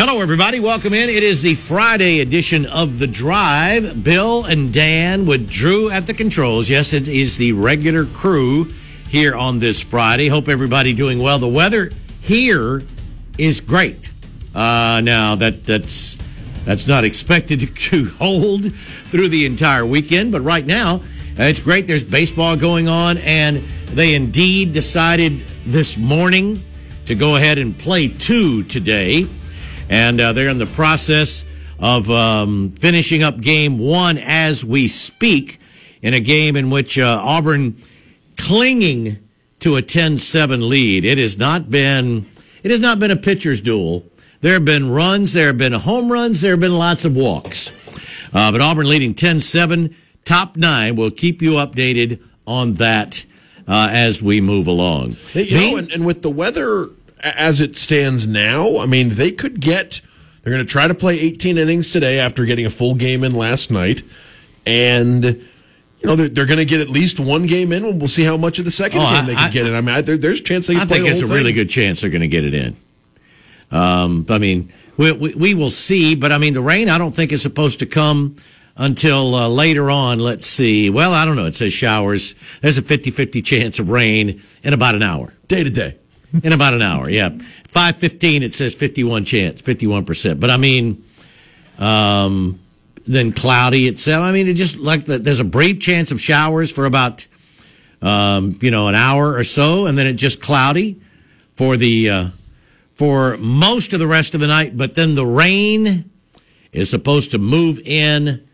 Hello, 0.00 0.20
everybody. 0.20 0.60
Welcome 0.60 0.94
in. 0.94 1.08
It 1.08 1.24
is 1.24 1.42
the 1.42 1.56
Friday 1.56 2.20
edition 2.20 2.66
of 2.66 3.00
The 3.00 3.08
Drive. 3.08 4.04
Bill 4.04 4.44
and 4.44 4.72
Dan 4.72 5.26
with 5.26 5.50
Drew 5.50 5.90
at 5.90 6.06
the 6.06 6.14
controls. 6.14 6.70
Yes, 6.70 6.92
it 6.92 7.08
is 7.08 7.36
the 7.36 7.50
regular 7.50 8.04
crew 8.04 8.66
here 9.08 9.34
on 9.34 9.58
this 9.58 9.82
Friday. 9.82 10.28
Hope 10.28 10.48
everybody 10.48 10.94
doing 10.94 11.18
well. 11.18 11.40
The 11.40 11.48
weather 11.48 11.90
here 12.20 12.84
is 13.38 13.60
great. 13.60 14.12
Uh, 14.54 15.00
now 15.02 15.34
that 15.34 15.64
that's 15.64 16.14
that's 16.64 16.86
not 16.86 17.02
expected 17.02 17.58
to 17.76 18.04
hold 18.20 18.72
through 18.72 19.30
the 19.30 19.46
entire 19.46 19.84
weekend, 19.84 20.30
but 20.30 20.42
right 20.42 20.64
now 20.64 20.98
uh, 21.40 21.42
it's 21.42 21.58
great. 21.58 21.88
There's 21.88 22.04
baseball 22.04 22.54
going 22.54 22.86
on, 22.86 23.16
and 23.18 23.56
they 23.88 24.14
indeed 24.14 24.72
decided 24.72 25.40
this 25.66 25.96
morning 25.96 26.62
to 27.06 27.16
go 27.16 27.34
ahead 27.34 27.58
and 27.58 27.76
play 27.76 28.06
two 28.06 28.62
today 28.62 29.26
and 29.88 30.20
uh, 30.20 30.32
they're 30.32 30.48
in 30.48 30.58
the 30.58 30.66
process 30.66 31.44
of 31.78 32.10
um, 32.10 32.72
finishing 32.72 33.22
up 33.22 33.40
game 33.40 33.78
one 33.78 34.18
as 34.18 34.64
we 34.64 34.88
speak 34.88 35.60
in 36.02 36.14
a 36.14 36.20
game 36.20 36.56
in 36.56 36.70
which 36.70 36.98
uh, 36.98 37.20
Auburn 37.22 37.76
clinging 38.36 39.18
to 39.60 39.76
a 39.76 39.82
10-7 39.82 40.68
lead. 40.68 41.04
It 41.04 41.18
has 41.18 41.38
not 41.38 41.70
been 41.70 42.26
it 42.62 42.70
has 42.70 42.80
not 42.80 42.98
been 42.98 43.10
a 43.10 43.16
pitcher's 43.16 43.60
duel. 43.60 44.04
There 44.40 44.54
have 44.54 44.64
been 44.64 44.90
runs, 44.90 45.32
there 45.32 45.48
have 45.48 45.58
been 45.58 45.72
home 45.72 46.10
runs, 46.10 46.40
there 46.40 46.52
have 46.52 46.60
been 46.60 46.76
lots 46.76 47.04
of 47.04 47.16
walks. 47.16 47.72
Uh, 48.32 48.52
but 48.52 48.60
Auburn 48.60 48.88
leading 48.88 49.14
10-7, 49.14 49.94
top 50.24 50.56
nine. 50.56 50.96
We'll 50.96 51.10
keep 51.10 51.40
you 51.40 51.52
updated 51.52 52.22
on 52.46 52.72
that 52.72 53.24
uh, 53.66 53.88
as 53.90 54.22
we 54.22 54.40
move 54.40 54.66
along. 54.66 55.16
You 55.34 55.54
know, 55.54 55.76
and, 55.78 55.92
and 55.92 56.06
with 56.06 56.22
the 56.22 56.30
weather 56.30 56.88
as 57.22 57.60
it 57.60 57.76
stands 57.76 58.26
now, 58.26 58.78
I 58.78 58.86
mean, 58.86 59.10
they 59.10 59.30
could 59.32 59.60
get. 59.60 60.00
They're 60.42 60.52
going 60.54 60.64
to 60.64 60.70
try 60.70 60.88
to 60.88 60.94
play 60.94 61.18
18 61.20 61.58
innings 61.58 61.90
today 61.90 62.18
after 62.18 62.44
getting 62.46 62.64
a 62.64 62.70
full 62.70 62.94
game 62.94 63.22
in 63.24 63.34
last 63.34 63.70
night, 63.70 64.02
and 64.64 65.24
you 65.24 65.46
know 66.04 66.16
they're, 66.16 66.28
they're 66.28 66.46
going 66.46 66.58
to 66.58 66.64
get 66.64 66.80
at 66.80 66.88
least 66.88 67.20
one 67.20 67.46
game 67.46 67.72
in. 67.72 67.84
and 67.84 67.98
We'll 68.00 68.08
see 68.08 68.22
how 68.24 68.36
much 68.36 68.58
of 68.58 68.64
the 68.64 68.70
second 68.70 69.00
Oh, 69.00 69.04
game 69.10 69.24
I- 69.24 69.26
they 69.26 69.34
can 69.34 69.44
I- 69.44 69.50
get 69.50 69.66
in. 69.66 69.74
I 69.74 69.80
mean, 69.80 69.94
I, 69.96 70.00
there, 70.00 70.16
there's 70.16 70.40
a 70.40 70.44
chance 70.44 70.66
they 70.68 70.74
can 70.74 70.82
I 70.82 70.86
play 70.86 70.98
think 70.98 71.10
it's 71.10 71.22
a 71.22 71.26
whole 71.26 71.36
really 71.36 71.52
good 71.52 71.68
chance 71.68 72.00
they're 72.00 72.10
going 72.10 72.22
to 72.22 72.28
get 72.28 72.44
it 72.44 72.54
in. 72.54 72.76
Um, 73.70 74.24
I 74.30 74.38
mean, 74.38 74.72
we, 74.96 75.12
we, 75.12 75.34
we 75.34 75.54
will 75.54 75.70
see, 75.70 76.14
but 76.16 76.32
I 76.32 76.38
mean, 76.38 76.54
the 76.54 76.62
rain 76.62 76.88
I 76.88 76.96
don't 76.98 77.14
think 77.14 77.32
is 77.32 77.42
supposed 77.42 77.80
to 77.80 77.86
come 77.86 78.36
until 78.76 79.34
uh, 79.34 79.48
later 79.48 79.90
on. 79.90 80.18
Let's 80.20 80.46
see. 80.46 80.88
Well, 80.88 81.12
I 81.12 81.24
don't 81.26 81.36
know. 81.36 81.44
It 81.44 81.54
says 81.54 81.72
showers. 81.74 82.34
There's 82.62 82.78
a 82.78 82.82
50 82.82 83.10
50 83.10 83.42
chance 83.42 83.78
of 83.78 83.90
rain 83.90 84.40
in 84.62 84.72
about 84.72 84.94
an 84.94 85.02
hour. 85.02 85.32
day 85.48 85.64
to 85.64 85.70
day. 85.70 85.96
In 86.42 86.52
about 86.52 86.74
an 86.74 86.82
hour, 86.82 87.08
yeah. 87.08 87.30
515, 87.68 88.42
it 88.42 88.54
says 88.54 88.74
51 88.74 89.24
chance, 89.24 89.62
51%. 89.62 90.38
But 90.38 90.50
I 90.50 90.56
mean, 90.56 91.04
um, 91.78 92.58
then 93.06 93.32
cloudy 93.32 93.88
itself. 93.88 94.22
I 94.22 94.32
mean, 94.32 94.48
it 94.48 94.54
just 94.54 94.76
like 94.76 95.04
the, 95.04 95.18
there's 95.18 95.40
a 95.40 95.44
brief 95.44 95.80
chance 95.80 96.10
of 96.10 96.20
showers 96.20 96.70
for 96.70 96.84
about, 96.84 97.26
um, 98.02 98.58
you 98.60 98.70
know, 98.70 98.88
an 98.88 98.94
hour 98.94 99.34
or 99.34 99.44
so, 99.44 99.86
and 99.86 99.96
then 99.96 100.06
it 100.06 100.14
just 100.14 100.42
cloudy 100.42 101.00
for 101.56 101.76
the, 101.76 102.10
uh, 102.10 102.28
for 102.94 103.36
most 103.38 103.92
of 103.92 103.98
the 103.98 104.06
rest 104.06 104.34
of 104.34 104.40
the 104.40 104.46
night. 104.46 104.76
But 104.76 104.94
then 104.94 105.14
the 105.14 105.26
rain 105.26 106.10
is 106.72 106.90
supposed 106.90 107.30
to 107.30 107.38
move 107.38 107.78
in 107.80 108.47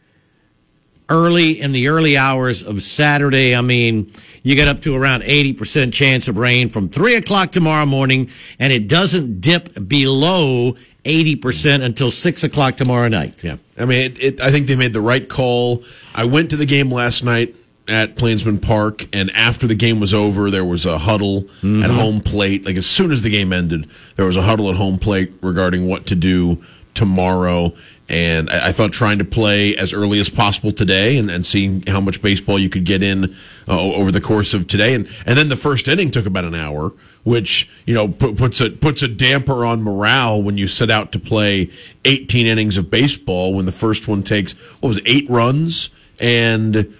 early 1.09 1.61
in 1.61 1.73
the 1.73 1.89
early 1.89 2.17
hours 2.17 2.63
of 2.63 2.83
Saturday. 2.83 3.55
I 3.55 3.61
mean, 3.61 4.11
you 4.43 4.55
get 4.55 4.69
up 4.69 4.81
to 4.83 4.95
around 4.95 5.23
80% 5.23 5.93
chance 5.93 6.29
of 6.29 6.39
rain 6.39 6.69
from 6.71 6.89
3 6.89 7.17
o'clock 7.17 7.51
tomorrow 7.53 7.87
morning, 7.87 8.31
and 8.59 8.73
it 8.73 8.89
doesn't 8.89 9.41
dip 9.41 9.89
below 9.89 10.77
80% 11.05 11.83
until 11.83 12.11
6 12.11 12.45
o'clock 12.45 12.77
tomorrow 12.77 13.09
night. 13.09 13.45
Yeah, 13.45 13.57
I 13.79 13.85
mean, 13.85 14.13
it, 14.13 14.23
it, 14.23 14.41
I 14.41 14.51
think 14.51 14.67
they 14.67 14.77
made 14.77 14.93
the 14.95 15.01
right 15.03 15.29
call. 15.29 15.85
I 16.15 16.25
went 16.25 16.51
to 16.51 16.57
the 16.57 16.67
game 16.67 16.91
last 16.91 17.23
night 17.25 17.55
at 17.87 18.17
Plainsman 18.17 18.59
Park, 18.61 19.07
and 19.15 19.31
after 19.33 19.67
the 19.67 19.75
game 19.75 20.01
was 20.01 20.15
over, 20.15 20.51
there 20.51 20.65
was 20.65 20.87
a 20.87 20.97
huddle 20.97 21.43
Mm-hmm. 21.63 21.83
at 21.83 21.91
home 21.91 22.21
plate. 22.21 22.65
Like 22.65 22.77
as 22.77 22.87
soon 22.87 23.13
as 23.13 23.21
the 23.21 23.29
game 23.31 23.53
ended, 23.53 23.89
there 24.17 24.25
was 24.25 24.39
a 24.39 24.43
huddle 24.43 24.71
at 24.71 24.77
home 24.77 24.99
plate 24.99 25.33
regarding 25.43 25.87
what 25.87 26.07
to 26.07 26.15
do 26.15 26.63
tomorrow. 26.95 27.75
And 28.09 28.51
I, 28.51 28.69
I 28.69 28.73
thought 28.73 28.93
trying 28.93 29.19
to 29.19 29.25
play 29.25 29.75
as 29.77 29.95
early 29.95 30.19
as 30.21 30.29
possible 30.29 30.73
today, 30.73 31.17
and, 31.17 31.31
and 31.31 31.45
seeing 31.47 31.83
how 31.87 32.01
much 32.03 32.21
baseball 32.21 32.59
you 32.59 32.69
could 32.69 32.85
get 32.85 33.03
in 33.03 33.35
uh, 33.67 33.81
over 33.81 34.13
the 34.13 34.21
course 34.21 34.53
of 34.53 34.67
today, 34.67 34.93
and 34.95 35.09
and 35.25 35.39
then 35.39 35.49
the 35.49 35.57
first 35.57 35.89
inning 35.89 36.11
took 36.11 36.27
about 36.27 36.45
an 36.45 36.55
hour, 36.55 36.93
which 37.23 37.67
you 37.87 37.95
know 37.95 38.09
pu- 38.09 38.35
puts 38.35 38.61
a 38.61 38.69
puts 38.69 39.03
a 39.03 39.09
damper 39.09 39.65
on 39.65 39.83
morale 39.83 40.43
when 40.43 40.59
you 40.59 40.69
set 40.69 40.91
out 40.91 41.13
to 41.13 41.19
play 41.19 41.71
18 42.05 42.47
innings 42.47 42.77
of 42.77 42.91
baseball 42.91 43.55
when 43.55 43.65
the 43.65 43.73
first 43.73 44.07
one 44.07 44.23
takes 44.23 44.53
what 44.83 44.89
was 44.89 44.97
it, 44.99 45.05
eight 45.07 45.29
runs 45.31 45.89
and 46.21 46.95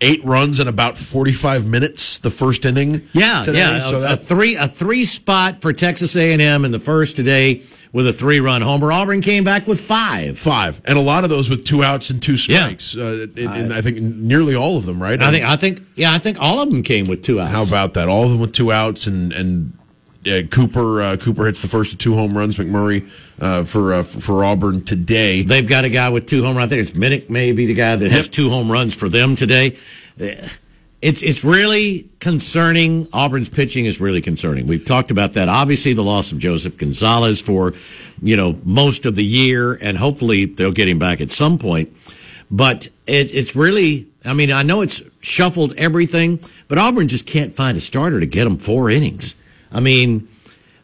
eight 0.00 0.24
runs 0.24 0.60
in 0.60 0.68
about 0.68 0.96
45 0.98 1.66
minutes 1.68 2.18
the 2.18 2.30
first 2.30 2.64
inning 2.64 3.02
Yeah, 3.12 3.42
today. 3.44 3.58
yeah. 3.58 3.80
so 3.80 4.00
a, 4.00 4.12
a 4.14 4.16
three 4.16 4.56
a 4.56 4.66
three 4.68 5.04
spot 5.04 5.60
for 5.62 5.72
Texas 5.72 6.14
A&M 6.16 6.64
in 6.64 6.70
the 6.72 6.78
first 6.80 7.14
today 7.16 7.62
with 7.92 8.06
a 8.06 8.12
three 8.12 8.40
run 8.40 8.62
homer. 8.62 8.92
Auburn 8.92 9.20
came 9.20 9.44
back 9.44 9.66
with 9.66 9.80
five. 9.80 10.38
five 10.38 10.80
and 10.84 10.98
a 10.98 11.00
lot 11.02 11.24
of 11.24 11.30
those 11.30 11.48
with 11.50 11.64
two 11.64 11.82
outs 11.82 12.10
and 12.10 12.22
two 12.22 12.36
strikes 12.36 12.96
uh, 12.96 13.26
in, 13.36 13.52
in, 13.52 13.72
i 13.72 13.80
think 13.80 13.98
nearly 14.00 14.54
all 14.54 14.76
of 14.76 14.84
them 14.86 15.02
right 15.02 15.20
I 15.22 15.30
think 15.30 15.44
I 15.44 15.56
think 15.56 15.82
yeah 15.96 16.12
I 16.12 16.18
think 16.18 16.38
all 16.40 16.60
of 16.62 16.70
them 16.70 16.82
came 16.82 17.06
with 17.08 17.22
two 17.22 17.40
outs. 17.40 17.50
How 17.52 17.62
about 17.62 17.94
that? 17.94 18.08
All 18.08 18.24
of 18.24 18.30
them 18.30 18.40
with 18.40 18.52
two 18.52 18.70
outs, 18.72 19.06
and 19.06 19.32
and 19.32 19.72
uh, 20.26 20.42
Cooper 20.50 21.00
uh, 21.00 21.16
Cooper 21.16 21.46
hits 21.46 21.62
the 21.62 21.68
first 21.68 21.92
of 21.92 21.98
two 21.98 22.14
home 22.14 22.36
runs. 22.36 22.56
McMurray 22.58 23.08
uh, 23.40 23.64
for 23.64 23.94
uh, 23.94 24.02
for 24.02 24.44
Auburn 24.44 24.82
today. 24.84 25.42
They've 25.42 25.66
got 25.66 25.84
a 25.84 25.88
guy 25.88 26.08
with 26.10 26.26
two 26.26 26.42
home 26.44 26.56
runs. 26.56 26.70
I 26.72 26.76
think 26.76 26.88
it's 26.88 26.98
Minnick, 26.98 27.30
maybe 27.30 27.66
the 27.66 27.74
guy 27.74 27.96
that 27.96 28.10
has 28.10 28.26
Yep. 28.26 28.32
two 28.32 28.50
home 28.50 28.70
runs 28.70 28.94
for 28.94 29.08
them 29.08 29.36
today. 29.36 29.76
It's 31.00 31.22
it's 31.22 31.44
really 31.44 32.10
concerning. 32.18 33.06
Auburn's 33.12 33.48
pitching 33.48 33.84
is 33.84 34.00
really 34.00 34.20
concerning. 34.20 34.66
We've 34.66 34.84
talked 34.84 35.12
about 35.12 35.34
that. 35.34 35.48
Obviously, 35.48 35.92
the 35.92 36.02
loss 36.02 36.32
of 36.32 36.38
Joseph 36.38 36.76
Gonzalez 36.76 37.40
for 37.40 37.72
you 38.20 38.36
know 38.36 38.58
most 38.64 39.06
of 39.06 39.14
the 39.14 39.24
year, 39.24 39.74
and 39.74 39.96
hopefully 39.96 40.46
they'll 40.46 40.72
get 40.72 40.88
him 40.88 40.98
back 40.98 41.20
at 41.20 41.30
some 41.30 41.58
point. 41.58 41.96
But 42.50 42.88
it, 43.06 43.32
it's 43.32 43.54
really. 43.54 44.08
I 44.24 44.32
mean, 44.34 44.50
I 44.50 44.64
know 44.64 44.80
it's 44.80 45.00
shuffled 45.20 45.74
everything, 45.76 46.40
but 46.66 46.76
Auburn 46.78 47.06
just 47.06 47.26
can't 47.26 47.52
find 47.54 47.76
a 47.76 47.80
starter 47.80 48.18
to 48.18 48.26
get 48.26 48.44
them 48.44 48.58
four 48.58 48.90
innings. 48.90 49.36
I 49.70 49.78
mean, 49.78 50.28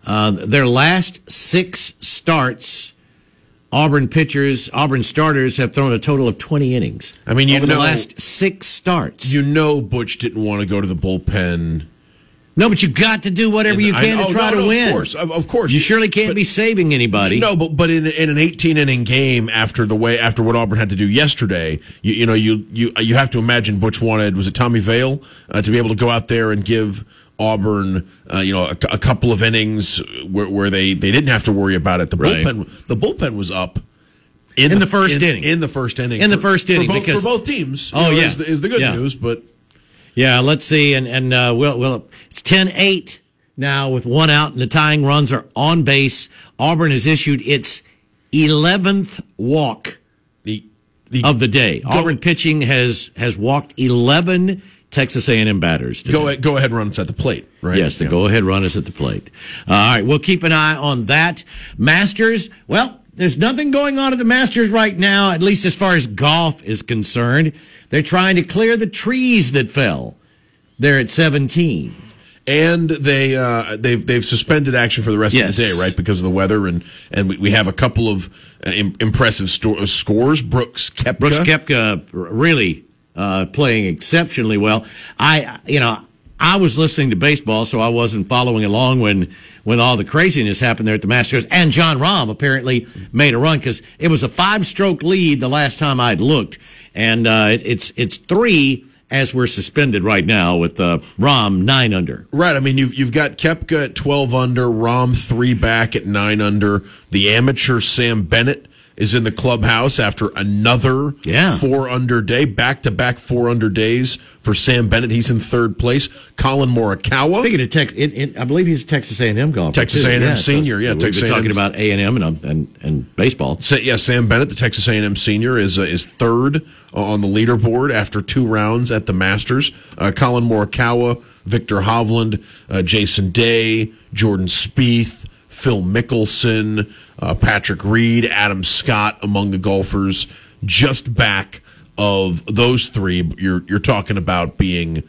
uh, 0.07 0.31
their 0.31 0.67
last 0.67 1.29
six 1.31 1.95
starts. 2.01 2.94
Auburn 3.75 4.07
pitchers, 4.07 4.71
Auburn 4.73 5.03
starters 5.03 5.57
have 5.57 5.75
thrown 5.75 5.93
a 5.93 5.99
total 5.99 6.29
of 6.29 6.39
20 6.39 6.77
innings. 6.77 7.12
I 7.27 7.35
mean, 7.35 7.49
you 7.49 7.57
over 7.57 7.67
know- 7.67 7.75
the 7.75 7.81
last 7.81 8.21
six 8.21 8.69
starts. 8.69 9.33
You 9.35 9.43
know, 9.43 9.83
Butch 9.83 10.19
didn't 10.19 10.43
want 10.45 10.61
to 10.61 10.67
go 10.67 10.81
to 10.81 10.87
the 10.87 10.95
bullpen. 10.95 11.87
no, 12.57 12.69
but 12.69 12.85
you 12.85 12.89
got 12.89 13.25
to 13.25 13.33
do 13.33 13.51
whatever 13.51 13.81
you 13.81 13.93
I- 13.93 14.01
can 14.01 14.19
oh, 14.21 14.29
to 14.29 14.33
try 14.33 14.51
no, 14.51 14.57
to 14.59 14.62
no, 14.62 14.69
win. 14.69 14.87
Of 14.87 14.93
course, 14.93 15.15
of, 15.17 15.33
of 15.33 15.49
course. 15.49 15.73
You 15.73 15.81
surely 15.81 16.09
can't 16.09 16.29
But- 16.29 16.37
be 16.37 16.44
saving 16.44 16.94
anybody. 16.94 17.41
No, 17.41 17.56
but 17.56 17.76
but 17.76 17.91
in 17.91 18.06
in 18.06 18.31
an 18.31 18.38
18 18.38 18.76
inning 18.76 19.03
game 19.03 19.49
after 19.53 19.87
the 19.87 19.97
way 19.97 20.21
after 20.21 20.41
what 20.44 20.55
Auburn 20.55 20.79
had 20.79 20.91
to 20.91 20.97
do 20.97 21.09
yesterday, 21.09 21.81
you, 22.03 22.15
you 22.15 22.26
know 22.26 22.35
you 22.35 22.65
you 22.73 22.93
you 23.00 23.17
have 23.17 23.31
to 23.31 23.41
imagine 23.41 23.81
Butch 23.81 24.00
wanted 24.00 24.37
was 24.37 24.47
it 24.47 24.55
Tommy 24.55 24.79
Vail 24.79 25.21
uh, 25.50 25.62
to 25.62 25.71
be 25.73 25.79
able 25.79 25.88
to 25.88 25.97
go 25.97 26.11
out 26.11 26.29
there 26.29 26.53
and 26.53 26.65
give 26.65 27.05
Auburn 27.39 28.09
uh, 28.33 28.39
you 28.39 28.53
know 28.55 28.67
a, 28.67 28.77
a 28.93 28.99
couple 28.99 29.33
of 29.33 29.43
innings 29.43 29.99
where, 30.29 30.49
where 30.49 30.71
they 30.71 30.95
they 30.95 31.11
didn't 31.11 31.29
have 31.31 31.45
to 31.45 31.53
worry 31.53 31.75
about 31.75 32.01
it. 32.01 32.11
The 32.11 32.17
Right. 32.17 32.45
bullpen 32.47 32.87
the 32.87 32.97
bullpen 32.97 33.37
was 33.37 33.51
up. 33.51 33.79
In 34.57 34.79
the 34.79 34.87
first 34.87 35.21
inning. 35.21 35.43
in 35.43 35.59
the 35.59 35.67
first 35.67 35.99
inning, 35.99 36.21
In 36.23 36.31
the 36.31 36.37
for- 36.37 36.43
first 36.43 36.71
inning, 36.71 36.87
for 36.87 36.95
both, 36.95 37.03
because- 37.07 37.23
for 37.23 37.39
both 37.39 37.47
teams. 37.47 37.91
you 37.93 37.99
Oh, 37.99 38.03
know, 38.03 38.11
yeah. 38.11 38.27
is 38.27 38.37
the, 38.39 38.47
is 38.47 38.61
the 38.61 38.69
good 38.69 38.81
Yeah. 38.81 38.95
news. 38.95 39.17
But 39.17 39.43
Yeah, 40.15 40.39
let's 40.39 40.65
see. 40.65 40.95
And, 40.95 41.09
and 41.09 41.35
uh, 41.35 41.53
well, 41.57 41.77
well, 41.77 42.05
it's 42.27 42.41
10 42.41 42.71
8 42.73 43.21
now 43.57 43.89
with 43.91 44.07
one 44.07 44.31
out, 44.31 44.53
and 44.53 44.61
the 44.61 44.69
tying 44.69 45.05
runs 45.05 45.33
are 45.33 45.45
on 45.57 45.83
base. 45.83 46.29
Auburn 46.57 46.93
has 46.93 47.05
issued 47.05 47.43
its 47.43 47.83
11th 48.33 49.21
walk 49.37 49.99
the 50.45 50.63
the 51.11 51.25
of 51.25 51.41
the 51.41 51.49
day. 51.49 51.83
Auburn 51.85 52.19
pitching 52.19 52.63
has, 52.63 53.11
has 53.17 53.37
walked 53.37 53.75
11 53.77 54.63
Texas 54.94 55.29
A&M 55.29 55.61
batters. 55.61 56.02
Today. 56.02 56.12
go 56.19 56.29
ahead, 56.29 56.41
go 56.43 56.56
ahead, 56.56 56.70
run. 56.73 56.87
It's 56.88 56.99
at 56.99 57.06
the 57.08 57.12
plate, 57.12 57.46
right? 57.61 57.76
Yes, 57.76 57.99
the 57.99 58.05
Yeah. 58.05 58.11
go 58.11 58.26
ahead 58.29 58.44
run 58.44 58.64
is 58.64 58.76
at 58.76 58.85
the 58.87 58.93
plate. 58.93 59.31
all 59.69 59.75
right, 59.96 60.06
we'll 60.06 60.19
keep 60.20 60.43
an 60.44 60.52
eye 60.52 60.76
on 60.76 61.05
that. 61.06 61.43
Masters, 61.76 62.49
well, 62.69 63.00
there's 63.14 63.37
nothing 63.37 63.70
going 63.70 63.99
on 63.99 64.12
at 64.12 64.19
the 64.19 64.25
Masters 64.25 64.70
right 64.70 64.96
now, 64.99 65.32
at 65.32 65.43
least 65.43 65.64
as 65.64 65.75
far 65.76 65.94
as 65.94 66.06
golf 66.06 66.62
is 66.64 66.82
concerned. 66.82 67.52
They're 67.91 68.02
trying 68.02 68.37
to 68.37 68.43
clear 68.43 68.76
the 68.76 68.87
trees 68.87 69.52
that 69.52 69.70
fell. 69.70 70.17
They're 70.79 70.99
at 70.99 71.11
17. 71.11 71.94
and 72.47 72.90
they 72.90 73.35
uh, 73.37 73.76
they've 73.79 74.05
they've 74.06 74.25
suspended 74.25 74.75
action 74.75 75.02
for 75.02 75.11
the 75.11 75.17
rest 75.19 75.35
Yes. 75.35 75.50
of 75.50 75.56
the 75.56 75.62
day, 75.62 75.81
right, 75.81 75.97
because 75.97 76.19
of 76.20 76.25
the 76.25 76.31
weather, 76.31 76.67
and 76.67 76.85
and 77.11 77.29
we, 77.31 77.38
we 77.38 77.50
have 77.52 77.67
a 77.69 77.73
couple 77.73 78.06
of 78.08 78.29
uh, 78.67 78.70
im- 78.70 78.94
impressive 79.00 79.49
sto- 79.49 79.82
scores. 79.87 80.43
Brooks 80.43 80.90
Koepka, 80.90 81.19
Brooks 81.19 81.38
Koepka 81.38 82.02
really 82.12 82.85
uh, 83.16 83.46
playing 83.46 83.87
exceptionally 83.87 84.56
well. 84.56 84.84
I, 85.19 85.61
you 85.66 85.81
know, 85.81 85.99
I 86.38 86.56
was 86.56 86.76
listening 86.76 87.11
to 87.11 87.16
baseball, 87.16 87.64
so 87.64 87.81
I 87.81 87.88
wasn't 87.88 88.28
following 88.28 88.64
along 88.64 89.00
when 89.00 89.31
when 89.62 89.81
all 89.81 89.96
the 89.96 90.05
craziness 90.05 90.61
happened 90.61 90.87
there 90.87 90.94
at 90.94 91.00
the 91.00 91.08
Masters. 91.08 91.46
And 91.46 91.70
Jon 91.70 91.99
Rahm 91.99 92.28
apparently 92.28 92.87
made 93.12 93.34
a 93.34 93.38
run 93.38 93.58
because 93.58 93.82
it 93.99 94.08
was 94.08 94.22
a 94.22 94.28
five 94.28 94.66
stroke 94.66 95.02
lead 95.02 95.40
the 95.40 95.49
last 95.49 95.78
time 95.78 96.00
I'd 96.00 96.20
looked, 96.20 96.58
and 96.94 97.26
uh, 97.26 97.49
it, 97.50 97.62
it's 97.64 97.93
it's 97.96 98.16
three 98.16 98.84
as 99.11 99.34
we're 99.34 99.46
suspended 99.46 100.02
right 100.02 100.26
now 100.26 100.56
with 100.56 100.81
uh, 100.81 100.99
Rahm 101.19 101.64
nine 101.64 101.94
under. 101.94 102.26
Right. 102.32 102.56
I 102.56 102.61
mean, 102.61 102.78
you've 102.78 102.94
you've 102.94 103.12
got 103.12 103.38
Koepka 103.38 103.84
at 103.84 103.94
twelve 103.94 104.34
under, 104.34 104.66
Rahm 104.66 105.16
three 105.16 105.55
back 105.55 105.94
at 105.94 106.05
nine 106.05 106.40
under. 106.40 106.82
The 107.11 107.31
amateur 107.31 107.81
Sam 107.81 108.25
Bennett 108.25 108.66
is 108.96 109.12
in 109.14 109.25
the 109.25 109.32
clubhouse 109.32 109.99
after 109.99 110.29
another 110.37 111.14
Yeah. 111.25 111.58
four 111.58 111.88
under 111.88 112.23
day, 112.23 112.44
back 112.44 112.82
to 112.82 112.91
back 112.93 113.19
four 113.19 113.49
under 113.49 113.69
days 113.69 114.19
for 114.41 114.55
Sam 114.55 114.88
Bennett. 114.88 115.11
He's 115.11 115.31
in 115.31 115.41
third 115.41 115.79
place. 115.79 116.08
Collin 116.37 116.69
Morikawa. 116.69 117.41
Speaking 117.41 117.61
of 117.61 117.70
Texas, 117.70 118.37
I 118.38 118.44
believe 118.44 118.67
he's 118.69 118.85
a 118.85 118.87
Texas 118.87 119.20
A&M 119.20 119.50
golfer. 119.50 119.75
Texas. 119.75 120.05
A&M 120.05 120.23
so 120.23 120.35
senior, 120.37 120.81
yeah, 120.81 120.91
We've 120.93 121.00
Texas 121.00 121.23
been 121.23 121.31
talking 121.32 121.46
A&M. 121.46 121.52
about 121.56 121.75
A&M 121.76 122.17
and, 122.17 122.25
um, 122.25 122.38
and 122.44 122.69
and 122.82 123.17
baseball. 123.17 123.58
Sa- 123.61 123.76
yeah, 123.76 123.96
Sam 123.96 124.29
Bennett, 124.29 124.49
the 124.49 124.55
Texas 124.55 124.87
A&M 124.87 125.17
senior, 125.17 125.58
is 125.58 125.76
uh, 125.79 125.82
is 125.82 126.06
third 126.06 126.62
on 126.93 127.20
the 127.20 127.26
leaderboard 127.29 127.93
after 127.93 128.20
two 128.20 128.47
rounds 128.47 128.93
at 128.93 129.06
the 129.06 129.12
Masters. 129.12 129.73
Uh, 129.99 130.12
Collin 130.14 130.44
Morikawa, 130.44 131.20
Viktor 131.47 131.81
Hovland, 131.81 132.40
uh, 132.70 132.82
Jason 132.82 133.31
Day, 133.31 133.90
Jordan 134.12 134.47
Spieth, 134.47 135.24
Phil 135.55 135.83
Mickelson, 135.83 136.93
uh, 137.19 137.35
Patrick 137.35 137.85
Reed, 137.85 138.27
Adam 138.27 138.65
Scott 138.65 139.19
among 139.23 139.53
the 139.53 139.59
golfers. 139.59 140.27
Just 140.65 141.15
back 141.15 141.62
of 141.97 142.45
those 142.47 142.89
three, 142.89 143.31
you're 143.39 143.62
you're 143.69 143.79
talking 143.79 144.17
about 144.17 144.59
being 144.59 145.05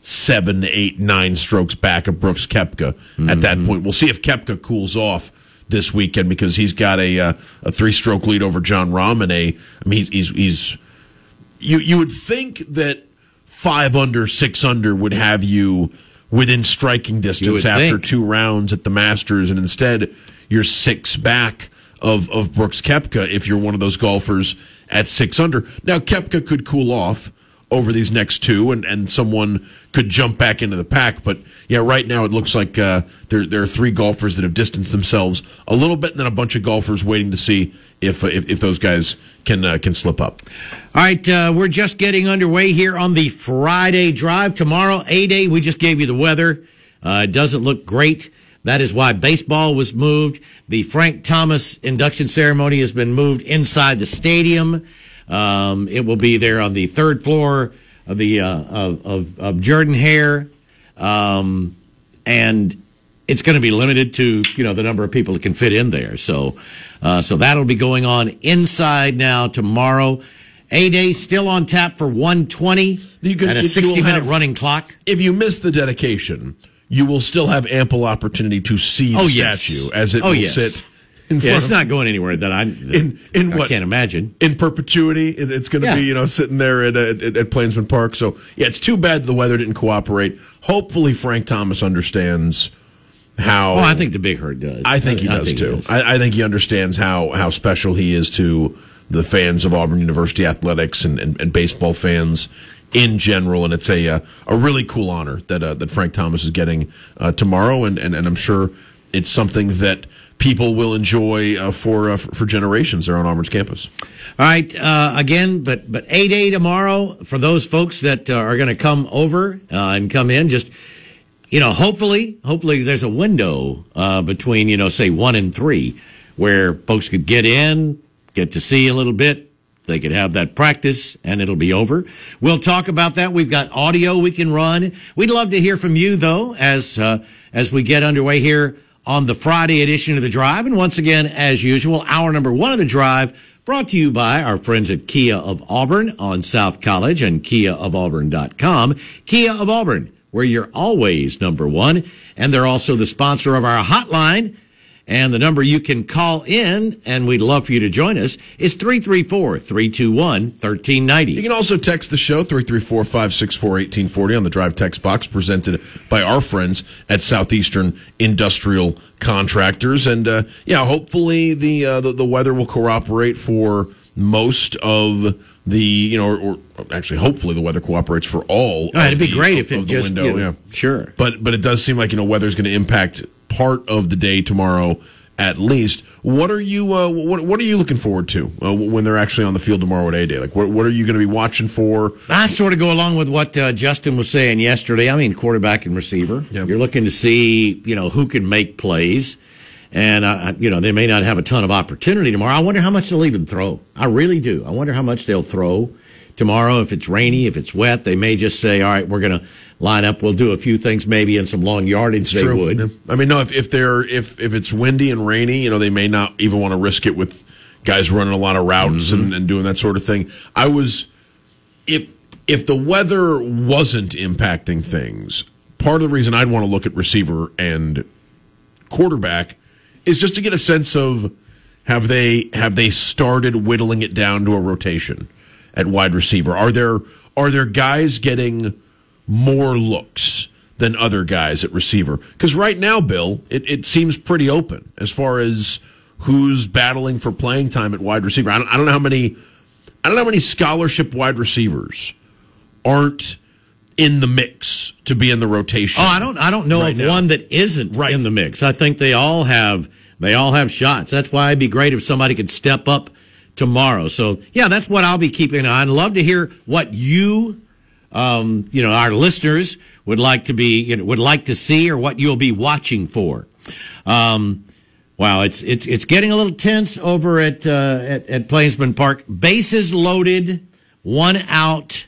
seven, 0.00 0.64
eight, 0.64 0.98
nine 0.98 1.36
strokes 1.36 1.74
back 1.74 2.06
of 2.06 2.20
Brooks 2.20 2.46
Koepka 2.46 2.96
at 3.28 3.40
that 3.40 3.64
point. 3.64 3.82
We'll 3.82 3.92
see 3.92 4.08
if 4.08 4.22
Koepka 4.22 4.62
cools 4.62 4.96
off 4.96 5.32
this 5.68 5.92
weekend 5.92 6.28
because 6.28 6.56
he's 6.56 6.72
got 6.72 7.00
a 7.00 7.18
uh, 7.18 7.32
a 7.62 7.72
three 7.72 7.92
stroke 7.92 8.26
lead 8.26 8.42
over 8.42 8.60
Jon 8.60 8.90
Rahm 8.92 9.22
and 9.22 9.32
a 9.32 9.48
I 9.48 9.88
mean 9.88 9.98
he's 9.98 10.08
he's, 10.08 10.30
he's 10.30 10.78
you 11.58 11.78
you 11.78 11.98
would 11.98 12.12
think 12.12 12.58
that 12.68 13.04
five 13.44 13.96
under 13.96 14.26
six 14.26 14.64
under 14.64 14.94
would 14.94 15.12
have 15.12 15.42
you 15.42 15.92
within 16.32 16.64
striking 16.64 17.20
distance 17.20 17.64
after 17.64 17.90
think. 17.90 18.04
two 18.04 18.24
rounds 18.24 18.72
at 18.72 18.82
the 18.82 18.90
Masters 18.90 19.50
and 19.50 19.58
instead 19.60 20.12
you're 20.48 20.64
six 20.64 21.16
back 21.16 21.70
of 22.00 22.28
of 22.30 22.52
Brooks 22.52 22.80
Koepka 22.80 23.28
if 23.30 23.46
you're 23.46 23.58
one 23.58 23.74
of 23.74 23.80
those 23.80 23.96
golfers 23.96 24.56
at 24.88 25.08
six 25.08 25.38
under. 25.38 25.60
Now 25.84 26.00
Koepka 26.00 26.44
could 26.44 26.66
cool 26.66 26.90
off 26.90 27.30
over 27.72 27.90
these 27.90 28.12
next 28.12 28.40
two, 28.40 28.70
and, 28.70 28.84
and 28.84 29.08
someone 29.08 29.68
could 29.92 30.08
jump 30.08 30.38
back 30.38 30.62
into 30.62 30.76
the 30.76 30.84
pack. 30.84 31.24
But 31.24 31.38
yeah, 31.68 31.78
right 31.78 32.06
now 32.06 32.24
it 32.24 32.30
looks 32.30 32.54
like 32.54 32.78
uh, 32.78 33.02
there 33.28 33.46
there 33.46 33.62
are 33.62 33.66
three 33.66 33.90
golfers 33.90 34.36
that 34.36 34.42
have 34.42 34.54
distanced 34.54 34.92
themselves 34.92 35.42
a 35.66 35.74
little 35.74 35.96
bit, 35.96 36.12
and 36.12 36.20
then 36.20 36.26
a 36.26 36.30
bunch 36.30 36.54
of 36.54 36.62
golfers 36.62 37.04
waiting 37.04 37.30
to 37.30 37.36
see 37.36 37.74
if 38.00 38.22
uh, 38.22 38.28
if, 38.28 38.48
if 38.48 38.60
those 38.60 38.78
guys 38.78 39.16
can 39.44 39.64
uh, 39.64 39.78
can 39.78 39.94
slip 39.94 40.20
up. 40.20 40.40
All 40.94 41.02
right, 41.02 41.28
uh, 41.28 41.52
we're 41.56 41.68
just 41.68 41.98
getting 41.98 42.28
underway 42.28 42.72
here 42.72 42.96
on 42.96 43.14
the 43.14 43.30
Friday 43.30 44.12
drive. 44.12 44.54
Tomorrow, 44.54 45.02
A 45.08 45.26
Day, 45.26 45.48
we 45.48 45.60
just 45.60 45.78
gave 45.78 45.98
you 45.98 46.06
the 46.06 46.14
weather. 46.14 46.62
Uh, 47.02 47.22
it 47.24 47.32
doesn't 47.32 47.62
look 47.62 47.86
great. 47.86 48.30
That 48.64 48.80
is 48.80 48.92
why 48.92 49.12
baseball 49.12 49.74
was 49.74 49.92
moved. 49.94 50.44
The 50.68 50.84
Frank 50.84 51.24
Thomas 51.24 51.78
induction 51.78 52.28
ceremony 52.28 52.78
has 52.78 52.92
been 52.92 53.12
moved 53.12 53.42
inside 53.42 53.98
the 53.98 54.06
stadium. 54.06 54.84
Um, 55.28 55.88
it 55.88 56.04
will 56.04 56.16
be 56.16 56.36
there 56.36 56.60
on 56.60 56.72
the 56.72 56.86
third 56.86 57.22
floor 57.24 57.72
of 58.06 58.18
the 58.18 58.40
uh, 58.40 58.60
of, 58.64 59.06
of, 59.06 59.38
of 59.40 59.60
Jordan 59.60 59.94
Hare, 59.94 60.48
um, 60.96 61.76
and 62.26 62.74
it's 63.28 63.42
going 63.42 63.54
to 63.54 63.60
be 63.62 63.70
limited 63.70 64.14
to 64.14 64.42
you 64.56 64.64
know 64.64 64.74
the 64.74 64.82
number 64.82 65.04
of 65.04 65.10
people 65.10 65.34
that 65.34 65.42
can 65.42 65.54
fit 65.54 65.72
in 65.72 65.90
there. 65.90 66.16
So, 66.16 66.56
uh, 67.02 67.22
so 67.22 67.36
that'll 67.36 67.64
be 67.64 67.76
going 67.76 68.04
on 68.04 68.28
inside 68.42 69.16
now 69.16 69.48
tomorrow. 69.48 70.20
A 70.74 70.88
day 70.88 71.12
still 71.12 71.48
on 71.48 71.66
tap 71.66 71.98
for 71.98 72.06
120 72.08 72.98
You 73.20 73.36
can- 73.36 73.50
and 73.50 73.58
a 73.58 73.62
60 73.62 74.00
minute 74.00 74.14
have- 74.14 74.28
running 74.28 74.54
clock. 74.54 74.96
If 75.04 75.20
you 75.20 75.34
miss 75.34 75.58
the 75.58 75.70
dedication, 75.70 76.56
you 76.88 77.04
will 77.04 77.20
still 77.20 77.48
have 77.48 77.66
ample 77.66 78.04
opportunity 78.04 78.58
to 78.62 78.78
see 78.78 79.12
the 79.12 79.18
Oh, 79.20 79.26
yes. 79.26 79.60
statue 79.62 79.90
as 79.92 80.14
it 80.14 80.22
Oh, 80.24 80.28
will 80.28 80.34
yes. 80.34 80.54
sit 80.54 80.82
in 81.32 81.40
Yeah, 81.40 81.56
it's 81.56 81.68
not 81.70 81.88
going 81.88 82.06
anywhere 82.08 82.36
that 82.36 82.52
I 82.52 82.62
In- 82.62 83.18
in 83.34 83.52
I 83.52 83.56
what? 83.56 83.68
can't 83.68 83.82
imagine. 83.82 84.34
in 84.40 84.54
perpetuity. 84.56 85.30
It, 85.30 85.50
it's 85.50 85.68
going 85.68 85.82
to 85.82 85.88
Yeah. 85.88 85.96
be, 85.96 86.02
you 86.04 86.14
know, 86.14 86.26
sitting 86.26 86.58
there 86.58 86.84
at, 86.84 86.96
at, 86.96 87.36
at 87.36 87.50
Plainsman 87.50 87.86
Park. 87.86 88.14
So, 88.16 88.36
yeah, 88.56 88.66
it's 88.66 88.78
too 88.78 88.96
bad 88.96 89.24
the 89.24 89.34
weather 89.34 89.56
didn't 89.56 89.74
cooperate. 89.74 90.38
Hopefully, 90.62 91.12
Frank 91.14 91.46
Thomas 91.46 91.82
understands 91.82 92.70
how. 93.38 93.74
Oh, 93.74 93.78
I 93.78 93.94
think 93.94 94.12
the 94.12 94.18
Big 94.18 94.38
Hurt 94.38 94.60
does. 94.60 94.82
I 94.84 94.98
think 95.00 95.20
he 95.20 95.28
does 95.28 95.48
think 95.48 95.58
too. 95.58 95.76
does. 95.76 95.90
I, 95.90 96.14
I 96.14 96.18
think 96.18 96.34
he 96.34 96.42
understands 96.42 96.96
how, 96.96 97.30
how 97.32 97.50
special 97.50 97.94
he 97.94 98.14
is 98.14 98.30
to 98.32 98.76
the 99.10 99.22
fans 99.22 99.64
of 99.64 99.74
Auburn 99.74 99.98
University 100.00 100.46
athletics 100.46 101.04
and, 101.04 101.18
and, 101.18 101.40
and 101.40 101.52
baseball 101.52 101.92
fans 101.94 102.48
in 102.92 103.18
general. 103.18 103.64
And 103.64 103.72
it's 103.74 103.88
a 103.90 104.06
uh, 104.08 104.20
a 104.46 104.56
really 104.56 104.84
cool 104.84 105.10
honor 105.10 105.40
that 105.48 105.62
uh, 105.62 105.74
that 105.74 105.90
Frank 105.90 106.12
Thomas 106.12 106.44
is 106.44 106.50
getting 106.50 106.92
uh, 107.18 107.32
tomorrow. 107.32 107.84
And, 107.84 107.98
and 107.98 108.14
and 108.14 108.26
I'm 108.26 108.34
sure 108.34 108.70
it's 109.12 109.28
something 109.28 109.68
that 109.78 110.06
people 110.38 110.74
will 110.74 110.94
enjoy 110.94 111.56
uh, 111.56 111.70
for 111.70 112.10
uh, 112.10 112.16
for 112.16 112.46
generations 112.46 113.06
there 113.06 113.16
on 113.16 113.26
Auburn's 113.26 113.48
campus. 113.48 113.88
All 114.38 114.46
right, 114.46 114.74
uh, 114.78 115.14
again, 115.16 115.62
but 115.62 115.90
but 115.90 116.04
a 116.08 116.50
tomorrow 116.50 117.14
for 117.24 117.38
those 117.38 117.66
folks 117.66 118.00
that 118.00 118.28
uh, 118.28 118.34
are 118.34 118.56
going 118.56 118.68
to 118.68 118.74
come 118.74 119.08
over 119.12 119.60
uh, 119.72 119.90
and 119.90 120.10
come 120.10 120.30
in. 120.30 120.48
Just 120.48 120.72
you 121.48 121.60
know, 121.60 121.70
hopefully, 121.70 122.38
hopefully 122.44 122.82
there's 122.82 123.02
a 123.02 123.08
window 123.08 123.84
uh, 123.94 124.22
between 124.22 124.68
you 124.68 124.76
know, 124.76 124.88
say 124.88 125.10
one 125.10 125.34
and 125.34 125.54
three, 125.54 126.00
where 126.36 126.74
folks 126.74 127.08
could 127.08 127.26
get 127.26 127.44
in, 127.44 128.02
get 128.34 128.52
to 128.52 128.60
see 128.60 128.88
a 128.88 128.94
little 128.94 129.12
bit. 129.12 129.50
They 129.84 129.98
could 129.98 130.12
have 130.12 130.34
that 130.34 130.54
practice, 130.54 131.16
and 131.24 131.42
it'll 131.42 131.56
be 131.56 131.72
over. 131.72 132.04
We'll 132.40 132.60
talk 132.60 132.86
about 132.86 133.16
that. 133.16 133.32
We've 133.32 133.50
got 133.50 133.72
audio 133.72 134.16
we 134.18 134.30
can 134.30 134.52
run. 134.52 134.92
We'd 135.16 135.30
love 135.30 135.50
to 135.50 135.60
hear 135.60 135.76
from 135.76 135.96
you, 135.96 136.16
though, 136.16 136.54
as 136.54 136.98
as 137.52 137.72
we 137.72 137.82
get 137.82 138.02
underway 138.02 138.40
here 138.40 138.76
on 139.06 139.26
the 139.26 139.34
Friday 139.34 139.82
edition 139.82 140.16
of 140.16 140.22
the 140.22 140.28
Drive. 140.28 140.66
And 140.66 140.76
once 140.76 140.98
again, 140.98 141.26
as 141.26 141.62
usual, 141.62 142.04
hour 142.06 142.32
number 142.32 142.52
one 142.52 142.72
of 142.72 142.78
the 142.78 142.84
Drive 142.84 143.38
brought 143.64 143.88
to 143.88 143.96
you 143.96 144.10
by 144.10 144.42
our 144.42 144.56
friends 144.56 144.90
at 144.90 145.06
Kia 145.06 145.36
of 145.36 145.62
Auburn 145.70 146.12
on 146.18 146.42
South 146.42 146.80
College 146.80 147.22
and 147.22 147.42
KiaofAuburn.com. 147.42 148.94
Kia 149.26 149.52
of 149.52 149.68
Auburn, 149.68 150.12
where 150.30 150.44
you're 150.44 150.70
always 150.74 151.40
number 151.40 151.68
one. 151.68 152.04
And 152.36 152.52
they're 152.52 152.66
also 152.66 152.96
the 152.96 153.06
sponsor 153.06 153.54
of 153.54 153.64
our 153.64 153.82
hotline. 153.84 154.56
And 155.08 155.34
the 155.34 155.38
number 155.38 155.62
you 155.62 155.80
can 155.80 156.04
call 156.04 156.42
in, 156.46 156.94
and 157.06 157.26
we'd 157.26 157.40
love 157.40 157.66
for 157.66 157.72
you 157.72 157.80
to 157.80 157.88
join 157.88 158.16
us, 158.16 158.38
is 158.58 158.74
334 158.74 159.58
321 159.58 160.42
1390. 160.50 161.32
You 161.32 161.42
can 161.42 161.50
also 161.52 161.76
text 161.76 162.10
the 162.10 162.16
show 162.16 162.44
334-564-1840 162.44 164.36
on 164.36 164.42
the 164.44 164.50
drive 164.50 164.74
text 164.74 165.02
box 165.02 165.26
presented 165.26 165.80
by 166.08 166.22
our 166.22 166.40
friends 166.40 166.84
at 167.08 167.20
Southeastern 167.22 167.98
Industrial 168.18 168.96
Contractors. 169.20 170.06
And 170.06 170.28
uh, 170.28 170.42
yeah, 170.66 170.84
hopefully 170.84 171.54
the, 171.54 171.84
uh, 171.86 172.00
the 172.00 172.12
the 172.12 172.24
weather 172.24 172.54
will 172.54 172.66
cooperate 172.66 173.36
for 173.36 173.88
most 174.14 174.76
of 174.76 175.40
the 175.66 175.78
you 175.80 176.18
know, 176.18 176.36
or, 176.36 176.58
or 176.78 176.86
actually, 176.90 177.18
hopefully 177.20 177.54
the 177.54 177.60
weather 177.60 177.80
cooperates 177.80 178.26
for 178.26 178.44
all. 178.44 178.90
Oh, 178.94 179.00
it'd 179.00 179.14
of 179.14 179.18
be 179.18 179.26
the- 179.26 179.32
great 179.32 179.58
of- 179.58 179.72
if 179.72 179.72
it 179.72 179.86
just, 179.86 180.10
window, 180.14 180.24
you 180.24 180.32
know, 180.32 180.38
yeah. 180.38 180.52
sure. 180.72 181.14
But 181.16 181.42
but 181.42 181.54
it 181.54 181.62
does 181.62 181.84
seem 181.84 181.96
like 181.96 182.12
you 182.12 182.16
know 182.16 182.24
weather's 182.24 182.54
going 182.54 182.64
to 182.64 182.72
impact 182.72 183.24
part 183.56 183.88
of 183.88 184.08
the 184.08 184.16
day 184.16 184.42
tomorrow 184.42 185.00
at 185.38 185.58
least. 185.58 186.04
What 186.22 186.50
are 186.50 186.60
you 186.60 186.92
uh, 186.92 187.08
what 187.08 187.40
what 187.40 187.58
are 187.58 187.64
you 187.64 187.76
looking 187.76 187.96
forward 187.96 188.28
to 188.28 188.50
uh, 188.62 188.72
when 188.72 189.04
they're 189.04 189.16
actually 189.16 189.44
on 189.44 189.54
the 189.54 189.60
field 189.60 189.80
tomorrow 189.80 190.08
at 190.08 190.14
A 190.14 190.26
Day? 190.26 190.38
Like 190.38 190.54
what 190.54 190.68
what 190.68 190.86
are 190.86 190.90
you 190.90 191.04
going 191.06 191.18
to 191.18 191.26
be 191.26 191.26
watching 191.26 191.68
for? 191.68 192.12
I 192.28 192.46
sort 192.46 192.72
of 192.72 192.78
go 192.78 192.92
along 192.92 193.16
with 193.16 193.28
what 193.28 193.56
uh, 193.56 193.72
Justin 193.72 194.16
was 194.16 194.30
saying 194.30 194.60
yesterday. 194.60 195.10
I 195.10 195.16
mean, 195.16 195.34
quarterback 195.34 195.86
and 195.86 195.96
receiver. 195.96 196.44
Yep. 196.50 196.68
You're 196.68 196.78
looking 196.78 197.04
to 197.04 197.10
see, 197.10 197.82
you 197.84 197.96
know, 197.96 198.08
who 198.08 198.26
can 198.26 198.48
make 198.48 198.78
plays. 198.78 199.38
And, 199.94 200.24
uh, 200.24 200.54
you 200.58 200.70
know, 200.70 200.80
they 200.80 200.90
may 200.90 201.06
not 201.06 201.22
have 201.22 201.36
a 201.36 201.42
ton 201.42 201.64
of 201.64 201.70
opportunity 201.70 202.32
tomorrow. 202.32 202.54
I 202.54 202.60
wonder 202.60 202.80
how 202.80 202.88
much 202.88 203.10
they'll 203.10 203.26
even 203.26 203.44
throw. 203.44 203.78
I 203.94 204.06
really 204.06 204.40
do. 204.40 204.64
I 204.64 204.70
wonder 204.70 204.94
how 204.94 205.02
much 205.02 205.26
they'll 205.26 205.42
throw 205.42 205.94
tomorrow. 206.36 206.80
If 206.80 206.92
it's 206.92 207.08
rainy, 207.08 207.46
if 207.46 207.56
it's 207.56 207.74
wet, 207.74 208.04
they 208.04 208.16
may 208.16 208.36
just 208.36 208.60
say, 208.60 208.82
all 208.82 208.90
right, 208.90 209.08
we're 209.08 209.20
going 209.20 209.40
to 209.40 209.46
line 209.78 210.04
up. 210.04 210.22
We'll 210.22 210.32
do 210.32 210.52
a 210.52 210.56
few 210.56 210.78
things 210.78 211.06
maybe 211.06 211.36
in 211.36 211.46
some 211.46 211.62
long 211.62 211.86
yardage. 211.86 212.22
It's 212.22 212.32
they 212.32 212.42
true. 212.42 212.56
would. 212.58 213.00
I 213.08 213.16
mean, 213.16 213.28
no, 213.28 213.40
if, 213.40 213.52
if 213.52 213.70
they're, 213.70 214.04
if, 214.04 214.40
if 214.40 214.54
it's 214.54 214.72
windy 214.72 215.10
and 215.10 215.26
rainy, 215.26 215.62
you 215.62 215.70
know, 215.70 215.78
they 215.78 215.90
may 215.90 216.08
not 216.08 216.34
even 216.38 216.60
want 216.60 216.72
to 216.72 216.78
risk 216.78 217.06
it 217.06 217.16
with 217.16 217.44
guys 217.84 218.10
running 218.10 218.32
a 218.32 218.38
lot 218.38 218.56
of 218.56 218.66
routes 218.66 219.10
mm-hmm. 219.10 219.22
and, 219.22 219.34
and 219.34 219.48
doing 219.48 219.64
that 219.64 219.76
sort 219.78 219.96
of 219.96 220.04
thing. 220.04 220.30
I 220.54 220.68
was, 220.68 221.08
if, 221.86 222.08
if 222.46 222.66
the 222.66 222.76
weather 222.76 223.38
wasn't 223.38 224.12
impacting 224.12 224.84
things, 224.84 225.44
part 225.78 225.96
of 225.96 226.08
the 226.08 226.14
reason 226.14 226.34
I'd 226.34 226.48
want 226.48 226.64
to 226.64 226.70
look 226.70 226.86
at 226.86 226.94
receiver 226.94 227.52
and 227.58 228.04
quarterback 228.88 229.56
is 230.06 230.18
just 230.18 230.34
to 230.34 230.40
get 230.40 230.52
a 230.52 230.58
sense 230.58 230.94
of 230.94 231.32
have 231.84 232.08
they 232.08 232.50
have 232.52 232.76
they 232.76 232.90
started 232.90 233.66
whittling 233.66 234.02
it 234.02 234.14
down 234.14 234.44
to 234.44 234.54
a 234.54 234.60
rotation 234.60 235.28
at 235.74 235.86
wide 235.86 236.14
receiver? 236.14 236.56
Are 236.56 236.70
there 236.72 236.98
are 237.36 237.50
there 237.50 237.64
guys 237.66 238.18
getting 238.18 238.80
more 239.26 239.76
looks 239.76 240.48
than 240.78 240.96
other 240.96 241.24
guys 241.24 241.64
at 241.64 241.72
receiver? 241.72 242.16
Because 242.16 242.54
right 242.54 242.78
now, 242.78 243.00
Bill, 243.00 243.40
it, 243.50 243.68
it 243.68 243.84
seems 243.84 244.16
pretty 244.18 244.50
open 244.50 244.92
as 244.98 245.10
far 245.10 245.38
as 245.38 245.80
who's 246.18 246.66
battling 246.66 247.18
for 247.18 247.32
playing 247.32 247.68
time 247.68 247.94
at 247.94 248.00
wide 248.00 248.24
receiver. 248.24 248.50
I 248.50 248.58
don't, 248.58 248.68
I 248.68 248.76
don't 248.76 248.86
know 248.86 248.92
how 248.92 248.98
many 248.98 249.36
I 250.04 250.08
don't 250.08 250.16
know 250.16 250.22
how 250.22 250.26
many 250.26 250.40
scholarship 250.40 251.14
wide 251.14 251.38
receivers 251.38 252.14
aren't 252.84 253.36
in 253.96 254.20
the 254.20 254.26
mix 254.26 254.92
to 255.04 255.14
be 255.14 255.30
in 255.30 255.40
the 255.40 255.46
rotation. 255.46 256.02
Oh, 256.02 256.06
I 256.06 256.18
don't 256.18 256.38
I 256.38 256.50
don't 256.50 256.66
know 256.66 256.80
right 256.80 256.92
of 256.92 256.98
now. 256.98 257.08
one 257.08 257.28
that 257.28 257.50
isn't 257.52 257.96
right. 257.96 258.12
in 258.12 258.22
the 258.22 258.30
mix. 258.30 258.62
I 258.62 258.72
think 258.72 258.98
they 258.98 259.12
all 259.12 259.44
have 259.44 259.92
they 260.18 260.34
all 260.34 260.52
have 260.52 260.70
shots. 260.70 261.10
That's 261.10 261.32
why 261.32 261.48
it'd 261.48 261.58
be 261.58 261.68
great 261.68 261.92
if 261.92 262.02
somebody 262.02 262.34
could 262.34 262.50
step 262.50 262.88
up 262.88 263.10
tomorrow. 263.56 264.08
So 264.08 264.40
yeah, 264.52 264.68
that's 264.68 264.88
what 264.88 265.04
I'll 265.04 265.18
be 265.18 265.30
keeping 265.30 265.66
on. 265.66 265.88
Love 265.88 266.14
to 266.14 266.22
hear 266.22 266.50
what 266.66 266.94
you 266.94 267.62
um, 268.12 268.68
you 268.72 268.82
know, 268.82 268.92
our 268.92 269.10
listeners 269.10 269.78
would 270.04 270.18
like 270.18 270.44
to 270.44 270.52
be, 270.52 270.82
you 270.82 270.96
know, 270.96 271.04
would 271.04 271.18
like 271.18 271.46
to 271.46 271.54
see 271.54 271.90
or 271.90 271.96
what 271.96 272.18
you'll 272.18 272.36
be 272.36 272.52
watching 272.52 273.06
for. 273.06 273.46
Um, 274.04 274.64
wow, 275.16 275.42
it's, 275.42 275.62
it's, 275.62 275.86
it's 275.86 276.04
getting 276.04 276.30
a 276.30 276.36
little 276.36 276.54
tense 276.54 276.98
over 276.98 277.40
at, 277.40 277.66
uh, 277.66 278.00
at, 278.02 278.28
at 278.28 278.48
Plainsman 278.48 278.94
Park. 278.94 279.24
Bases 279.26 279.94
loaded, 279.94 280.66
one 281.02 281.36
out 281.48 282.06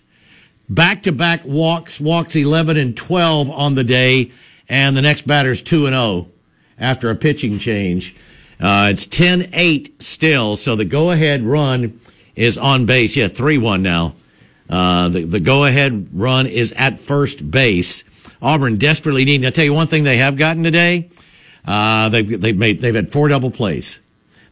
back 0.69 1.03
to 1.05 1.13
back 1.13 1.43
walks, 1.45 2.01
walks 2.01 2.37
11 2.37 2.77
and 2.77 2.97
12 2.97 3.51
on 3.51 3.75
the 3.75 3.85
day, 3.85 4.31
and 4.69 4.97
the 4.97 5.03
next 5.03 5.27
batter's 5.27 5.63
2 5.63 5.87
and 5.87 5.95
0 5.95 6.29
after 6.79 7.11
a 7.11 7.15
pitching 7.15 7.59
change. 7.59 8.15
Uh, 8.61 8.89
it's 8.91 9.07
10 9.07 9.51
8 9.53 10.03
still, 10.03 10.57
so 10.57 10.77
the 10.77 10.85
go 10.85 11.11
ahead 11.11 11.43
run 11.43 11.99
is 12.35 12.57
on 12.59 12.87
base. 12.87 13.17
Yeah, 13.17 13.29
3 13.29 13.59
1 13.59 13.83
now. 13.83 14.15
Uh, 14.69 15.09
the 15.09 15.25
the 15.25 15.41
go 15.41 15.65
ahead 15.65 16.09
run 16.13 16.47
is 16.47 16.73
at 16.73 16.99
first 16.99 17.51
base. 17.51 18.05
Auburn 18.41 18.77
desperately 18.77 19.25
needing. 19.25 19.47
I 19.47 19.51
tell 19.51 19.65
you 19.65 19.75
one 19.75 19.87
thing 19.87 20.05
they 20.05 20.17
have 20.17 20.37
gotten 20.37 20.63
today. 20.63 21.11
Uh, 21.67 22.09
they've 22.09 22.41
they've 22.41 22.57
made 22.57 22.81
they've 22.81 22.95
had 22.95 23.13
four 23.13 23.29
double 23.29 23.51
plays. 23.51 24.01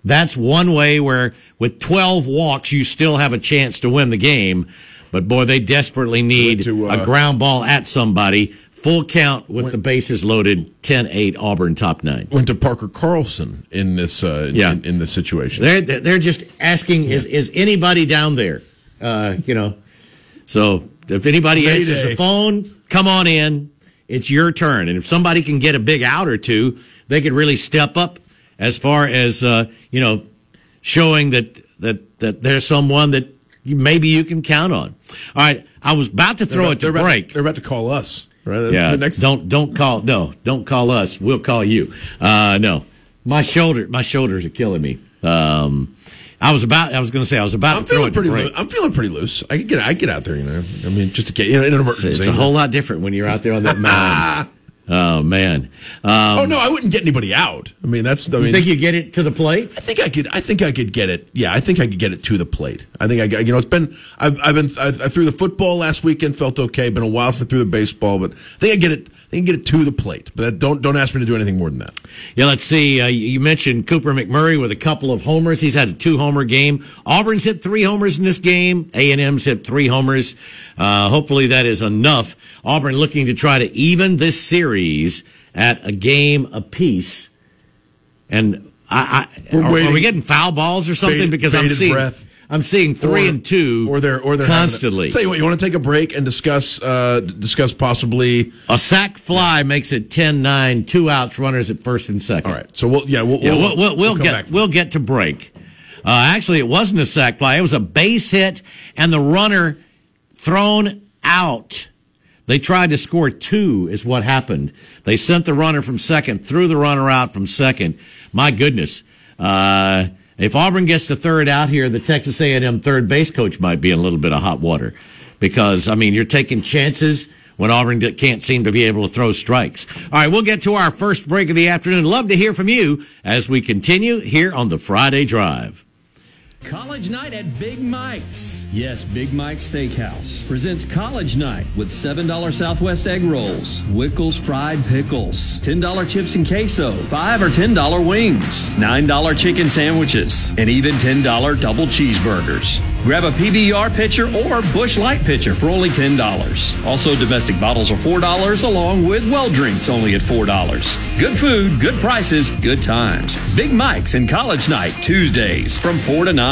That's 0.05 0.37
one 0.37 0.75
way 0.75 1.01
where 1.01 1.33
with 1.59 1.79
12 1.79 2.27
walks 2.27 2.73
you 2.73 2.85
still 2.85 3.19
have 3.19 3.33
a 3.33 3.39
chance 3.39 3.81
to 3.81 3.91
win 3.91 4.11
the 4.11 4.17
game. 4.17 4.69
But 5.13 5.29
boy, 5.29 5.45
they 5.45 5.61
desperately 5.61 6.23
need 6.23 6.65
to, 6.65 6.89
uh, 6.89 7.01
a 7.01 7.05
ground 7.05 7.39
ball 7.39 7.63
at 7.63 7.87
somebody. 7.87 8.57
Full 8.83 9.05
count 9.05 9.49
with 9.49 9.67
went, 9.67 9.73
the 9.73 9.79
bases 9.79 10.25
loaded, 10.25 10.83
10-8 10.83 11.37
Auburn 11.39 11.77
top 11.77 12.03
nine. 12.03 12.27
Went 12.33 12.49
to 12.49 12.55
Parker 12.57 12.89
Carlson 12.89 13.65
in 13.71 13.95
this 13.95 14.25
uh, 14.25 14.51
yeah. 14.53 14.73
in, 14.73 14.85
in 14.85 14.99
this 14.99 15.13
situation. 15.13 15.63
They're 15.63 15.81
they're 15.81 16.19
just 16.19 16.43
asking 16.61 17.05
yeah. 17.05 17.11
is 17.11 17.25
is 17.27 17.51
anybody 17.55 18.07
down 18.07 18.35
there? 18.35 18.63
Uh, 19.01 19.37
you 19.45 19.55
know. 19.55 19.77
So 20.47 20.89
if 21.09 21.27
anybody 21.27 21.67
Mayday. 21.67 21.77
answers 21.77 22.03
the 22.03 22.17
phone, 22.17 22.75
come 22.89 23.07
on 23.07 23.29
in. 23.29 23.71
It's 24.09 24.29
your 24.29 24.51
turn. 24.51 24.89
And 24.89 24.99
if 24.99 25.07
somebody 25.07 25.43
can 25.43 25.61
get 25.61 25.77
a 25.77 25.79
big 25.79 26.03
out 26.03 26.27
or 26.27 26.37
two, 26.37 26.77
they 27.07 27.21
could 27.21 27.33
really 27.33 27.57
step 27.57 27.97
up 27.97 28.19
as 28.59 28.79
far 28.79 29.07
as 29.07 29.45
uh, 29.45 29.71
you 29.93 30.01
know, 30.01 30.25
showing 30.81 31.31
that 31.31 31.61
that 31.79 32.19
that 32.19 32.43
there's 32.43 32.67
someone 32.67 33.13
that 33.13 33.29
maybe 33.65 34.09
you 34.09 34.25
can 34.25 34.43
count 34.43 34.73
on. 34.73 34.97
All 35.37 35.43
right, 35.43 35.65
I 35.83 35.93
was 35.93 36.09
about 36.09 36.39
to 36.39 36.47
throw 36.47 36.65
about, 36.65 36.73
it 36.73 36.81
to 36.81 36.93
break. 36.93 37.25
About, 37.27 37.35
they're 37.35 37.43
about 37.43 37.55
to 37.55 37.61
call 37.61 37.89
us. 37.89 38.27
Right? 38.45 38.73
Yeah. 38.73 38.97
next... 38.97 39.19
Don't 39.19 39.49
don't 39.49 39.75
call 39.77 40.03
no. 40.03 40.33
Don't 40.45 40.65
call 40.65 40.91
us. 40.91 41.21
We'll 41.21 41.39
call 41.39 41.65
you. 41.65 41.93
Uh, 42.21 42.59
no, 42.61 42.85
my 43.25 43.43
shoulder 43.43 43.87
my 43.89 44.03
shoulders 44.03 44.45
are 44.45 44.51
killing 44.51 44.83
me. 44.83 45.01
Um, 45.23 45.95
I 46.41 46.53
was 46.53 46.65
about. 46.65 46.93
I 46.93 46.99
was 46.99 47.13
going 47.13 47.23
to 47.23 47.27
say 47.27 47.39
I 47.39 47.45
was 47.45 47.55
about 47.55 47.77
I'm 47.77 47.85
to 47.85 47.89
throw 47.89 48.05
it. 48.05 48.13
Pretty 48.13 48.31
loo- 48.31 48.51
I'm 48.57 48.69
feeling 48.69 48.93
pretty 48.93 49.11
loose. 49.11 49.45
I 49.49 49.59
can 49.59 49.69
get. 49.69 49.79
I 49.79 49.93
get 49.93 50.09
out 50.09 50.25
there. 50.25 50.37
You 50.37 50.43
know. 50.43 50.63
I 50.85 50.89
mean, 50.89 51.11
just 51.11 51.29
to 51.29 51.33
get 51.33 51.47
you 51.47 51.55
know, 51.55 51.65
in 51.65 51.73
an 51.73 51.81
emergency. 51.81 52.09
It's, 52.09 52.19
it's 52.19 52.29
a 52.29 52.33
whole 52.33 52.53
lot 52.53 52.73
different 52.73 53.03
when 53.03 53.13
you're 53.13 53.29
out 53.29 53.43
there 53.43 53.53
on 53.53 53.63
that 53.63 53.79
mound. 53.79 54.49
Oh 54.89 55.23
man! 55.23 55.71
Um, 56.03 56.39
oh 56.41 56.45
no, 56.45 56.59
I 56.59 56.69
wouldn't 56.69 56.91
get 56.91 57.03
anybody 57.03 57.33
out. 57.33 57.73
I 57.85 57.87
mean, 57.87 58.03
that's. 58.03 58.29
I 58.29 58.39
you 58.39 58.45
mean, 58.45 58.53
think 58.53 58.67
you 58.67 58.77
get 58.77 58.97
it 58.97 59.13
to 59.13 59.23
the 59.23 59.31
plate? 59.31 59.73
I 59.77 59.81
think 59.81 60.01
I 60.01 60.09
could. 60.09 60.27
I 60.29 60.41
think 60.41 60.61
I 60.61 60.73
could 60.73 60.93
get 60.93 61.09
it. 61.09 61.29
Yeah, 61.33 61.53
I 61.53 61.61
think 61.61 61.79
I 61.79 61.87
could 61.87 62.01
get 62.01 62.13
it 62.13 62.25
to 62.25 62.37
the 62.37 62.45
plate. 62.45 62.87
I 63.01 63.07
think 63.07 63.21
I. 63.21 63.39
You 63.39 63.53
know, 63.53 63.59
it's 63.59 63.67
been. 63.67 63.97
I've, 64.19 64.39
I've 64.41 64.57
been. 64.57 64.71
I, 64.79 64.89
I 64.89 65.09
threw 65.09 65.25
the 65.25 65.33
football 65.33 65.79
last 65.79 66.03
weekend. 66.03 66.37
Felt 66.37 66.59
okay. 66.59 66.91
Been 66.91 67.05
a 67.05 67.07
while 67.07 67.31
since 67.33 67.47
I 67.47 67.51
threw 67.51 67.61
the 67.61 67.65
baseball, 67.65 68.19
but 68.19 68.33
I 68.33 68.59
think 68.59 68.73
I 68.73 68.77
get 68.77 68.91
it. 68.91 69.09
They 69.33 69.39
can 69.39 69.47
get 69.47 69.55
it 69.55 69.65
to 69.69 69.83
the 69.83 69.93
plate, 69.93 70.31
but 70.37 70.59
don't 70.59 70.83
don't 70.83 70.99
ask 70.99 71.15
me 71.15 71.21
to 71.21 71.27
do 71.27 71.35
anything 71.35 71.57
more 71.57 71.71
than 71.71 71.79
that. 71.79 71.99
Yeah, 72.37 72.45
let's 72.45 72.65
see. 72.65 73.01
Uh, 73.01 73.07
you 73.07 73.41
mentioned 73.41 73.87
Cooper 73.87 74.13
McMurray 74.13 74.61
with 74.61 74.71
a 74.71 74.77
couple 74.77 75.11
of 75.11 75.23
homers. 75.23 75.59
He's 75.59 75.73
had 75.73 75.89
a 75.89 75.95
two 75.95 76.19
homer 76.19 76.45
game. 76.45 76.85
Auburn's 77.07 77.43
hit 77.43 77.63
three 77.63 77.83
homers 77.83 78.19
in 78.19 78.27
this 78.27 78.39
game. 78.39 78.91
A 78.93 79.11
and 79.11 79.23
M's 79.23 79.47
hit 79.47 79.67
three 79.67 79.87
homers. 79.87 80.37
Uh, 80.77 81.09
hopefully 81.09 81.47
that 81.47 81.65
is 81.65 81.81
enough. 81.81 82.37
Auburn 82.63 82.95
looking 82.95 83.25
to 83.25 83.33
try 83.33 83.59
to 83.59 83.73
even 83.73 84.19
this 84.19 84.39
series 84.39 85.25
at 85.55 85.83
a 85.83 85.93
game 85.93 86.51
apiece. 86.53 87.31
And 88.29 88.71
I, 88.91 89.29
I 89.53 89.57
are, 89.57 89.65
are, 89.65 89.93
we 89.95 90.03
getting 90.03 90.21
foul 90.21 90.53
balls 90.53 90.91
or 90.91 90.95
something? 90.95 91.31
because 91.31 91.55
I'm 91.55 91.71
seeing. 91.71 91.95
Breath 91.95 92.29
I'm 92.53 92.61
seeing 92.61 92.95
three 92.95 93.29
or, 93.29 93.31
and 93.31 93.43
two, 93.43 93.87
or 93.89 93.99
they're 93.99 94.21
or 94.21 94.37
they're 94.37 94.47
constantly. 94.47 95.09
A, 95.09 95.11
tell 95.11 95.23
you 95.23 95.31
what, 95.31 95.39
you 95.39 95.45
want 95.45 95.59
to 95.59 95.65
take 95.65 95.73
a 95.73 95.79
break 95.79 96.15
and 96.15 96.23
discuss 96.23 96.83
uh, 96.83 97.21
discuss 97.21 97.73
possibly 97.73 98.53
a 98.69 98.77
sac 98.77 99.17
fly 99.17 99.63
makes 99.63 99.91
it 99.91 100.11
10-9, 100.11 100.87
two 100.87 101.09
outs, 101.09 101.39
runners 101.39 101.71
at 101.71 101.83
first 101.83 102.11
and 102.11 102.21
second. 102.21 102.51
All 102.51 102.57
right, 102.59 102.77
so 102.77 102.87
we'll 102.87 103.09
yeah 103.09 103.23
we'll, 103.23 103.41
yeah, 103.41 103.57
we'll, 103.57 103.75
we'll, 103.79 103.97
we'll 103.97 104.17
get 104.17 104.51
we'll 104.51 104.69
get 104.69 104.91
to 104.91 105.01
break. 105.01 105.55
Uh, 106.05 106.35
actually, 106.35 106.59
it 106.59 106.69
wasn't 106.69 107.01
a 107.01 107.07
sac 107.07 107.39
fly; 107.39 107.57
it 107.57 107.63
was 107.63 107.73
a 107.73 107.81
base 107.81 108.31
hit, 108.31 108.61
and 108.99 109.11
the 109.11 109.21
runner 109.21 109.79
thrown 110.35 111.09
out. 111.25 111.89
They 112.45 112.59
tried 112.59 112.91
to 112.91 112.99
score 112.99 113.31
two, 113.31 113.89
is 113.91 114.05
what 114.05 114.25
happened. 114.25 114.75
They 115.05 115.17
sent 115.17 115.47
the 115.47 115.55
runner 115.55 115.81
from 115.81 115.97
second, 115.97 116.45
threw 116.45 116.69
the 116.69 116.77
runner 116.77 117.09
out 117.09 117.33
from 117.33 117.47
second. 117.47 117.99
My 118.31 118.51
goodness. 118.51 119.05
Uh, 119.39 120.09
if 120.43 120.57
Auburn 120.57 120.85
gets 120.85 121.09
the 121.09 121.17
third 121.17 121.49
out 121.49 121.69
here, 121.69 121.89
the 121.89 122.01
Texas 122.01 122.41
A&M 122.41 122.81
third 122.81 123.09
base 123.09 123.31
coach 123.31 123.61
might 123.61 123.81
be 123.81 123.91
in 123.91 123.99
a 123.99 124.03
little 124.03 124.19
bit 124.19 124.33
of 124.33 124.43
hot 124.43 124.61
water 124.61 124.95
because 125.41 125.89
I 125.89 125.95
mean 125.95 126.15
you're 126.15 126.25
taking 126.25 126.63
chances 126.63 127.29
when 127.57 127.71
Auburn 127.71 128.01
can't 128.01 128.43
seem 128.43 128.65
to 128.65 128.73
be 128.73 128.85
able 128.85 129.07
to 129.07 129.13
throw 129.13 129.33
strikes. 129.33 129.87
All 130.07 130.13
right, 130.13 130.29
we'll 130.29 130.43
get 130.43 130.63
to 130.63 130.75
our 130.75 130.91
first 130.91 131.29
break 131.29 131.51
of 131.51 131.57
the 131.57 131.69
afternoon. 131.69 132.05
Love 132.05 132.29
to 132.29 132.37
hear 132.37 132.55
from 132.55 132.69
you 132.69 133.05
as 133.25 133.49
we 133.49 133.61
continue 133.61 134.21
here 134.21 134.53
on 134.53 134.69
the 134.69 134.79
Friday 134.79 135.25
Drive. 135.25 135.85
College 136.65 137.11
Night 137.11 137.35
at 137.35 137.59
Big 137.59 137.83
Mike's. 137.83 138.65
Yes, 138.73 139.05
Big 139.05 139.33
Mike's 139.33 139.65
Steakhouse 139.65 140.47
presents 140.47 140.85
College 140.85 141.37
Night 141.37 141.67
with 141.77 141.89
$7 141.89 142.53
Southwest 142.53 143.07
egg 143.07 143.23
rolls, 143.25 143.83
Wickles 143.85 144.41
fried 144.41 144.83
pickles, 144.87 145.59
$10 145.61 146.09
chips 146.09 146.35
and 146.35 146.47
queso, 146.47 146.93
5 147.05 147.43
or 147.43 147.49
$10 147.49 148.07
wings, 148.07 148.71
$9 148.71 149.39
chicken 149.39 149.69
sandwiches, 149.69 150.51
and 150.57 150.69
even 150.69 150.95
$10 150.97 151.61
double 151.61 151.87
cheeseburgers. 151.87 152.81
Grab 153.03 153.25
a 153.25 153.33
PBR 153.33 153.95
pitcher 153.95 154.27
or 154.27 154.63
Busch 154.73 154.97
Light 154.97 155.23
pitcher 155.23 155.55
for 155.55 155.69
only 155.69 155.91
$10. 155.91 156.87
Also, 156.87 157.17
domestic 157.17 157.59
bottles 157.59 157.91
are 157.91 157.97
$4 157.97 158.65
along 158.65 159.07
with 159.07 159.29
well 159.31 159.51
drinks 159.51 159.89
only 159.89 160.15
at 160.15 160.21
$4. 160.21 161.19
Good 161.19 161.39
food, 161.39 161.81
good 161.81 162.01
prices, 162.01 162.51
good 162.51 162.83
times. 162.83 163.37
Big 163.57 163.73
Mike's 163.73 164.15
and 164.15 164.29
College 164.29 164.69
Night 164.69 164.93
Tuesdays 165.03 165.79
from 165.79 165.99
4 165.99 166.27
to 166.27 166.33
9 166.33 166.52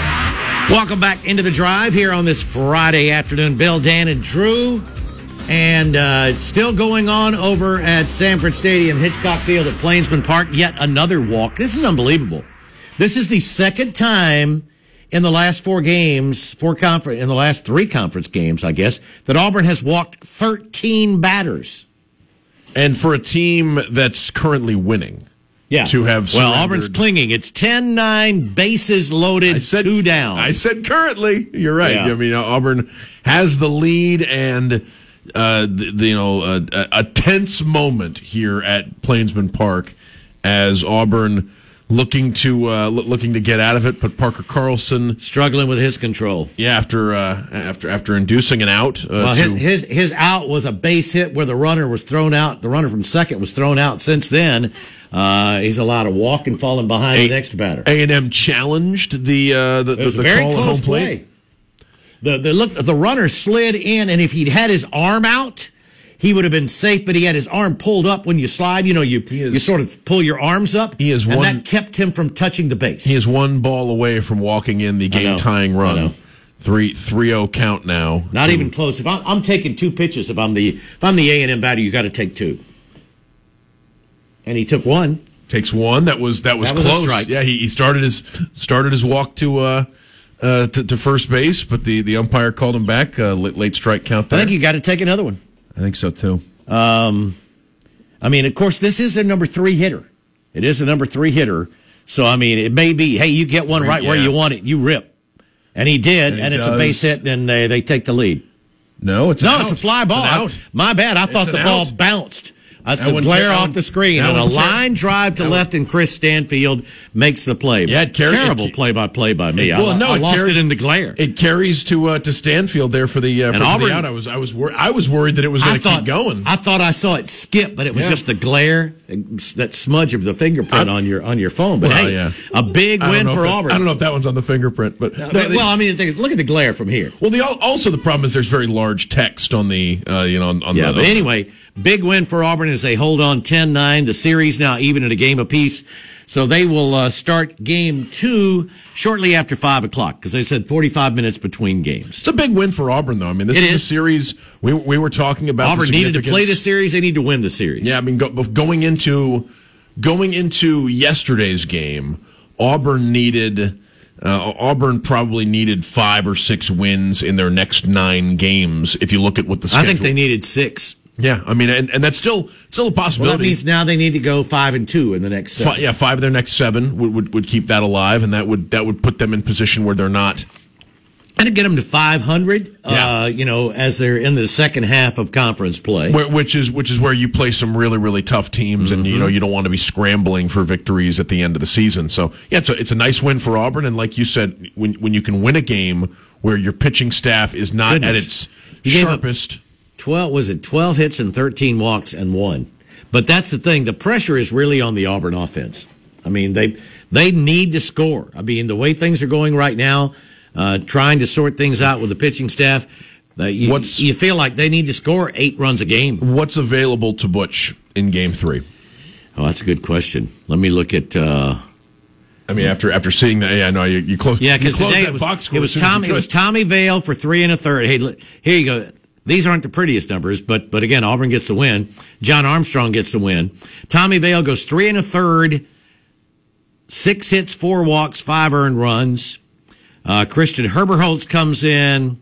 Welcome 0.71 1.01
back 1.01 1.25
into 1.25 1.43
the 1.43 1.51
drive 1.51 1.93
here 1.93 2.13
on 2.13 2.23
this 2.23 2.41
Friday 2.41 3.11
afternoon. 3.11 3.57
Bill, 3.57 3.81
Dan, 3.81 4.07
and 4.07 4.23
Drew. 4.23 4.81
And 5.49 5.97
uh, 5.97 6.27
it's 6.29 6.39
still 6.39 6.71
going 6.71 7.09
on 7.09 7.35
over 7.35 7.81
at 7.81 8.05
Samford 8.05 8.53
Stadium, 8.53 8.97
Hitchcock 8.97 9.41
Field 9.41 9.67
at 9.67 9.77
Plainsman 9.79 10.21
Park. 10.21 10.47
Yet 10.53 10.73
another 10.79 11.19
walk. 11.19 11.57
This 11.57 11.75
is 11.75 11.83
unbelievable. 11.83 12.45
This 12.97 13.17
is 13.17 13.27
the 13.27 13.41
second 13.41 13.95
time 13.95 14.65
in 15.11 15.23
the 15.23 15.29
last 15.29 15.65
four 15.65 15.81
games, 15.81 16.53
four 16.53 16.73
conference, 16.73 17.19
in 17.21 17.27
the 17.27 17.35
last 17.35 17.65
three 17.65 17.85
conference 17.85 18.29
games, 18.29 18.63
I 18.63 18.71
guess, 18.71 19.01
that 19.25 19.35
Auburn 19.35 19.65
has 19.65 19.83
walked 19.83 20.23
13 20.23 21.19
batters. 21.19 21.85
And 22.77 22.95
for 22.95 23.13
a 23.13 23.19
team 23.19 23.81
that's 23.91 24.31
currently 24.31 24.75
winning, 24.75 25.27
Yeah. 25.71 25.85
to 25.85 26.03
have 26.03 26.31
well, 26.35 26.53
Auburn's 26.53 26.89
clinging. 26.89 27.31
It's 27.31 27.49
10-9, 27.49 28.53
bases 28.53 29.11
loaded, 29.11 29.63
said 29.63 29.83
two 29.85 30.01
down. 30.03 30.37
I 30.37 30.51
said 30.51 30.85
currently. 30.85 31.47
You're 31.53 31.73
right. 31.75 31.95
Yeah. 31.95 32.11
I 32.11 32.15
mean, 32.15 32.33
Auburn 32.33 32.89
has 33.23 33.57
the 33.57 33.69
lead, 33.69 34.21
and 34.21 34.85
uh, 35.33 35.61
the, 35.61 35.91
the, 35.95 36.07
you 36.07 36.15
know 36.15 36.43
a, 36.43 36.67
a- 36.91 37.03
tense 37.05 37.63
moment 37.63 38.19
here 38.19 38.61
at 38.61 39.01
Plainsman 39.01 39.49
Park 39.49 39.93
as 40.43 40.83
Auburn 40.83 41.51
looking 41.87 42.31
to 42.33 42.69
uh, 42.69 42.87
looking 42.89 43.33
to 43.33 43.39
get 43.39 43.59
out 43.61 43.75
of 43.77 43.85
it. 43.85 44.01
But 44.01 44.17
Parker 44.17 44.43
Carlson, 44.43 45.19
struggling 45.19 45.67
with 45.69 45.77
his 45.79 45.97
control. 45.97 46.49
yeah, 46.57 46.77
after 46.77 47.13
uh, 47.13 47.45
after 47.51 47.89
after 47.89 48.17
inducing 48.17 48.61
an 48.61 48.67
out. 48.69 49.05
Uh, 49.05 49.07
Well, 49.09 49.35
to- 49.35 49.41
his, 49.41 49.53
his 49.53 49.83
his 49.83 50.11
out 50.13 50.49
was 50.49 50.65
a 50.65 50.71
base 50.73 51.13
hit 51.13 51.33
where 51.33 51.45
the 51.45 51.55
runner 51.55 51.87
was 51.87 52.03
thrown 52.03 52.33
out. 52.33 52.61
The 52.61 52.69
runner 52.69 52.89
from 52.89 53.03
second 53.03 53.39
was 53.39 53.53
thrown 53.53 53.77
out. 53.77 54.01
Since 54.01 54.27
then, 54.29 54.73
uh, 55.11 55.59
he's 55.59 55.77
allowed 55.77 56.03
to 56.03 56.11
walk 56.11 56.47
and 56.47 56.59
falling 56.59 56.87
behind 56.87 57.19
the 57.19 57.29
next 57.29 57.55
batter. 57.57 57.83
A 57.87 58.01
and 58.03 58.11
M 58.11 58.29
challenged 58.29 59.25
the 59.25 59.53
uh, 59.53 59.83
the, 59.83 59.95
the, 59.95 60.09
the 60.11 60.23
very 60.23 60.41
call 60.41 60.53
close 60.53 60.65
home 60.65 60.79
plate. 60.79 61.27
play. 61.27 61.27
The 62.21 62.37
the 62.37 62.53
look 62.53 62.71
the 62.73 62.95
runner 62.95 63.27
slid 63.27 63.75
in, 63.75 64.09
and 64.09 64.21
if 64.21 64.31
he'd 64.31 64.47
had 64.47 64.69
his 64.69 64.85
arm 64.93 65.25
out, 65.25 65.69
he 66.19 66.33
would 66.33 66.43
have 66.45 66.51
been 66.51 66.67
safe. 66.67 67.05
But 67.05 67.15
he 67.15 67.23
had 67.25 67.33
his 67.35 67.47
arm 67.47 67.75
pulled 67.77 68.05
up 68.05 68.25
when 68.27 68.37
you 68.39 68.47
slide. 68.47 68.85
You 68.85 68.93
know, 68.93 69.01
you 69.01 69.19
is- 69.21 69.31
you 69.53 69.59
sort 69.59 69.81
of 69.81 70.05
pull 70.05 70.21
your 70.21 70.39
arms 70.39 70.75
up. 70.75 70.95
He 70.99 71.11
is 71.11 71.25
and 71.25 71.35
one- 71.37 71.55
that 71.57 71.65
kept 71.65 71.97
him 71.97 72.11
from 72.11 72.29
touching 72.29 72.69
the 72.69 72.75
base. 72.75 73.03
He 73.03 73.15
is 73.15 73.27
one 73.27 73.59
ball 73.59 73.89
away 73.89 74.19
from 74.21 74.39
walking 74.39 74.81
in 74.81 74.97
the 74.99 75.09
game 75.09 75.37
tying 75.37 75.75
run. 75.75 76.13
Three 76.59 76.93
three 76.93 77.29
zero 77.29 77.47
count 77.47 77.85
now. 77.87 78.25
Not 78.31 78.45
to- 78.47 78.53
even 78.53 78.69
close. 78.69 78.99
If 78.99 79.07
I'm, 79.07 79.23
I'm 79.25 79.41
taking 79.41 79.75
two 79.75 79.89
pitches, 79.89 80.29
if 80.29 80.37
I'm 80.37 80.53
the 80.53 80.69
if 80.69 81.03
I'm 81.03 81.15
the 81.15 81.31
A 81.31 81.41
and 81.41 81.49
M 81.51 81.59
batter, 81.59 81.81
you 81.81 81.89
got 81.91 82.03
to 82.03 82.11
take 82.11 82.35
two. 82.35 82.59
And 84.45 84.57
he 84.57 84.65
took 84.65 84.85
one. 84.85 85.23
takes 85.47 85.73
one. 85.73 86.05
That 86.05 86.19
was 86.19 86.43
that 86.43 86.57
was 86.57 86.69
That 86.69 86.77
was 86.77 87.07
close. 87.07 87.27
Yeah, 87.27 87.41
he, 87.41 87.57
he 87.57 87.69
started 87.69 88.03
his 88.03 88.23
started 88.53 88.91
his 88.91 89.05
walk 89.05 89.35
to 89.35 89.59
uh, 89.59 89.85
uh 90.41 90.67
to, 90.67 90.83
to 90.83 90.97
first 90.97 91.29
base, 91.29 91.63
but 91.63 91.83
the, 91.83 92.01
the 92.01 92.17
umpire 92.17 92.51
called 92.51 92.75
him 92.75 92.85
back. 92.85 93.19
Uh, 93.19 93.33
late, 93.33 93.57
late 93.57 93.75
strike 93.75 94.05
count. 94.05 94.31
I 94.33 94.39
think 94.39 94.51
you 94.51 94.59
got 94.59 94.73
to 94.73 94.79
take 94.79 95.01
another 95.01 95.23
one. 95.23 95.39
I 95.75 95.79
think 95.79 95.95
so 95.95 96.09
too. 96.11 96.41
Um, 96.67 97.35
I 98.21 98.29
mean, 98.29 98.45
of 98.45 98.53
course, 98.55 98.79
this 98.79 98.99
is 98.99 99.13
their 99.13 99.23
number 99.23 99.45
three 99.45 99.75
hitter. 99.75 100.09
It 100.53 100.63
is 100.63 100.79
the 100.79 100.85
number 100.85 101.05
three 101.05 101.31
hitter. 101.31 101.69
So, 102.05 102.25
I 102.25 102.35
mean, 102.35 102.57
it 102.57 102.71
may 102.71 102.93
be, 102.93 103.17
hey, 103.17 103.27
you 103.27 103.45
get 103.45 103.67
one 103.67 103.83
right 103.83 104.03
where 104.03 104.15
you 104.15 104.31
want 104.31 104.53
it, 104.53 104.63
you 104.63 104.79
rip. 104.79 105.15
And 105.73 105.87
he 105.87 105.97
did, 105.97 106.33
And 106.33 106.41
and, 106.41 106.53
he 106.53 106.59
it's 106.59 106.67
a 106.67 106.77
base 106.77 107.01
hit, 107.01 107.25
and 107.25 107.47
they, 107.47 107.67
they 107.67 107.81
take 107.81 108.05
the 108.05 108.13
lead. 108.13 108.45
No, 109.01 109.31
it's 109.31 109.41
No, 109.41 109.59
it's 109.61 109.71
a 109.71 109.75
fly 109.75 110.05
ball. 110.05 110.49
My 110.73 110.93
bad. 110.93 111.17
I 111.17 111.25
thought 111.25 111.47
the 111.47 111.53
ball 111.53 111.87
out. 111.87 111.97
bounced. 111.97 112.51
That's 112.85 113.03
That 113.05 113.13
the 113.13 113.21
glare 113.21 113.51
off 113.51 113.61
one- 113.61 113.71
the 113.73 113.83
screen, 113.83 114.23
and 114.23 114.37
a 114.37 114.43
line 114.43 114.93
drive 114.93 115.35
to 115.35 115.45
left, 115.45 115.73
and 115.73 115.87
Chris 115.87 116.13
Stanfield 116.13 116.83
makes 117.13 117.45
the 117.45 117.53
play. 117.55 117.85
Yeah, 117.85 118.01
it 118.03 118.13
carry- 118.13 118.35
terrible 118.35 118.65
it 118.65 118.73
play 118.73 118.91
by 118.91 119.07
play 119.07 119.33
by 119.33 119.51
me. 119.51 119.69
Well, 119.69 119.91
I, 119.91 119.97
no, 119.97 120.11
I 120.13 120.15
it 120.15 120.21
lost 120.21 120.37
carries- 120.37 120.57
it 120.57 120.59
in 120.59 120.67
the 120.69 120.75
glare. 120.75 121.13
It 121.17 121.37
carries 121.37 121.83
to 121.85 122.09
uh, 122.09 122.19
to 122.19 122.33
Stanfield 122.33 122.91
there 122.91 123.07
for 123.07 123.19
the 123.21 123.43
uh, 123.43 123.47
for 123.53 123.63
And 123.63 123.81
the 123.81 123.91
out. 123.93 124.05
I 124.05 124.09
was 124.09 124.27
I 124.27 124.37
was 124.37 124.53
wor- 124.53 124.73
I 124.73 124.89
was 124.91 125.07
worried 125.07 125.35
that 125.35 125.45
it 125.45 125.49
was 125.49 125.63
going 125.63 125.79
to 125.79 125.89
keep 125.89 126.05
going. 126.05 126.43
I 126.45 126.55
thought 126.55 126.81
I 126.81 126.91
saw 126.91 127.15
it 127.15 127.29
skip, 127.29 127.75
but 127.75 127.85
it 127.87 127.93
was 127.93 128.03
Yeah. 128.05 128.09
just 128.09 128.25
the 128.25 128.33
glare, 128.33 128.93
that 129.55 129.73
smudge 129.73 130.13
of 130.13 130.23
the 130.23 130.33
fingerprint 130.33 130.89
I- 130.89 130.93
on 130.93 131.05
your 131.05 131.21
on 131.23 131.37
your 131.39 131.49
phone. 131.49 131.79
But 131.79 131.89
Well, 131.89 132.05
hey, 132.05 132.13
yeah. 132.13 132.31
a 132.53 132.63
big 132.63 133.01
win 133.01 133.27
for 133.27 133.45
Auburn. 133.45 133.71
I 133.71 133.77
don't 133.77 133.85
know 133.85 133.91
if 133.91 133.99
that 133.99 134.11
one's 134.11 134.25
on 134.25 134.35
the 134.35 134.41
fingerprint, 134.41 134.97
but 134.99 135.17
no, 135.17 135.29
they- 135.29 135.55
well, 135.55 135.67
I 135.67 135.75
mean, 135.75 135.95
look 136.17 136.31
at 136.31 136.37
the 136.37 136.43
glare 136.43 136.73
from 136.73 136.87
here. 136.89 137.11
well, 137.19 137.29
the 137.31 137.41
also 137.43 137.89
the 137.89 137.97
problem 137.97 138.25
is 138.25 138.33
there's 138.33 138.47
very 138.47 138.67
large 138.67 139.09
text 139.09 139.53
on 139.53 139.67
the 139.67 139.99
uh, 140.09 140.21
you 140.21 140.39
know 140.39 140.49
on, 140.49 140.63
on 140.63 140.75
Yeah, 140.75 140.87
the 140.91 141.01
but 141.01 141.05
anyway, 141.05 141.47
big 141.81 142.03
win 142.03 142.25
for 142.25 142.43
Auburn 142.43 142.69
as 142.69 142.81
they 142.81 142.95
hold 142.95 143.21
on 143.21 143.41
10-9. 143.41 144.05
The 144.05 144.13
series 144.13 144.59
now 144.59 144.77
even 144.77 145.03
at 145.03 145.11
a 145.11 145.15
game 145.15 145.39
apiece. 145.39 145.83
So 146.31 146.45
they 146.45 146.63
will 146.63 146.95
uh, 146.95 147.09
start 147.09 147.61
game 147.61 148.09
two 148.09 148.69
shortly 148.93 149.35
after 149.35 149.57
5 149.57 149.83
o'clock 149.83 150.15
because 150.15 150.31
they 150.31 150.43
said 150.43 150.65
45 150.65 151.13
minutes 151.13 151.37
between 151.37 151.81
games. 151.81 152.07
It's 152.07 152.27
a 152.27 152.31
big 152.31 152.55
win 152.55 152.71
for 152.71 152.89
Auburn, 152.89 153.19
though. 153.19 153.27
I 153.27 153.33
mean, 153.33 153.47
this 153.47 153.57
is 153.57 153.73
a 153.73 153.77
series 153.77 154.35
we 154.61 154.73
we 154.73 154.97
were 154.97 155.09
talking 155.09 155.49
about. 155.49 155.67
Auburn 155.67 155.89
needed 155.89 156.13
to 156.13 156.21
play 156.21 156.45
the 156.45 156.55
series. 156.55 156.93
They 156.93 157.01
need 157.01 157.15
to 157.15 157.21
win 157.21 157.41
the 157.41 157.49
series. 157.49 157.83
Yeah, 157.83 157.97
I 157.97 158.01
mean, 158.01 158.17
go, 158.17 158.29
going 158.29 158.83
into 158.83 159.49
going 159.99 160.33
into 160.33 160.87
yesterday's 160.87 161.65
game, 161.65 162.25
Auburn 162.57 163.11
needed. 163.11 163.81
Uh, 164.21 164.53
Auburn 164.57 165.01
probably 165.01 165.43
needed 165.43 165.83
five 165.83 166.25
or 166.25 166.35
six 166.35 166.71
wins 166.71 167.21
in 167.21 167.35
their 167.35 167.49
next 167.49 167.87
nine 167.87 168.37
games. 168.37 168.95
If 169.01 169.11
you 169.11 169.21
look 169.21 169.37
at 169.37 169.47
what 169.47 169.59
the 169.59 169.73
I 169.75 169.85
think 169.85 169.99
they 169.99 170.13
needed 170.13 170.45
six. 170.45 170.95
Yeah, 171.21 171.41
I 171.45 171.53
mean, 171.53 171.69
and, 171.69 171.89
and 171.91 172.03
that's 172.03 172.17
still 172.17 172.49
still 172.69 172.87
a 172.87 172.91
possibility. 172.91 173.29
Well, 173.31 173.37
that 173.37 173.43
means 173.43 173.65
now 173.65 173.83
they 173.83 173.95
need 173.97 174.13
to 174.13 174.19
go 174.19 174.43
5 174.43 174.73
and 174.73 174.87
2 174.89 175.13
in 175.13 175.21
the 175.21 175.29
next 175.29 175.53
seven. 175.53 175.73
Fi- 175.75 175.79
yeah, 175.81 175.91
five 175.93 176.15
of 176.17 176.21
their 176.21 176.29
next 176.31 176.53
seven 176.53 176.97
would, 176.97 177.13
would, 177.13 177.33
would 177.33 177.47
keep 177.47 177.67
that 177.67 177.83
alive, 177.83 178.23
and 178.23 178.33
that 178.33 178.47
would 178.47 178.71
that 178.71 178.85
would 178.85 179.01
put 179.01 179.17
them 179.19 179.33
in 179.33 179.41
position 179.41 179.85
where 179.85 179.95
they're 179.95 180.09
not. 180.09 180.45
and 181.37 181.47
to 181.47 181.51
get 181.53 181.63
them 181.63 181.75
to 181.75 181.81
500 181.81 182.77
Yeah. 182.85 183.21
uh, 183.21 183.25
you 183.25 183.45
know 183.45 183.71
as 183.71 183.97
they're 183.97 184.17
in 184.17 184.35
the 184.35 184.47
second 184.47 184.83
half 184.83 185.17
of 185.17 185.31
conference 185.31 185.79
play 185.79 186.11
Where, 186.11 186.27
which 186.29 186.53
is 186.55 186.69
which 186.69 186.91
is 186.91 186.99
where 186.99 187.13
you 187.13 187.29
play 187.29 187.51
some 187.51 187.75
really 187.75 187.97
really 187.97 188.21
tough 188.21 188.51
teams, 188.51 188.91
and 188.91 189.07
you 189.07 189.17
know 189.17 189.27
you 189.27 189.39
don't 189.39 189.51
want 189.51 189.65
to 189.65 189.69
be 189.71 189.77
scrambling 189.77 190.49
for 190.49 190.63
victories 190.63 191.19
at 191.19 191.29
the 191.29 191.41
end 191.41 191.55
of 191.55 191.59
the 191.59 191.65
season. 191.65 192.09
So 192.09 192.31
yeah, 192.49 192.59
it's 192.59 192.69
a 192.69 192.73
it's 192.79 192.91
a 192.91 192.95
nice 192.95 193.23
win 193.23 193.39
for 193.39 193.57
Auburn, 193.57 193.85
and 193.85 193.95
like 193.97 194.17
you 194.17 194.25
said, 194.25 194.69
when 194.75 194.93
when 194.95 195.13
you 195.13 195.21
can 195.21 195.41
win 195.41 195.55
a 195.55 195.61
game 195.61 196.15
where 196.41 196.57
your 196.57 196.73
pitching 196.73 197.11
staff 197.11 197.53
is 197.55 197.73
not 197.73 198.03
at 198.03 198.15
its 198.15 198.47
You 198.83 198.91
gave 198.93 199.03
up- 199.05 199.09
sharpest. 199.11 199.59
12 200.01 200.31
was 200.31 200.49
it 200.49 200.63
12 200.63 200.97
hits 200.97 201.19
and 201.19 201.31
13 201.31 201.77
walks 201.77 202.11
and 202.11 202.33
one 202.33 202.71
but 203.11 203.27
that's 203.27 203.51
the 203.51 203.59
thing 203.59 203.83
the 203.83 203.93
pressure 203.93 204.35
is 204.35 204.51
really 204.51 204.81
on 204.81 204.95
the 204.95 205.05
auburn 205.05 205.35
offense 205.35 205.85
i 206.25 206.29
mean 206.29 206.53
they 206.53 206.75
they 207.11 207.31
need 207.31 207.71
to 207.71 207.79
score 207.79 208.27
i 208.35 208.41
mean 208.41 208.65
the 208.65 208.75
way 208.75 208.93
things 208.93 209.21
are 209.21 209.27
going 209.27 209.55
right 209.55 209.77
now 209.77 210.11
uh, 210.55 210.79
trying 210.79 211.19
to 211.19 211.27
sort 211.27 211.55
things 211.55 211.83
out 211.83 212.01
with 212.01 212.09
the 212.09 212.15
pitching 212.15 212.49
staff 212.49 212.87
uh, 213.39 213.43
you, 213.43 213.77
you 213.77 214.13
feel 214.15 214.35
like 214.35 214.55
they 214.55 214.69
need 214.69 214.87
to 214.87 214.93
score 214.93 215.31
eight 215.35 215.57
runs 215.57 215.81
a 215.81 215.85
game 215.85 216.17
What's 216.35 216.57
available 216.57 217.13
to 217.13 217.27
Butch 217.27 217.73
in 217.95 218.09
Game 218.09 218.31
Three? 218.31 218.61
oh 219.37 219.45
that's 219.45 219.61
a 219.61 219.65
good 219.65 219.83
question 219.83 220.29
let 220.47 220.57
me 220.57 220.71
look 220.71 220.95
at 220.95 221.15
uh, 221.15 221.59
I 222.49 222.53
mean, 222.53 222.65
after 222.65 222.91
after 222.91 223.11
seeing 223.11 223.39
that, 223.39 223.55
yeah, 223.55 223.67
I 223.67 223.71
know 223.71 223.85
you, 223.85 223.99
you 223.99 224.17
close. 224.17 224.41
Yeah, 224.41 224.57
because 224.57 224.77
today 224.77 225.03
it 225.03 225.13
was, 225.13 225.21
it 225.21 225.27
was 225.27 225.45
soon 225.45 225.63
as 225.63 225.75
you 225.75 225.81
Tommy. 225.81 226.09
It 226.09 226.11
was 226.11 226.27
Tommy 226.27 226.63
Vail 226.65 226.99
for 226.99 227.13
three 227.13 227.43
and 227.43 227.51
a 227.53 227.55
third. 227.55 227.85
Hey, 227.85 227.97
look, 227.97 228.19
here 228.41 228.57
you 228.57 228.65
go. 228.65 228.91
These 229.25 229.45
aren't 229.45 229.63
the 229.63 229.69
prettiest 229.69 230.09
numbers, 230.09 230.41
but 230.41 230.71
but 230.71 230.83
again, 230.83 231.03
Auburn 231.03 231.29
gets 231.29 231.47
the 231.47 231.55
win. 231.55 231.89
John 232.21 232.45
Armstrong 232.45 232.91
gets 232.91 233.11
the 233.11 233.19
win. 233.19 233.51
Tommy 233.87 234.17
Vail 234.17 234.41
goes 234.41 234.65
three 234.65 234.89
and 234.89 234.97
a 234.97 235.03
third, 235.03 235.65
six 236.87 237.29
hits, 237.29 237.53
four 237.53 237.83
walks, 237.83 238.21
five 238.21 238.53
earned 238.53 238.79
runs. 238.79 239.37
Uh, 240.03 240.25
Christian 240.27 240.65
Herberholz 240.65 241.29
comes 241.29 241.63
in 241.63 242.19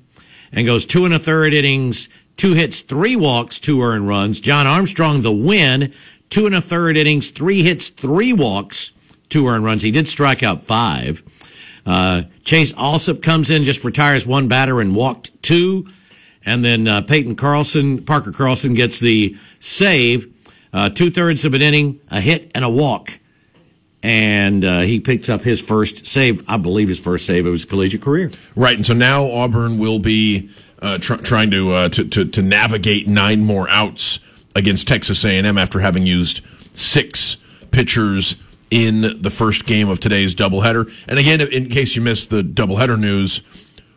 and 0.51 0.65
goes 0.65 0.85
two 0.85 1.05
and 1.05 1.13
a 1.13 1.19
third 1.19 1.53
innings, 1.53 2.09
two 2.35 2.53
hits, 2.53 2.81
three 2.81 3.15
walks, 3.15 3.59
two 3.59 3.81
earned 3.81 4.07
runs. 4.07 4.41
John 4.41 4.67
Armstrong 4.67 5.21
the 5.21 5.31
win, 5.31 5.93
two 6.29 6.45
and 6.45 6.55
a 6.55 6.61
third 6.61 6.97
innings, 6.97 7.29
three 7.29 7.63
hits, 7.63 7.87
three 7.87 8.33
walks, 8.33 8.91
two 9.29 9.47
earned 9.47 9.63
runs. 9.63 9.83
He 9.83 9.91
did 9.91 10.09
strike 10.09 10.43
out 10.43 10.63
five. 10.63 11.23
Uh, 11.85 12.23
Chase 12.43 12.73
Allsup 12.73 13.23
comes 13.23 13.49
in, 13.49 13.63
just 13.63 13.85
retires 13.85 14.27
one 14.27 14.49
batter 14.49 14.81
and 14.81 14.93
walked 14.93 15.41
two. 15.41 15.87
And 16.49 16.65
then 16.65 16.87
uh, 16.87 17.01
Peyton 17.01 17.35
Carlson, 17.35 18.03
Parker 18.03 18.31
Carlson 18.31 18.73
gets 18.73 18.99
the 18.99 19.37
save, 19.59 20.35
uh, 20.73 20.89
two 20.89 21.11
thirds 21.11 21.45
of 21.45 21.53
an 21.53 21.61
inning, 21.61 21.99
a 22.09 22.19
hit 22.19 22.51
and 22.55 22.65
a 22.65 22.69
walk. 22.69 23.19
And 24.01 24.65
uh, 24.65 24.79
he 24.79 24.99
picks 24.99 25.29
up 25.29 25.41
his 25.41 25.61
first 25.61 26.07
save, 26.07 26.43
I 26.49 26.57
believe 26.57 26.87
his 26.87 26.99
first 26.99 27.27
save 27.27 27.45
of 27.45 27.51
his 27.51 27.65
collegiate 27.65 28.01
career. 28.01 28.31
Right, 28.55 28.75
and 28.75 28.83
so 28.83 28.93
now 28.93 29.29
Auburn 29.29 29.77
will 29.77 29.99
be 29.99 30.49
uh, 30.81 30.97
tr- 30.97 31.15
trying 31.15 31.51
to, 31.51 31.71
uh, 31.71 31.89
to 31.89 32.07
to 32.07 32.25
to 32.25 32.41
navigate 32.41 33.07
nine 33.07 33.45
more 33.45 33.69
outs 33.69 34.19
against 34.55 34.87
Texas 34.87 35.23
A&M 35.23 35.57
after 35.57 35.81
having 35.81 36.07
used 36.07 36.41
six 36.73 37.37
pitchers 37.69 38.37
in 38.71 39.21
the 39.21 39.29
first 39.29 39.67
game 39.67 39.89
of 39.89 39.99
today's 39.99 40.33
doubleheader. 40.33 40.91
And 41.07 41.19
again, 41.19 41.41
in 41.41 41.69
case 41.69 41.95
you 41.95 42.01
missed 42.01 42.29
the 42.29 42.41
doubleheader 42.41 42.99
news, 42.99 43.41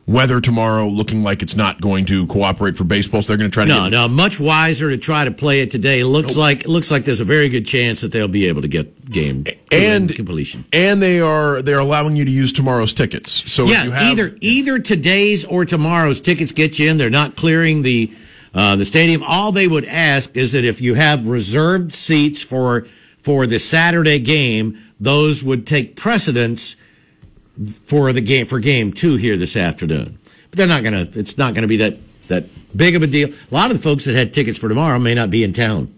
weather 0.07 0.41
tomorrow 0.41 0.89
looking 0.89 1.23
like 1.23 1.43
it's 1.43 1.55
not 1.55 1.81
going 1.81 2.05
to 2.07 2.27
cooperate 2.27 2.77
for 2.77 2.85
baseball, 2.85 3.23
so 3.23 3.29
they're 3.29 3.37
going 3.37 3.51
to 3.51 3.55
try 3.55 3.65
to 3.65 3.69
No, 3.73 3.89
no, 3.89 4.09
much 4.09 4.41
wiser 4.41 4.91
to 4.91 4.99
try 4.99 5.25
to 5.25 5.31
play 5.31 5.61
it 5.61 5.71
today. 5.71 6.03
Looks 6.05 6.37
like 6.37 6.67
looks 6.67 6.91
like 6.91 7.05
there's 7.05 7.21
a 7.21 7.25
very 7.25 7.49
good 7.49 7.65
chance 7.65 8.01
that 8.01 8.11
they'll 8.13 8.27
be 8.29 8.47
able 8.49 8.63
to 8.63 8.69
get 8.69 9.11
game 9.11 9.45
and 9.71 10.15
completion. 10.15 10.65
and 10.73 11.01
they 11.03 11.21
are 11.21 11.63
they're 11.63 11.79
allowing 11.79 12.17
you 12.17 12.25
to 12.25 12.31
use 12.31 12.53
tomorrow's 12.53 12.93
tickets. 12.93 13.51
So 13.51 13.65
if 13.65 13.71
Yeah, 13.71 13.85
you 13.85 13.91
have, 13.93 14.03
either 14.19 14.37
either 14.41 14.79
today's 14.79 15.45
or 15.45 15.65
tomorrow's 15.65 16.21
tickets 16.21 16.53
get 16.53 16.79
you 16.79 16.91
in. 16.91 16.97
They're 16.97 17.09
not 17.11 17.37
clearing 17.37 17.83
the 17.83 18.13
uh, 18.55 18.77
the 18.77 18.85
stadium. 18.85 19.23
All 19.23 19.53
they 19.53 19.69
would 19.69 19.85
ask 19.87 20.37
is 20.37 20.53
that 20.53 20.65
if 20.65 20.81
you 20.81 20.95
have 20.95 21.27
reserved 21.27 21.93
seats 21.95 22.43
for 22.43 22.87
for 23.23 23.47
the 23.47 23.61
Saturday 23.61 24.19
game, 24.19 24.77
those 24.99 25.45
would 25.45 25.65
take 25.67 25.95
precedence 25.95 26.75
for 27.67 28.13
the 28.13 28.21
game 28.21 28.47
for 28.47 28.59
game 28.61 28.93
two 28.93 29.17
here 29.17 29.37
this 29.37 29.57
afternoon. 29.57 30.19
But 30.51 30.59
they're 30.59 30.67
not 30.67 30.83
gonna. 30.85 31.09
It's 31.15 31.39
not 31.39 31.55
gonna 31.55 31.67
be 31.67 31.79
that 31.79 31.97
that 32.29 32.45
big 32.77 32.95
of 32.95 33.03
a 33.03 33.07
deal. 33.07 33.29
A 33.29 33.55
lot 33.55 33.71
of 33.71 33.77
the 33.77 33.83
folks 33.83 34.05
that 34.05 34.15
had 34.15 34.33
tickets 34.33 34.59
for 34.59 34.69
tomorrow 34.69 34.99
may 34.99 35.15
not 35.15 35.31
be 35.31 35.45
in 35.45 35.53
town. 35.53 35.95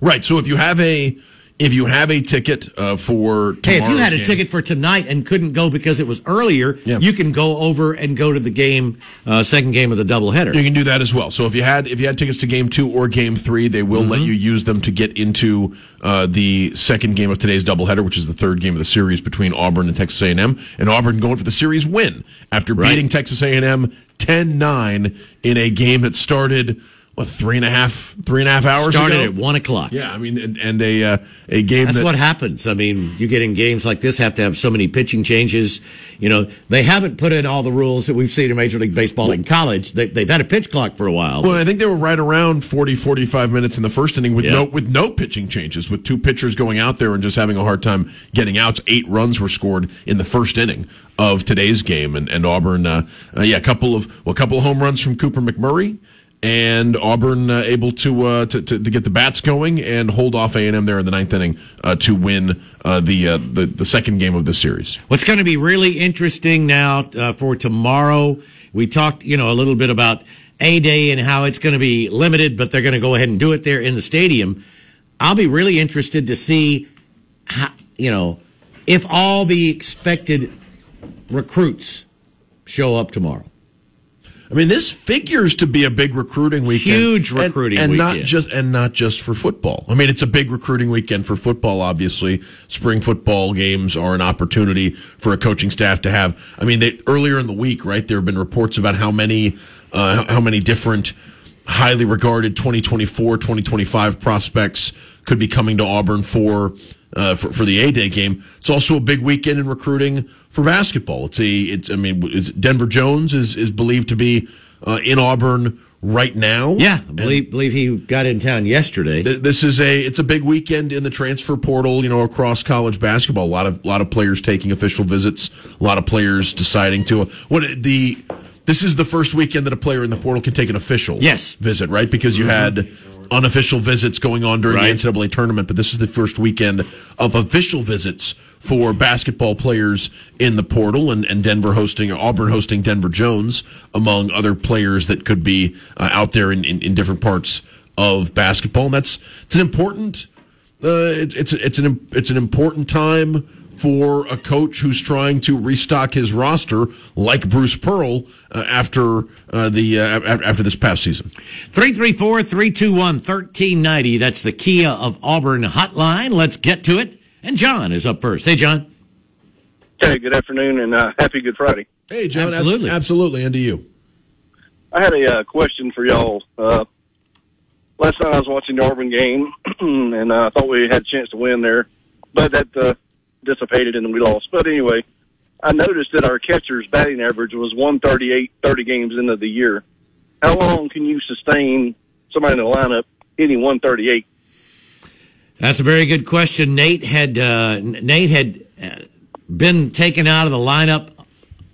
Right. 0.00 0.24
So 0.24 0.38
if 0.38 0.46
you 0.46 0.56
have 0.56 0.80
a 0.80 1.16
if 1.60 1.72
you 1.74 1.84
have 1.86 2.10
a 2.10 2.20
ticket 2.20 2.68
uh, 2.78 2.96
for 2.96 3.52
Hey, 3.64 3.76
if 3.76 3.88
you 3.88 3.96
had 3.98 4.12
a 4.12 4.16
game- 4.16 4.24
ticket 4.24 4.48
for 4.48 4.62
tonight 4.62 5.06
and 5.06 5.24
couldn't 5.24 5.52
go 5.52 5.70
because 5.70 6.00
it 6.00 6.06
was 6.06 6.22
earlier, 6.26 6.78
Yeah. 6.84 6.98
you 7.00 7.12
can 7.12 7.30
go 7.32 7.58
over 7.58 7.92
and 7.92 8.16
go 8.16 8.32
to 8.32 8.40
the 8.40 8.50
game, 8.50 8.96
uh, 9.26 9.42
second 9.42 9.72
game 9.72 9.92
of 9.92 9.98
the 9.98 10.04
doubleheader. 10.04 10.54
You 10.54 10.64
can 10.64 10.72
do 10.72 10.84
that 10.84 11.00
as 11.02 11.14
well. 11.14 11.30
So 11.30 11.46
if 11.46 11.54
you 11.54 11.62
had 11.62 11.86
if 11.86 12.00
you 12.00 12.06
had 12.06 12.16
tickets 12.18 12.38
to 12.38 12.46
game 12.46 12.68
two 12.68 12.88
or 12.90 13.06
game 13.06 13.36
three, 13.36 13.68
they 13.68 13.82
will 13.84 14.02
let 14.02 14.20
you 14.20 14.32
use 14.32 14.64
them 14.64 14.80
to 14.80 14.90
get 14.90 15.16
into 15.18 15.76
uh, 16.02 16.26
the 16.26 16.74
second 16.74 17.14
game 17.14 17.30
of 17.30 17.38
today's 17.38 17.62
doubleheader, 17.62 18.02
which 18.02 18.16
is 18.16 18.26
the 18.26 18.32
third 18.32 18.60
game 18.60 18.72
of 18.74 18.78
the 18.78 18.84
series 18.86 19.20
between 19.20 19.52
Auburn 19.52 19.86
and 19.86 19.94
Texas 19.96 20.20
A&M. 20.22 20.58
And 20.78 20.88
Auburn 20.88 21.20
going 21.20 21.36
for 21.36 21.44
the 21.44 21.50
series 21.50 21.86
win 21.86 22.24
after 22.50 22.72
Right. 22.72 22.88
beating 22.88 23.08
Texas 23.10 23.42
A&M 23.42 23.92
10-9 24.18 25.14
in 25.42 25.56
a 25.56 25.68
game 25.70 26.00
that 26.02 26.16
started 26.16 26.80
what 27.16 27.28
three 27.28 27.56
and 27.56 27.64
a 27.66 27.70
half 27.70 28.16
three 28.24 28.40
and 28.40 28.48
a 28.48 28.52
half 28.52 28.64
hours 28.64 28.94
Started 28.94 29.20
ago. 29.20 29.24
at 29.24 29.34
one 29.34 29.54
o'clock. 29.54 29.92
Yeah, 29.92 30.10
I 30.12 30.16
mean, 30.16 30.38
and, 30.38 30.56
and 30.58 30.80
a 30.80 31.04
uh, 31.04 31.18
a 31.48 31.62
game 31.62 31.86
That's 31.86 31.98
that 31.98 32.04
what 32.04 32.14
happens. 32.14 32.66
I 32.66 32.74
mean, 32.74 33.14
you 33.18 33.26
get 33.28 33.42
in 33.42 33.52
games 33.54 33.84
like 33.84 34.00
this, 34.00 34.16
have 34.18 34.34
to 34.36 34.42
have 34.42 34.56
so 34.56 34.70
many 34.70 34.88
pitching 34.88 35.22
changes. 35.22 35.80
You 36.18 36.28
know, 36.28 36.44
they 36.68 36.82
haven't 36.82 37.18
put 37.18 37.32
in 37.32 37.44
all 37.46 37.62
the 37.62 37.72
rules 37.72 38.06
that 38.06 38.14
we've 38.14 38.30
seen 38.30 38.50
in 38.50 38.56
Major 38.56 38.78
League 38.78 38.94
Baseball 38.94 39.32
in 39.32 39.44
college. 39.44 39.92
They, 39.92 40.06
they've 40.06 40.28
had 40.28 40.40
a 40.40 40.44
pitch 40.44 40.70
clock 40.70 40.96
for 40.96 41.06
a 41.06 41.12
while. 41.12 41.42
Well, 41.42 41.52
I 41.54 41.64
think 41.64 41.78
they 41.78 41.86
were 41.86 41.96
right 41.96 42.18
around 42.18 42.64
40, 42.64 42.94
45 42.94 43.50
minutes 43.50 43.76
in 43.76 43.82
the 43.82 43.90
first 43.90 44.16
inning 44.16 44.34
with 44.34 44.44
Yeah. 44.46 44.52
no 44.52 44.64
with 44.64 44.88
no 44.88 45.10
pitching 45.10 45.48
changes, 45.48 45.90
with 45.90 46.04
two 46.04 46.16
pitchers 46.16 46.54
going 46.54 46.78
out 46.78 46.98
there 46.98 47.12
and 47.12 47.22
just 47.22 47.36
having 47.36 47.56
a 47.56 47.62
hard 47.64 47.82
time 47.82 48.10
getting 48.32 48.56
outs. 48.56 48.80
Eight 48.86 49.06
runs 49.08 49.40
were 49.40 49.48
scored 49.48 49.90
in 50.06 50.16
the 50.16 50.24
first 50.24 50.56
inning 50.56 50.88
of 51.18 51.44
today's 51.44 51.82
game, 51.82 52.16
and, 52.16 52.30
and 52.30 52.46
Auburn, 52.46 52.86
uh, 52.86 53.06
uh, 53.36 53.42
yeah, 53.42 53.58
a 53.58 53.60
couple 53.60 53.94
of 53.94 54.24
well, 54.24 54.32
a 54.32 54.36
couple 54.36 54.56
of 54.56 54.64
home 54.64 54.82
runs 54.82 55.02
from 55.02 55.16
Cooper 55.16 55.42
McMurray, 55.42 55.98
and 56.42 56.96
Auburn 56.96 57.50
uh, 57.50 57.62
able 57.66 57.92
to, 57.92 58.24
uh, 58.24 58.46
to, 58.46 58.62
to 58.62 58.78
to 58.78 58.90
get 58.90 59.04
the 59.04 59.10
bats 59.10 59.42
going 59.42 59.78
and 59.80 60.10
hold 60.10 60.34
off 60.34 60.56
A 60.56 60.66
and 60.66 60.74
M 60.74 60.86
there 60.86 60.98
in 60.98 61.04
the 61.04 61.10
ninth 61.10 61.34
inning 61.34 61.58
uh, 61.84 61.96
to 61.96 62.14
win 62.14 62.62
uh, 62.84 63.00
the, 63.00 63.28
uh, 63.28 63.36
the 63.36 63.66
the 63.66 63.84
second 63.84 64.18
game 64.18 64.34
of 64.34 64.46
the 64.46 64.54
series. 64.54 64.96
What's 65.08 65.24
going 65.24 65.38
to 65.38 65.44
be 65.44 65.58
really 65.58 65.98
interesting 65.98 66.66
now 66.66 67.00
uh, 67.00 67.34
for 67.34 67.56
tomorrow, 67.56 68.38
we 68.72 68.86
talked, 68.86 69.24
you 69.24 69.36
know, 69.36 69.50
a 69.50 69.52
little 69.52 69.74
bit 69.74 69.90
about 69.90 70.22
A 70.60 70.80
Day 70.80 71.10
and 71.10 71.20
how 71.20 71.44
it's 71.44 71.58
going 71.58 71.74
to 71.74 71.78
be 71.78 72.08
limited, 72.08 72.56
but 72.56 72.70
they're 72.70 72.82
going 72.82 72.94
to 72.94 73.00
go 73.00 73.14
ahead 73.14 73.28
and 73.28 73.38
do 73.38 73.52
it 73.52 73.62
there 73.62 73.80
in 73.80 73.94
the 73.94 74.02
stadium. 74.02 74.64
I'll 75.18 75.34
be 75.34 75.46
really 75.46 75.78
interested 75.78 76.26
to 76.28 76.36
see, 76.36 76.88
how, 77.44 77.72
you 77.98 78.10
know, 78.10 78.40
if 78.86 79.04
all 79.10 79.44
the 79.44 79.68
expected 79.68 80.50
recruits 81.30 82.06
show 82.64 82.96
up 82.96 83.10
tomorrow. 83.10 83.44
I 84.50 84.54
mean, 84.54 84.66
this 84.66 84.90
figures 84.90 85.54
to 85.56 85.66
be 85.66 85.84
a 85.84 85.90
big 85.90 86.14
recruiting 86.14 86.64
weekend. 86.64 86.96
Huge 86.96 87.30
And- 87.30 87.40
recruiting 87.40 87.78
and, 87.78 87.96
not 87.96 88.14
weekend. 88.14 88.28
just 88.28 88.50
and 88.50 88.72
not 88.72 88.92
just 88.92 89.20
for 89.20 89.32
football. 89.32 89.84
I 89.88 89.94
mean, 89.94 90.08
it's 90.10 90.22
a 90.22 90.26
big 90.26 90.50
recruiting 90.50 90.90
weekend 90.90 91.24
for 91.24 91.36
football. 91.36 91.80
Obviously, 91.80 92.42
spring 92.66 93.00
football 93.00 93.52
games 93.52 93.96
are 93.96 94.14
an 94.14 94.20
opportunity 94.20 94.90
for 94.90 95.32
a 95.32 95.36
coaching 95.36 95.70
staff 95.70 96.00
to 96.02 96.10
have. 96.10 96.36
I 96.58 96.64
mean, 96.64 96.80
they, 96.80 96.98
earlier 97.06 97.38
in 97.38 97.46
the 97.46 97.52
week, 97.52 97.84
right? 97.84 98.06
There 98.06 98.16
have 98.18 98.24
been 98.24 98.38
reports 98.38 98.76
about 98.76 98.96
how 98.96 99.12
many 99.12 99.56
uh, 99.92 100.24
how 100.28 100.40
many 100.40 100.58
different 100.58 101.12
highly 101.66 102.04
regarded 102.04 102.56
2024 102.56 103.36
2025 103.38 104.18
prospects 104.18 104.92
could 105.24 105.38
be 105.38 105.46
coming 105.46 105.76
to 105.76 105.84
Auburn 105.84 106.22
for 106.22 106.74
uh, 107.14 107.36
for, 107.36 107.52
for 107.52 107.64
the 107.64 107.78
A 107.78 107.92
Day 107.92 108.08
game. 108.08 108.42
It's 108.58 108.70
also 108.70 108.96
a 108.96 109.00
big 109.00 109.20
weekend 109.20 109.60
in 109.60 109.68
recruiting 109.68 110.28
for 110.50 110.62
basketball. 110.64 111.26
It's 111.26 111.40
a 111.40 111.48
it's 111.48 111.90
I 111.90 111.96
mean 111.96 112.20
it's 112.32 112.50
Denver 112.50 112.86
Jones 112.86 113.32
is 113.34 113.56
is 113.56 113.70
believed 113.70 114.08
to 114.10 114.16
be 114.16 114.48
uh, 114.86 114.98
in 115.04 115.18
Auburn 115.18 115.78
right 116.02 116.34
now. 116.34 116.76
Yeah, 116.78 116.98
I 117.06 117.12
believe, 117.12 117.50
believe 117.50 117.72
he 117.74 117.96
got 117.98 118.24
in 118.26 118.40
town 118.40 118.64
yesterday. 118.66 119.22
Th- 119.22 119.38
This 119.40 119.62
is 119.62 119.80
a 119.80 120.00
it's 120.00 120.18
a 120.18 120.24
big 120.24 120.42
weekend 120.42 120.92
in 120.92 121.02
the 121.02 121.10
transfer 121.10 121.56
portal, 121.56 122.02
you 122.02 122.08
know, 122.08 122.20
across 122.22 122.62
college 122.62 122.98
basketball. 123.00 123.44
A 123.46 123.48
lot 123.48 123.66
of 123.66 123.84
lot 123.84 124.00
of 124.00 124.10
players 124.10 124.40
taking 124.40 124.72
official 124.72 125.04
visits, 125.04 125.50
a 125.80 125.84
lot 125.84 125.98
of 125.98 126.06
players 126.06 126.52
deciding 126.54 127.04
to 127.06 127.24
what 127.48 127.62
the 127.82 128.16
this 128.66 128.82
is 128.82 128.96
the 128.96 129.04
first 129.04 129.34
weekend 129.34 129.66
that 129.66 129.72
a 129.72 129.76
player 129.76 130.02
in 130.04 130.10
the 130.10 130.16
portal 130.16 130.42
can 130.42 130.52
take 130.54 130.70
an 130.70 130.76
official 130.76 131.16
Yes. 131.20 131.54
visit, 131.56 131.90
right? 131.90 132.08
Because 132.10 132.38
you 132.38 132.46
had 132.46 132.88
unofficial 133.30 133.78
visits 133.80 134.18
going 134.18 134.44
on 134.44 134.60
during 134.60 134.76
Right. 134.76 134.96
the 134.96 135.08
NCAA 135.08 135.30
tournament, 135.30 135.68
but 135.68 135.76
this 135.76 135.92
is 135.92 135.98
the 135.98 136.06
first 136.06 136.38
weekend 136.38 136.84
of 137.18 137.34
official 137.34 137.82
visits 137.82 138.34
for 138.58 138.92
basketball 138.92 139.54
players 139.54 140.10
in 140.38 140.56
the 140.56 140.62
portal, 140.62 141.10
and, 141.10 141.24
and 141.24 141.42
Denver 141.42 141.72
hosting 141.74 142.12
Auburn 142.12 142.50
hosting 142.50 142.82
Denver 142.82 143.08
Jones 143.08 143.62
among 143.94 144.30
other 144.30 144.54
players 144.54 145.06
that 145.06 145.24
could 145.24 145.42
be 145.42 145.74
uh, 145.96 146.10
out 146.12 146.32
there 146.32 146.52
in, 146.52 146.64
in, 146.64 146.82
in 146.82 146.94
different 146.94 147.20
parts 147.20 147.62
of 147.96 148.34
basketball. 148.34 148.86
And 148.86 148.94
that's 148.94 149.18
it's 149.42 149.54
an 149.54 149.60
important 149.62 150.26
uh, 150.84 151.12
it's 151.12 151.34
it's 151.34 151.52
it's 151.52 151.78
an 151.78 152.06
it's 152.12 152.30
an 152.30 152.36
important 152.36 152.88
time 152.88 153.46
for 153.80 154.26
a 154.26 154.36
coach 154.36 154.80
who's 154.80 155.00
trying 155.00 155.40
to 155.40 155.58
restock 155.58 156.12
his 156.12 156.32
roster, 156.32 156.86
like 157.16 157.48
Bruce 157.48 157.76
Pearl, 157.76 158.24
uh, 158.52 158.64
after 158.68 159.24
uh, 159.50 159.70
the 159.70 159.98
uh, 159.98 160.20
after 160.44 160.62
this 160.62 160.76
past 160.76 161.02
season. 161.02 161.30
334 161.30 162.42
321 162.42 163.14
1390. 163.16 164.18
That's 164.18 164.42
the 164.42 164.52
Kia 164.52 164.90
of 164.90 165.18
Auburn 165.22 165.62
hotline. 165.62 166.30
Let's 166.30 166.58
get 166.58 166.84
to 166.84 166.98
it. 166.98 167.16
And 167.42 167.56
John 167.56 167.90
is 167.90 168.04
up 168.04 168.20
first. 168.20 168.44
Hey, 168.44 168.54
John. 168.56 168.90
Hey, 170.02 170.18
good 170.18 170.34
afternoon 170.34 170.80
and 170.80 170.94
uh, 170.94 171.12
happy 171.18 171.40
Good 171.40 171.56
Friday. 171.56 171.86
Hey, 172.10 172.28
John, 172.28 172.48
abs- 172.48 172.56
Absolutely. 172.56 172.90
absolutely, 172.90 173.44
and 173.44 173.52
to 173.54 173.58
you. 173.58 173.86
I 174.92 175.02
had 175.02 175.12
a 175.14 175.38
uh, 175.38 175.44
question 175.44 175.92
for 175.92 176.04
y'all. 176.04 176.42
Uh, 176.58 176.84
last 177.98 178.20
night 178.20 178.34
I 178.34 178.38
was 178.38 178.48
watching 178.48 178.76
the 178.76 178.84
Auburn 178.84 179.10
game, 179.10 179.52
and 179.80 180.32
uh, 180.32 180.46
I 180.46 180.50
thought 180.50 180.68
we 180.68 180.82
had 180.82 181.02
a 181.02 181.04
chance 181.04 181.28
to 181.30 181.36
win 181.36 181.60
there, 181.60 181.86
but 182.34 182.52
that 182.52 182.76
uh, 182.76 182.94
dissipated 183.44 183.96
and 183.96 184.12
we 184.12 184.20
lost. 184.20 184.48
But 184.50 184.66
anyway, 184.66 185.04
I 185.62 185.72
noticed 185.72 186.12
that 186.12 186.24
our 186.24 186.38
catcher's 186.38 186.86
batting 186.88 187.20
average 187.20 187.54
was 187.54 187.74
138 187.74 188.52
30 188.62 188.84
games 188.84 189.14
into 189.18 189.36
the 189.36 189.48
year. 189.48 189.84
How 190.42 190.56
long 190.56 190.88
can 190.88 191.04
you 191.04 191.20
sustain 191.20 191.94
somebody 192.32 192.58
in 192.58 192.58
the 192.58 192.70
lineup 192.70 193.04
hitting 193.36 193.60
138? 193.60 194.26
That's 195.58 195.80
a 195.80 195.82
very 195.82 196.06
good 196.06 196.24
question. 196.24 196.74
Nate 196.74 197.04
had 197.04 197.36
uh, 197.36 197.78
Nate 197.80 198.30
had 198.30 198.66
uh, 198.82 199.04
been 199.54 199.90
taken 199.90 200.26
out 200.26 200.46
of 200.46 200.52
the 200.52 200.58
lineup 200.58 201.10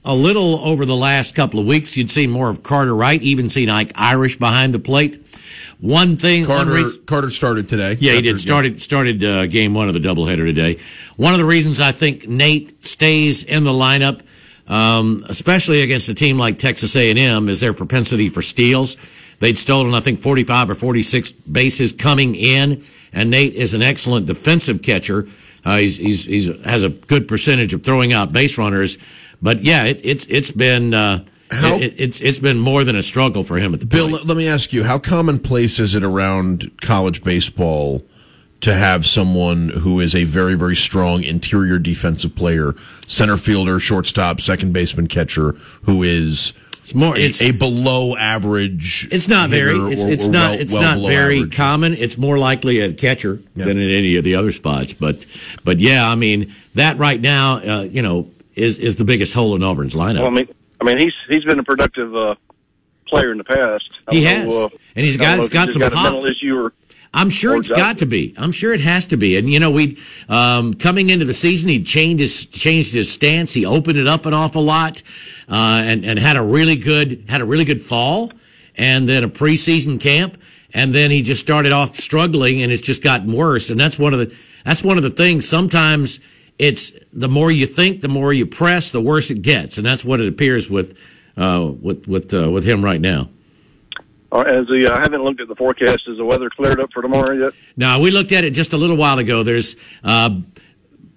a 0.04 0.14
little 0.14 0.64
over 0.64 0.84
the 0.84 0.96
last 0.96 1.34
couple 1.34 1.60
of 1.60 1.66
weeks. 1.66 1.96
You'd 1.96 2.10
seen 2.10 2.30
more 2.30 2.48
of 2.48 2.62
Carter 2.62 2.94
Wright, 2.94 3.20
even 3.22 3.48
seen 3.48 3.68
Ike 3.68 3.92
Irish 3.94 4.36
behind 4.38 4.74
the 4.74 4.78
plate. 4.78 5.25
One 5.80 6.16
thing, 6.16 6.46
one 6.48 6.56
Carter 6.56 6.72
reason- 6.72 7.02
Carter 7.06 7.30
started 7.30 7.68
today. 7.68 7.96
Yeah, 7.98 8.14
he 8.14 8.22
did. 8.22 8.40
Started 8.40 8.80
started 8.80 9.22
uh, 9.24 9.46
game 9.46 9.74
one 9.74 9.88
of 9.88 9.94
the 9.94 10.00
doubleheader 10.00 10.44
today. 10.46 10.78
One 11.16 11.32
of 11.34 11.38
the 11.38 11.44
reasons 11.44 11.80
I 11.80 11.92
think 11.92 12.26
Nate 12.28 12.84
stays 12.86 13.44
in 13.44 13.64
the 13.64 13.70
lineup, 13.72 14.22
um, 14.68 15.24
especially 15.28 15.82
against 15.82 16.08
a 16.08 16.14
team 16.14 16.38
like 16.38 16.58
Texas 16.58 16.96
A&M, 16.96 17.48
is 17.48 17.60
their 17.60 17.72
propensity 17.74 18.28
for 18.28 18.42
steals. 18.42 18.96
They'd 19.38 19.58
stolen, 19.58 19.92
I 19.94 20.00
think, 20.00 20.22
45 20.22 20.70
or 20.70 20.74
46 20.74 21.30
bases 21.32 21.92
coming 21.92 22.34
in, 22.34 22.82
and 23.12 23.30
Nate 23.30 23.54
is 23.54 23.74
an 23.74 23.82
excellent 23.82 24.26
defensive 24.26 24.80
catcher. 24.82 25.28
Uh, 25.64 25.76
he's, 25.78 25.98
he's 25.98 26.24
he's 26.24 26.46
has 26.64 26.84
a 26.84 26.88
good 26.88 27.26
percentage 27.28 27.74
of 27.74 27.82
throwing 27.82 28.12
out 28.12 28.32
base 28.32 28.56
runners, 28.56 28.98
but 29.42 29.60
yeah, 29.60 29.84
it, 29.84 30.00
it's 30.04 30.24
it's 30.26 30.50
been 30.52 30.94
uh, 30.94 31.24
How- 31.50 31.76
it, 31.76 31.94
it's 31.98 32.20
it's 32.20 32.38
been 32.38 32.58
more 32.58 32.82
than 32.84 32.96
a 32.96 33.02
struggle 33.02 33.42
for 33.44 33.56
him 33.56 33.72
at 33.74 33.80
the 33.80 33.86
Bill, 33.86 34.08
plate. 34.08 34.18
let, 34.20 34.26
let 34.26 34.36
me 34.36 34.48
ask 34.48 34.72
you: 34.72 34.84
How 34.84 34.98
commonplace 34.98 35.78
is 35.78 35.94
it 35.94 36.02
around 36.02 36.70
college 36.82 37.22
baseball 37.22 38.04
to 38.62 38.74
have 38.74 39.04
someone 39.06 39.68
who 39.68 40.00
is 40.00 40.14
a 40.14 40.24
very, 40.24 40.54
very 40.54 40.74
strong 40.74 41.22
interior 41.22 41.78
defensive 41.78 42.34
player, 42.34 42.74
center 43.06 43.36
fielder, 43.36 43.78
shortstop, 43.78 44.40
second 44.40 44.72
baseman, 44.72 45.06
catcher, 45.06 45.52
who 45.82 46.02
is 46.02 46.52
It's 46.80 46.94
more 46.94 47.14
a, 47.16 47.20
it's 47.20 47.40
a 47.42 47.50
below 47.52 48.16
average? 48.16 49.06
It's 49.12 49.28
not 49.28 49.50
very. 49.50 49.76
It's, 49.92 50.02
or- 50.04 50.08
it's 50.10 50.26
or 50.26 50.32
not. 50.32 50.50
well- 50.52 50.60
it's 50.60 50.72
well 50.72 50.98
not 50.98 51.06
very 51.08 51.38
average? 51.40 51.54
common. 51.56 51.94
It's 51.94 52.18
more 52.18 52.38
likely 52.38 52.80
a 52.80 52.92
catcher 52.92 53.40
than 53.54 53.68
in 53.78 53.90
any 53.90 54.16
of 54.16 54.24
the 54.24 54.34
other 54.34 54.50
spots. 54.52 54.94
But, 54.94 55.26
but 55.62 55.78
yeah, 55.78 56.10
I 56.10 56.14
mean 56.16 56.52
that 56.74 56.98
right 56.98 57.20
now, 57.20 57.56
uh, 57.58 57.82
you 57.82 58.02
know, 58.02 58.30
is 58.54 58.78
is 58.78 58.96
the 58.96 59.04
biggest 59.04 59.34
hole 59.34 59.54
in 59.54 59.62
Auburn's 59.62 59.94
lineup. 59.94 60.20
Well, 60.20 60.28
I 60.28 60.30
mean, 60.30 60.48
I 60.80 60.84
mean 60.84 60.98
he's 60.98 61.12
he's 61.28 61.44
been 61.44 61.58
a 61.58 61.64
productive 61.64 62.14
uh, 62.14 62.34
player 63.06 63.32
in 63.32 63.38
the 63.38 63.44
past. 63.44 63.90
I 64.08 64.14
he 64.14 64.24
has, 64.24 64.48
know, 64.48 64.66
uh, 64.66 64.68
And 64.94 65.04
he's 65.04 65.16
got- 65.16 65.38
he's 65.38 65.48
got 65.48 65.70
some 65.70 65.80
got 65.80 65.92
pop. 65.92 66.24
issue 66.24 66.54
or 66.56 66.72
I'm 67.14 67.30
sure 67.30 67.56
it's 67.56 67.68
got 67.70 67.98
to 67.98 68.06
be. 68.06 68.34
I'm 68.36 68.52
sure 68.52 68.74
it 68.74 68.80
has 68.80 69.06
to 69.06 69.16
be. 69.16 69.36
And 69.38 69.48
you 69.48 69.58
know, 69.58 69.70
we 69.70 69.96
um, 70.28 70.74
coming 70.74 71.08
into 71.08 71.24
the 71.24 71.32
season, 71.32 71.70
he 71.70 71.82
changed 71.82 72.20
his 72.20 72.44
changed 72.46 72.92
his 72.92 73.10
stance. 73.10 73.54
He 73.54 73.64
opened 73.64 73.96
it 73.96 74.06
up 74.06 74.26
an 74.26 74.34
awful 74.34 74.62
lot, 74.62 75.02
uh, 75.48 75.82
and 75.84 76.04
and 76.04 76.18
had 76.18 76.36
a 76.36 76.42
really 76.42 76.76
good 76.76 77.24
had 77.28 77.40
a 77.40 77.44
really 77.44 77.64
good 77.64 77.80
fall. 77.80 78.30
and 78.78 79.08
then 79.08 79.24
a 79.24 79.28
preseason 79.28 79.98
camp, 79.98 80.36
and 80.74 80.94
then 80.94 81.10
he 81.10 81.22
just 81.22 81.40
started 81.40 81.72
off 81.72 81.94
struggling, 81.94 82.60
and 82.60 82.70
it's 82.70 82.82
just 82.82 83.02
gotten 83.02 83.32
worse. 83.32 83.70
And 83.70 83.80
that's 83.80 83.98
one 83.98 84.12
of 84.12 84.18
the 84.18 84.36
that's 84.66 84.84
one 84.84 84.98
of 84.98 85.02
the 85.02 85.08
things. 85.08 85.48
Sometimes 85.48 86.20
it's 86.58 86.92
the 87.12 87.28
more 87.28 87.50
you 87.50 87.66
think, 87.66 88.00
the 88.00 88.08
more 88.08 88.32
you 88.32 88.46
press, 88.46 88.90
the 88.90 89.00
worse 89.00 89.30
it 89.30 89.42
gets, 89.42 89.78
and 89.78 89.86
that's 89.86 90.04
what 90.04 90.20
it 90.20 90.28
appears 90.28 90.70
with 90.70 90.98
uh, 91.36 91.72
with 91.80 92.06
with 92.08 92.32
uh, 92.32 92.50
with 92.50 92.64
him 92.64 92.84
right 92.84 93.00
now. 93.00 93.28
Uh, 94.32 94.40
as 94.40 94.66
the, 94.66 94.90
I 94.92 95.00
haven't 95.00 95.22
looked 95.22 95.40
at 95.40 95.48
the 95.48 95.54
forecast. 95.54 96.08
Is 96.08 96.18
the 96.18 96.24
weather 96.24 96.50
cleared 96.50 96.80
up 96.80 96.92
for 96.92 97.00
tomorrow 97.00 97.32
yet? 97.32 97.52
Now 97.76 98.00
we 98.00 98.10
looked 98.10 98.32
at 98.32 98.44
it 98.44 98.50
just 98.50 98.72
a 98.72 98.76
little 98.76 98.96
while 98.96 99.18
ago. 99.18 99.42
There's 99.42 99.76
uh, 100.02 100.40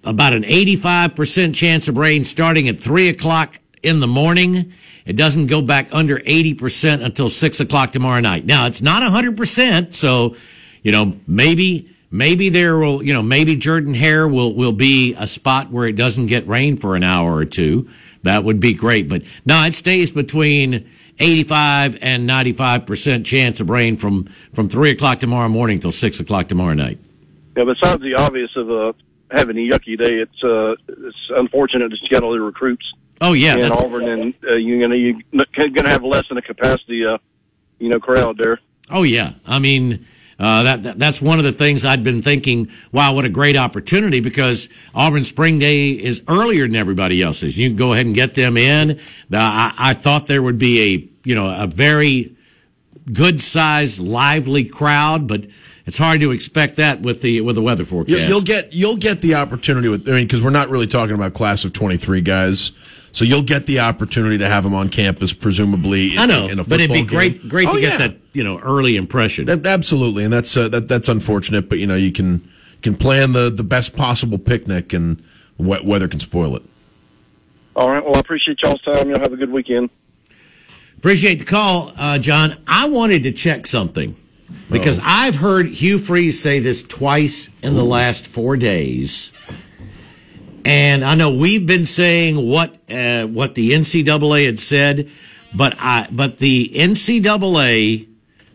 about 0.04 0.32
an 0.32 0.42
85% 0.44 1.54
chance 1.54 1.88
of 1.88 1.98
rain 1.98 2.24
starting 2.24 2.68
at 2.68 2.78
three 2.78 3.08
o'clock 3.08 3.58
in 3.82 4.00
the 4.00 4.06
morning. 4.06 4.72
It 5.04 5.16
doesn't 5.16 5.46
go 5.46 5.60
back 5.60 5.88
under 5.92 6.18
80% 6.18 7.02
until 7.02 7.28
six 7.28 7.60
o'clock 7.60 7.92
tomorrow 7.92 8.20
night. 8.20 8.44
Now 8.46 8.66
it's 8.66 8.82
not 8.82 9.02
100%. 9.02 9.92
So, 9.92 10.36
you 10.82 10.92
know, 10.92 11.14
maybe, 11.26 11.89
maybe 12.10 12.48
there 12.48 12.78
will, 12.78 13.02
you 13.02 13.12
know, 13.12 13.22
maybe 13.22 13.56
Jordan 13.56 13.94
Hare 13.94 14.26
will, 14.28 14.54
will 14.54 14.72
be 14.72 15.14
a 15.18 15.26
spot 15.26 15.70
where 15.70 15.86
it 15.86 15.96
doesn't 15.96 16.26
get 16.26 16.46
rain 16.46 16.76
for 16.76 16.96
an 16.96 17.02
hour 17.02 17.34
or 17.34 17.44
two. 17.44 17.88
That 18.22 18.44
would 18.44 18.60
be 18.60 18.74
great. 18.74 19.08
But 19.08 19.22
no, 19.46 19.62
it 19.64 19.74
stays 19.74 20.10
between 20.10 20.86
85 21.18 21.98
and 22.02 22.28
95% 22.28 23.24
chance 23.24 23.60
of 23.60 23.70
rain 23.70 23.96
from, 23.96 24.24
from 24.52 24.68
three 24.68 24.90
o'clock 24.90 25.20
tomorrow 25.20 25.48
morning 25.48 25.78
till 25.80 25.92
six 25.92 26.20
o'clock 26.20 26.48
tomorrow 26.48 26.74
night. 26.74 26.98
Yeah, 27.56 27.64
besides 27.64 28.02
the 28.02 28.14
obvious 28.14 28.50
of 28.56 28.70
uh, 28.70 28.92
having 29.30 29.56
a 29.56 29.60
yucky 29.70 29.98
day, 29.98 30.14
it's 30.14 30.44
uh, 30.44 30.74
it's 30.88 31.30
unfortunate 31.30 31.90
that 31.90 31.98
you 32.00 32.08
got 32.08 32.22
all 32.22 32.32
the 32.32 32.40
recruits 32.40 32.84
Oh 33.20 33.32
yeah. 33.34 33.56
in 33.56 33.70
Auburn, 33.72 34.08
and 34.08 34.34
uh, 34.48 34.54
you're 34.54 34.80
gonna 34.80 34.94
you're 34.96 35.68
gonna 35.68 35.90
have 35.90 36.04
less 36.04 36.26
than 36.28 36.38
a 36.38 36.42
capacity, 36.42 37.04
uh, 37.04 37.18
you 37.78 37.88
know, 37.90 37.98
crowd 37.98 38.38
there. 38.38 38.60
Oh 38.88 39.02
yeah, 39.02 39.32
I 39.46 39.58
mean 39.58 40.06
uh, 40.40 40.62
that, 40.62 40.82
that 40.84 40.98
that's 40.98 41.20
one 41.20 41.38
of 41.38 41.44
the 41.44 41.52
things 41.52 41.84
I'd 41.84 42.02
been 42.02 42.22
thinking. 42.22 42.70
Wow, 42.92 43.14
what 43.14 43.26
a 43.26 43.28
great 43.28 43.56
opportunity 43.56 44.20
because 44.20 44.70
Auburn 44.94 45.24
Spring 45.24 45.58
Day 45.58 45.90
is 45.90 46.22
earlier 46.28 46.66
than 46.66 46.76
everybody 46.76 47.20
else's. 47.20 47.58
You 47.58 47.68
can 47.68 47.76
go 47.76 47.92
ahead 47.92 48.06
and 48.06 48.14
get 48.14 48.32
them 48.32 48.56
in. 48.56 48.98
I, 49.32 49.74
I 49.76 49.94
thought 49.94 50.26
there 50.26 50.42
would 50.42 50.58
be 50.58 50.80
a 50.94 51.08
you 51.28 51.34
know 51.34 51.46
a 51.48 51.66
very 51.66 52.34
good 53.12 53.40
sized 53.40 54.00
lively 54.00 54.64
crowd, 54.64 55.28
but 55.28 55.46
it's 55.84 55.98
hard 55.98 56.20
to 56.20 56.30
expect 56.30 56.76
that 56.76 57.00
with 57.00 57.20
the 57.20 57.42
with 57.42 57.56
the 57.56 57.62
weather 57.62 57.84
forecast. 57.84 58.28
You'll 58.28 58.40
get 58.40 58.72
you'll 58.72 58.96
get 58.96 59.20
the 59.20 59.34
opportunity 59.34 59.88
with 59.88 60.08
I 60.08 60.12
mean 60.12 60.26
because 60.26 60.42
we're 60.42 60.50
not 60.50 60.70
really 60.70 60.86
talking 60.86 61.14
about 61.14 61.34
class 61.34 61.64
of 61.66 61.72
twenty 61.74 61.98
three 61.98 62.22
guys, 62.22 62.72
so 63.12 63.26
you'll 63.26 63.42
get 63.42 63.66
the 63.66 63.80
opportunity 63.80 64.38
to 64.38 64.48
have 64.48 64.64
them 64.64 64.74
on 64.74 64.88
campus 64.88 65.34
presumably. 65.34 66.12
In, 66.12 66.18
I 66.18 66.26
know, 66.26 66.48
in 66.48 66.56
but 66.58 66.80
it'd 66.80 66.90
be 66.90 67.00
football 67.00 67.04
great 67.18 67.48
great 67.48 67.68
Oh, 67.68 67.74
to 67.74 67.80
get 67.80 67.92
yeah. 68.00 68.08
that 68.08 68.19
you 68.32 68.44
know 68.44 68.58
early 68.60 68.96
impression. 68.96 69.48
Absolutely, 69.48 70.24
and 70.24 70.32
that's 70.32 70.56
uh, 70.56 70.68
that 70.68 70.88
that's 70.88 71.08
unfortunate, 71.08 71.68
but 71.68 71.78
you 71.78 71.86
know 71.86 71.96
you 71.96 72.12
can 72.12 72.48
can 72.82 72.96
plan 72.96 73.32
the 73.32 73.50
the 73.50 73.64
best 73.64 73.96
possible 73.96 74.38
picnic, 74.38 74.92
and 74.92 75.22
wet 75.58 75.84
weather 75.84 76.08
can 76.08 76.20
spoil 76.20 76.56
it. 76.56 76.62
All 77.76 77.90
right. 77.90 78.04
Well, 78.04 78.16
I 78.16 78.20
appreciate 78.20 78.60
y'all's 78.62 78.82
time. 78.82 79.08
Y'all 79.10 79.20
have 79.20 79.32
a 79.32 79.36
good 79.36 79.50
weekend. 79.50 79.90
Appreciate 80.98 81.36
the 81.36 81.46
call, 81.46 81.92
uh, 81.98 82.18
John. 82.18 82.56
I 82.66 82.88
wanted 82.88 83.22
to 83.22 83.32
check 83.32 83.66
something 83.66 84.14
because 84.70 85.00
I've 85.02 85.36
heard 85.36 85.66
Hugh 85.66 85.98
Freeze 85.98 86.40
say 86.40 86.58
this 86.58 86.82
twice 86.82 87.48
in 87.62 87.74
the 87.74 87.84
last 87.84 88.26
four 88.26 88.56
days, 88.56 89.32
and 90.64 91.04
I 91.04 91.14
know 91.14 91.30
we've 91.32 91.64
been 91.64 91.86
saying 91.86 92.36
what 92.46 92.76
uh, 92.90 93.26
what 93.26 93.54
the 93.54 93.70
NCAA 93.70 94.46
had 94.46 94.58
said, 94.58 95.08
but 95.56 95.74
I 95.78 96.06
but 96.10 96.36
the 96.36 96.70
NCAA 96.74 98.09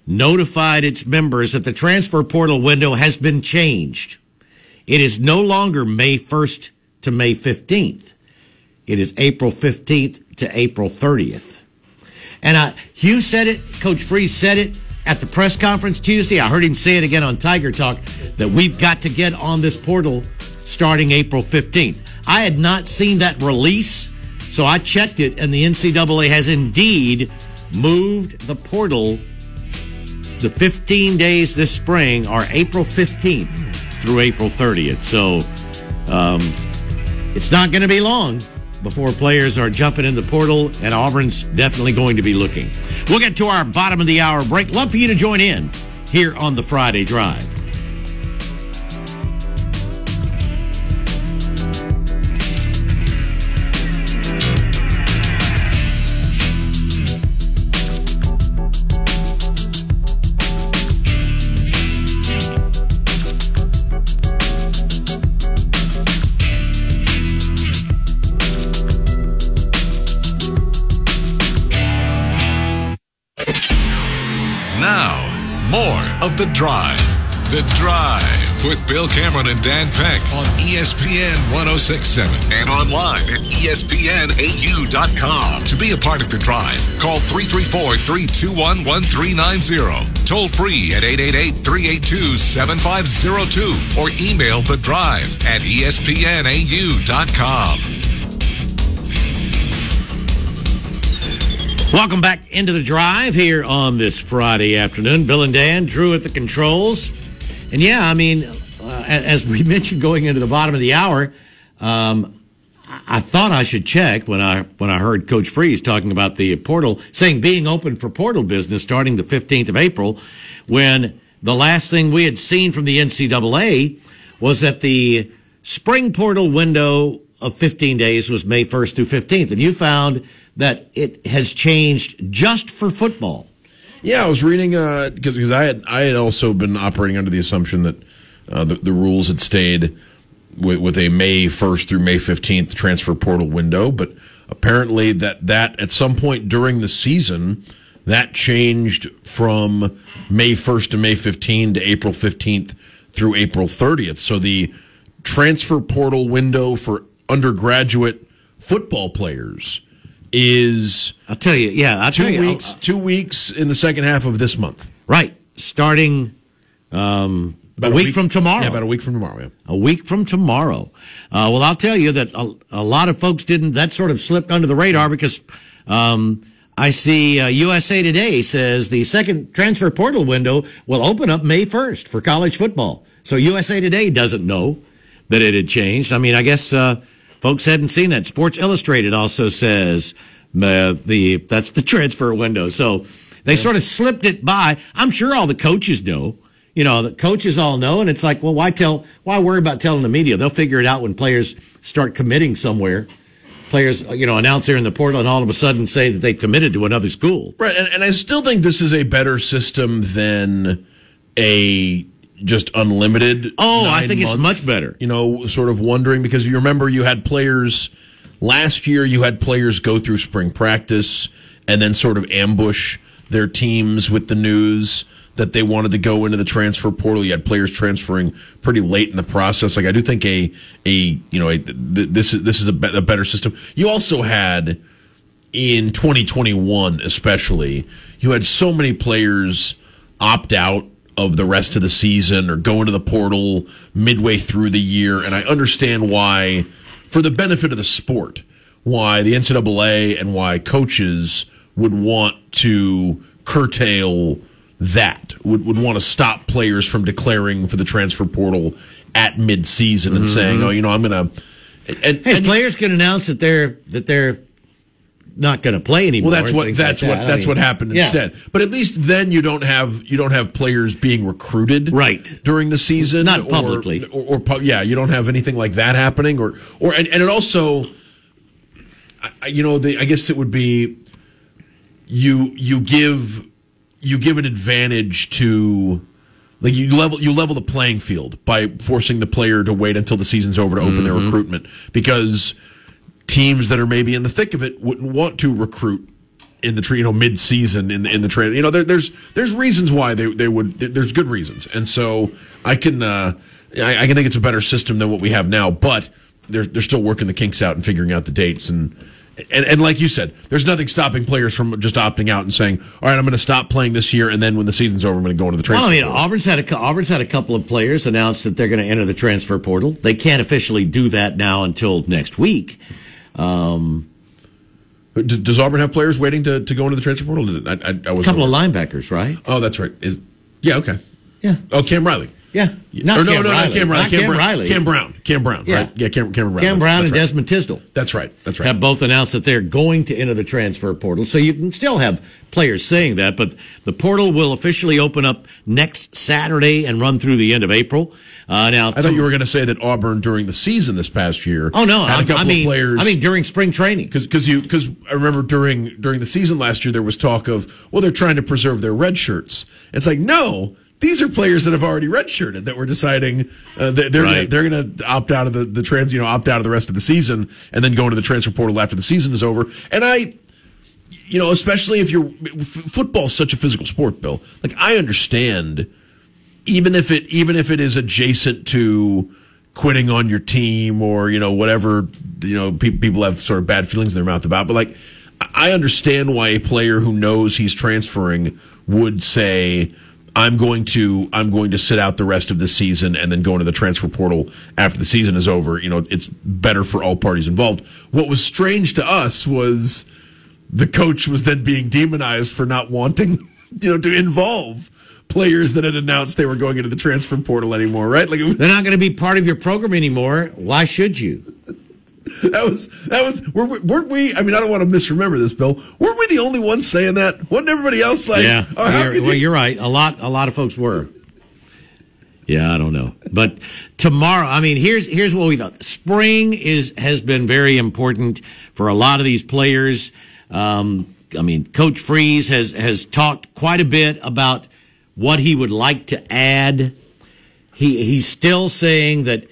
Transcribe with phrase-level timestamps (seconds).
[0.08, 4.20] notified its members that the transfer portal window has been changed.
[4.88, 8.14] It is no longer May first to May fifteenth.
[8.86, 11.62] It is April fifteenth to April thirtieth.
[12.44, 16.40] And uh, Hugh said it, Coach Freeze said it at the press conference Tuesday.
[16.40, 18.00] I heard him say it again on Tiger Talk
[18.38, 20.24] that we've got to get on this portal
[20.62, 21.98] starting April 15th.
[22.28, 24.12] I had not seen that release,
[24.50, 27.32] so I checked it, and the NCAA has indeed
[27.76, 29.20] moved the portal.
[30.40, 35.02] The 15 days this spring are April 15th through April 30th.
[35.02, 35.40] So
[36.14, 36.52] um,
[37.36, 38.40] it's not going to be long
[38.84, 42.70] before players are jumping in the portal, and Auburn's definitely going to be looking.
[43.10, 44.72] We'll get to our bottom of the hour break.
[44.72, 45.72] Love for you to join in
[46.10, 47.55] here on the Friday Drive.
[76.66, 76.98] Drive.
[77.52, 84.34] The Drive with Bill Cameron and Dan Peck on ESPN 1067 and online at ESPNAU.com.
[85.66, 90.26] To be a part of The Drive, call 334 321 1390.
[90.26, 96.46] Toll free at 888 382 7502 or email The Drive at ESPNAU.com.
[101.96, 105.26] Welcome back into the drive here on this Friday afternoon.
[105.26, 107.10] Bill and Dan, Drew at the controls.
[107.72, 108.44] And yeah, I mean,
[108.84, 111.32] uh, as we mentioned going into the bottom of the hour,
[111.80, 112.38] um,
[113.08, 116.58] I thought I should check when I when I heard Coach Freeze talking about the
[116.58, 120.20] portal, saying being open for portal business starting the 15th of April,
[120.68, 124.02] when the last thing we had seen from the NCAA
[124.42, 125.32] was that the
[125.62, 130.28] spring portal window of 15 days was May 1st through 15th, and you found
[130.58, 133.50] that it has changed just for football.
[134.02, 137.40] Yeah, I was reading because because I had I had also been operating under the
[137.40, 138.04] assumption that
[138.52, 139.98] uh, the the rules had stayed
[140.58, 144.12] with, with a May first through May fifteenth transfer portal window, but
[144.48, 147.64] apparently that that at some point during the season
[148.06, 152.76] that changed from May first to May fifteenth to April fifteenth
[153.12, 154.20] through April thirtieth.
[154.20, 154.72] So the
[155.24, 158.28] transfer portal window for undergraduate
[158.60, 159.82] football players
[160.38, 162.74] is I'll tell you, yeah, I'll tell two you, weeks.
[162.74, 164.92] two weeks in the second half of this month.
[165.08, 166.36] right, starting
[166.92, 168.62] um, About a week, from tomorrow.
[168.62, 169.44] Yeah, about a week from tomorrow.
[169.44, 169.50] Yeah.
[169.68, 170.92] a week from tomorrow.
[171.32, 173.72] Uh, well, I'll tell you that a, a lot of folks didn't.
[173.72, 175.42] That sort of slipped under the radar because
[175.88, 176.42] um,
[176.78, 181.66] I see uh, USA Today says the second transfer portal window will open up May
[181.66, 183.06] 1st for college football.
[183.24, 184.80] So USA Today doesn't know
[185.30, 186.12] that it had changed.
[186.12, 187.02] I mean, I guess uh,
[187.46, 188.26] folks hadn't seen that.
[188.26, 190.16] Sports Illustrated also says
[190.56, 192.70] uh, the that's the transfer window.
[192.70, 193.06] So
[193.44, 193.58] they yeah.
[193.58, 194.78] sort of slipped it by.
[194.96, 196.40] I'm sure all the coaches know.
[196.74, 199.06] You know, the coaches all know, and it's like, well, why tell?
[199.26, 200.38] Why worry about telling the media?
[200.38, 201.56] They'll figure it out when players
[201.86, 203.08] start committing somewhere
[203.70, 206.20] players, you know, announce here in the portal and all of a sudden say that
[206.20, 207.54] they've committed to another school.
[207.58, 207.76] Right.
[207.76, 210.86] And, and I still think this is a better system than
[211.38, 212.04] a
[212.44, 213.54] just unlimited.
[213.58, 214.96] Oh, I think month, it's much better.
[215.00, 217.90] You know, sort of wondering because you remember you had players
[218.42, 221.30] last year, you had players go through spring practice
[221.68, 226.26] and then sort of ambush their teams with the news that they wanted to go
[226.26, 227.24] into the transfer portal.
[227.24, 229.76] You had players transferring pretty late in the process.
[229.76, 230.52] Like I do think a
[230.86, 230.90] a
[231.30, 233.56] you know a, this is this is a, be, a better system.
[233.76, 234.82] You also had
[235.52, 237.88] in 2021 especially
[238.20, 239.76] you had so many players
[240.20, 240.86] opt out
[241.18, 245.24] of the rest of the season or go into the portal midway through the year
[245.24, 246.66] and I understand why
[247.08, 248.44] for the benefit of the sport
[248.84, 254.38] why the NCAA and why coaches would want to curtail
[254.80, 258.74] that would, would want to stop players from declaring for the transfer portal
[259.14, 260.26] at midseason and mm-hmm.
[260.26, 261.44] saying, "Oh, you know, I'm going to."
[262.04, 264.40] And, hey, and players can announce that they're that they're
[265.36, 266.32] not going to play anymore.
[266.32, 267.28] Well, that's what that's like what that.
[267.28, 268.04] that's what happened yeah.
[268.04, 268.36] instead.
[268.52, 272.70] But at least then you don't have you don't have players being recruited right during
[272.70, 276.40] the season, not publicly, or, or, or yeah, you don't have anything like that happening,
[276.40, 277.86] or or and, and it also,
[279.48, 280.98] you know, the, I guess it would be
[282.08, 283.46] you you give
[284.00, 286.06] you give an advantage to
[286.62, 290.18] like you level you level the playing field by forcing the player to wait until
[290.18, 291.04] the season's over to open mm-hmm.
[291.04, 292.56] their recruitment because
[293.28, 296.10] teams that are maybe in the thick of it wouldn't want to recruit
[296.62, 299.12] in the you know mid season in the in the trade you know there, there's
[299.34, 302.32] there's reasons why they they would there's good reasons and so
[302.64, 303.34] I can uh,
[303.78, 306.10] I, I can think it's a better system than what we have now but
[306.48, 308.96] they're they're still working the kinks out and figuring out the dates and
[309.52, 312.80] and, and like you said, there's nothing stopping players from just opting out and saying,
[312.80, 315.18] "All right, I'm going to stop playing this year, and then when the season's over,
[315.18, 316.24] I'm going to go into the transfer." Well, I mean, portal.
[316.24, 319.04] Auburn's had a Auburn's had a couple of players announce that they're going to enter
[319.04, 319.92] the transfer portal.
[319.92, 322.80] They can't officially do that now until next week.
[323.36, 324.10] Um,
[325.14, 327.68] does, Auburn have players waiting to, to go into the transfer portal?
[327.68, 329.38] I, I, I was a couple of linebackers, right?
[329.46, 329.92] Oh, that's right.
[330.02, 330.20] Is
[330.62, 331.00] yeah, okay.
[331.42, 331.56] Yeah.
[331.72, 332.30] Oh, Cam Riley.
[332.56, 332.68] Yeah.
[332.94, 333.66] Not or no, Cam no, Riley.
[333.66, 334.04] not Cam Riley.
[334.04, 334.38] Not Cam, Cam Brown.
[334.38, 334.68] Riley.
[334.70, 335.14] Cam Brown.
[335.26, 335.76] Cam Brown, yeah.
[335.76, 335.92] right?
[335.96, 336.60] Yeah, Cam, Cam Brown.
[336.60, 337.20] Cam Brown that's, and right.
[337.20, 337.82] Desmond Tisdale.
[337.94, 338.32] That's right.
[338.46, 338.68] That's right.
[338.68, 341.26] Have both announced that they're going to enter the transfer portal.
[341.26, 345.46] So you can still have players saying that, but the portal will officially open up
[345.66, 348.14] next Saturday and run through the end of April.
[348.48, 351.10] Uh, now, I thought you were going to say that Auburn during the season this
[351.10, 351.72] past year.
[351.74, 353.02] Oh no, had a couple I mean, of players.
[353.02, 356.86] I mean during spring training because you because I remember during during the season last
[356.86, 359.66] year there was talk of well they're trying to preserve their red shirts.
[359.92, 364.06] It's like no, these are players that have already redshirted that we're deciding uh, they're
[364.06, 364.12] right.
[364.12, 366.64] gonna, they're going to opt out of the, the trans you know opt out of
[366.64, 369.34] the rest of the season and then go into the transfer portal after the season
[369.34, 369.66] is over.
[369.92, 370.34] And I,
[371.28, 374.42] you know, especially if you're f- football's such a physical sport, Bill.
[374.64, 375.92] Like I understand,
[376.66, 379.36] even if it even if it is adjacent to
[379.74, 382.08] quitting on your team or you know whatever
[382.42, 384.96] you know pe- people have sort of bad feelings in their mouth about, but like
[385.54, 389.94] I understand why a player who knows he's transferring would say
[390.36, 393.42] I'm going to I'm going to sit out the rest of the season and then
[393.42, 395.80] go into the transfer portal after the season is over.
[395.80, 397.86] You know, it's better for all parties involved.
[398.12, 400.06] What was strange to us was
[400.70, 403.50] the coach was then being demonized for not wanting,
[403.82, 404.92] you know, to involve
[405.30, 408.30] players that had announced they were going into the transfer portal anymore, right?
[408.30, 410.52] Like was, they're not going to be part of your program anymore.
[410.56, 411.54] Why should you?
[412.44, 414.34] That was that was weren't we?
[414.34, 415.76] I mean, I don't want to misremember this, Bill.
[416.00, 417.52] Weren't we the only ones saying that?
[417.52, 418.44] Wasn't everybody else like?
[418.44, 418.66] Yeah.
[418.76, 419.50] Oh, you're, well, you?
[419.50, 419.78] are right.
[419.78, 421.08] A lot, a lot of folks were.
[422.48, 423.60] Yeah, I don't know, but
[423.98, 424.46] tomorrow.
[424.46, 425.84] I mean, here's here's what we thought.
[425.84, 430.12] Spring is has been very important for a lot of these players.
[430.52, 434.68] Um, I mean, Coach Freeze has has talked quite a bit about
[435.16, 436.96] what he would like to add.
[437.74, 439.46] He he's still saying that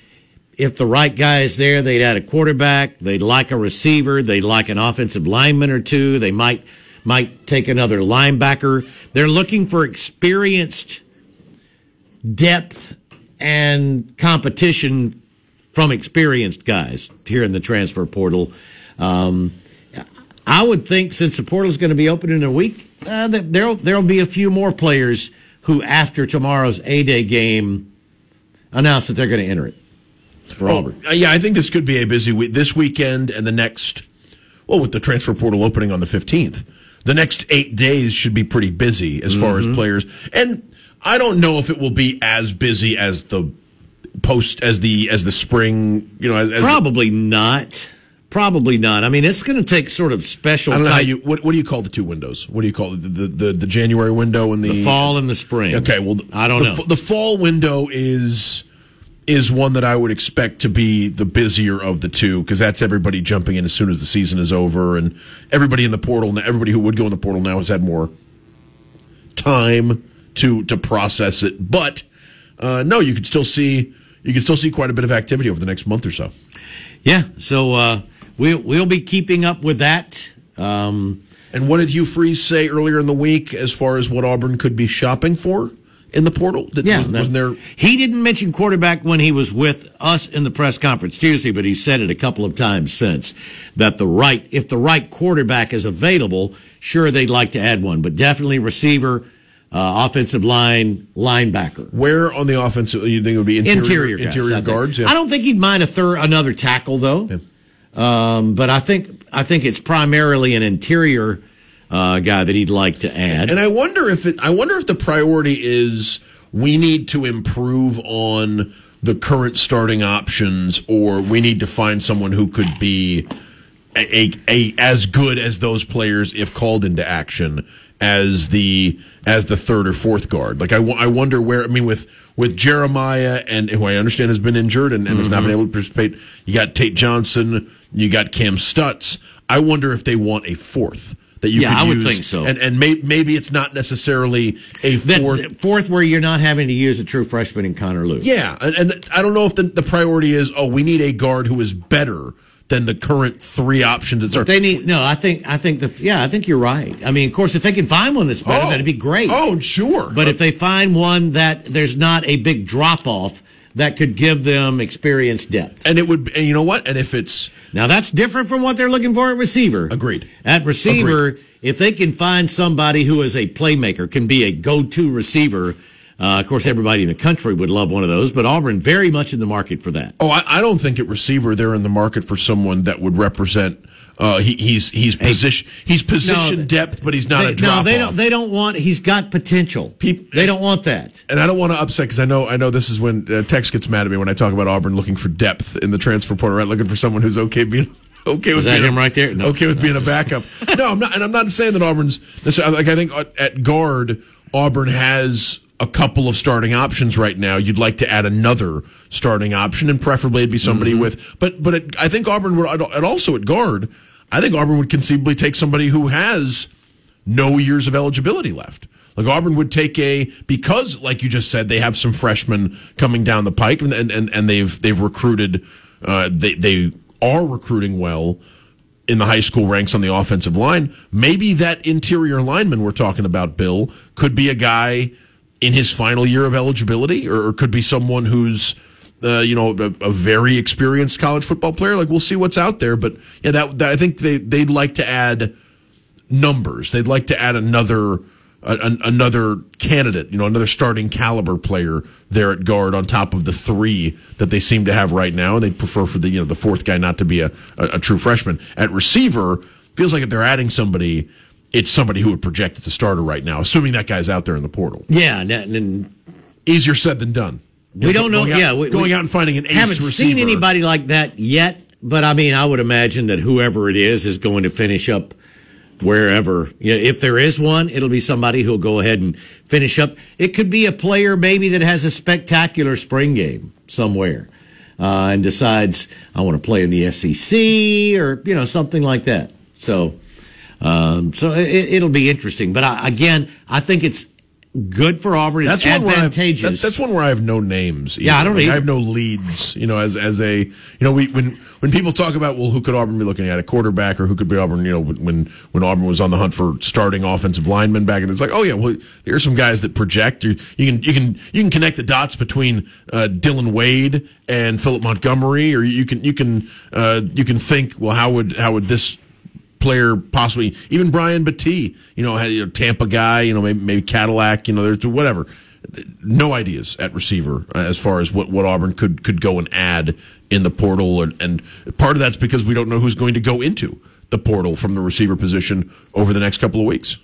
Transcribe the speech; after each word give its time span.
if 0.58 0.78
the 0.78 0.86
right 0.86 1.14
guy 1.14 1.40
is 1.40 1.58
there, 1.58 1.82
they'd 1.82 2.04
add 2.04 2.18
a 2.18 2.22
quarterback. 2.22 3.00
They'd 3.00 3.22
like 3.22 3.52
a 3.52 3.58
receiver. 3.58 4.22
They'd 4.22 4.44
like 4.44 4.70
an 4.70 4.78
offensive 4.78 5.26
lineman 5.26 5.72
or 5.72 5.82
two. 5.82 6.20
They 6.20 6.32
might 6.32 6.66
might 7.04 7.48
take 7.48 7.68
another 7.68 8.00
linebacker. 8.00 9.12
They're 9.12 9.28
looking 9.28 9.68
for 9.68 9.84
experienced 9.84 11.04
depth 12.34 12.98
and 13.40 14.18
competition 14.18 15.22
from 15.74 15.92
experienced 15.92 16.64
guys 16.66 17.10
here 17.26 17.44
in 17.44 17.52
the 17.52 17.60
transfer 17.60 18.06
portal. 18.06 18.54
Um, 18.98 19.54
I 20.48 20.64
would 20.64 20.88
think 20.88 21.14
since 21.14 21.38
the 21.38 21.44
portal 21.44 21.68
is 21.68 21.78
going 21.78 21.90
to 21.90 21.96
be 21.96 22.08
open 22.08 22.30
in 22.30 22.44
a 22.44 22.52
week, 22.52 22.90
uh, 23.08 23.28
that 23.30 23.52
there'll 23.52 23.76
there'll 23.76 24.04
be 24.04 24.20
a 24.20 24.26
few 24.26 24.50
more 24.52 24.72
players 24.72 25.32
who, 25.62 25.82
after 25.82 26.26
tomorrow's 26.26 26.80
A 26.86 27.04
Day 27.04 27.24
game, 27.24 27.92
announce 28.72 29.08
that 29.08 29.14
they're 29.14 29.28
going 29.28 29.44
to 29.44 29.50
enter 29.50 29.68
it 29.68 29.76
for 30.46 30.70
oh, 30.70 30.78
Auburn. 30.78 31.02
Uh, 31.08 31.12
yeah, 31.12 31.32
I 31.32 31.40
think 31.40 31.56
this 31.56 31.70
could 31.70 31.86
be 31.86 31.98
a 31.98 32.06
busy 32.06 32.32
week. 32.32 32.54
This 32.54 32.76
weekend 32.76 33.30
and 33.30 33.46
the 33.46 33.52
next, 33.52 34.08
well, 34.68 34.80
with 34.80 34.92
the 34.92 35.00
transfer 35.00 35.34
portal 35.34 35.64
opening 35.64 35.92
on 35.92 36.00
the 36.00 36.06
15th, 36.06 36.64
the 37.06 37.14
next 37.14 37.46
eight 37.50 37.76
days 37.76 38.14
should 38.14 38.34
be 38.34 38.44
pretty 38.44 38.72
busy 38.72 39.22
as 39.24 39.36
far 39.36 39.56
Mm-hmm. 39.56 39.70
as 39.72 39.76
players. 39.76 40.30
And 40.32 40.72
I 41.04 41.18
don't 41.18 41.40
know 41.40 41.58
if 41.60 41.70
it 41.70 41.78
will 41.78 41.92
be 41.92 42.18
as 42.22 42.54
busy 42.54 42.98
as 42.98 43.26
the 43.26 43.52
post 44.22 44.62
as 44.64 44.80
the 44.80 45.10
as 45.10 45.24
the 45.24 45.32
spring. 45.32 46.16
You 46.20 46.30
know, 46.30 46.38
as, 46.38 46.52
as 46.52 46.62
the- 46.62 46.68
Probably 46.68 47.10
not. 47.10 47.90
Probably 48.30 48.80
not. 48.80 49.04
I 49.04 49.10
mean, 49.10 49.26
it's 49.26 49.44
going 49.44 49.64
to 49.64 49.64
take 49.64 49.90
sort 49.90 50.12
of 50.12 50.24
special 50.24 50.74
I 50.74 50.78
don't 50.78 50.86
know 50.86 50.92
how 50.94 51.00
you 51.02 51.18
what, 51.18 51.44
what 51.44 51.52
do 51.52 51.58
you 51.60 51.64
call 51.64 51.84
the 51.84 51.90
two 51.90 52.04
windows? 52.04 52.50
What 52.50 52.62
do 52.62 52.68
you 52.68 52.74
call 52.74 52.96
it? 52.96 52.98
The 53.04 53.10
the, 53.10 53.28
the, 53.28 53.54
the 53.54 53.68
January 53.68 54.12
window 54.12 54.54
and 54.54 54.64
the, 54.64 54.70
the 54.70 54.84
fall 54.84 55.18
and 55.18 55.30
the 55.30 55.36
spring. 55.36 55.76
Okay, 55.76 56.00
well, 56.00 56.18
I 56.32 56.48
don't 56.48 56.64
the, 56.64 56.74
know. 56.74 56.84
The 56.84 56.98
fall 56.98 57.38
window 57.38 57.90
is 57.92 58.64
is 59.26 59.52
one 59.52 59.74
that 59.74 59.84
I 59.84 59.96
would 59.96 60.12
expect 60.12 60.60
to 60.62 60.70
be 60.70 61.08
the 61.10 61.26
busier 61.26 61.80
of 61.82 62.02
the 62.02 62.10
two 62.10 62.44
because 62.44 62.60
that's 62.60 62.82
everybody 62.82 63.22
jumping 63.22 63.56
in 63.56 63.66
as 63.66 63.74
soon 63.74 63.90
as 63.90 64.00
the 64.00 64.06
season 64.06 64.40
is 64.40 64.52
over, 64.52 64.98
and 64.98 65.18
everybody 65.52 65.86
in 65.86 65.92
the 65.92 65.98
portal, 65.98 66.38
everybody 66.40 66.72
who 66.72 66.80
would 66.80 66.96
go 66.98 67.06
in 67.06 67.12
the 67.12 67.18
portal 67.18 67.42
now 67.42 67.58
has 67.58 67.68
had 67.70 67.84
more 67.84 68.10
time 69.36 70.04
to 70.36 70.64
to 70.66 70.78
process 70.78 71.44
it. 71.44 71.70
But 71.72 72.04
uh, 72.60 72.84
no, 72.86 73.00
you 73.00 73.14
could 73.14 73.26
still 73.26 73.46
see 73.46 73.94
you 74.24 74.34
could 74.34 74.44
still 74.44 74.58
see 74.58 74.72
quite 74.72 74.90
a 74.90 74.94
bit 74.94 75.04
of 75.04 75.12
activity 75.12 75.50
over 75.50 75.60
the 75.60 75.66
next 75.66 75.86
month 75.88 76.06
or 76.06 76.12
so. 76.12 76.32
yeah. 77.04 77.24
So 77.38 77.74
uh, 77.74 78.02
we'll 78.38 78.60
we'll 78.60 78.86
be 78.86 79.02
keeping 79.02 79.46
up 79.46 79.64
with 79.64 79.80
that. 79.80 80.32
Um, 80.58 81.22
And 81.54 81.68
what 81.70 81.78
did 81.78 81.90
Hugh 81.90 82.06
Freeze 82.06 82.44
say 82.44 82.68
earlier 82.68 83.00
in 83.00 83.06
the 83.06 83.14
week 83.14 83.54
as 83.54 83.72
far 83.72 83.98
as 83.98 84.10
what 84.10 84.26
Auburn 84.26 84.58
could 84.58 84.76
be 84.76 84.88
shopping 84.88 85.36
for 85.36 85.72
in 86.14 86.24
the 86.24 86.32
portal? 86.32 86.66
Did, 86.66 86.86
yeah, 86.86 87.00
was, 87.00 87.10
wasn't 87.10 87.34
there? 87.34 87.54
He 87.76 87.98
didn't 87.98 88.22
mention 88.22 88.52
quarterback 88.52 89.04
when 89.04 89.20
he 89.20 89.32
was 89.32 89.52
with 89.52 89.96
us 90.00 90.28
in 90.28 90.44
the 90.44 90.52
press 90.52 90.78
conference 90.78 91.18
Tuesday, 91.18 91.52
but 91.52 91.66
he 91.66 91.76
said 91.76 92.02
it 92.02 92.10
a 92.10 92.16
couple 92.16 92.46
of 92.46 92.56
times 92.56 92.94
since 92.94 93.34
that 93.76 93.98
the 93.98 94.08
right, 94.08 94.48
if 94.52 94.70
the 94.70 94.78
right 94.78 95.10
quarterback 95.10 95.74
is 95.74 95.86
available, 95.86 96.54
sure 96.80 97.12
they'd 97.12 97.30
like 97.30 97.52
to 97.54 97.60
add 97.60 97.82
one, 97.82 98.02
but 98.02 98.16
definitely 98.16 98.60
receiver, 98.60 99.24
uh, 99.72 100.08
offensive 100.10 100.44
line, 100.44 101.08
linebacker. 101.16 101.92
Where 101.94 102.32
on 102.32 102.48
the 102.48 102.64
offense 102.64 102.94
you 102.94 103.24
think 103.24 103.36
it 103.36 103.38
would 103.38 103.48
be 103.48 103.58
interior, 103.58 103.82
interior 103.82 104.18
guys, 104.18 104.26
interior 104.28 104.58
I 104.58 104.62
guards? 104.62 105.00
Yeah. 105.00 105.08
I 105.08 105.14
don't 105.14 105.30
think 105.30 105.44
he'd 105.44 105.60
mind 105.60 105.84
a 105.84 105.88
third 105.88 106.20
another 106.20 106.54
tackle 106.54 107.00
though. 107.00 107.40
Um, 107.96 108.56
but 108.56 108.70
I 108.70 108.80
think 108.80 109.26
I 109.32 109.44
think 109.44 109.66
it's 109.66 109.80
primarily 109.80 110.56
an 110.56 110.64
interior 110.64 111.42
uh, 111.94 112.20
guy 112.20 112.44
that 112.44 112.56
he'd 112.56 112.72
like 112.72 112.98
to 113.00 113.18
add. 113.18 113.52
And 113.52 113.60
I 113.60 113.68
wonder 113.68 114.10
if 114.10 114.26
it. 114.26 114.40
I 114.40 114.50
wonder 114.50 114.76
if 114.76 114.88
the 114.88 114.96
priority 114.96 115.60
is 115.62 116.20
we 116.52 116.76
need 116.76 117.08
to 117.10 117.24
improve 117.24 118.00
on 118.04 118.74
the 119.04 119.14
current 119.14 119.58
starting 119.58 120.02
options, 120.02 120.82
or 120.88 121.22
we 121.22 121.40
need 121.40 121.60
to 121.60 121.68
find 121.68 122.02
someone 122.02 122.32
who 122.32 122.48
could 122.48 122.80
be 122.80 123.28
a, 123.96 124.18
a, 124.18 124.32
a 124.48 124.74
as 124.80 125.06
good 125.06 125.38
as 125.38 125.60
those 125.60 125.86
players 125.86 126.34
if 126.34 126.52
called 126.52 126.84
into 126.84 127.08
action 127.08 127.68
as 128.02 128.48
the 128.48 129.00
as 129.28 129.46
the 129.46 129.56
third 129.56 129.88
or 129.88 129.94
fourth 129.94 130.30
guard. 130.30 130.60
Like 130.60 130.74
I, 130.74 130.78
I 130.78 131.06
wonder 131.06 131.40
where. 131.40 131.64
I 131.64 131.68
mean, 131.68 131.86
with 131.86 132.10
with 132.36 132.58
Jeremiah 132.58 133.44
and 133.48 133.70
who 133.70 133.86
I 133.86 133.98
understand 133.98 134.30
has 134.30 134.40
been 134.40 134.56
injured 134.56 134.94
and, 134.94 135.08
and 135.08 135.20
has 135.20 135.30
not 135.30 135.44
been 135.44 135.52
able 135.52 135.68
to 135.68 135.72
participate. 135.72 136.18
You 136.46 136.56
got 136.56 136.74
Tate 136.74 136.96
Johnson. 136.96 137.72
You 137.92 138.10
got 138.10 138.32
Kam 138.32 138.58
Stutts. 138.58 139.20
I 139.48 139.60
wonder 139.60 139.94
if 139.94 140.04
they 140.04 140.16
want 140.16 140.48
a 140.48 140.56
fourth. 140.56 141.16
That 141.44 141.50
you 141.52 141.60
Yeah, 141.62 141.76
I 141.78 141.86
would 141.86 141.98
use. 141.98 142.06
think 142.06 142.24
so. 142.24 142.46
And 142.46 142.58
and 142.58 142.80
may, 142.80 142.96
maybe 143.04 143.36
it's 143.36 143.52
not 143.52 143.74
necessarily 143.76 144.58
a 144.82 144.96
That- 144.96 145.20
fourth. 145.22 145.60
fourth, 145.60 145.90
where 145.90 146.02
you're 146.02 146.22
not 146.22 146.40
having 146.40 146.68
to 146.70 146.74
use 146.74 147.00
a 147.02 147.04
true 147.04 147.26
freshman 147.26 147.66
in 147.66 147.76
Connor 147.76 148.08
Lewis. 148.08 148.26
yeah, 148.26 148.56
and, 148.62 148.74
and 148.76 149.06
I 149.14 149.22
don't 149.22 149.34
know 149.34 149.46
if 149.46 149.54
the, 149.56 149.64
the 149.64 149.84
priority 149.84 150.34
is 150.34 150.52
oh 150.58 150.68
we 150.68 150.84
need 150.84 151.02
a 151.02 151.12
guard 151.12 151.48
who 151.48 151.60
is 151.60 151.74
better 151.74 152.34
than 152.70 152.86
the 152.86 152.96
current 152.96 153.42
three 153.42 153.84
options 153.84 154.22
that 154.32 154.40
are. 154.40 154.46
They 154.46 154.62
need 154.62 154.88
no. 154.88 155.04
I 155.04 155.16
think 155.16 155.44
I 155.46 155.58
think 155.58 155.82
the 155.82 155.92
yeah. 156.02 156.24
I 156.24 156.30
think 156.30 156.48
you're 156.48 156.58
right. 156.58 156.96
I 157.06 157.12
mean, 157.12 157.28
of 157.28 157.36
course, 157.36 157.56
if 157.56 157.62
they 157.62 157.74
can 157.74 157.88
find 157.88 158.16
one 158.16 158.28
that's 158.28 158.42
better, 158.42 158.66
oh. 158.66 158.70
that'd 158.70 158.86
be 158.86 158.94
great. 158.94 159.30
Oh, 159.30 159.60
sure. 159.60 160.12
But 160.12 160.30
if 160.30 160.38
they 160.38 160.52
find 160.52 160.96
one 160.96 161.32
that 161.32 161.66
there's 161.66 161.98
not 161.98 162.26
a 162.26 162.38
big 162.38 162.66
drop 162.66 163.06
off 163.06 163.44
that 163.76 163.98
could 163.98 164.16
give 164.16 164.44
them 164.44 164.80
experience 164.80 165.46
depth. 165.46 165.86
and 165.86 165.98
it 165.98 166.08
would, 166.08 166.32
and 166.36 166.46
you 166.46 166.54
know 166.54 166.64
what? 166.64 166.88
And 166.88 166.98
if 166.98 167.14
it's 167.14 167.50
Now 167.74 167.88
that's 167.88 168.12
different 168.12 168.50
from 168.50 168.62
what 168.62 168.78
they're 168.78 168.90
looking 168.90 169.14
for 169.14 169.32
at 169.32 169.38
receiver. 169.38 169.88
Agreed. 169.90 170.30
At 170.46 170.66
receiver, 170.66 171.38
if 171.62 171.78
they 171.78 171.92
can 171.92 172.14
find 172.14 172.50
somebody 172.50 173.04
who 173.04 173.22
is 173.22 173.36
a 173.36 173.48
playmaker, 173.48 174.10
can 174.10 174.28
be 174.28 174.44
a 174.44 174.52
go-to 174.52 175.12
receiver. 175.12 175.76
Uh, 176.20 176.40
of 176.40 176.48
course, 176.48 176.68
everybody 176.68 177.02
in 177.02 177.08
the 177.08 177.16
country 177.16 177.54
would 177.54 177.72
love 177.72 177.92
one 177.92 178.04
of 178.04 178.10
those, 178.10 178.32
but 178.32 178.46
Auburn 178.46 178.80
very 178.80 179.10
much 179.10 179.34
in 179.34 179.40
the 179.40 179.46
market 179.46 179.82
for 179.82 179.92
that. 179.92 180.14
oh, 180.20 180.30
I, 180.30 180.44
I 180.48 180.62
don't 180.62 180.80
think 180.80 181.00
at 181.00 181.08
receiver 181.08 181.56
they're 181.56 181.74
in 181.74 181.84
the 181.84 181.90
market 181.90 182.24
for 182.24 182.38
someone 182.38 182.84
that 182.84 183.02
would 183.02 183.18
represent. 183.18 183.84
Uh, 184.20 184.38
he, 184.38 184.56
he's 184.56 184.92
he's 184.92 185.16
position 185.16 185.68
he's 185.86 186.04
position 186.04 186.60
No, 186.60 186.66
depth, 186.66 187.04
but 187.04 187.14
he's 187.16 187.28
not 187.28 187.44
They- 187.46 187.52
a 187.52 187.56
drop 187.56 187.78
no, 187.86 187.92
they 187.92 188.00
off. 188.00 188.10
don't. 188.10 188.16
They 188.18 188.30
don't 188.30 188.52
want. 188.52 188.78
He's 188.78 189.00
got 189.00 189.32
potential. 189.32 189.90
Peop- 189.98 190.32
they 190.34 190.46
don't 190.46 190.62
want 190.62 190.84
that. 190.84 191.24
and 191.30 191.40
I 191.40 191.48
don't 191.48 191.58
want 191.58 191.74
to 191.74 191.82
upset 191.82 192.06
because 192.06 192.20
I 192.20 192.26
know 192.26 192.48
I 192.48 192.56
know 192.58 192.70
this 192.70 192.90
is 192.92 193.00
when 193.00 193.26
uh, 193.34 193.42
Tex 193.42 193.72
gets 193.72 193.90
mad 193.90 194.06
at 194.06 194.12
me 194.12 194.18
when 194.18 194.30
I 194.30 194.34
talk 194.34 194.54
about 194.54 194.68
Auburn 194.68 194.96
looking 194.96 195.16
for 195.16 195.30
depth 195.30 195.78
in 195.78 195.90
the 195.92 195.98
transfer 195.98 196.36
portal, 196.36 196.58
right? 196.60 196.68
Looking 196.68 196.88
for 196.88 196.96
someone 196.96 197.24
who's 197.24 197.38
okay 197.40 197.64
being 197.64 197.94
okay 198.28 198.54
with 198.54 198.66
that 198.66 198.76
being 198.80 198.88
him 198.88 198.98
a, 198.98 199.02
right 199.02 199.14
there? 199.16 199.34
No. 199.34 199.48
okay 199.48 199.66
with 199.66 199.82
being 199.82 199.96
a 199.98 200.02
backup. 200.06 200.44
no, 200.78 200.92
I'm 200.92 201.00
not, 201.00 201.16
and 201.16 201.24
I'm 201.24 201.32
not 201.32 201.50
saying 201.52 201.74
that 201.74 201.82
Auburn's 201.82 202.20
like 202.46 202.88
I 202.88 202.96
think 202.96 203.12
at- 203.14 203.38
at 203.40 203.64
guard 203.64 204.22
Auburn 204.54 204.90
has 204.90 205.60
a 205.84 205.88
couple 205.88 206.30
of 206.30 206.36
starting 206.36 206.74
options 206.74 207.18
right 207.18 207.38
now. 207.38 207.58
You'd 207.58 207.78
like 207.78 207.98
to 207.98 208.10
add 208.10 208.26
another 208.26 208.82
starting 209.10 209.54
option, 209.54 209.90
and 209.90 210.00
preferably 210.00 210.44
it'd 210.44 210.52
be 210.52 210.58
somebody 210.58 210.92
Mm-hmm. 210.94 211.02
with. 211.02 211.40
But 211.40 211.62
but 211.62 211.74
it, 211.74 211.96
I 212.00 212.08
think 212.08 212.28
Auburn 212.28 212.56
would, 212.56 212.82
and 212.82 213.06
also 213.06 213.36
at 213.36 213.46
guard, 213.46 213.90
I 214.32 214.40
think 214.40 214.56
Auburn 214.56 214.78
would 214.78 214.90
conceivably 214.90 215.36
take 215.36 215.56
somebody 215.56 215.88
who 215.90 216.08
has 216.08 216.68
no 217.26 217.58
years 217.58 217.86
of 217.86 217.96
eligibility 217.96 218.52
left. 218.54 218.88
Like 219.18 219.28
Auburn 219.28 219.56
would 219.56 219.72
take 219.72 220.00
a 220.00 220.26
because, 220.48 221.00
like 221.00 221.22
you 221.22 221.30
just 221.30 221.52
said, 221.52 221.68
they 221.70 221.80
have 221.80 221.96
some 221.98 222.14
freshmen 222.14 222.78
coming 222.98 223.24
down 223.24 223.44
the 223.44 223.52
pike, 223.52 223.82
and 223.82 223.94
and, 223.94 224.12
and 224.12 224.50
they've 224.50 224.82
they've 224.82 225.00
recruited. 225.00 225.66
Uh, 226.04 226.30
they 226.32 226.54
they 226.56 226.92
are 227.22 227.46
recruiting 227.46 228.00
well 228.00 228.40
in 229.08 229.18
the 229.18 229.26
high 229.26 229.42
school 229.42 229.68
ranks 229.68 229.94
on 229.94 230.02
the 230.02 230.14
offensive 230.14 230.56
line. 230.56 230.96
Maybe 231.12 231.54
that 231.54 231.86
interior 231.86 232.42
lineman 232.42 232.84
we're 232.84 232.92
talking 232.92 233.26
about, 233.26 233.58
Bill, 233.58 233.90
could 234.16 234.34
be 234.34 234.48
a 234.50 234.56
guy 234.56 235.12
in 235.62 235.74
his 235.74 235.92
final 235.92 236.26
year 236.26 236.46
of 236.46 236.54
eligibility, 236.54 237.28
or, 237.28 237.48
or 237.48 237.54
could 237.54 237.72
be 237.72 237.82
someone 237.82 238.26
who's. 238.26 238.76
Uh, 239.26 239.40
you 239.40 239.56
know, 239.56 239.70
a, 239.70 239.86
a 240.06 240.12
very 240.12 240.58
experienced 240.58 241.18
college 241.18 241.46
football 241.46 241.72
player. 241.72 241.96
Like 241.96 242.10
we'll 242.10 242.20
see 242.20 242.36
what's 242.36 242.58
out 242.58 242.80
there, 242.80 242.98
but 242.98 243.16
yeah, 243.42 243.52
that, 243.52 243.78
that 243.78 243.90
I 243.90 243.96
think 243.96 244.18
they 244.18 244.38
they'd 244.38 244.70
like 244.70 244.96
to 244.96 245.08
add 245.08 245.56
numbers. 246.30 246.92
They'd 246.92 247.08
like 247.08 247.28
to 247.28 247.42
add 247.42 247.56
another 247.56 248.20
another 248.66 249.58
candidate, 249.80 250.30
you 250.32 250.38
know, 250.38 250.46
another 250.46 250.68
starting 250.68 251.10
caliber 251.10 251.58
player 251.58 252.04
there 252.30 252.52
at 252.52 252.64
guard 252.64 252.96
on 252.96 253.06
top 253.06 253.34
of 253.34 253.46
the 253.46 253.52
three 253.52 254.12
that 254.38 254.48
they 254.48 254.60
seem 254.60 254.86
to 254.86 254.94
have 254.94 255.12
right 255.12 255.34
now. 255.34 255.56
And 255.56 255.64
they 255.64 255.72
prefer 255.72 256.06
for 256.06 256.20
the 256.20 256.30
you 256.30 256.40
know 256.40 256.46
the 256.46 256.56
fourth 256.56 256.86
guy 256.86 256.98
not 256.98 257.18
to 257.18 257.26
be 257.26 257.42
a, 257.42 257.52
a, 257.78 257.86
a 257.94 258.00
true 258.00 258.18
freshman 258.18 258.60
at 258.78 258.90
receiver. 258.92 259.58
Feels 259.96 260.14
like 260.14 260.24
if 260.24 260.30
they're 260.30 260.44
adding 260.44 260.70
somebody, 260.70 261.30
it's 261.74 261.90
somebody 261.90 262.22
who 262.22 262.30
would 262.30 262.42
project 262.42 262.78
as 262.78 262.88
a 262.88 262.92
starter 262.92 263.22
right 263.22 263.44
now, 263.44 263.60
assuming 263.60 263.94
that 263.94 264.08
guy's 264.08 264.30
out 264.30 264.46
there 264.46 264.56
in 264.56 264.64
the 264.64 264.70
portal. 264.70 265.04
Yeah, 265.10 265.42
and, 265.42 265.52
and 265.52 266.16
Easier 266.66 266.96
said 266.96 267.20
than 267.20 267.34
done. 267.34 267.60
we 267.96 268.14
don't 268.14 268.32
know. 268.32 268.42
Going 268.46 268.54
out- 268.54 268.60
yeah, 268.60 268.74
we, 268.74 268.90
going 268.90 269.06
we 269.06 269.14
out 269.14 269.20
and 269.20 269.30
finding 269.30 269.58
an 269.58 269.66
ace 269.68 269.76
haven't 269.76 269.96
seen 269.96 270.38
anybody 270.38 270.82
like 270.82 271.08
that 271.08 271.40
yet. 271.40 271.82
But 272.02 272.24
I 272.24 272.34
mean, 272.34 272.54
I 272.54 272.66
would 272.66 272.80
imagine 272.80 273.28
that 273.28 273.40
whoever 273.40 273.90
it 273.90 273.96
is 273.96 274.26
is 274.26 274.38
going 274.38 274.64
to 274.64 274.70
finish 274.70 275.10
up 275.10 275.34
wherever. 276.02 276.70
You 276.80 276.94
know, 276.94 277.00
if 277.00 277.22
there 277.22 277.38
is 277.38 277.60
one, 277.60 277.90
it'll 277.90 278.10
be 278.10 278.20
somebody 278.20 278.62
who'll 278.62 278.78
go 278.78 279.00
ahead 279.00 279.20
and 279.20 279.38
finish 279.38 280.00
up. 280.00 280.12
It 280.38 280.50
could 280.50 280.70
be 280.70 280.86
a 280.86 280.92
player 280.92 281.36
maybe 281.38 281.70
that 281.70 281.82
has 281.82 282.06
a 282.06 282.12
spectacular 282.12 282.96
spring 282.96 283.34
game 283.34 283.74
somewhere 283.88 284.50
uh, 285.00 285.32
and 285.34 285.44
decides 285.44 286.08
I 286.36 286.42
want 286.42 286.58
to 286.58 286.66
play 286.66 286.84
in 286.84 286.90
the 286.90 287.10
SEC 287.12 287.58
or 288.20 288.42
you 288.46 288.56
know 288.56 288.66
something 288.66 289.02
like 289.02 289.24
that. 289.26 289.52
So, 289.74 290.16
um, 290.82 291.34
so 291.34 291.52
it, 291.52 291.94
it'll 291.94 292.10
be 292.10 292.30
interesting. 292.30 292.74
But 292.74 292.84
I, 292.84 293.08
again, 293.08 293.50
I 293.70 293.80
think 293.80 294.04
it's 294.04 294.26
good 294.90 295.22
for 295.22 295.36
Auburn. 295.36 295.68
It's 295.68 295.84
That's 295.84 296.00
one 296.00 296.08
where 296.08 296.18
I 296.18 296.20
have, 296.24 296.34
that- 296.36 296.80
that's 296.82 296.98
one 297.00 297.14
where 297.14 297.24
I 297.24 297.30
have 297.30 297.42
no 297.44 297.60
names. 297.60 298.18
Yeah, 298.18 298.38
I 298.38 298.44
don't 298.44 298.56
Like. 298.56 298.70
I 298.70 298.74
have 298.74 298.86
no 298.86 298.98
leads. 298.98 299.76
You 299.76 299.86
know, 299.86 300.00
as 300.00 300.16
as 300.16 300.42
a 300.42 300.60
you 300.60 300.74
know, 301.00 301.12
we 301.12 301.28
when 301.28 301.52
when 301.80 301.92
people 301.92 302.12
talk 302.12 302.34
about 302.34 302.58
well, 302.58 302.72
who 302.72 302.82
could 302.82 302.96
Auburn 302.96 303.18
be 303.20 303.24
looking 303.24 303.48
at 303.48 303.60
a 303.60 303.64
quarterback 303.64 304.20
or 304.20 304.26
who 304.26 304.36
could 304.36 304.48
be 304.48 304.58
Auburn? 304.58 304.84
You 304.84 304.94
know, 304.94 305.00
when 305.00 305.46
when 305.72 305.84
Auburn 305.84 306.06
was 306.06 306.20
on 306.20 306.32
the 306.32 306.38
hunt 306.38 306.54
for 306.56 306.74
starting 306.82 307.24
offensive 307.24 307.68
linemen 307.68 308.06
back, 308.06 308.24
and 308.24 308.32
it's 308.32 308.42
like, 308.42 308.50
oh 308.52 308.64
yeah, 308.64 308.74
well, 308.74 308.96
here's 309.26 309.44
some 309.44 309.56
guys 309.56 309.82
that 309.82 309.94
project. 309.94 310.44
You, 310.44 310.58
you 310.78 310.92
can 310.92 311.04
you 311.04 311.14
can 311.14 311.36
you 311.54 311.62
can 311.62 311.70
connect 311.70 311.98
the 311.98 312.04
dots 312.04 312.36
between 312.36 312.90
uh, 313.12 313.28
Dillon 313.28 313.74
Wade 313.74 314.28
and 314.48 314.82
Philip 314.82 315.04
Montgomery, 315.04 315.76
or 315.76 315.84
you 315.84 316.06
can 316.06 316.24
you 316.24 316.34
can 316.34 316.68
uh, 316.92 317.22
you 317.34 317.46
can 317.46 317.60
think, 317.60 317.94
well, 318.00 318.16
how 318.16 318.32
would 318.32 318.58
how 318.58 318.72
would 318.74 318.86
this 318.86 319.20
player 319.84 320.16
possibly 320.16 320.76
even 320.90 321.12
Brian 321.12 321.46
Battie, 321.46 321.96
you 322.16 322.24
know, 322.24 322.38
had 322.38 322.74
Tampa 322.74 323.06
guy, 323.06 323.42
you 323.42 323.54
know, 323.54 323.62
maybe, 323.62 323.80
maybe 323.80 324.02
Cadillac, 324.02 324.68
you 324.68 324.74
know, 324.74 324.84
there's 324.84 325.06
whatever. 325.06 325.46
No 326.24 326.54
ideas 326.54 326.96
at 326.98 327.14
receiver 327.14 327.66
as 327.76 328.00
far 328.00 328.22
as 328.22 328.32
what, 328.32 328.50
what 328.50 328.66
Auburn 328.66 328.94
could 328.94 329.24
could 329.24 329.42
go 329.42 329.60
and 329.60 329.68
add 329.74 330.16
in 330.50 330.64
the 330.64 330.70
portal, 330.72 331.22
and, 331.22 331.40
and 331.42 331.62
part 331.98 332.16
of 332.16 332.20
that's 332.20 332.38
because 332.38 332.64
we 332.64 332.74
don't 332.74 332.88
know 332.88 333.00
who's 333.00 333.16
going 333.16 333.34
to 333.34 333.42
go 333.42 333.62
into 333.62 334.00
the 334.30 334.38
portal 334.38 334.76
from 334.76 334.96
the 334.96 335.02
receiver 335.02 335.36
position 335.36 335.92
over 336.14 336.32
the 336.32 336.40
next 336.40 336.60
couple 336.60 336.80
of 336.80 336.88
weeks. 336.88 337.18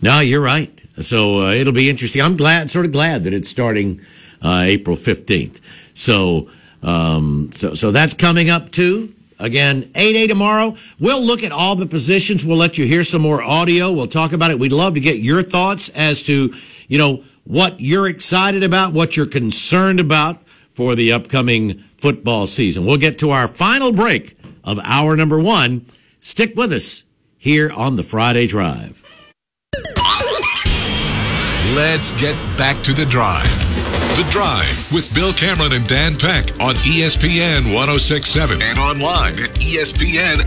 No, 0.00 0.20
you're 0.20 0.40
right. 0.40 0.72
So 1.00 1.42
uh, 1.42 1.52
it'll 1.52 1.72
be 1.72 1.90
interesting. 1.90 2.22
I'm 2.22 2.36
glad, 2.36 2.70
sort 2.70 2.86
of 2.86 2.92
glad 2.92 3.24
that 3.24 3.34
it's 3.34 3.50
starting 3.50 4.00
uh, 4.42 4.62
April 4.64 4.96
15th. 4.96 5.60
So, 5.94 6.48
um, 6.82 7.50
so, 7.54 7.74
so 7.74 7.90
that's 7.90 8.14
coming 8.14 8.50
up 8.50 8.70
too. 8.70 9.12
Again, 9.38 9.90
A 9.94 10.12
Day 10.12 10.26
tomorrow. 10.26 10.74
We'll 10.98 11.22
look 11.22 11.42
at 11.42 11.52
all 11.52 11.76
the 11.76 11.86
positions. 11.86 12.44
We'll 12.44 12.56
let 12.56 12.78
you 12.78 12.86
hear 12.86 13.04
some 13.04 13.22
more 13.22 13.42
audio. 13.42 13.92
We'll 13.92 14.06
talk 14.06 14.32
about 14.32 14.50
it. 14.50 14.58
We'd 14.58 14.72
love 14.72 14.94
to 14.94 15.00
get 15.00 15.18
your 15.18 15.42
thoughts 15.42 15.90
as 15.90 16.22
to, 16.22 16.52
you 16.88 16.98
know, 16.98 17.22
what 17.44 17.80
you're 17.80 18.08
excited 18.08 18.62
about, 18.62 18.92
what 18.92 19.16
you're 19.16 19.26
concerned 19.26 20.00
about 20.00 20.42
for 20.74 20.94
the 20.94 21.12
upcoming 21.12 21.78
football 21.98 22.46
season. 22.46 22.86
We'll 22.86 22.96
get 22.96 23.18
to 23.20 23.30
our 23.30 23.48
final 23.48 23.92
break 23.92 24.38
of 24.64 24.78
hour 24.82 25.16
number 25.16 25.38
one. 25.38 25.86
Stick 26.20 26.56
with 26.56 26.72
us 26.72 27.04
here 27.36 27.70
on 27.70 27.96
the 27.96 28.02
Friday 28.02 28.46
Drive. 28.46 29.02
Let's 31.74 32.10
get 32.12 32.34
back 32.56 32.82
to 32.84 32.92
the 32.92 33.04
drive. 33.04 33.65
The 34.16 34.24
Drive 34.30 34.90
with 34.90 35.12
Bill 35.12 35.34
Cameron 35.34 35.74
and 35.74 35.86
Dan 35.86 36.16
Peck 36.16 36.50
on 36.58 36.74
ESPN 36.76 37.70
1067 37.70 38.62
and 38.62 38.78
online 38.78 39.38
at 39.38 39.50
ESPNAU.com. 39.60 40.46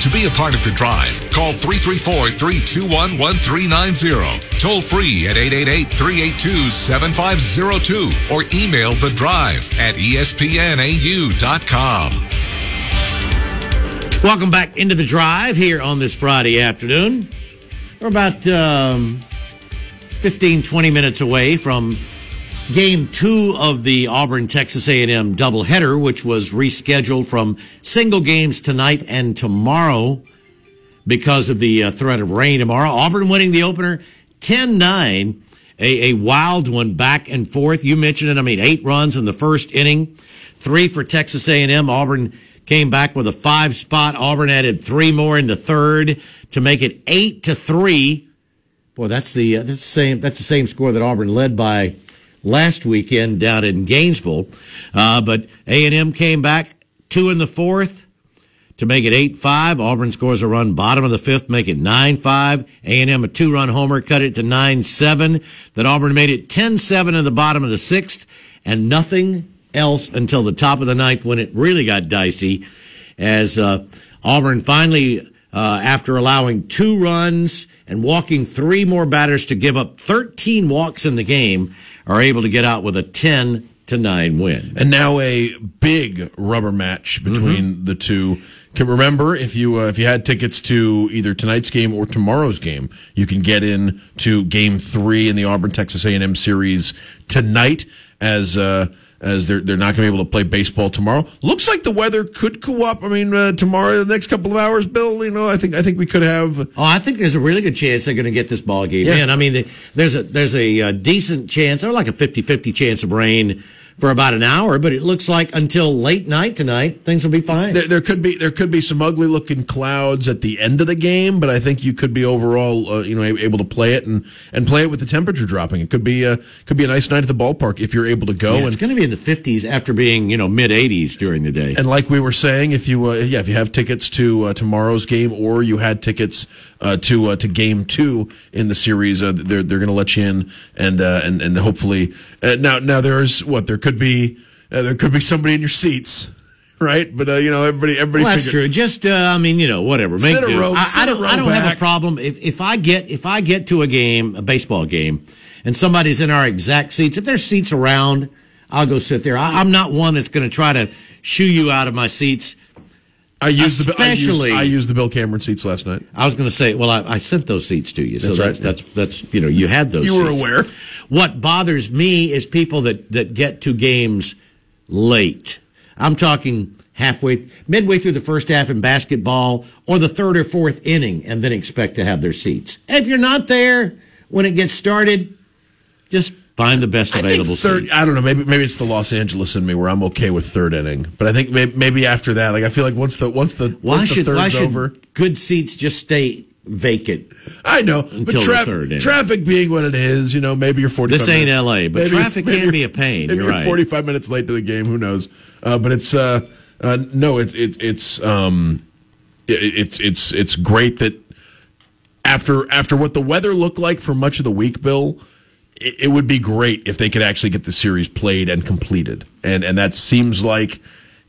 To 0.00 0.08
be 0.08 0.24
a 0.24 0.30
part 0.30 0.54
of 0.54 0.64
The 0.64 0.70
Drive, 0.70 1.20
call 1.30 1.52
334 1.52 2.30
321 2.30 3.18
1390. 3.18 4.58
Toll 4.58 4.80
free 4.80 5.28
at 5.28 5.36
888 5.36 5.88
382 5.88 6.70
7502 6.70 8.10
or 8.32 8.44
email 8.54 8.94
The 8.94 9.10
Drive 9.10 9.68
at 9.78 9.96
ESPNAU.com. 9.96 10.30
Welcome 14.24 14.50
back 14.50 14.78
into 14.78 14.94
the 14.94 15.04
drive 15.04 15.58
here 15.58 15.82
on 15.82 15.98
this 15.98 16.14
Friday 16.14 16.58
afternoon. 16.58 17.28
We're 18.00 18.08
about 18.08 18.48
um, 18.48 19.20
15, 20.22 20.62
20 20.62 20.90
minutes 20.90 21.20
away 21.20 21.58
from 21.58 21.98
game 22.70 23.08
two 23.08 23.56
of 23.58 23.82
the 23.82 24.06
Auburn 24.06 24.46
Texas 24.46 24.88
A&M 24.88 25.34
doubleheader, 25.34 26.00
which 26.00 26.24
was 26.24 26.50
rescheduled 26.50 27.26
from 27.26 27.56
single 27.82 28.20
games 28.20 28.60
tonight 28.60 29.04
and 29.08 29.36
tomorrow 29.36 30.22
because 31.06 31.48
of 31.48 31.58
the 31.58 31.84
uh, 31.84 31.90
threat 31.90 32.20
of 32.20 32.30
rain 32.30 32.60
tomorrow. 32.60 32.90
Auburn 32.90 33.28
winning 33.28 33.50
the 33.50 33.64
opener 33.64 33.98
10-9, 34.40 35.42
a, 35.78 36.10
a 36.10 36.12
wild 36.14 36.68
one 36.68 36.94
back 36.94 37.28
and 37.28 37.48
forth. 37.48 37.84
You 37.84 37.96
mentioned 37.96 38.30
it. 38.30 38.38
I 38.38 38.42
mean, 38.42 38.60
eight 38.60 38.84
runs 38.84 39.16
in 39.16 39.24
the 39.24 39.32
first 39.32 39.72
inning, 39.72 40.14
three 40.14 40.86
for 40.86 41.02
Texas 41.02 41.48
A&M. 41.48 41.90
Auburn 41.90 42.32
came 42.66 42.88
back 42.88 43.16
with 43.16 43.26
a 43.26 43.32
five 43.32 43.74
spot. 43.74 44.14
Auburn 44.14 44.48
added 44.48 44.84
three 44.84 45.10
more 45.10 45.36
in 45.36 45.48
the 45.48 45.56
third 45.56 46.20
to 46.52 46.60
make 46.60 46.82
it 46.82 47.02
eight 47.08 47.42
to 47.44 47.54
three. 47.54 48.28
Boy, 48.94 49.08
that's 49.08 49.34
the 49.34 49.56
uh, 49.56 49.62
that's 49.62 49.70
the 49.70 49.76
same 49.76 50.20
that's 50.20 50.38
the 50.38 50.44
same 50.44 50.66
score 50.66 50.92
that 50.92 51.02
Auburn 51.02 51.34
led 51.34 51.56
by 51.56 51.96
last 52.42 52.86
weekend 52.86 53.40
down 53.40 53.64
in 53.64 53.84
Gainesville. 53.84 54.48
Uh, 54.94 55.20
but 55.20 55.46
A 55.66 55.86
and 55.86 55.94
M 55.94 56.12
came 56.12 56.42
back 56.42 56.74
two 57.08 57.30
in 57.30 57.38
the 57.38 57.46
fourth 57.46 58.06
to 58.76 58.86
make 58.86 59.04
it 59.04 59.12
eight 59.12 59.36
five. 59.36 59.80
Auburn 59.80 60.12
scores 60.12 60.42
a 60.42 60.48
run 60.48 60.74
bottom 60.74 61.04
of 61.04 61.10
the 61.10 61.18
fifth, 61.18 61.50
make 61.50 61.68
it 61.68 61.78
nine 61.78 62.16
five. 62.16 62.70
A 62.84 63.02
and 63.02 63.10
M 63.10 63.24
a 63.24 63.28
two 63.28 63.52
run 63.52 63.68
homer 63.68 64.00
cut 64.00 64.22
it 64.22 64.34
to 64.36 64.42
nine 64.42 64.82
seven. 64.82 65.40
Then 65.74 65.86
Auburn 65.86 66.14
made 66.14 66.30
it 66.30 66.48
10-7 66.48 67.18
in 67.18 67.24
the 67.24 67.30
bottom 67.30 67.62
of 67.62 67.70
the 67.70 67.78
sixth, 67.78 68.26
and 68.64 68.88
nothing 68.88 69.52
else 69.74 70.08
until 70.08 70.42
the 70.42 70.52
top 70.52 70.80
of 70.80 70.86
the 70.86 70.94
ninth 70.94 71.24
when 71.24 71.38
it 71.38 71.50
really 71.52 71.84
got 71.84 72.08
dicey. 72.08 72.64
As 73.18 73.58
uh, 73.58 73.86
Auburn 74.24 74.62
finally, 74.62 75.29
uh, 75.52 75.80
after 75.82 76.16
allowing 76.16 76.68
two 76.68 77.02
runs 77.02 77.66
and 77.86 78.02
walking 78.02 78.44
three 78.44 78.84
more 78.84 79.06
batters 79.06 79.46
to 79.46 79.54
give 79.54 79.76
up 79.76 80.00
13 80.00 80.68
walks 80.68 81.04
in 81.04 81.16
the 81.16 81.24
game, 81.24 81.74
are 82.06 82.20
able 82.20 82.42
to 82.42 82.48
get 82.48 82.64
out 82.64 82.82
with 82.82 82.96
a 82.96 83.02
10 83.02 83.68
to 83.86 83.98
9 83.98 84.38
win. 84.38 84.74
And 84.76 84.90
now 84.90 85.18
a 85.18 85.56
big 85.58 86.32
rubber 86.38 86.72
match 86.72 87.22
between 87.24 87.84
the 87.84 87.94
two. 87.94 88.40
Can 88.74 88.86
remember 88.86 89.34
if 89.34 89.56
you 89.56 89.80
uh, 89.80 89.88
if 89.88 89.98
you 89.98 90.06
had 90.06 90.24
tickets 90.24 90.60
to 90.62 91.08
either 91.10 91.34
tonight's 91.34 91.70
game 91.70 91.92
or 91.92 92.06
tomorrow's 92.06 92.60
game, 92.60 92.88
you 93.14 93.26
can 93.26 93.40
get 93.40 93.64
in 93.64 94.00
to 94.18 94.44
Game 94.44 94.78
Three 94.78 95.28
in 95.28 95.34
the 95.34 95.44
Auburn 95.44 95.72
Texas 95.72 96.04
A 96.04 96.14
and 96.14 96.22
M 96.22 96.36
series 96.36 96.94
tonight 97.26 97.84
as. 98.20 98.56
Uh, 98.56 98.86
as 99.20 99.46
they're 99.46 99.60
they're 99.60 99.76
not 99.76 99.94
going 99.94 100.06
to 100.06 100.12
be 100.12 100.14
able 100.14 100.24
to 100.24 100.30
play 100.30 100.42
baseball 100.42 100.88
tomorrow. 100.90 101.26
Looks 101.42 101.68
like 101.68 101.82
the 101.82 101.90
weather 101.90 102.24
could 102.24 102.60
go 102.60 102.84
up. 102.88 103.02
I 103.04 103.08
mean, 103.08 103.34
uh, 103.34 103.52
tomorrow, 103.52 104.02
the 104.04 104.12
next 104.12 104.28
couple 104.28 104.52
of 104.52 104.56
hours, 104.56 104.86
Bill. 104.86 105.22
You 105.24 105.30
know, 105.30 105.48
I 105.48 105.56
think 105.56 105.74
I 105.74 105.82
think 105.82 105.98
we 105.98 106.06
could 106.06 106.22
have. 106.22 106.58
Oh, 106.60 106.66
I 106.82 106.98
think 106.98 107.18
there's 107.18 107.34
a 107.34 107.40
really 107.40 107.60
good 107.60 107.76
chance 107.76 108.04
they're 108.06 108.14
going 108.14 108.24
to 108.24 108.30
get 108.30 108.48
this 108.48 108.60
ball 108.62 108.86
game 108.86 109.06
Yeah. 109.06 109.16
in. 109.24 109.30
I 109.30 109.36
mean, 109.36 109.52
the, 109.52 109.68
there's 109.94 110.14
a 110.14 110.22
there's 110.22 110.54
a, 110.54 110.80
uh 110.80 110.92
decent 110.92 111.50
chance, 111.50 111.84
or 111.84 111.92
like 111.92 112.08
a 112.08 112.12
50-50 112.12 112.74
chance 112.74 113.02
of 113.02 113.12
rain 113.12 113.62
for 114.00 114.10
about 114.10 114.34
an 114.34 114.42
hour, 114.42 114.78
but 114.78 114.92
it 114.92 115.02
looks 115.02 115.28
like 115.28 115.54
until 115.54 115.94
late 115.94 116.26
night 116.26 116.56
tonight, 116.56 117.04
things 117.04 117.22
will 117.24 117.30
be 117.30 117.40
fine. 117.40 117.74
There, 117.74 117.86
there 117.86 118.00
could 118.00 118.22
be 118.22 118.36
there 118.36 118.50
could 118.50 118.70
be 118.70 118.80
some 118.80 119.02
ugly 119.02 119.26
looking 119.26 119.64
clouds 119.64 120.26
at 120.26 120.40
the 120.40 120.58
end 120.58 120.80
of 120.80 120.86
the 120.86 120.94
game, 120.94 121.38
but 121.38 121.50
I 121.50 121.60
think 121.60 121.84
you 121.84 121.92
could 121.92 122.12
be 122.14 122.24
overall, 122.24 122.90
uh, 122.90 123.00
you 123.02 123.14
know, 123.14 123.22
able 123.22 123.58
to 123.58 123.64
play 123.64 123.94
it 123.94 124.06
and, 124.06 124.24
and 124.52 124.66
play 124.66 124.82
it 124.82 124.90
with 124.90 125.00
the 125.00 125.06
temperature 125.06 125.44
dropping. 125.46 125.80
It 125.80 125.90
could 125.90 126.02
be 126.02 126.24
a 126.24 126.38
could 126.66 126.76
be 126.76 126.84
a 126.84 126.88
nice 126.88 127.10
night 127.10 127.22
at 127.22 127.28
the 127.28 127.34
ballpark 127.34 127.78
if 127.80 127.92
you're 127.94 128.06
able 128.06 128.26
to 128.26 128.34
go. 128.34 128.58
Yeah, 128.58 128.66
it's 128.66 128.76
going 128.76 128.90
to 128.90 128.96
be 128.96 129.04
in 129.04 129.10
the 129.10 129.16
50s 129.16 129.68
after 129.68 129.92
being, 129.92 130.30
you 130.30 130.36
know, 130.36 130.48
mid 130.48 130.70
80s 130.70 131.16
during 131.18 131.42
the 131.42 131.52
day. 131.52 131.74
and 131.76 131.86
like 131.86 132.08
we 132.08 132.20
were 132.20 132.32
saying, 132.32 132.72
if 132.72 132.88
you 132.88 133.10
uh, 133.10 133.14
yeah 133.14 133.40
if 133.40 133.48
you 133.48 133.54
have 133.54 133.70
tickets 133.70 134.08
to 134.10 134.44
uh, 134.44 134.54
tomorrow's 134.54 135.06
game 135.06 135.32
or 135.32 135.62
you 135.62 135.78
had 135.78 136.00
tickets 136.02 136.46
uh, 136.80 136.96
to 136.98 137.28
uh, 137.28 137.36
to 137.36 137.48
game 137.48 137.84
two 137.84 138.30
in 138.52 138.68
the 138.68 138.74
series, 138.74 139.22
uh, 139.22 139.32
they're 139.34 139.62
they're 139.62 139.78
going 139.78 139.88
to 139.88 139.94
let 139.94 140.16
you 140.16 140.24
in 140.24 140.52
and 140.76 141.00
uh, 141.00 141.20
and 141.24 141.42
and 141.42 141.58
hopefully 141.58 142.14
uh, 142.42 142.56
now 142.58 142.78
now 142.78 143.00
there's 143.00 143.44
what 143.44 143.66
there 143.66 143.78
could 143.78 143.98
be 143.98 144.38
uh, 144.72 144.82
there 144.82 144.94
could 144.94 145.12
be 145.12 145.20
somebody 145.20 145.54
in 145.54 145.60
your 145.60 145.68
seats. 145.68 146.30
Right, 146.82 147.14
but 147.14 147.28
uh, 147.28 147.34
you 147.34 147.50
know 147.50 147.64
everybody. 147.64 147.98
Everybody. 147.98 148.24
Well, 148.24 148.32
that's 148.32 148.46
figure- 148.46 148.60
true. 148.62 148.68
Just, 148.68 149.04
uh, 149.04 149.10
I 149.10 149.36
mean, 149.36 149.58
you 149.58 149.68
know, 149.68 149.82
whatever. 149.82 150.16
Make 150.16 150.40
do. 150.40 150.58
row- 150.58 150.72
I, 150.74 150.90
I 150.96 151.06
don't. 151.06 151.22
I 151.22 151.36
don't 151.36 151.50
have 151.50 151.74
a 151.74 151.78
problem 151.78 152.18
if 152.18 152.38
if 152.38 152.62
I 152.62 152.78
get 152.78 153.10
if 153.10 153.26
I 153.26 153.42
get 153.42 153.66
to 153.66 153.82
a 153.82 153.86
game, 153.86 154.34
a 154.34 154.40
baseball 154.40 154.86
game, 154.86 155.26
and 155.66 155.76
somebody's 155.76 156.22
in 156.22 156.30
our 156.30 156.46
exact 156.46 156.94
seats. 156.94 157.18
If 157.18 157.24
there's 157.26 157.44
seats 157.44 157.70
around, 157.70 158.30
I'll 158.70 158.86
go 158.86 158.98
sit 158.98 159.24
there. 159.24 159.36
I, 159.36 159.60
I'm 159.60 159.70
not 159.70 159.92
one 159.92 160.14
that's 160.14 160.30
going 160.30 160.48
to 160.48 160.54
try 160.54 160.72
to 160.72 160.88
shoo 161.20 161.44
you 161.44 161.70
out 161.70 161.86
of 161.86 161.92
my 161.92 162.06
seats. 162.06 162.56
I 163.42 163.48
used 163.48 163.86
the 163.86 163.94
I 163.98 164.10
used, 164.10 164.22
Especially- 164.28 164.52
I 164.52 164.62
used 164.62 164.88
the 164.88 164.94
Bill 164.94 165.08
Cameron 165.08 165.40
seats 165.40 165.64
last 165.64 165.86
night. 165.86 166.02
I 166.14 166.24
was 166.26 166.34
going 166.34 166.48
to 166.48 166.54
say, 166.54 166.74
well, 166.74 166.90
I, 166.90 167.02
I 167.14 167.18
sent 167.18 167.46
those 167.46 167.66
seats 167.66 167.92
to 167.92 168.02
you, 168.02 168.18
so 168.18 168.34
That's 168.34 168.60
that's, 168.60 168.82
right. 168.84 168.94
that's 168.94 169.22
that's 169.22 169.34
you 169.34 169.40
know 169.40 169.48
you 169.48 169.66
had 169.66 169.90
those. 169.90 170.04
Seats. 170.04 170.14
You 170.18 170.24
were 170.24 170.30
aware. 170.30 170.64
What 171.08 171.40
bothers 171.40 171.90
me 171.90 172.32
is 172.32 172.44
people 172.46 172.82
that 172.82 173.10
that 173.12 173.32
get 173.34 173.62
to 173.62 173.72
games 173.72 174.34
late. 174.88 175.58
I'm 175.96 176.16
talking 176.16 176.76
halfway, 176.94 177.46
midway 177.66 177.98
through 177.98 178.12
the 178.12 178.20
first 178.20 178.48
half 178.48 178.68
in 178.68 178.80
basketball, 178.82 179.64
or 179.86 179.98
the 179.98 180.08
third 180.08 180.36
or 180.36 180.44
fourth 180.44 180.86
inning, 180.86 181.24
and 181.24 181.42
then 181.42 181.52
expect 181.52 181.94
to 181.94 182.04
have 182.04 182.20
their 182.20 182.32
seats. 182.32 182.78
If 182.88 183.06
you're 183.06 183.18
not 183.18 183.46
there 183.46 183.94
when 184.28 184.44
it 184.44 184.52
gets 184.54 184.72
started, 184.74 185.36
just 186.10 186.34
find 186.60 186.82
the 186.82 186.86
best 186.88 187.14
available 187.14 187.56
third. 187.56 187.84
seat. 187.84 187.92
I 187.92 188.04
don't 188.04 188.14
know. 188.14 188.20
Maybe 188.20 188.44
maybe 188.44 188.64
it's 188.64 188.76
the 188.76 188.84
Los 188.84 189.12
Angeles 189.12 189.56
in 189.56 189.64
me 189.64 189.74
where 189.74 189.88
I'm 189.88 190.02
okay 190.04 190.30
with 190.30 190.46
third 190.46 190.74
inning, 190.74 191.06
but 191.18 191.26
I 191.26 191.32
think 191.32 191.50
maybe, 191.50 191.76
maybe 191.76 192.06
after 192.06 192.34
that, 192.34 192.50
like 192.50 192.64
I 192.64 192.68
feel 192.68 192.84
like 192.84 192.94
once 192.94 193.16
the 193.16 193.30
once 193.30 193.54
the 193.54 193.70
Why 193.82 193.96
once 193.98 194.10
the 194.10 194.14
should 194.16 194.26
third's 194.26 194.38
why 194.38 194.48
should 194.48 194.62
over, 194.68 194.92
good 195.14 195.38
seats 195.38 195.74
just 195.74 195.98
stay 195.98 196.44
vacant? 196.64 197.32
I 197.64 197.82
know. 197.82 198.02
But 198.02 198.26
the 198.26 198.40
tra- 198.40 199.00
traffic 199.00 199.44
being 199.44 199.70
what 199.70 199.84
it 199.84 199.94
is, 199.94 200.34
you 200.34 200.40
know, 200.40 200.54
maybe 200.54 200.80
you're 200.80 200.90
45. 200.90 201.18
This 201.18 201.28
ain't 201.28 201.46
minutes- 201.46 201.62
LA, 201.64 201.88
but 201.88 201.94
maybe- 202.04 202.10
traffic 202.10 202.44
maybe 202.44 202.60
can 202.60 202.70
be 202.70 202.82
a 202.84 202.88
pain. 202.88 203.26
Maybe 203.28 203.36
You're 203.36 203.44
you're 203.44 203.52
right. 203.52 203.64
45 203.64 204.04
minutes 204.04 204.28
late 204.28 204.46
to 204.46 204.52
the 204.52 204.62
game. 204.62 204.84
Who 204.86 204.98
knows? 204.98 205.28
Uh, 205.62 205.78
but 205.78 205.92
it's 205.92 206.12
uh, 206.14 206.46
uh, 206.82 206.98
no, 207.14 207.38
it's 207.38 207.54
it, 207.54 207.82
it's 207.82 208.22
um, 208.22 208.82
it, 209.48 209.54
it's 209.78 209.98
it's 210.00 210.32
it's 210.32 210.56
great 210.56 210.98
that 210.98 211.14
after 212.24 212.70
after 212.70 212.96
what 212.96 213.14
the 213.14 213.22
weather 213.22 213.54
looked 213.54 213.78
like 213.78 214.00
for 214.00 214.14
much 214.14 214.38
of 214.38 214.44
the 214.44 214.50
week, 214.50 214.82
Bill. 214.82 215.18
It, 215.80 216.02
it 216.02 216.08
would 216.08 216.26
be 216.26 216.38
great 216.38 216.82
if 216.86 216.98
they 216.98 217.10
could 217.10 217.22
actually 217.22 217.50
get 217.50 217.64
the 217.64 217.72
series 217.72 218.08
played 218.08 218.48
and 218.48 218.64
completed, 218.64 219.26
and 219.42 219.64
and 219.64 219.76
that 219.78 219.94
seems 219.94 220.44
like 220.44 220.80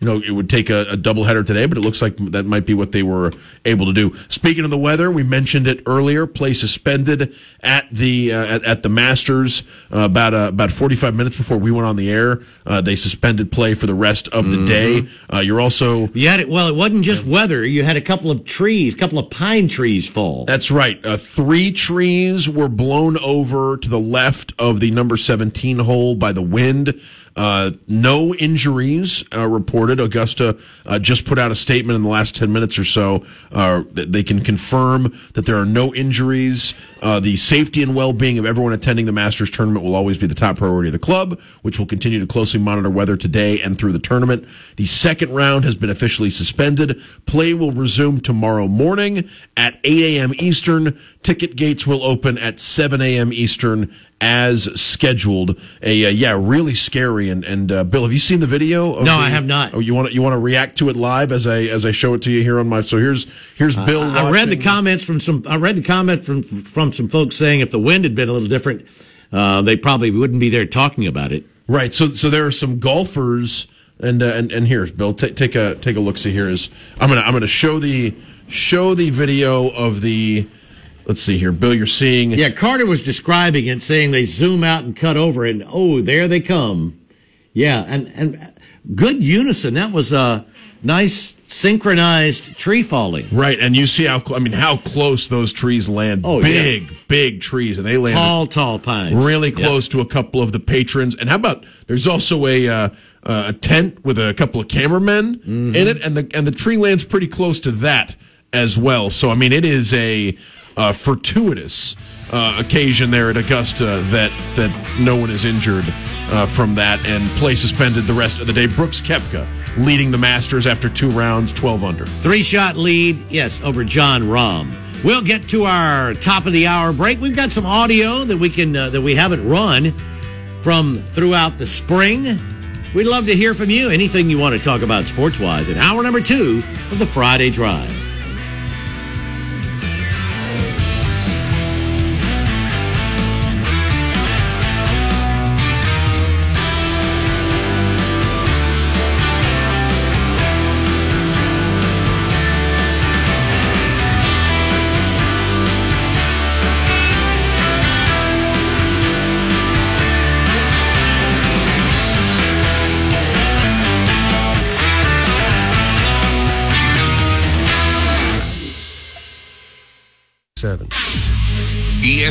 you 0.02 0.08
know, 0.08 0.20
it 0.20 0.32
would 0.32 0.49
take 0.49 0.72
a, 0.72 0.82
a 0.89 0.97
doubleheader 0.97 1.45
today, 1.45 1.68
but 1.68 1.78
it 1.78 1.82
looks 1.82 2.02
like 2.02 2.18
that 2.18 2.43
might 2.45 2.66
be 2.66 2.74
what 2.74 2.91
they 2.91 3.04
were 3.04 3.32
able 3.66 3.86
to 3.86 3.93
do. 3.93 4.16
Speaking 4.30 4.66
of 4.66 4.72
the 4.72 4.78
weather, 4.78 5.12
we 5.12 5.22
mentioned 5.22 5.68
it 5.68 5.84
earlier. 5.86 6.26
Play 6.26 6.54
suspended 6.54 7.36
at 7.62 7.88
the 7.91 8.34
uh, 8.34 8.56
at, 8.56 8.64
at 8.66 8.84
the 8.84 8.89
Masters 8.89 9.62
uh, 9.93 9.99
about 9.99 10.34
uh, 10.34 10.49
about 10.49 10.72
forty 10.72 10.95
five 10.95 11.14
minutes 11.14 11.38
before 11.38 11.58
we 11.58 11.72
went 11.72 11.86
on 11.86 11.97
the 11.97 12.12
air. 12.12 12.41
Uh, 12.66 12.82
they 12.82 12.95
suspended 12.95 13.52
play 13.52 13.76
for 13.76 13.86
the 13.86 13.93
rest 13.93 14.28
of 14.30 14.49
the 14.49 14.66
day. 14.66 15.08
Uh, 15.32 15.39
you're 15.39 15.62
also 15.62 16.08
You 16.14 16.30
had 16.30 16.39
it. 16.39 16.49
Well, 16.49 16.68
it 16.68 16.76
wasn't 16.76 17.06
just 17.06 17.26
weather. 17.28 17.64
You 17.64 17.84
had 17.84 17.95
a 17.95 18.02
couple 18.02 18.32
of 18.32 18.43
trees, 18.43 18.95
a 18.95 18.97
couple 18.97 19.20
of 19.20 19.30
pine 19.30 19.68
trees 19.68 20.10
fall. 20.10 20.45
That's 20.45 20.72
right. 20.72 21.04
Uh, 21.06 21.16
three 21.16 21.72
trees 21.72 22.49
were 22.49 22.70
blown 22.70 23.20
over 23.20 23.78
to 23.78 23.88
the 23.88 23.99
left 23.99 24.54
of 24.58 24.80
the 24.80 24.89
number 24.89 25.16
17 25.16 25.78
hole 25.80 26.16
by 26.16 26.32
the 26.32 26.41
wind. 26.41 26.99
Uh, 27.36 27.72
no 27.88 28.36
injuries 28.36 29.24
uh, 29.34 29.47
reported. 29.92 30.12
Augusta 30.12 30.58
uh, 30.86 31.00
just 31.00 31.26
put 31.26 31.38
out 31.38 31.52
a 31.52 31.56
statement 31.56 31.96
in 31.96 32.04
the 32.04 32.10
last 32.10 32.36
10 32.36 32.52
minutes 32.52 32.78
or 32.78 32.84
so. 32.84 33.26
Uh, 33.52 33.84
that 33.92 34.12
they 34.12 34.24
can 34.24 34.42
confirm 34.42 35.14
that 35.34 35.46
there 35.46 35.56
are 35.56 35.66
no 35.66 35.94
injuries. 35.94 36.74
Uh, 37.02 37.20
the 37.20 37.36
safety 37.36 37.82
and 37.82 37.96
well 37.96 38.14
being 38.14 38.38
of 38.38 38.46
everyone 38.46 38.74
attending 38.74 39.06
the 39.06 39.12
Masters 39.12 39.52
tournament 39.52 39.84
will 39.84 39.96
always 39.96 40.18
be 40.18 40.28
the 40.28 40.36
top 40.36 40.58
priority 40.58 40.89
of 40.89 40.94
the 40.94 41.00
club, 41.00 41.39
which 41.62 41.80
will 41.80 41.86
continue 41.86 42.20
to 42.20 42.28
closely 42.28 42.60
monitor 42.60 42.89
weather 42.89 43.18
today 43.18 43.60
and 43.62 43.78
through 43.78 43.92
the 43.92 44.00
tournament. 44.00 44.48
The 44.78 44.86
second 44.86 45.34
round 45.34 45.66
has 45.66 45.76
been 45.76 45.89
officially 45.89 46.30
suspended. 46.30 47.02
Play 47.26 47.54
will 47.54 47.72
resume 47.72 48.22
tomorrow 48.22 48.68
morning 48.68 49.30
at 49.58 49.80
8 49.84 50.18
a.m. 50.18 50.34
Eastern. 50.38 51.00
Ticket 51.24 51.56
gates 51.56 51.86
will 51.86 52.04
open 52.04 52.38
at 52.38 52.60
7 52.60 53.02
a.m. 53.02 53.34
Eastern 53.34 53.94
as 54.22 54.69
scheduled. 54.80 55.59
A 55.82 56.05
uh, 56.05 56.09
yeah, 56.09 56.38
really 56.39 56.76
scary. 56.76 57.30
And 57.30 57.43
and 57.43 57.72
uh, 57.72 57.84
Bill, 57.84 58.03
have 58.03 58.13
you 58.13 58.19
seen 58.19 58.39
the 58.39 58.47
video? 58.47 58.93
No, 58.95 59.03
the, 59.03 59.11
I 59.11 59.30
have 59.30 59.45
not. 59.45 59.74
Oh, 59.74 59.80
you 59.80 59.95
want 59.95 60.09
to 60.09 60.13
you 60.13 60.22
want 60.22 60.34
to 60.34 60.39
react 60.39 60.78
to 60.78 60.89
it 60.89 60.95
live 60.95 61.32
as 61.32 61.47
I 61.47 61.63
as 61.63 61.86
I 61.86 61.91
show 61.91 62.13
it 62.13 62.22
to 62.24 62.32
you 62.32 62.43
here 62.43 62.59
on 62.59 62.69
my. 62.69 62.82
So 62.82 62.97
here's 62.97 63.28
here's 63.57 63.76
Bill. 63.76 64.03
I 64.03 64.32
read 64.32 64.49
the 64.49 64.57
comments 64.57 65.03
from 65.03 65.19
some. 65.19 65.43
I 65.47 65.57
read 65.57 65.76
the 65.76 65.84
comment 65.84 66.24
from 66.24 66.43
from 66.43 66.93
some 66.93 67.09
folks 67.09 67.36
saying 67.36 67.59
if 67.59 67.72
the 67.72 67.80
wind 67.80 68.03
had 68.03 68.15
been 68.15 68.30
a 68.30 68.32
little 68.32 68.47
different, 68.47 68.88
uh, 69.32 69.61
they 69.61 69.76
probably 69.76 70.11
wouldn't 70.11 70.39
be 70.39 70.49
there 70.49 70.65
talking 70.65 71.07
about 71.07 71.32
it. 71.32 71.43
Right. 71.67 71.93
So 71.93 72.09
so 72.09 72.30
there 72.30 72.45
are 72.45 72.51
some 72.51 72.80
golfers 72.80 73.67
and 73.99 74.22
uh, 74.22 74.28
and 74.28 74.51
and 74.51 74.67
here's 74.67 74.91
Bill. 74.91 75.13
Take 75.13 75.36
take 75.36 75.55
a 75.55 75.76
take 75.76 75.95
a 75.95 75.99
look. 75.99 76.17
See 76.17 76.32
here 76.32 76.49
is 76.49 76.69
I'm 76.99 77.09
gonna 77.09 77.22
I'm 77.22 77.34
gonna 77.34 77.47
show 77.47 77.80
the 77.80 78.15
show 78.47 78.93
the 78.93 79.09
video 79.09 79.69
of 79.69 80.01
the. 80.01 80.47
Let's 81.12 81.22
see 81.24 81.38
here, 81.38 81.51
Bill. 81.51 81.74
You're 81.74 81.88
seeing. 81.88 82.32
Yeah, 82.32 82.51
Carter 82.51 82.86
was 82.86 83.01
describing 83.01 83.66
it, 83.66 83.82
saying 83.82 84.12
they 84.12 84.24
zoom 84.24 84.64
out 84.64 84.86
and 84.86 84.95
cut 84.95 85.18
over, 85.18 85.43
and 85.43 85.62
oh, 85.68 85.99
there 85.99 86.30
they 86.30 86.39
come. 86.39 87.01
Yeah, 87.51 87.84
and 87.86 88.07
and 88.16 88.53
good 88.95 89.22
unison. 89.22 89.74
That 89.74 89.91
was 89.91 90.14
a 90.14 90.45
nice 90.82 91.36
synchronized 91.47 92.57
tree 92.57 92.82
falling. 92.82 93.26
Right, 93.30 93.59
and 93.59 93.76
you 93.76 93.88
see 93.88 94.05
how 94.05 94.24
I 94.34 94.39
mean 94.39 94.53
how 94.53 94.78
close 94.78 95.28
those 95.28 95.51
trees 95.51 95.89
land. 95.89 96.22
Oh, 96.24 96.38
yeah. 96.38 96.43
big, 96.43 96.88
big 97.09 97.41
trees, 97.41 97.78
and 97.78 97.86
they 97.86 97.97
land 97.97 98.16
Tall, 98.16 98.45
tall 98.45 98.80
pines. 98.80 99.26
really 99.26 99.49
Yeah. 99.49 99.66
close 99.68 99.89
to 99.89 99.99
a 99.99 100.05
couple 100.05 100.41
of 100.41 100.53
the 100.53 100.62
patrons. 100.62 101.14
And 101.14 101.28
how 101.28 101.36
about 101.36 101.66
there's 101.88 102.07
also 102.07 102.47
a 102.47 102.70
uh, 102.70 102.89
a 103.24 103.51
tent 103.51 104.05
with 104.05 104.18
a 104.18 104.34
couple 104.34 104.62
of 104.62 104.70
cameramen 104.70 105.39
Mm-hmm. 105.39 105.76
in 105.76 105.88
it, 105.89 106.05
and 106.05 106.16
the 106.16 106.26
and 106.34 106.47
the 106.47 106.51
tree 106.51 106.78
lands 106.78 107.03
pretty 107.03 107.28
close 107.28 107.59
to 107.59 107.72
that 107.72 108.16
as 108.53 108.78
well. 108.78 109.09
So 109.09 109.30
I 109.30 109.36
mean, 109.36 109.51
it 109.51 109.66
is 109.66 109.93
a 109.93 110.38
uh, 110.82 110.91
fortuitous 110.91 111.95
uh, 112.32 112.57
occasion 112.59 113.11
there 113.11 113.29
at 113.29 113.38
Augusta 113.38 114.01
that 114.05 114.32
that 114.55 114.71
no 114.99 115.15
one 115.15 115.29
is 115.29 115.45
injured 115.45 115.86
uh, 115.88 116.47
from 116.47 116.73
that, 116.75 117.05
and 117.05 117.29
play 117.32 117.53
suspended 117.53 118.05
the 118.05 118.13
rest 118.13 118.41
of 118.41 118.47
the 118.47 118.53
day. 118.53 118.65
Brooks 118.65 118.99
Koepka 118.99 119.45
leading 119.77 120.09
the 120.09 120.17
Masters 120.17 120.65
after 120.65 120.89
two 120.89 121.11
rounds, 121.11 121.53
twelve 121.53 121.84
under. 121.84 122.05
Three 122.05 122.41
shot 122.41 122.77
lead, 122.77 123.17
yes, 123.29 123.61
over 123.61 123.84
Jon 123.84 124.23
Rahm. 124.23 124.73
We'll 125.03 125.21
get 125.21 125.47
to 125.49 125.65
our 125.65 126.15
top 126.15 126.45
of 126.47 126.53
the 126.53 126.65
hour 126.67 126.93
break. 126.93 127.21
We've 127.21 127.36
got 127.36 127.51
some 127.51 127.65
audio 127.65 128.23
that 128.23 128.38
we 128.38 128.49
can 128.49 128.75
uh, 128.75 128.89
that 128.89 129.01
we 129.01 129.13
haven't 129.13 129.47
run 129.47 129.91
from 130.63 130.97
throughout 131.11 131.59
the 131.59 131.67
spring. 131.67 132.39
We'd 132.95 133.05
love 133.05 133.27
to 133.27 133.36
hear 133.36 133.53
from 133.53 133.69
you. 133.69 133.89
Anything 133.89 134.29
you 134.32 134.39
want 134.39 134.55
to 134.55 134.61
talk 134.61 134.82
about 134.82 135.05
sports 135.05 135.39
wise 135.39 135.69
in 135.69 135.77
hour 135.77 136.01
number 136.01 136.21
two 136.21 136.63
of 136.91 136.97
the 136.97 137.05
Friday 137.05 137.51
Drive. 137.51 138.11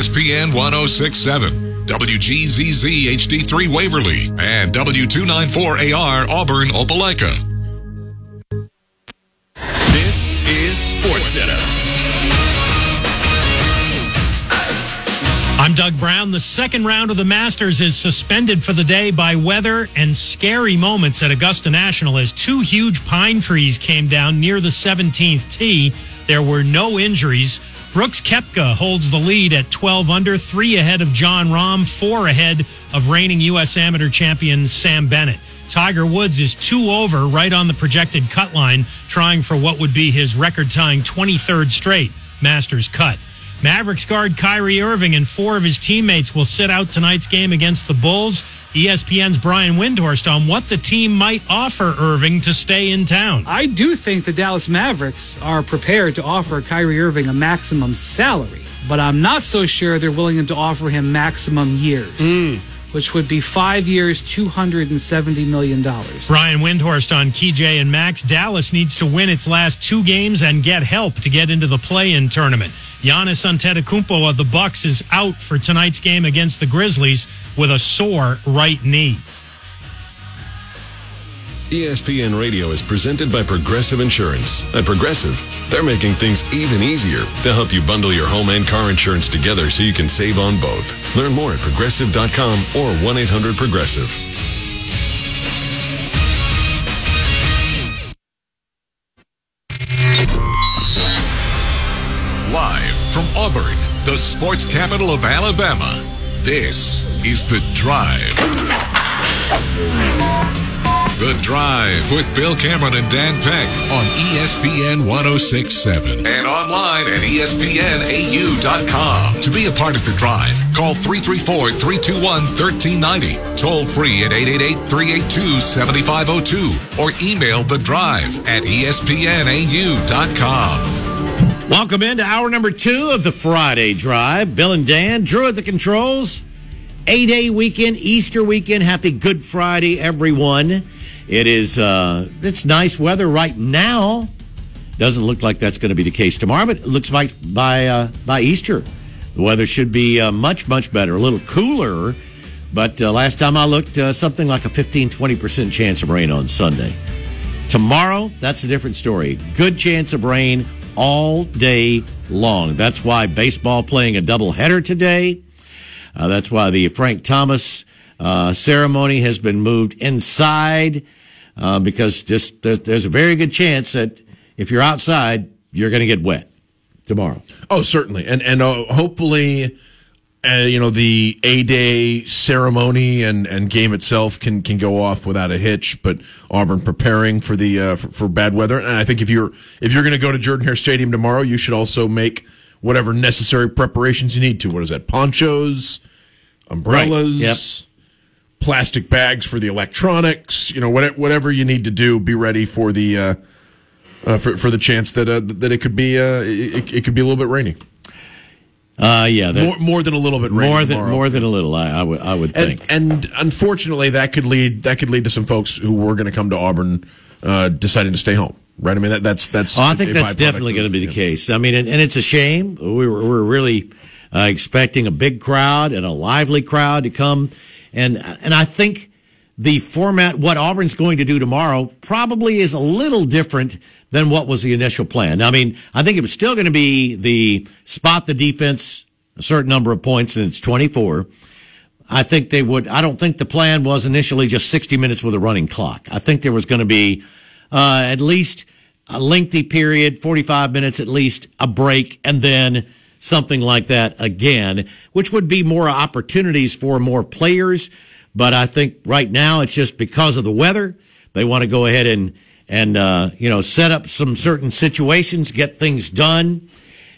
ESPN 0.01 0.51
1067, 0.51 1.85
WGZZ 1.85 3.05
HD3 3.13 3.67
Waverly, 3.67 4.31
and 4.39 4.73
W294AR 4.73 6.27
Auburn 6.27 6.69
Opelika. 6.69 7.29
This 9.93 10.31
is 10.47 10.75
Sports 10.75 11.27
Center. 11.27 11.55
I'm 15.61 15.75
Doug 15.75 15.95
Brown. 15.99 16.31
The 16.31 16.39
second 16.39 16.85
round 16.85 17.11
of 17.11 17.17
the 17.17 17.23
Masters 17.23 17.79
is 17.79 17.95
suspended 17.95 18.63
for 18.63 18.73
the 18.73 18.83
day 18.83 19.11
by 19.11 19.35
weather 19.35 19.87
and 19.95 20.15
scary 20.15 20.75
moments 20.75 21.21
at 21.21 21.29
Augusta 21.29 21.69
National 21.69 22.17
as 22.17 22.31
two 22.31 22.61
huge 22.61 23.05
pine 23.05 23.39
trees 23.39 23.77
came 23.77 24.07
down 24.07 24.39
near 24.39 24.59
the 24.59 24.69
17th 24.69 25.51
tee. 25.51 25.93
There 26.25 26.41
were 26.41 26.63
no 26.63 26.97
injuries. 26.97 27.61
Brooks 27.93 28.21
Koepka 28.21 28.73
holds 28.73 29.11
the 29.11 29.17
lead 29.17 29.51
at 29.51 29.69
12 29.69 30.09
under, 30.09 30.37
three 30.37 30.77
ahead 30.77 31.01
of 31.01 31.11
Jon 31.11 31.47
Rahm, 31.47 31.85
four 31.85 32.27
ahead 32.27 32.65
of 32.93 33.09
reigning 33.09 33.41
U.S. 33.41 33.75
amateur 33.75 34.09
champion 34.09 34.65
Sam 34.65 35.09
Bennett. 35.09 35.39
Tiger 35.67 36.05
Woods 36.05 36.39
is 36.39 36.55
two 36.55 36.89
over, 36.89 37.27
right 37.27 37.51
on 37.51 37.67
the 37.67 37.73
projected 37.73 38.29
cut 38.29 38.53
line, 38.53 38.85
trying 39.09 39.41
for 39.41 39.57
what 39.57 39.77
would 39.77 39.93
be 39.93 40.09
his 40.09 40.37
record 40.37 40.71
tying 40.71 41.01
23rd 41.01 41.69
straight 41.69 42.11
Masters 42.41 42.87
cut. 42.87 43.19
Mavericks 43.63 44.05
guard 44.05 44.37
Kyrie 44.37 44.81
Irving 44.81 45.15
and 45.15 45.27
four 45.27 45.55
of 45.55 45.63
his 45.63 45.77
teammates 45.77 46.33
will 46.33 46.45
sit 46.45 46.71
out 46.71 46.89
tonight's 46.89 47.27
game 47.27 47.51
against 47.51 47.87
the 47.87 47.93
Bulls. 47.93 48.43
ESPN's 48.73 49.37
Brian 49.37 49.75
Windhorst 49.75 50.31
on 50.31 50.47
what 50.47 50.63
the 50.69 50.77
team 50.77 51.13
might 51.15 51.43
offer 51.49 51.93
Irving 51.99 52.41
to 52.41 52.53
stay 52.53 52.89
in 52.89 53.05
town. 53.05 53.43
I 53.45 53.65
do 53.65 53.95
think 53.95 54.25
the 54.25 54.33
Dallas 54.33 54.69
Mavericks 54.69 55.39
are 55.41 55.61
prepared 55.61 56.15
to 56.15 56.23
offer 56.23 56.61
Kyrie 56.61 56.99
Irving 56.99 57.27
a 57.27 57.33
maximum 57.33 57.93
salary, 57.93 58.63
but 58.87 58.99
I'm 58.99 59.21
not 59.21 59.43
so 59.43 59.65
sure 59.65 59.99
they're 59.99 60.09
willing 60.09 60.43
to 60.45 60.55
offer 60.55 60.89
him 60.89 61.11
maximum 61.11 61.75
years, 61.75 62.13
hmm. 62.17 62.55
Which 62.91 63.13
would 63.13 63.27
be 63.27 63.39
five 63.39 63.87
years, 63.87 64.21
$270 64.21 65.47
million. 65.47 65.81
Brian 65.81 66.59
Windhorst 66.59 67.15
on 67.15 67.31
KJ 67.31 67.81
and 67.81 67.91
Max. 67.91 68.21
Dallas 68.21 68.73
needs 68.73 68.95
to 68.97 69.05
win 69.05 69.29
its 69.29 69.47
last 69.47 69.81
two 69.81 70.03
games 70.03 70.41
and 70.41 70.63
get 70.63 70.83
help 70.83 71.15
to 71.15 71.29
get 71.29 71.49
into 71.49 71.67
the 71.67 71.77
play-in 71.77 72.29
tournament. 72.29 72.73
Giannis 73.01 73.45
Antetokounmpo 73.45 74.29
of 74.29 74.37
the 74.37 74.43
Bucks 74.43 74.85
is 74.85 75.03
out 75.11 75.35
for 75.35 75.57
tonight's 75.57 75.99
game 75.99 76.25
against 76.25 76.59
the 76.59 76.67
Grizzlies 76.67 77.27
with 77.57 77.71
a 77.71 77.79
sore 77.79 78.37
right 78.45 78.83
knee. 78.83 79.17
ESPN 81.71 82.37
Radio 82.37 82.71
is 82.71 82.83
presented 82.83 83.31
by 83.31 83.43
Progressive 83.43 84.01
Insurance. 84.01 84.65
At 84.75 84.83
Progressive, 84.83 85.41
they're 85.69 85.81
making 85.81 86.15
things 86.15 86.43
even 86.53 86.83
easier 86.83 87.19
to 87.43 87.53
help 87.53 87.71
you 87.71 87.81
bundle 87.81 88.11
your 88.11 88.27
home 88.27 88.49
and 88.49 88.67
car 88.67 88.89
insurance 88.89 89.29
together 89.29 89.69
so 89.69 89.81
you 89.81 89.93
can 89.93 90.09
save 90.09 90.37
on 90.37 90.59
both. 90.59 90.91
Learn 91.15 91.31
more 91.31 91.53
at 91.53 91.59
progressive.com 91.59 92.59
or 92.75 92.93
1 93.01 93.17
800 93.17 93.55
Progressive. 93.55 94.11
Live 102.51 102.97
from 103.13 103.25
Auburn, 103.33 103.77
the 104.03 104.17
sports 104.17 104.65
capital 104.65 105.09
of 105.09 105.23
Alabama, 105.23 106.03
this 106.43 107.05
is 107.25 107.45
The 107.45 107.61
Drive. 107.73 108.35
The 111.21 111.37
Drive 111.43 112.11
with 112.11 112.25
Bill 112.35 112.55
Cameron 112.55 112.95
and 112.95 113.07
Dan 113.11 113.39
Peck 113.43 113.69
on 113.91 114.03
ESPN 114.33 115.05
1067 115.05 116.25
and 116.25 116.47
online 116.47 117.05
at 117.05 117.21
ESPNAU.com. 117.21 118.59
To 119.41 119.51
be 119.51 119.67
a 119.67 119.71
part 119.71 119.95
of 119.95 120.03
The 120.03 120.13
Drive, 120.13 120.57
call 120.73 120.95
334 120.95 121.69
321 121.77 122.23
1390, 122.57 123.37
toll 123.55 123.85
free 123.85 124.23
at 124.25 124.33
888 124.33 124.89
382 124.89 125.61
7502, 125.61 126.73
or 126.99 127.11
email 127.21 127.61
The 127.61 127.77
Drive 127.77 128.39
at 128.47 128.63
ESPNAU.com. 128.63 129.29
Welcome 131.69 132.01
into 132.01 132.23
hour 132.23 132.49
number 132.49 132.71
two 132.71 133.11
of 133.13 133.23
the 133.23 133.31
Friday 133.31 133.93
Drive. 133.93 134.55
Bill 134.55 134.71
and 134.71 134.87
Dan, 134.87 135.23
Drew 135.23 135.49
at 135.49 135.53
the 135.53 135.61
controls. 135.61 136.41
A 137.05 137.27
day 137.27 137.51
weekend, 137.51 137.97
Easter 137.97 138.43
weekend. 138.43 138.81
Happy 138.81 139.11
Good 139.11 139.45
Friday, 139.45 139.99
everyone. 139.99 140.81
It 141.31 141.47
is 141.47 141.79
uh, 141.79 142.27
it's 142.41 142.65
nice 142.65 142.99
weather 142.99 143.27
right 143.27 143.55
now. 143.57 144.27
Doesn't 144.97 145.23
look 145.23 145.41
like 145.41 145.59
that's 145.59 145.77
going 145.77 145.89
to 145.89 145.95
be 145.95 146.03
the 146.03 146.11
case 146.11 146.37
tomorrow, 146.37 146.65
but 146.65 146.77
it 146.77 146.85
looks 146.85 147.09
like 147.09 147.31
by 147.53 147.87
uh, 147.87 148.09
by 148.25 148.41
Easter, 148.41 148.83
the 149.35 149.41
weather 149.41 149.65
should 149.65 149.93
be 149.93 150.19
uh, 150.19 150.33
much 150.33 150.67
much 150.67 150.91
better. 150.91 151.15
A 151.15 151.19
little 151.19 151.39
cooler 151.39 152.13
But 152.73 153.01
uh, 153.01 153.11
last 153.11 153.39
time 153.39 153.57
I 153.57 153.65
looked, 153.65 153.97
uh, 153.97 154.13
something 154.13 154.47
like 154.47 154.65
a 154.65 154.69
15, 154.69 155.09
20% 155.09 155.71
chance 155.71 156.03
of 156.03 156.09
rain 156.09 156.31
on 156.31 156.47
Sunday. 156.47 156.93
Tomorrow, 157.69 158.31
that's 158.39 158.63
a 158.63 158.67
different 158.67 158.95
story. 158.95 159.37
Good 159.55 159.77
chance 159.77 160.13
of 160.13 160.23
rain 160.23 160.65
all 160.95 161.43
day 161.43 162.03
long. 162.29 162.75
That's 162.75 163.03
why 163.03 163.27
baseball 163.27 163.83
playing 163.83 164.17
a 164.17 164.21
doubleheader 164.21 164.83
today. 164.83 165.41
Uh, 166.15 166.27
that's 166.27 166.51
why 166.51 166.69
the 166.69 166.89
Frank 166.89 167.23
Thomas 167.23 167.85
uh, 168.19 168.53
ceremony 168.53 169.21
has 169.21 169.39
been 169.39 169.61
moved 169.61 169.95
inside 170.01 171.05
uh, 171.57 171.79
because 171.79 172.23
just 172.23 172.61
there's, 172.61 172.79
there's 172.79 173.05
a 173.05 173.09
very 173.09 173.35
good 173.35 173.51
chance 173.51 173.93
that 173.93 174.21
if 174.57 174.71
you're 174.71 174.81
outside, 174.81 175.49
you're 175.71 175.89
going 175.89 176.01
to 176.01 176.05
get 176.05 176.21
wet 176.21 176.51
tomorrow. 177.05 177.41
Oh, 177.69 177.81
certainly, 177.81 178.25
and 178.27 178.41
and 178.41 178.61
uh, 178.61 178.85
hopefully, 178.85 179.77
uh, 180.45 180.55
you 180.67 180.79
know, 180.79 180.89
the 180.89 181.39
A 181.43 181.63
Day 181.63 182.25
ceremony 182.25 183.23
and, 183.23 183.47
and 183.47 183.69
game 183.69 183.93
itself 183.93 184.39
can 184.39 184.61
can 184.61 184.77
go 184.77 185.01
off 185.01 185.25
without 185.25 185.51
a 185.51 185.57
hitch. 185.57 186.01
But 186.03 186.19
Auburn 186.49 186.81
preparing 186.81 187.41
for 187.41 187.55
the 187.55 187.79
uh, 187.79 187.95
for, 187.95 188.09
for 188.09 188.29
bad 188.29 188.53
weather, 188.53 188.79
and 188.79 188.89
I 188.89 189.03
think 189.03 189.21
if 189.21 189.29
you're 189.29 189.51
if 189.81 189.93
you're 189.93 190.03
going 190.03 190.13
to 190.13 190.19
go 190.19 190.31
to 190.31 190.39
Jordan 190.39 190.65
Hare 190.65 190.75
Stadium 190.75 191.11
tomorrow, 191.11 191.41
you 191.41 191.57
should 191.57 191.73
also 191.73 192.07
make 192.07 192.45
whatever 192.81 193.13
necessary 193.13 193.69
preparations 193.69 194.35
you 194.35 194.41
need 194.41 194.59
to. 194.61 194.69
What 194.69 194.83
is 194.83 194.89
that? 194.89 195.07
Ponchos, 195.07 195.99
umbrellas. 196.69 197.33
Right. 197.33 197.41
Yep. 197.41 197.57
Plastic 198.61 199.09
bags 199.09 199.45
for 199.45 199.59
the 199.59 199.67
electronics, 199.67 200.71
you 200.71 200.79
know, 200.79 200.89
whatever, 200.89 201.15
whatever 201.15 201.51
you 201.51 201.65
need 201.65 201.83
to 201.83 201.91
do, 201.91 202.19
be 202.19 202.35
ready 202.35 202.63
for 202.63 202.91
the 202.91 203.17
uh, 203.17 203.35
uh, 204.25 204.37
for, 204.37 204.55
for 204.55 204.69
the 204.69 204.77
chance 204.77 205.11
that 205.13 205.27
uh, 205.27 205.41
that 205.43 205.71
it 205.71 205.81
could 205.81 205.95
be 205.95 206.17
uh, 206.17 206.41
it, 206.45 206.93
it 206.93 207.03
could 207.03 207.15
be 207.15 207.21
a 207.21 207.25
little 207.25 207.43
bit 207.43 207.47
rainy. 207.47 207.75
Uh, 208.99 209.27
yeah, 209.27 209.51
that, 209.51 209.63
More, 209.63 209.79
more 209.79 210.03
than 210.03 210.13
a 210.13 210.17
little 210.17 210.39
bit 210.39 210.51
rainy 210.51 210.69
more 210.71 210.85
than 210.85 211.09
more 211.09 211.29
than 211.29 211.41
a 211.43 211.47
little. 211.47 211.73
I, 211.73 211.89
I 211.89 212.03
would 212.03 212.19
I 212.21 212.35
would 212.35 212.53
think. 212.53 212.85
and, 212.89 213.11
and 213.11 213.31
unfortunately, 213.39 214.11
that 214.11 214.31
could 214.31 214.45
lead 214.45 214.83
that 214.83 214.99
could 214.99 215.09
lead 215.09 215.23
to 215.23 215.31
some 215.31 215.45
folks 215.45 215.77
who 215.77 215.93
were 215.93 216.13
going 216.13 216.27
to 216.27 216.31
come 216.31 216.51
to 216.51 216.57
Auburn 216.57 217.03
uh, 217.41 217.69
deciding 217.69 218.11
to 218.11 218.17
stay 218.19 218.35
home. 218.35 218.55
Right? 218.77 218.95
I 218.95 218.99
mean, 218.99 219.11
that, 219.11 219.23
that's 219.23 219.47
that's. 219.47 219.77
Oh, 219.79 219.83
I 219.83 219.95
think 219.95 220.11
that's 220.11 220.35
definitely 220.35 220.73
going 220.73 220.85
to 220.85 220.91
be 220.91 221.05
the 221.05 221.11
case. 221.11 221.49
I 221.49 221.57
mean, 221.57 221.73
and, 221.73 221.87
and 221.87 221.99
it's 222.01 222.15
a 222.15 222.21
shame. 222.21 222.75
We 222.75 223.07
were, 223.07 223.21
we 223.21 223.29
were 223.29 223.43
really 223.43 223.91
uh, 224.33 224.47
expecting 224.49 225.07
a 225.07 225.11
big 225.11 225.39
crowd 225.41 225.93
and 225.93 226.05
a 226.05 226.11
lively 226.11 226.61
crowd 226.61 227.03
to 227.03 227.09
come, 227.09 227.49
and 227.93 228.17
and 228.17 228.53
I 228.53 228.65
think 228.65 229.11
the 229.57 229.79
format, 229.79 230.39
what 230.39 230.57
Auburn's 230.57 230.95
going 230.95 231.17
to 231.17 231.25
do 231.25 231.37
tomorrow, 231.37 231.85
probably 232.01 232.57
is 232.57 232.73
a 232.73 232.79
little 232.79 233.25
different 233.25 233.77
than 234.09 234.29
what 234.29 234.47
was 234.47 234.63
the 234.63 234.73
initial 234.73 235.05
plan. 235.05 235.41
I 235.41 235.51
mean, 235.51 235.77
I 235.93 236.03
think 236.03 236.17
it 236.17 236.21
was 236.21 236.33
still 236.33 236.55
going 236.55 236.65
to 236.65 236.71
be 236.71 237.15
the 237.15 237.67
spot 237.83 238.25
the 238.25 238.33
defense 238.33 239.05
a 239.37 239.41
certain 239.41 239.69
number 239.69 239.91
of 239.91 240.01
points, 240.01 240.35
and 240.35 240.45
it's 240.45 240.59
twenty 240.59 240.87
four. 240.87 241.27
I 242.09 242.23
think 242.23 242.49
they 242.49 242.61
would. 242.61 242.87
I 242.87 243.01
don't 243.01 243.17
think 243.17 243.37
the 243.37 243.45
plan 243.45 243.85
was 243.85 244.05
initially 244.05 244.47
just 244.47 244.69
60 244.69 244.97
minutes 244.97 245.23
with 245.23 245.33
a 245.33 245.39
running 245.39 245.65
clock. 245.65 246.09
I 246.11 246.19
think 246.19 246.41
there 246.41 246.51
was 246.51 246.65
going 246.65 246.79
to 246.79 246.85
be 246.85 247.23
uh, 247.71 248.03
at 248.05 248.19
least 248.19 248.65
a 249.09 249.17
lengthy 249.17 249.63
period, 249.63 250.21
45 250.21 250.73
minutes 250.73 250.99
at 250.99 251.07
least, 251.07 251.47
a 251.57 251.67
break, 251.67 252.19
and 252.25 252.41
then 252.41 252.85
something 253.21 253.61
like 253.61 253.87
that 253.87 254.19
again, 254.19 254.89
which 255.13 255.31
would 255.31 255.47
be 255.47 255.63
more 255.63 255.87
opportunities 255.87 256.75
for 256.75 256.99
more 256.99 257.23
players. 257.23 257.89
But 258.35 258.53
I 258.53 258.65
think 258.65 258.97
right 259.05 259.31
now 259.31 259.61
it's 259.61 259.73
just 259.73 259.97
because 259.97 260.35
of 260.35 260.43
the 260.43 260.51
weather. 260.51 260.97
They 261.33 261.45
want 261.45 261.61
to 261.61 261.67
go 261.67 261.85
ahead 261.85 262.07
and 262.07 262.33
and 262.67 262.97
uh, 262.97 263.29
you 263.37 263.49
know 263.49 263.61
set 263.61 263.91
up 263.91 264.07
some 264.07 264.35
certain 264.35 264.71
situations, 264.71 265.51
get 265.51 265.79
things 265.79 266.09
done, 266.09 266.67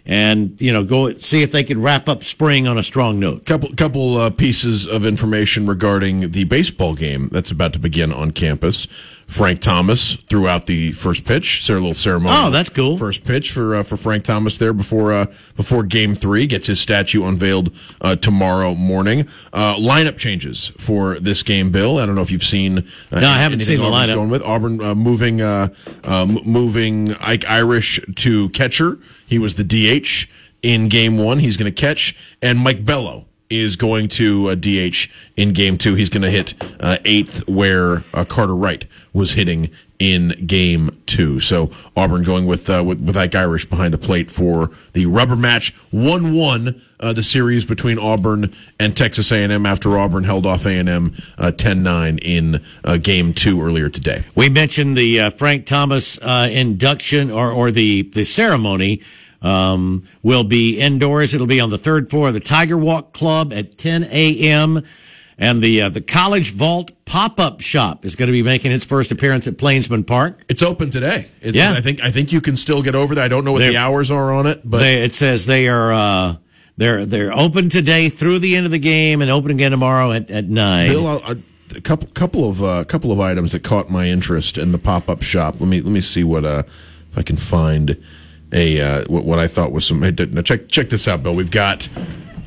and 0.06 0.60
you 0.62 0.74
know 0.74 0.84
go 0.84 1.14
see 1.16 1.43
if 1.43 1.51
they 1.51 1.64
can 1.64 1.82
wrap 1.82 2.10
up 2.10 2.24
spring 2.24 2.68
on 2.68 2.78
a 2.78 2.84
strong 2.84 3.20
note. 3.20 3.45
Couple 3.45 3.74
couple 3.76 4.18
uh, 4.18 4.30
pieces 4.30 4.86
of 4.86 5.06
information 5.06 5.66
regarding 5.66 6.32
the 6.32 6.43
baseball 6.43 6.93
game 6.93 7.30
that's 7.30 7.51
about 7.51 7.74
to 7.74 7.80
begin 7.80 8.12
on 8.12 8.32
campus. 8.32 8.88
Frank 9.26 9.62
Thomas 9.62 10.16
threw 10.16 10.47
out 10.47 10.66
the 10.68 10.91
first 10.91 11.26
pitch. 11.26 11.64
So 11.64 11.74
a 11.74 11.76
little 11.76 11.93
ceremony. 11.93 12.36
Oh, 12.38 12.49
that's 12.51 12.70
cool. 12.70 12.97
First 12.97 13.24
pitch 13.24 13.51
for 13.51 13.76
uh, 13.76 13.84
for 13.84 13.95
Frank 13.97 14.26
Thomas 14.26 14.58
there 14.58 14.74
before 14.74 15.14
uh, 15.14 15.26
before 15.56 15.84
Game 15.84 16.14
Three 16.14 16.45
gets 16.45 16.68
his 16.68 16.80
statue 16.82 17.24
unveiled 17.26 17.74
uh, 18.01 18.16
tomorrow 18.18 18.76
morning. 18.76 19.22
Uh, 19.54 19.76
lineup 19.76 20.18
changes 20.18 20.68
for 20.78 21.20
this 21.20 21.41
game, 21.41 21.72
Bill. 21.72 21.97
I 21.97 22.06
don't 22.06 22.16
know 22.16 22.22
if 22.22 22.32
you've 22.32 22.43
seen. 22.43 22.80
Uh, 23.12 23.22
No, 23.22 23.28
I 23.30 23.38
haven't 23.38 23.62
seen 23.62 23.80
the 23.80 23.86
Auburn's 23.86 24.10
lineup. 24.10 24.16
Going 24.16 24.30
with 24.30 24.43
Auburn 24.43 24.82
uh, 24.84 24.93
moving 24.93 25.41
uh, 25.41 25.70
uh, 26.04 26.26
moving 26.26 27.14
Ike 27.16 27.45
Irish 27.47 28.01
to 28.16 28.49
catcher. 28.49 28.99
He 29.28 29.39
was 29.39 29.55
the 29.55 29.63
DH 29.63 30.28
in 30.61 30.89
Game 30.89 31.17
One. 31.17 31.39
He's 31.39 31.57
going 31.57 31.71
to 31.71 31.82
catch, 31.82 32.15
and 32.41 32.59
Mike 32.59 32.86
Bello 32.86 33.26
is 33.49 33.76
going 33.76 34.07
to 34.07 34.49
uh, 34.49 34.55
DH 34.55 35.09
in 35.36 35.53
Game 35.53 35.78
Two. 35.78 35.95
He's 35.95 36.09
going 36.09 36.24
to 36.24 36.32
hit 36.32 36.53
uh, 36.80 36.97
eighth, 37.05 37.47
where 37.47 38.03
uh, 38.13 38.26
Carter 38.26 38.55
Wright 38.55 38.86
was 39.13 39.34
hitting 39.34 39.69
in 39.99 40.30
Game 40.47 41.01
Two. 41.05 41.39
So 41.39 41.71
Auburn 41.95 42.24
going 42.24 42.45
with 42.45 42.69
uh, 42.69 42.84
with, 42.86 42.99
with 42.99 43.15
Ike 43.15 43.36
Irish 43.36 43.65
behind 43.65 43.93
the 43.93 43.97
plate 43.97 44.32
for 44.32 44.71
the 44.93 45.05
rubber 45.05 45.36
match. 45.36 45.74
One 45.91 46.34
one. 46.34 46.82
Uh, 47.04 47.12
the 47.12 47.22
series 47.22 47.66
between 47.66 47.99
Auburn 47.99 48.54
and 48.80 48.95
Texas 48.95 49.30
A&M 49.30 49.66
after 49.66 49.97
Auburn 49.97 50.24
held 50.24 50.45
off 50.45 50.66
A&M 50.66 51.14
uh, 51.38 51.51
10-9 51.54 52.18
in 52.22 52.64
uh, 52.86 52.95
Game 52.95 53.34
Two 53.34 53.62
earlier 53.62 53.89
today. 53.89 54.24
We 54.36 54.47
mentioned 54.47 54.95
the 54.95 55.20
uh, 55.20 55.30
Frank 55.32 55.66
Thomas 55.66 56.18
uh, 56.22 56.47
induction 56.49 57.30
or, 57.30 57.51
or 57.51 57.72
the, 57.72 58.04
the 58.04 58.24
ceremony 58.24 59.01
um, 59.41 60.06
will 60.22 60.45
be 60.45 60.80
indoors. 60.80 61.34
It'll 61.34 61.45
be 61.45 61.60
on 61.60 61.72
the 61.72 61.78
third 61.78 62.10
floor 62.10 62.30
of 62.30 62.36
the 62.36 62.39
Tiger 62.39 62.78
Walk 62.78 63.12
Club 63.12 63.51
at 63.51 63.78
10 63.78 64.06
a.m. 64.10 64.82
And 65.38 65.62
the 65.62 65.82
uh, 65.82 65.89
the 65.89 65.99
College 65.99 66.54
Vault 66.54 66.91
pop 67.06 67.38
up 67.39 67.60
shop 67.60 68.06
is 68.06 68.16
going 68.16 68.28
to 68.28 68.32
be 68.32 68.43
making 68.43 68.72
its 68.72 68.86
first 68.86 69.12
appearance 69.12 69.45
at 69.47 69.58
Plainsman 69.58 70.06
Park. 70.06 70.41
It's 70.47 70.62
open 70.62 70.89
today. 70.89 71.30
It- 71.41 71.56
Yeah. 71.56 71.74
I 71.74 71.82
think 71.82 72.01
I 72.01 72.12
think 72.12 72.32
you 72.32 72.39
can 72.39 72.56
still 72.56 72.82
get 72.82 72.95
over 72.95 73.14
there. 73.16 73.26
I 73.26 73.28
don't 73.28 73.43
know 73.43 73.51
what 73.51 73.60
the 73.60 73.72
They're- 73.72 73.78
hours 73.82 74.10
are 74.10 74.32
on 74.32 74.45
it, 74.47 74.62
but 74.64 74.78
They, 74.78 75.01
it 75.04 75.14
says 75.14 75.45
they 75.47 75.68
are 75.68 75.91
uh, 75.91 76.36
they're 76.78 77.05
they're 77.05 77.34
open 77.34 77.69
today 77.69 78.09
through 78.09 78.39
the 78.39 78.55
end 78.55 78.65
of 78.65 78.71
the 78.71 78.80
game 78.80 79.21
and 79.21 79.30
open 79.30 79.51
again 79.51 79.71
tomorrow 79.71 80.11
at, 80.11 80.30
at 80.32 80.45
nine. 80.49 80.91
Bill, 80.91 81.07
I'll- 81.07 81.36
a 81.76 81.82
couple 81.82 82.07
couple 82.09 82.47
of 82.49 82.63
uh, 82.63 82.84
couple 82.84 83.11
of 83.11 83.19
items 83.19 83.51
that 83.51 83.63
caught 83.63 83.89
my 83.89 84.07
interest 84.07 84.57
in 84.57 84.71
the 84.71 84.78
pop 84.78 85.09
up 85.09 85.21
shop. 85.24 85.59
Let 85.59 85.67
me 85.69 85.82
let 85.82 85.91
me 85.91 86.01
see 86.01 86.24
what 86.24 86.45
uh, 86.45 86.63
if 87.11 87.17
I 87.17 87.24
can 87.24 87.38
find 87.38 87.97
a 88.51 88.80
uh, 88.80 89.03
what, 89.07 89.26
what 89.26 89.39
I 89.39 89.47
thought 89.47 89.71
was 89.71 89.86
some. 89.86 90.01
Hey, 90.03 90.11
now 90.11 90.41
check 90.41 90.67
check 90.69 90.89
this 90.89 91.07
out, 91.07 91.24
Bill. 91.24 91.34
We've 91.34 91.49
got 91.51 91.89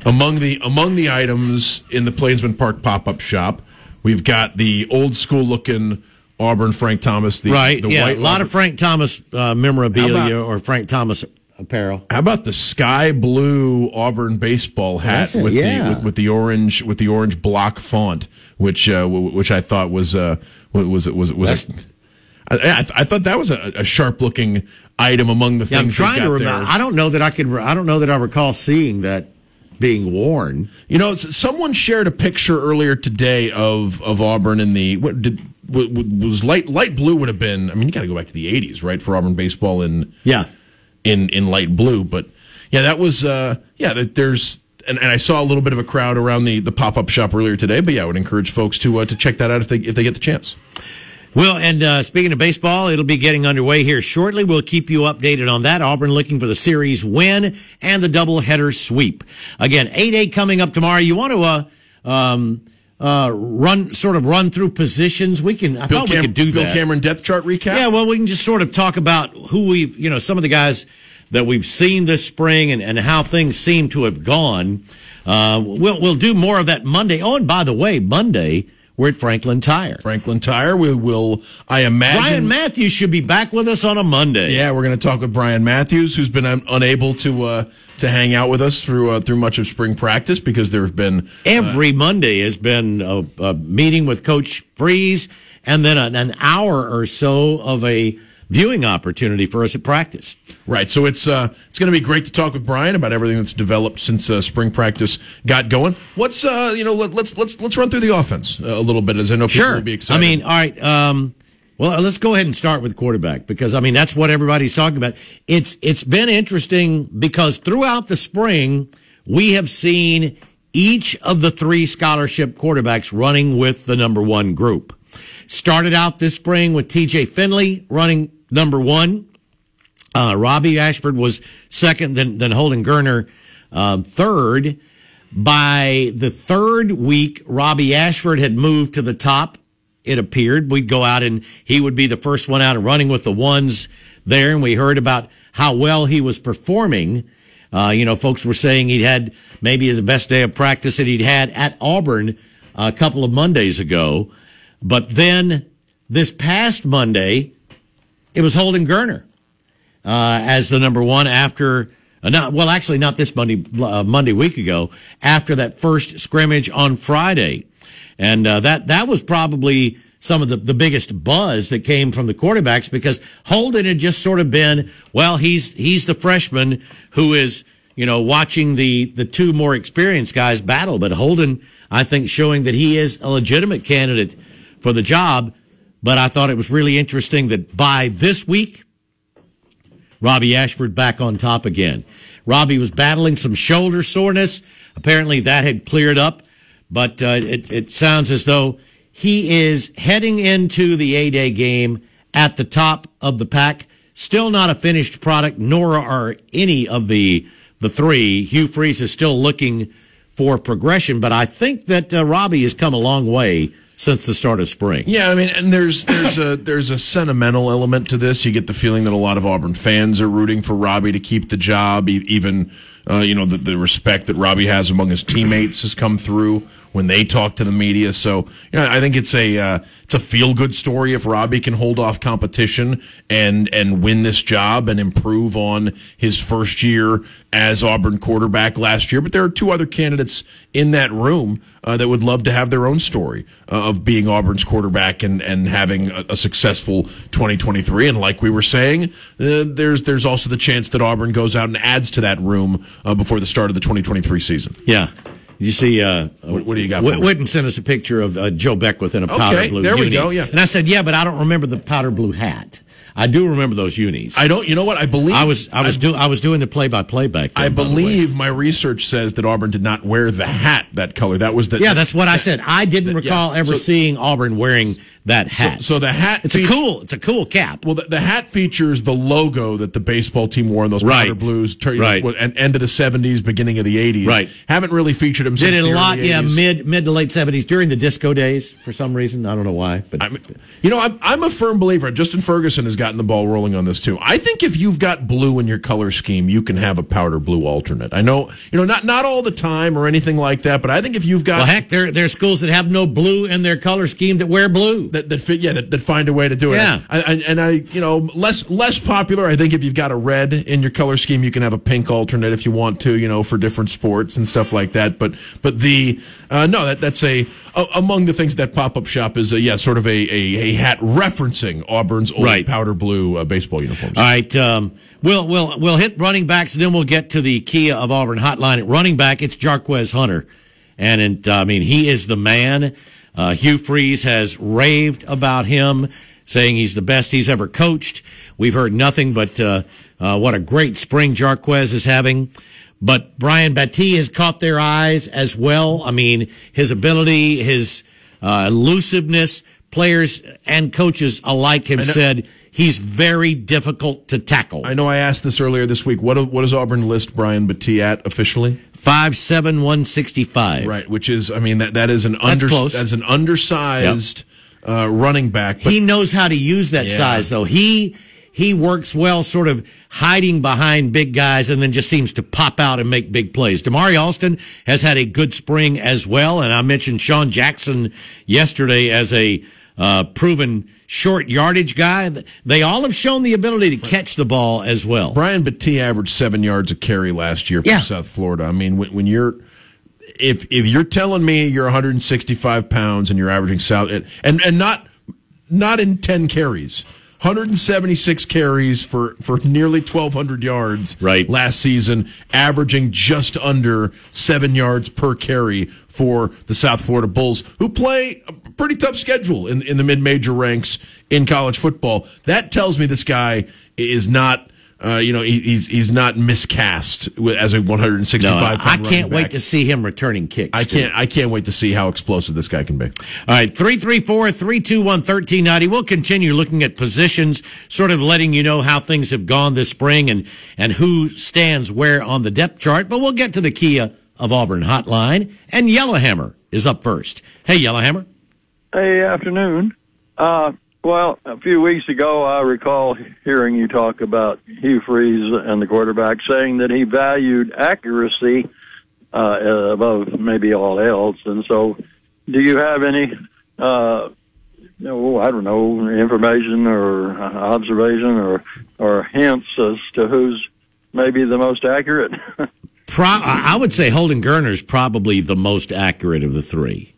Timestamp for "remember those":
263.49-263.97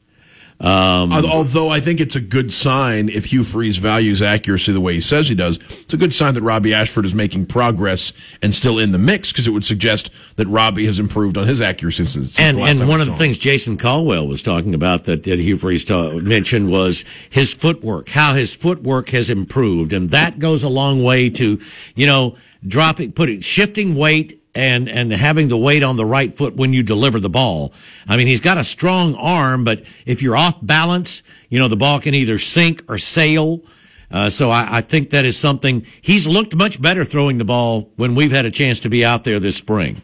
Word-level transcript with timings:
Um, 0.61 1.13
Although 1.13 1.69
I 1.69 1.79
think 1.79 2.01
it's 2.01 2.17
a 2.17 2.19
good 2.21 2.51
sign 2.51 3.07
if 3.07 3.27
Hugh 3.27 3.45
Freeze 3.45 3.77
values 3.77 4.21
accuracy 4.21 4.73
the 4.73 4.81
way 4.81 4.93
he 4.95 4.99
says 4.99 5.29
he 5.29 5.35
does. 5.35 5.55
It's 5.57 5.93
a 5.93 5.97
good 5.97 6.13
sign 6.13 6.33
that 6.33 6.41
Robbie 6.41 6.73
Ashford 6.73 7.05
is 7.05 7.15
making 7.15 7.45
progress 7.45 8.11
and 8.41 8.53
still 8.53 8.77
in 8.77 8.91
the 8.91 8.97
mix 8.97 9.31
because 9.31 9.47
it 9.47 9.51
would 9.51 9.63
suggest 9.63 10.11
that 10.35 10.47
Robbie 10.49 10.85
has 10.85 10.99
improved 10.99 11.37
on 11.37 11.47
his 11.47 11.61
accuracy 11.61 12.03
since. 12.03 12.33
since 12.33 12.39
And 12.39 12.57
the 12.57 12.63
and 12.63 12.89
one 12.89 12.99
of 12.99 13.07
the 13.07 13.13
him. 13.13 13.19
things 13.19 13.39
Jason 13.39 13.77
Caldwell 13.77 14.27
was 14.27 14.41
talking 14.41 14.73
about 14.75 15.05
that, 15.05 15.23
that 15.23 15.39
Hugh 15.39 15.55
Freeze 15.57 15.85
ta- 15.85 16.11
mentioned 16.11 16.69
was 16.69 17.05
his 17.29 17.53
footwork, 17.53 18.09
how 18.09 18.33
his 18.33 18.53
footwork 18.53 19.09
has 19.09 19.29
improved, 19.29 19.93
and 19.93 20.09
that 20.09 20.39
goes 20.39 20.63
a 20.63 20.69
long 20.69 21.03
way 21.03 21.29
to, 21.29 21.57
you 21.95 22.05
know, 22.05 22.35
dropping, 22.67 23.13
putting, 23.13 23.39
shifting 23.39 23.95
weight. 23.95 24.38
And, 24.59 24.89
and 24.89 25.13
having 25.13 25.47
the 25.47 25.57
weight 25.57 25.83
on 25.83 25.95
the 25.95 26.05
right 26.05 26.33
foot 26.33 26.55
when 26.57 26.73
you 26.73 26.83
deliver 26.83 27.19
the 27.21 27.29
ball. 27.29 27.71
I 28.09 28.17
mean, 28.17 28.27
he's 28.27 28.41
got 28.41 28.57
a 28.57 28.63
strong 28.63 29.15
arm, 29.15 29.63
but 29.63 29.81
if 30.05 30.21
you're 30.21 30.35
off 30.35 30.57
balance, 30.61 31.23
you 31.49 31.59
know, 31.59 31.69
the 31.69 31.77
ball 31.77 32.01
can 32.01 32.13
either 32.13 32.37
sink 32.37 32.83
or 32.89 32.97
sail. 32.97 33.63
Uh, 34.11 34.29
so 34.29 34.49
I, 34.49 34.79
I 34.79 34.81
think 34.81 35.11
that 35.11 35.23
is 35.23 35.37
something 35.37 35.85
he's 36.01 36.27
looked 36.27 36.57
much 36.57 36.81
better 36.81 37.05
throwing 37.05 37.37
the 37.37 37.45
ball 37.45 37.89
when 37.95 38.15
we've 38.15 38.33
had 38.33 38.45
a 38.45 38.51
chance 38.51 38.81
to 38.81 38.89
be 38.89 39.05
out 39.05 39.23
there 39.23 39.39
this 39.39 39.55
spring. 39.55 40.01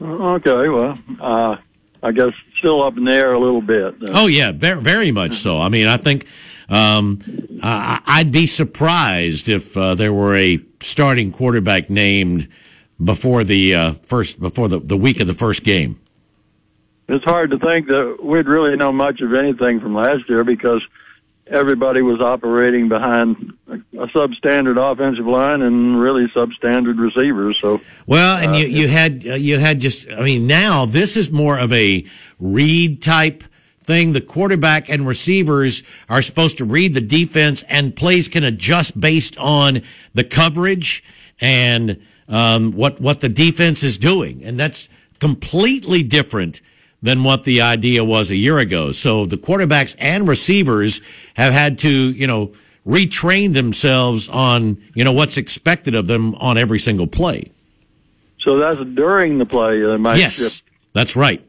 okay, 0.00 0.68
well, 0.68 0.96
uh, 1.20 1.56
I 2.02 2.12
guess 2.12 2.32
still 2.56 2.82
up 2.84 2.96
in 2.96 3.04
the 3.04 3.12
air 3.12 3.32
a 3.32 3.40
little 3.40 3.62
bit. 3.62 3.96
Oh 4.08 4.26
yeah, 4.26 4.52
very 4.52 4.80
very 4.80 5.10
much 5.12 5.34
so. 5.34 5.60
I 5.60 5.68
mean, 5.68 5.86
I 5.86 5.96
think 5.96 6.26
um, 6.68 7.20
I, 7.62 8.00
I'd 8.06 8.30
be 8.30 8.46
surprised 8.46 9.48
if 9.48 9.76
uh, 9.76 9.94
there 9.94 10.12
were 10.12 10.36
a 10.36 10.60
starting 10.80 11.32
quarterback 11.32 11.90
named 11.90 12.48
before 13.02 13.44
the 13.44 13.74
uh, 13.74 13.92
first 13.92 14.40
before 14.40 14.68
the, 14.68 14.80
the 14.80 14.96
week 14.96 15.20
of 15.20 15.26
the 15.26 15.34
first 15.34 15.64
game. 15.64 16.00
it's 17.08 17.24
hard 17.24 17.50
to 17.50 17.58
think 17.58 17.88
that 17.88 18.18
we'd 18.22 18.46
really 18.46 18.76
know 18.76 18.92
much 18.92 19.20
of 19.20 19.34
anything 19.34 19.80
from 19.80 19.94
last 19.94 20.28
year 20.28 20.44
because 20.44 20.82
everybody 21.50 22.02
was 22.02 22.20
operating 22.20 22.88
behind 22.88 23.52
a 23.68 24.06
substandard 24.08 24.76
offensive 24.76 25.26
line 25.26 25.62
and 25.62 26.00
really 26.00 26.26
substandard 26.34 26.98
receivers. 26.98 27.58
So 27.60 27.80
Well, 28.06 28.38
and 28.38 28.56
you 28.56 28.66
you 28.66 28.88
had 28.88 29.26
uh, 29.26 29.34
you 29.34 29.58
had 29.58 29.80
just 29.80 30.10
I 30.10 30.22
mean 30.22 30.46
now 30.46 30.86
this 30.86 31.16
is 31.16 31.30
more 31.30 31.58
of 31.58 31.72
a 31.72 32.04
read 32.38 33.02
type 33.02 33.44
thing. 33.80 34.12
The 34.12 34.20
quarterback 34.20 34.90
and 34.90 35.06
receivers 35.06 35.82
are 36.08 36.22
supposed 36.22 36.58
to 36.58 36.64
read 36.64 36.94
the 36.94 37.00
defense, 37.00 37.64
and 37.68 37.94
plays 37.96 38.28
can 38.28 38.44
adjust 38.44 39.00
based 39.00 39.38
on 39.38 39.82
the 40.14 40.24
coverage 40.24 41.02
and 41.40 42.00
um, 42.28 42.72
what 42.72 43.00
what 43.00 43.20
the 43.20 43.28
defense 43.28 43.82
is 43.82 43.98
doing, 43.98 44.42
and 44.44 44.58
that's 44.58 44.88
completely 45.18 46.02
different 46.02 46.60
than 47.02 47.22
what 47.24 47.44
the 47.44 47.60
idea 47.60 48.04
was 48.04 48.30
a 48.30 48.36
year 48.36 48.58
ago. 48.58 48.92
So 48.92 49.24
the 49.26 49.36
quarterbacks 49.36 49.94
and 49.98 50.26
receivers 50.28 51.00
have 51.34 51.52
had 51.52 51.78
to 51.80 51.88
you 51.88 52.26
know 52.26 52.52
retrain 52.86 53.54
themselves 53.54 54.28
on 54.28 54.82
you 54.94 55.04
know 55.04 55.12
what's 55.12 55.36
expected 55.36 55.94
of 55.94 56.06
them 56.06 56.34
on 56.36 56.58
every 56.58 56.78
single 56.78 57.06
play. 57.06 57.50
so 58.40 58.58
that's 58.58 58.80
during 58.94 59.38
the 59.38 59.46
play. 59.46 59.78
Might 59.96 60.18
Yes, 60.18 60.34
shift. 60.34 60.62
that's 60.92 61.14
right. 61.16 61.44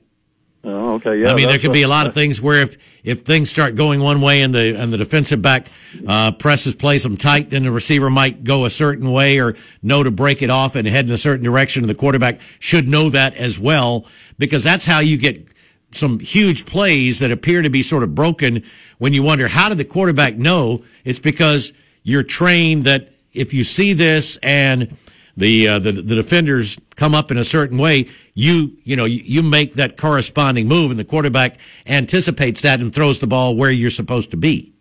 Oh, 0.62 0.96
okay, 0.96 1.22
yeah. 1.22 1.32
I 1.32 1.36
mean, 1.36 1.48
there 1.48 1.58
could 1.58 1.72
be 1.72 1.84
a 1.84 1.88
lot 1.88 2.06
of 2.06 2.14
things 2.14 2.42
where 2.42 2.62
if, 2.62 3.02
if 3.06 3.22
things 3.22 3.50
start 3.50 3.76
going 3.76 4.02
one 4.02 4.20
way 4.20 4.42
and 4.42 4.54
the 4.54 4.76
and 4.78 4.92
the 4.92 4.98
defensive 4.98 5.42
back 5.42 5.68
uh, 6.06 6.34
presses 6.34 6.76
plays 6.76 7.04
them 7.04 7.16
tight, 7.16 7.50
then 7.50 7.64
the 7.64 7.72
receiver 7.72 8.10
might 8.10 8.44
go 8.44 8.66
a 8.66 8.70
certain 8.70 9.12
way 9.12 9.40
or 9.40 9.56
know 9.82 10.04
to 10.04 10.12
break 10.12 10.42
it 10.42 10.50
off 10.50 10.76
and 10.76 10.86
head 10.86 11.06
in 11.06 11.12
a 11.14 11.18
certain 11.18 11.46
direction. 11.46 11.84
And 11.84 11.90
the 11.90 11.96
quarterback 11.96 12.42
should 12.60 12.90
know 12.90 13.10
that 13.10 13.36
as 13.36 13.58
well 13.58 14.06
because 14.38 14.62
that's 14.64 14.86
how 14.86 15.00
you 15.00 15.18
get 15.18 15.48
some 15.92 16.20
huge 16.20 16.66
plays 16.66 17.20
that 17.20 17.32
appear 17.32 17.62
to 17.62 17.70
be 17.70 17.82
sort 17.82 18.04
of 18.04 18.14
broken. 18.14 18.64
When 18.98 19.14
you 19.14 19.24
wonder 19.24 19.48
how 19.48 19.70
did 19.70 19.78
the 19.78 19.86
quarterback 19.86 20.36
know? 20.36 20.82
It's 21.06 21.20
because 21.20 21.72
you're 22.04 22.24
trained 22.24 22.84
that 22.84 23.12
if 23.34 23.54
you 23.54 23.64
see 23.64 23.94
this 23.94 24.38
and 24.44 24.94
the, 25.40 25.68
uh, 25.68 25.80
the 25.80 25.92
the 25.92 26.16
defenders 26.16 26.78
come 26.96 27.16
up 27.16 27.32
in 27.32 27.38
a 27.38 27.44
certain 27.44 27.78
way, 27.78 28.08
you 28.34 28.74
you 28.84 28.96
know 28.96 29.06
you, 29.06 29.22
you 29.24 29.44
make 29.44 29.74
that 29.74 29.98
corresponding 29.98 30.68
move, 30.68 30.92
and 30.92 31.00
the 31.00 31.06
quarterback 31.06 31.58
anticipates 31.88 32.62
that 32.62 32.80
and 32.80 32.94
throws 32.94 33.20
the 33.20 33.28
ball 33.28 33.56
where 33.56 33.72
you're 33.72 33.90
supposed 33.90 34.32
to 34.32 34.38
be. 34.38 34.72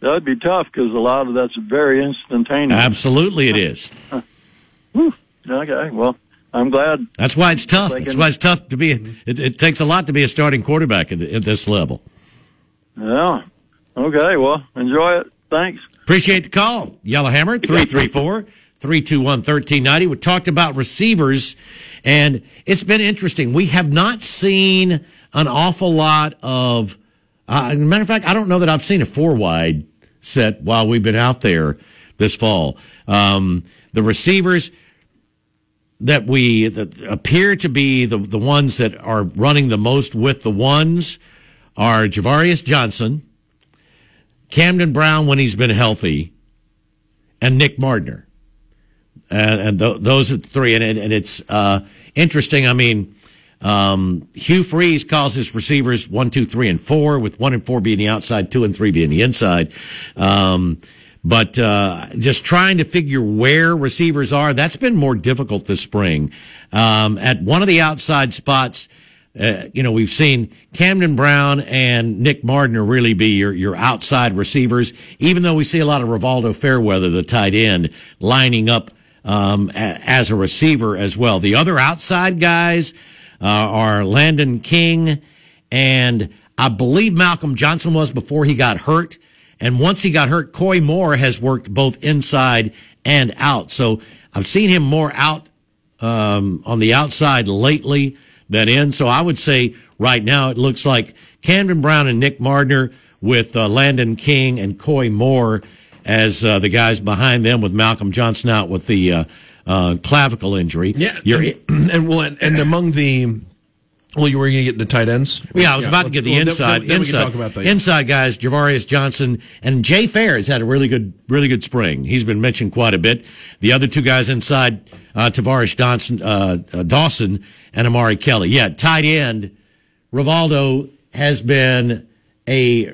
That'd 0.00 0.24
be 0.24 0.36
tough 0.36 0.66
because 0.66 0.90
a 0.92 0.98
lot 0.98 1.26
of 1.26 1.34
that's 1.34 1.54
very 1.56 2.02
instantaneous. 2.02 2.80
Absolutely, 2.80 3.48
it 3.48 3.56
is. 3.56 3.90
Okay, 5.48 5.90
well, 5.90 6.16
I'm 6.52 6.68
glad. 6.68 7.06
That's 7.16 7.34
why 7.34 7.52
it's 7.52 7.64
tough. 7.64 7.92
That's 7.92 8.14
why 8.14 8.28
it's 8.28 8.36
tough 8.36 8.68
to 8.68 8.76
be. 8.76 8.92
It, 9.26 9.40
it 9.40 9.58
takes 9.58 9.80
a 9.80 9.84
lot 9.84 10.06
to 10.08 10.12
be 10.12 10.22
a 10.22 10.28
starting 10.28 10.62
quarterback 10.62 11.12
at, 11.12 11.20
at 11.22 11.44
this 11.44 11.66
level. 11.66 12.02
Yeah. 12.96 13.42
Okay, 13.96 14.36
well, 14.36 14.62
enjoy 14.76 15.20
it. 15.20 15.32
Thanks. 15.48 15.80
Appreciate 16.02 16.44
the 16.44 16.50
call. 16.50 16.96
Yellowhammer, 17.02 17.58
334 17.58 18.44
321 18.80 19.40
1390. 19.40 20.06
We 20.06 20.16
talked 20.16 20.48
about 20.48 20.74
receivers, 20.74 21.54
and 22.02 22.42
it's 22.64 22.82
been 22.82 23.02
interesting. 23.02 23.52
We 23.52 23.66
have 23.66 23.92
not 23.92 24.22
seen 24.22 25.04
an 25.34 25.46
awful 25.46 25.92
lot 25.92 26.34
of, 26.42 26.96
uh, 27.46 27.74
matter 27.74 28.00
of 28.00 28.08
fact, 28.08 28.26
I 28.26 28.32
don't 28.32 28.48
know 28.48 28.58
that 28.60 28.70
I've 28.70 28.82
seen 28.82 29.02
a 29.02 29.06
four 29.06 29.34
wide 29.34 29.86
set 30.20 30.62
while 30.62 30.88
we've 30.88 31.02
been 31.02 31.14
out 31.14 31.42
there 31.42 31.76
this 32.16 32.34
fall. 32.36 32.78
Um, 33.06 33.64
the 33.92 34.02
receivers 34.02 34.70
that 36.00 36.26
we 36.26 36.68
that 36.68 36.98
appear 37.02 37.56
to 37.56 37.68
be 37.68 38.06
the, 38.06 38.16
the 38.16 38.38
ones 38.38 38.78
that 38.78 38.98
are 38.98 39.24
running 39.24 39.68
the 39.68 39.76
most 39.76 40.14
with 40.14 40.42
the 40.42 40.50
ones 40.50 41.18
are 41.76 42.06
Javarius 42.06 42.64
Johnson. 42.64 43.26
Camden 44.50 44.94
Brown 44.94 45.26
when 45.26 45.38
he's 45.38 45.54
been 45.54 45.70
healthy, 45.70 46.32
and 47.42 47.58
Nick 47.58 47.78
Mardner. 47.78 48.26
And, 49.30 49.60
and 49.60 49.78
th- 49.78 49.98
those 50.00 50.32
are 50.32 50.38
three. 50.38 50.74
And, 50.74 50.84
it, 50.84 50.96
and 50.98 51.12
it's 51.12 51.42
uh, 51.48 51.86
interesting. 52.14 52.66
I 52.66 52.72
mean, 52.72 53.14
um, 53.60 54.28
Hugh 54.34 54.62
Freeze 54.62 55.04
calls 55.04 55.34
his 55.34 55.54
receivers 55.54 56.08
one, 56.08 56.30
two, 56.30 56.44
three, 56.44 56.68
and 56.68 56.80
four, 56.80 57.18
with 57.18 57.38
one 57.38 57.54
and 57.54 57.64
four 57.64 57.80
being 57.80 57.98
the 57.98 58.08
outside, 58.08 58.50
two 58.50 58.64
and 58.64 58.74
three 58.74 58.90
being 58.90 59.10
the 59.10 59.22
inside. 59.22 59.72
Um, 60.16 60.80
But 61.22 61.58
uh, 61.58 62.06
just 62.18 62.46
trying 62.46 62.78
to 62.78 62.84
figure 62.84 63.20
where 63.20 63.76
receivers 63.76 64.32
are, 64.32 64.54
that's 64.54 64.76
been 64.76 64.96
more 64.96 65.14
difficult 65.14 65.66
this 65.66 65.82
spring. 65.82 66.32
Um, 66.72 67.18
at 67.18 67.42
one 67.42 67.60
of 67.60 67.68
the 67.68 67.82
outside 67.82 68.32
spots, 68.32 68.88
uh, 69.38 69.64
you 69.74 69.82
know, 69.82 69.92
we've 69.92 70.08
seen 70.08 70.50
Camden 70.72 71.16
Brown 71.16 71.60
and 71.60 72.20
Nick 72.20 72.42
Mardner 72.42 72.82
really 72.82 73.12
be 73.12 73.36
your, 73.36 73.52
your 73.52 73.76
outside 73.76 74.32
receivers, 74.32 74.94
even 75.18 75.42
though 75.42 75.54
we 75.54 75.64
see 75.64 75.80
a 75.80 75.84
lot 75.84 76.00
of 76.00 76.08
Rivaldo 76.08 76.56
Fairweather, 76.56 77.10
the 77.10 77.22
tight 77.22 77.52
end, 77.52 77.90
lining 78.18 78.70
up 78.70 78.90
um, 79.24 79.70
as 79.74 80.30
a 80.30 80.36
receiver 80.36 80.96
as 80.96 81.16
well. 81.16 81.38
The 81.38 81.54
other 81.54 81.78
outside 81.78 82.40
guys 82.40 82.94
uh, 83.40 83.46
are 83.46 84.04
Landon 84.04 84.60
King 84.60 85.20
and 85.70 86.32
I 86.58 86.68
believe 86.68 87.14
Malcolm 87.14 87.54
Johnson 87.54 87.94
was 87.94 88.12
before 88.12 88.44
he 88.44 88.54
got 88.54 88.76
hurt. 88.76 89.18
And 89.60 89.80
once 89.80 90.02
he 90.02 90.10
got 90.10 90.28
hurt, 90.28 90.52
Koy 90.52 90.80
Moore 90.80 91.16
has 91.16 91.40
worked 91.40 91.72
both 91.72 92.02
inside 92.04 92.74
and 93.04 93.32
out. 93.38 93.70
So 93.70 94.00
I've 94.34 94.46
seen 94.46 94.68
him 94.68 94.82
more 94.82 95.10
out 95.14 95.48
um, 96.00 96.62
on 96.66 96.78
the 96.78 96.94
outside 96.94 97.48
lately 97.48 98.16
than 98.48 98.68
in. 98.68 98.92
So 98.92 99.06
I 99.06 99.20
would 99.20 99.38
say 99.38 99.74
right 99.98 100.22
now 100.22 100.50
it 100.50 100.58
looks 100.58 100.84
like 100.84 101.14
Camden 101.40 101.80
Brown 101.80 102.08
and 102.08 102.20
Nick 102.20 102.40
Mardner 102.40 102.92
with 103.20 103.56
uh, 103.56 103.68
Landon 103.68 104.16
King 104.16 104.58
and 104.60 104.78
Coy 104.78 105.10
Moore 105.10 105.62
as 106.10 106.44
uh, 106.44 106.58
the 106.58 106.68
guys 106.68 106.98
behind 106.98 107.44
them 107.44 107.60
with 107.60 107.72
Malcolm 107.72 108.10
Johnson 108.10 108.50
out 108.50 108.68
with 108.68 108.86
the 108.88 109.12
uh, 109.12 109.24
uh 109.64 109.96
clavicle 110.02 110.56
injury. 110.56 110.92
Yeah, 110.96 111.16
You're, 111.22 111.40
and, 111.68 111.90
and 111.90 112.08
well, 112.08 112.20
and, 112.20 112.42
and 112.42 112.58
among 112.58 112.92
the 112.92 113.40
well, 114.16 114.26
you 114.26 114.40
were 114.40 114.46
going 114.46 114.56
to 114.56 114.64
get 114.64 114.74
into 114.74 114.86
tight 114.86 115.08
ends. 115.08 115.46
Yeah, 115.54 115.72
I 115.72 115.76
was 115.76 115.84
yeah, 115.84 115.90
about 115.90 116.06
to 116.06 116.10
get 116.10 116.24
the 116.24 116.32
well, 116.32 116.40
inside. 116.40 116.80
Then, 116.80 116.88
then 116.88 117.00
inside, 117.02 117.32
that, 117.32 117.64
yeah. 117.64 117.70
inside 117.70 118.08
guys, 118.08 118.36
Javarius 118.36 118.84
Johnson 118.84 119.40
and 119.62 119.84
Jay 119.84 120.08
Fair 120.08 120.34
has 120.34 120.48
had 120.48 120.62
a 120.62 120.64
really 120.64 120.88
good, 120.88 121.12
really 121.28 121.46
good 121.46 121.62
spring. 121.62 122.04
He's 122.04 122.24
been 122.24 122.40
mentioned 122.40 122.72
quite 122.72 122.92
a 122.92 122.98
bit. 122.98 123.24
The 123.60 123.72
other 123.72 123.86
two 123.86 124.02
guys 124.02 124.28
inside, 124.28 124.90
uh, 125.14 125.30
Tavares 125.30 125.76
Dawson, 125.76 126.20
uh, 126.22 126.58
uh, 126.72 126.82
Dawson 126.82 127.44
and 127.72 127.86
Amari 127.86 128.16
Kelly. 128.16 128.48
Yeah, 128.48 128.70
tight 128.70 129.04
end. 129.04 129.56
Rivaldo 130.12 130.90
has 131.14 131.40
been 131.40 132.08
a, 132.48 132.88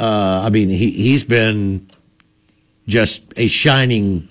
uh, 0.00 0.42
I 0.44 0.50
mean, 0.50 0.68
he 0.68 0.90
he's 0.90 1.22
been 1.22 1.88
just 2.90 3.22
a 3.36 3.46
shining 3.46 4.28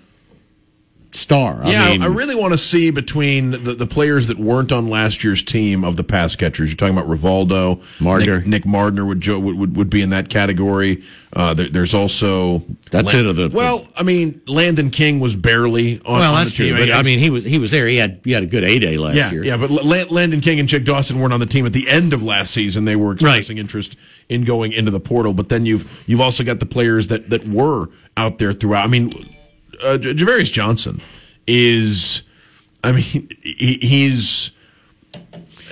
star. 1.12 1.64
I 1.64 1.72
yeah, 1.72 1.90
mean, 1.90 2.02
I 2.04 2.06
really 2.06 2.36
want 2.36 2.54
to 2.54 2.58
see 2.58 2.92
between 2.92 3.52
the, 3.52 3.58
the 3.74 3.88
players 3.88 4.28
that 4.28 4.38
weren't 4.38 4.72
on 4.72 4.90
last 4.90 5.24
year's 5.24 5.42
team 5.42 5.84
of 5.84 5.96
the 5.96 6.04
pass 6.04 6.36
catchers. 6.36 6.70
You're 6.70 6.78
talking 6.78 6.96
about 6.96 7.10
Rivaldo, 7.10 7.82
Mardner. 8.00 8.40
Nick, 8.40 8.48
Nick 8.48 8.64
Mardner 8.66 9.08
would, 9.08 9.26
would 9.28 9.76
would 9.76 9.90
be 9.90 10.02
in 10.02 10.12
that 10.12 10.30
category. 10.30 11.04
Uh, 11.34 11.54
there, 11.54 11.68
there's 11.68 11.94
also 11.94 12.60
that's 12.92 13.14
Land- 13.14 13.40
it. 13.40 13.52
The, 13.52 13.56
well, 13.56 13.88
I 13.96 14.04
mean, 14.04 14.42
Landon 14.48 14.92
King 14.92 15.20
was 15.20 15.36
barely 15.36 16.00
on. 16.06 16.20
Well, 16.20 16.34
on 16.34 16.44
that's 16.44 16.56
true. 16.56 16.78
But 16.78 16.92
I 16.92 17.02
mean, 17.02 17.20
he 17.20 17.30
was 17.30 17.44
he 17.44 17.58
was 17.58 17.72
there. 17.72 17.88
He 17.88 17.98
had 17.98 18.22
he 18.24 18.32
had 18.32 18.44
a 18.44 18.48
good 18.48 18.64
A 18.64 18.78
day 18.78 18.98
last 18.98 19.16
yeah, 19.16 19.32
year. 19.32 19.44
Yeah, 19.44 19.58
but 19.58 19.72
Landon 19.72 20.42
King 20.42 20.60
and 20.60 20.70
Chick 20.70 20.86
Dawson 20.86 21.20
weren't 21.20 21.34
on 21.34 21.40
the 21.40 21.46
team 21.46 21.66
at 21.66 21.74
the 21.74 21.90
end 21.90 22.14
of 22.14 22.22
last 22.24 22.54
season. 22.54 22.86
They 22.86 22.96
were 22.96 23.14
expressing 23.14 23.58
right. 23.58 23.62
interest 23.62 23.96
in 24.28 24.44
going 24.44 24.74
into 24.74 24.92
the 24.92 25.00
portal. 25.00 25.34
But 25.34 25.50
then 25.50 25.66
you've 25.66 26.04
you've 26.08 26.22
also 26.22 26.44
got 26.44 26.60
the 26.60 26.66
players 26.68 27.08
that 27.08 27.32
that 27.32 27.48
were 27.48 27.90
out 28.16 28.38
there 28.38 28.54
throughout. 28.54 28.84
I 28.84 28.88
mean 28.88 29.12
uh, 29.82 29.98
Javarius 29.98 30.52
Johnson 30.52 31.02
is, 31.48 32.24
I 32.84 32.92
mean, 32.92 33.30
he, 33.42 33.80
he's. 33.82 34.52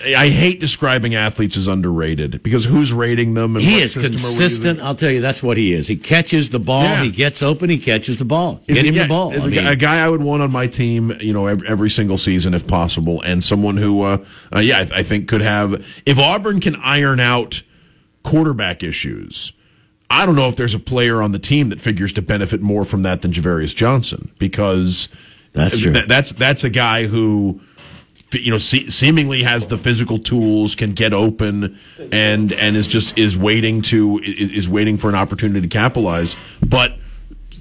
I 0.06 0.30
hate 0.30 0.60
describing 0.60 1.16
athletes 1.16 1.58
as 1.58 1.68
underrated 1.68 2.44
because 2.44 2.64
who's 2.66 2.94
rating 2.94 3.34
them? 3.34 3.56
he 3.56 3.82
is 3.82 3.96
consistent. 3.96 4.80
I'll 4.80 4.94
tell 4.94 5.10
you, 5.10 5.22
that's 5.22 5.42
what 5.42 5.58
he 5.58 5.74
is. 5.74 5.88
He 5.88 5.96
catches 5.96 6.50
the 6.52 6.60
ball. 6.60 6.84
Yeah. 6.84 7.04
He 7.04 7.10
gets 7.10 7.42
open. 7.42 7.70
He 7.72 7.80
catches 7.80 8.18
the 8.18 8.24
ball. 8.24 8.62
Get 8.68 8.86
him 8.86 8.94
the 8.94 9.08
ball. 9.08 9.34
I 9.34 9.48
mean, 9.48 9.66
a 9.66 9.76
guy 9.76 10.06
I 10.06 10.08
would 10.08 10.22
want 10.22 10.44
on 10.44 10.52
my 10.52 10.68
team, 10.68 11.18
you 11.20 11.34
know, 11.34 11.48
every, 11.48 11.68
every 11.68 11.90
single 11.90 12.20
season 12.20 12.54
if 12.54 12.68
possible, 12.68 13.22
and 13.24 13.44
someone 13.44 13.76
who, 13.76 14.04
uh, 14.04 14.24
uh, 14.56 14.60
yeah, 14.60 14.86
I, 14.94 15.00
I 15.00 15.04
think 15.04 15.28
could 15.28 15.42
have. 15.42 15.84
If 16.06 16.20
Auburn 16.20 16.60
can 16.60 16.76
iron 16.78 17.20
out 17.20 17.64
quarterback 18.24 18.84
issues, 18.84 19.52
I 20.10 20.26
don't 20.26 20.36
know 20.36 20.48
if 20.48 20.56
there's 20.56 20.74
a 20.74 20.80
player 20.80 21.22
on 21.22 21.32
the 21.32 21.40
team 21.40 21.70
that 21.70 21.82
figures 21.82 22.14
to 22.14 22.22
benefit 22.22 22.62
more 22.62 22.86
from 22.86 23.04
that 23.04 23.22
than 23.22 23.32
Javarius 23.32 23.76
Johnson 23.76 24.32
because 24.40 25.10
that's 25.54 25.80
true. 25.80 25.94
Th- 25.94 26.06
that's 26.06 26.32
that's 26.32 26.64
a 26.64 26.70
guy 26.70 27.08
who 27.08 27.60
you 28.32 28.52
know 28.52 28.58
se- 28.58 28.90
seemingly 28.90 29.44
has 29.44 29.68
the 29.68 29.78
physical 29.78 30.18
tools, 30.18 30.76
can 30.76 30.92
get 30.92 31.14
open, 31.14 31.78
and 32.12 32.54
and 32.54 32.76
is 32.76 32.88
just 32.88 33.18
is 33.18 33.38
waiting 33.38 33.82
to 33.84 34.20
is, 34.20 34.52
is 34.52 34.70
waiting 34.70 34.98
for 34.98 35.10
an 35.10 35.16
opportunity 35.16 35.62
to 35.62 35.68
capitalize. 35.68 36.36
But 36.66 36.98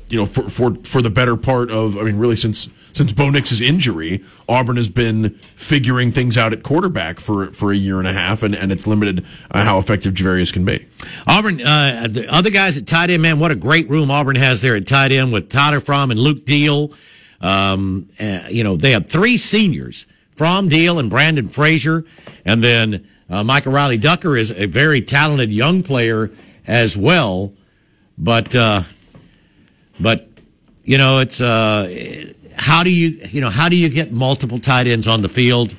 you 0.09 0.19
know, 0.19 0.27
for 0.27 0.49
for 0.49 0.75
for 0.85 1.03
the 1.03 1.11
better 1.11 1.37
part 1.37 1.71
of 1.71 1.99
I 1.99 2.03
mean, 2.03 2.17
really 2.17 2.37
since 2.37 2.69
since 2.97 3.13
Bo 3.13 3.29
Nix's 3.29 3.61
injury, 3.61 4.25
Auburn 4.49 4.79
has 4.79 4.89
been 4.89 5.31
figuring 5.55 6.13
things 6.13 6.39
out 6.39 6.55
at 6.55 6.63
quarterback 6.63 7.21
for 7.21 7.53
for 7.53 7.71
a 7.71 7.77
year 7.77 7.99
and 7.99 8.09
a 8.09 8.13
half, 8.15 8.43
and, 8.43 8.55
and 8.55 8.73
it's 8.73 8.87
limited 8.87 9.25
uh, 9.51 9.65
how 9.65 9.79
effective 9.79 10.15
Javarius 10.15 10.51
can 10.51 10.65
be. 10.65 10.87
Auburn, 11.27 11.61
uh, 11.61 12.09
the 12.09 12.27
other 12.33 12.49
guys 12.49 12.79
at 12.79 12.87
tight 12.87 13.11
end, 13.11 13.21
man, 13.21 13.39
what 13.39 13.51
a 13.51 13.55
great 13.55 13.91
room 13.91 14.11
Auburn 14.11 14.37
has 14.37 14.63
there 14.63 14.75
at 14.75 14.87
tight 14.87 15.13
end 15.13 15.31
with 15.31 15.51
Tyler 15.51 15.81
Fromm 15.81 16.11
and 16.11 16.19
Luke 16.19 16.47
Deal. 16.47 16.91
Um, 17.43 18.09
uh, 18.19 18.45
you 18.49 18.65
know, 18.65 18.77
they 18.77 18.93
have 18.93 19.09
three 19.11 19.37
seniors, 19.37 20.07
Fromm 20.35 20.71
Deal 20.71 20.99
and 20.99 21.11
Brandon 21.11 21.49
Frazier, 21.49 22.03
and 22.47 22.65
then 22.65 23.07
uh, 23.29 23.45
Micah 23.45 23.69
Riley-Ducker 23.69 24.39
is 24.39 24.51
a 24.53 24.65
very 24.65 25.03
talented 25.03 25.53
young 25.53 25.83
player 25.83 26.31
as 26.67 26.97
well. 26.97 27.53
But, 28.17 28.57
uh, 28.57 28.83
but 30.01 30.27
you 30.85 30.97
know, 30.97 31.19
it's 31.19 31.43
uh, 31.43 32.33
how 32.57 32.83
do 32.83 32.91
you 32.91 33.19
you 33.29 33.41
know 33.41 33.51
how 33.51 33.69
do 33.69 33.77
you 33.77 33.89
get 33.89 34.13
multiple 34.13 34.59
tight 34.59 34.87
ends 34.87 35.07
on 35.07 35.23
the 35.23 35.29
field 35.29 35.75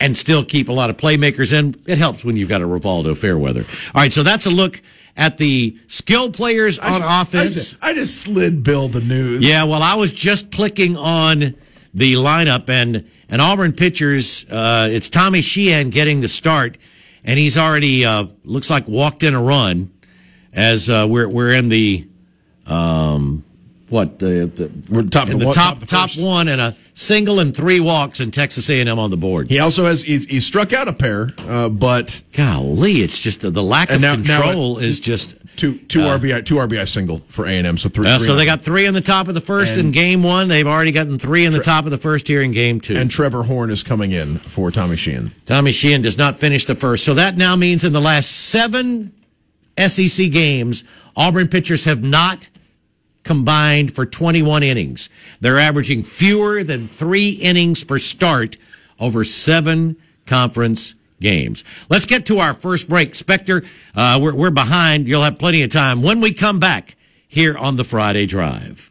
and 0.00 0.16
still 0.16 0.44
keep 0.44 0.68
a 0.68 0.72
lot 0.72 0.90
of 0.90 0.96
playmakers 0.96 1.52
in? 1.52 1.74
It 1.86 1.98
helps 1.98 2.24
when 2.24 2.36
you've 2.36 2.48
got 2.48 2.62
a 2.62 2.66
Rivaldo 2.66 3.16
Fairweather. 3.16 3.64
All 3.94 4.02
right, 4.02 4.12
so 4.12 4.22
that's 4.22 4.46
a 4.46 4.50
look 4.50 4.80
at 5.16 5.36
the 5.36 5.76
skill 5.86 6.30
players 6.30 6.78
on 6.78 7.02
I, 7.02 7.22
offense. 7.22 7.50
I 7.50 7.52
just, 7.52 7.78
I 7.82 7.94
just 7.94 8.20
slid 8.20 8.62
Bill 8.62 8.88
the 8.88 9.00
news. 9.00 9.46
Yeah, 9.46 9.64
well, 9.64 9.82
I 9.82 9.94
was 9.94 10.12
just 10.12 10.52
clicking 10.52 10.96
on 10.96 11.54
the 11.94 12.14
lineup 12.14 12.68
and 12.68 13.08
and 13.28 13.42
Auburn 13.42 13.72
pitchers. 13.72 14.46
Uh, 14.50 14.88
it's 14.90 15.08
Tommy 15.08 15.42
Sheehan 15.42 15.90
getting 15.90 16.20
the 16.20 16.28
start, 16.28 16.78
and 17.24 17.38
he's 17.38 17.58
already 17.58 18.04
uh, 18.04 18.26
looks 18.44 18.70
like 18.70 18.86
walked 18.88 19.22
in 19.22 19.34
a 19.34 19.42
run 19.42 19.90
as 20.52 20.88
uh, 20.88 21.06
we're 21.08 21.28
we're 21.28 21.52
in 21.52 21.68
the 21.68 22.08
um, 22.66 23.44
what 23.90 24.18
the, 24.18 24.50
the 24.54 24.70
we're 24.92 25.02
top 25.04 25.28
the 25.28 25.36
one, 25.36 25.54
top 25.54 25.80
top, 25.80 26.10
top, 26.10 26.10
one 26.18 26.48
and 26.48 26.60
a 26.60 26.76
single 26.94 27.40
and 27.40 27.56
three 27.56 27.80
walks 27.80 28.20
in 28.20 28.30
Texas 28.30 28.68
A&M 28.68 28.98
on 28.98 29.10
the 29.10 29.16
board. 29.16 29.50
He 29.50 29.58
also 29.58 29.86
has 29.86 30.02
he, 30.02 30.18
he 30.18 30.40
struck 30.40 30.72
out 30.72 30.88
a 30.88 30.92
pair, 30.92 31.30
uh, 31.46 31.68
but 31.68 32.20
golly, 32.32 32.92
it's 32.92 33.20
just 33.20 33.40
the, 33.40 33.50
the 33.50 33.62
lack 33.62 33.90
of 33.90 34.00
now, 34.00 34.14
control 34.14 34.74
now 34.74 34.80
it, 34.80 34.84
is 34.84 35.00
just 35.00 35.58
two 35.58 35.78
two 35.78 36.02
uh, 36.02 36.18
RBI 36.18 36.44
two 36.44 36.56
RBI 36.56 36.88
single 36.88 37.18
for 37.28 37.46
A&M. 37.46 37.78
So 37.78 37.88
three. 37.88 38.06
Uh, 38.06 38.18
three 38.18 38.26
so 38.26 38.36
they 38.36 38.44
got 38.44 38.62
three 38.62 38.86
in 38.86 38.94
the 38.94 39.00
top 39.00 39.28
of 39.28 39.34
the 39.34 39.40
first 39.40 39.76
and 39.76 39.86
in 39.86 39.92
game 39.92 40.22
one. 40.22 40.48
They've 40.48 40.66
already 40.66 40.92
gotten 40.92 41.18
three 41.18 41.44
in 41.44 41.52
the 41.52 41.60
top 41.60 41.84
of 41.84 41.90
the 41.90 41.98
first 41.98 42.28
here 42.28 42.42
in 42.42 42.52
game 42.52 42.80
two. 42.80 42.96
And 42.96 43.10
Trevor 43.10 43.44
Horn 43.44 43.70
is 43.70 43.82
coming 43.82 44.12
in 44.12 44.38
for 44.38 44.70
Tommy 44.70 44.96
Sheehan. 44.96 45.32
Tommy 45.46 45.72
Sheehan 45.72 46.02
does 46.02 46.18
not 46.18 46.36
finish 46.36 46.64
the 46.64 46.74
first, 46.74 47.04
so 47.04 47.14
that 47.14 47.36
now 47.36 47.56
means 47.56 47.84
in 47.84 47.92
the 47.92 48.00
last 48.00 48.30
seven 48.30 49.12
SEC 49.78 50.30
games, 50.30 50.84
Auburn 51.16 51.48
pitchers 51.48 51.84
have 51.84 52.02
not 52.02 52.48
combined 53.28 53.94
for 53.94 54.06
21 54.06 54.62
innings. 54.62 55.10
They're 55.42 55.58
averaging 55.58 56.02
fewer 56.02 56.64
than 56.64 56.88
three 56.88 57.32
innings 57.32 57.84
per 57.84 57.98
start 57.98 58.56
over 58.98 59.22
seven 59.22 59.96
conference 60.24 60.94
games. 61.20 61.62
Let's 61.90 62.06
get 62.06 62.24
to 62.26 62.38
our 62.38 62.54
first 62.54 62.88
break. 62.88 63.14
Spectre, 63.14 63.62
uh, 63.94 64.18
we're, 64.22 64.34
we're 64.34 64.50
behind. 64.50 65.06
You'll 65.06 65.22
have 65.24 65.38
plenty 65.38 65.62
of 65.62 65.68
time 65.68 66.02
when 66.02 66.22
we 66.22 66.32
come 66.32 66.58
back 66.58 66.96
here 67.28 67.54
on 67.58 67.76
the 67.76 67.84
Friday 67.84 68.24
Drive 68.24 68.90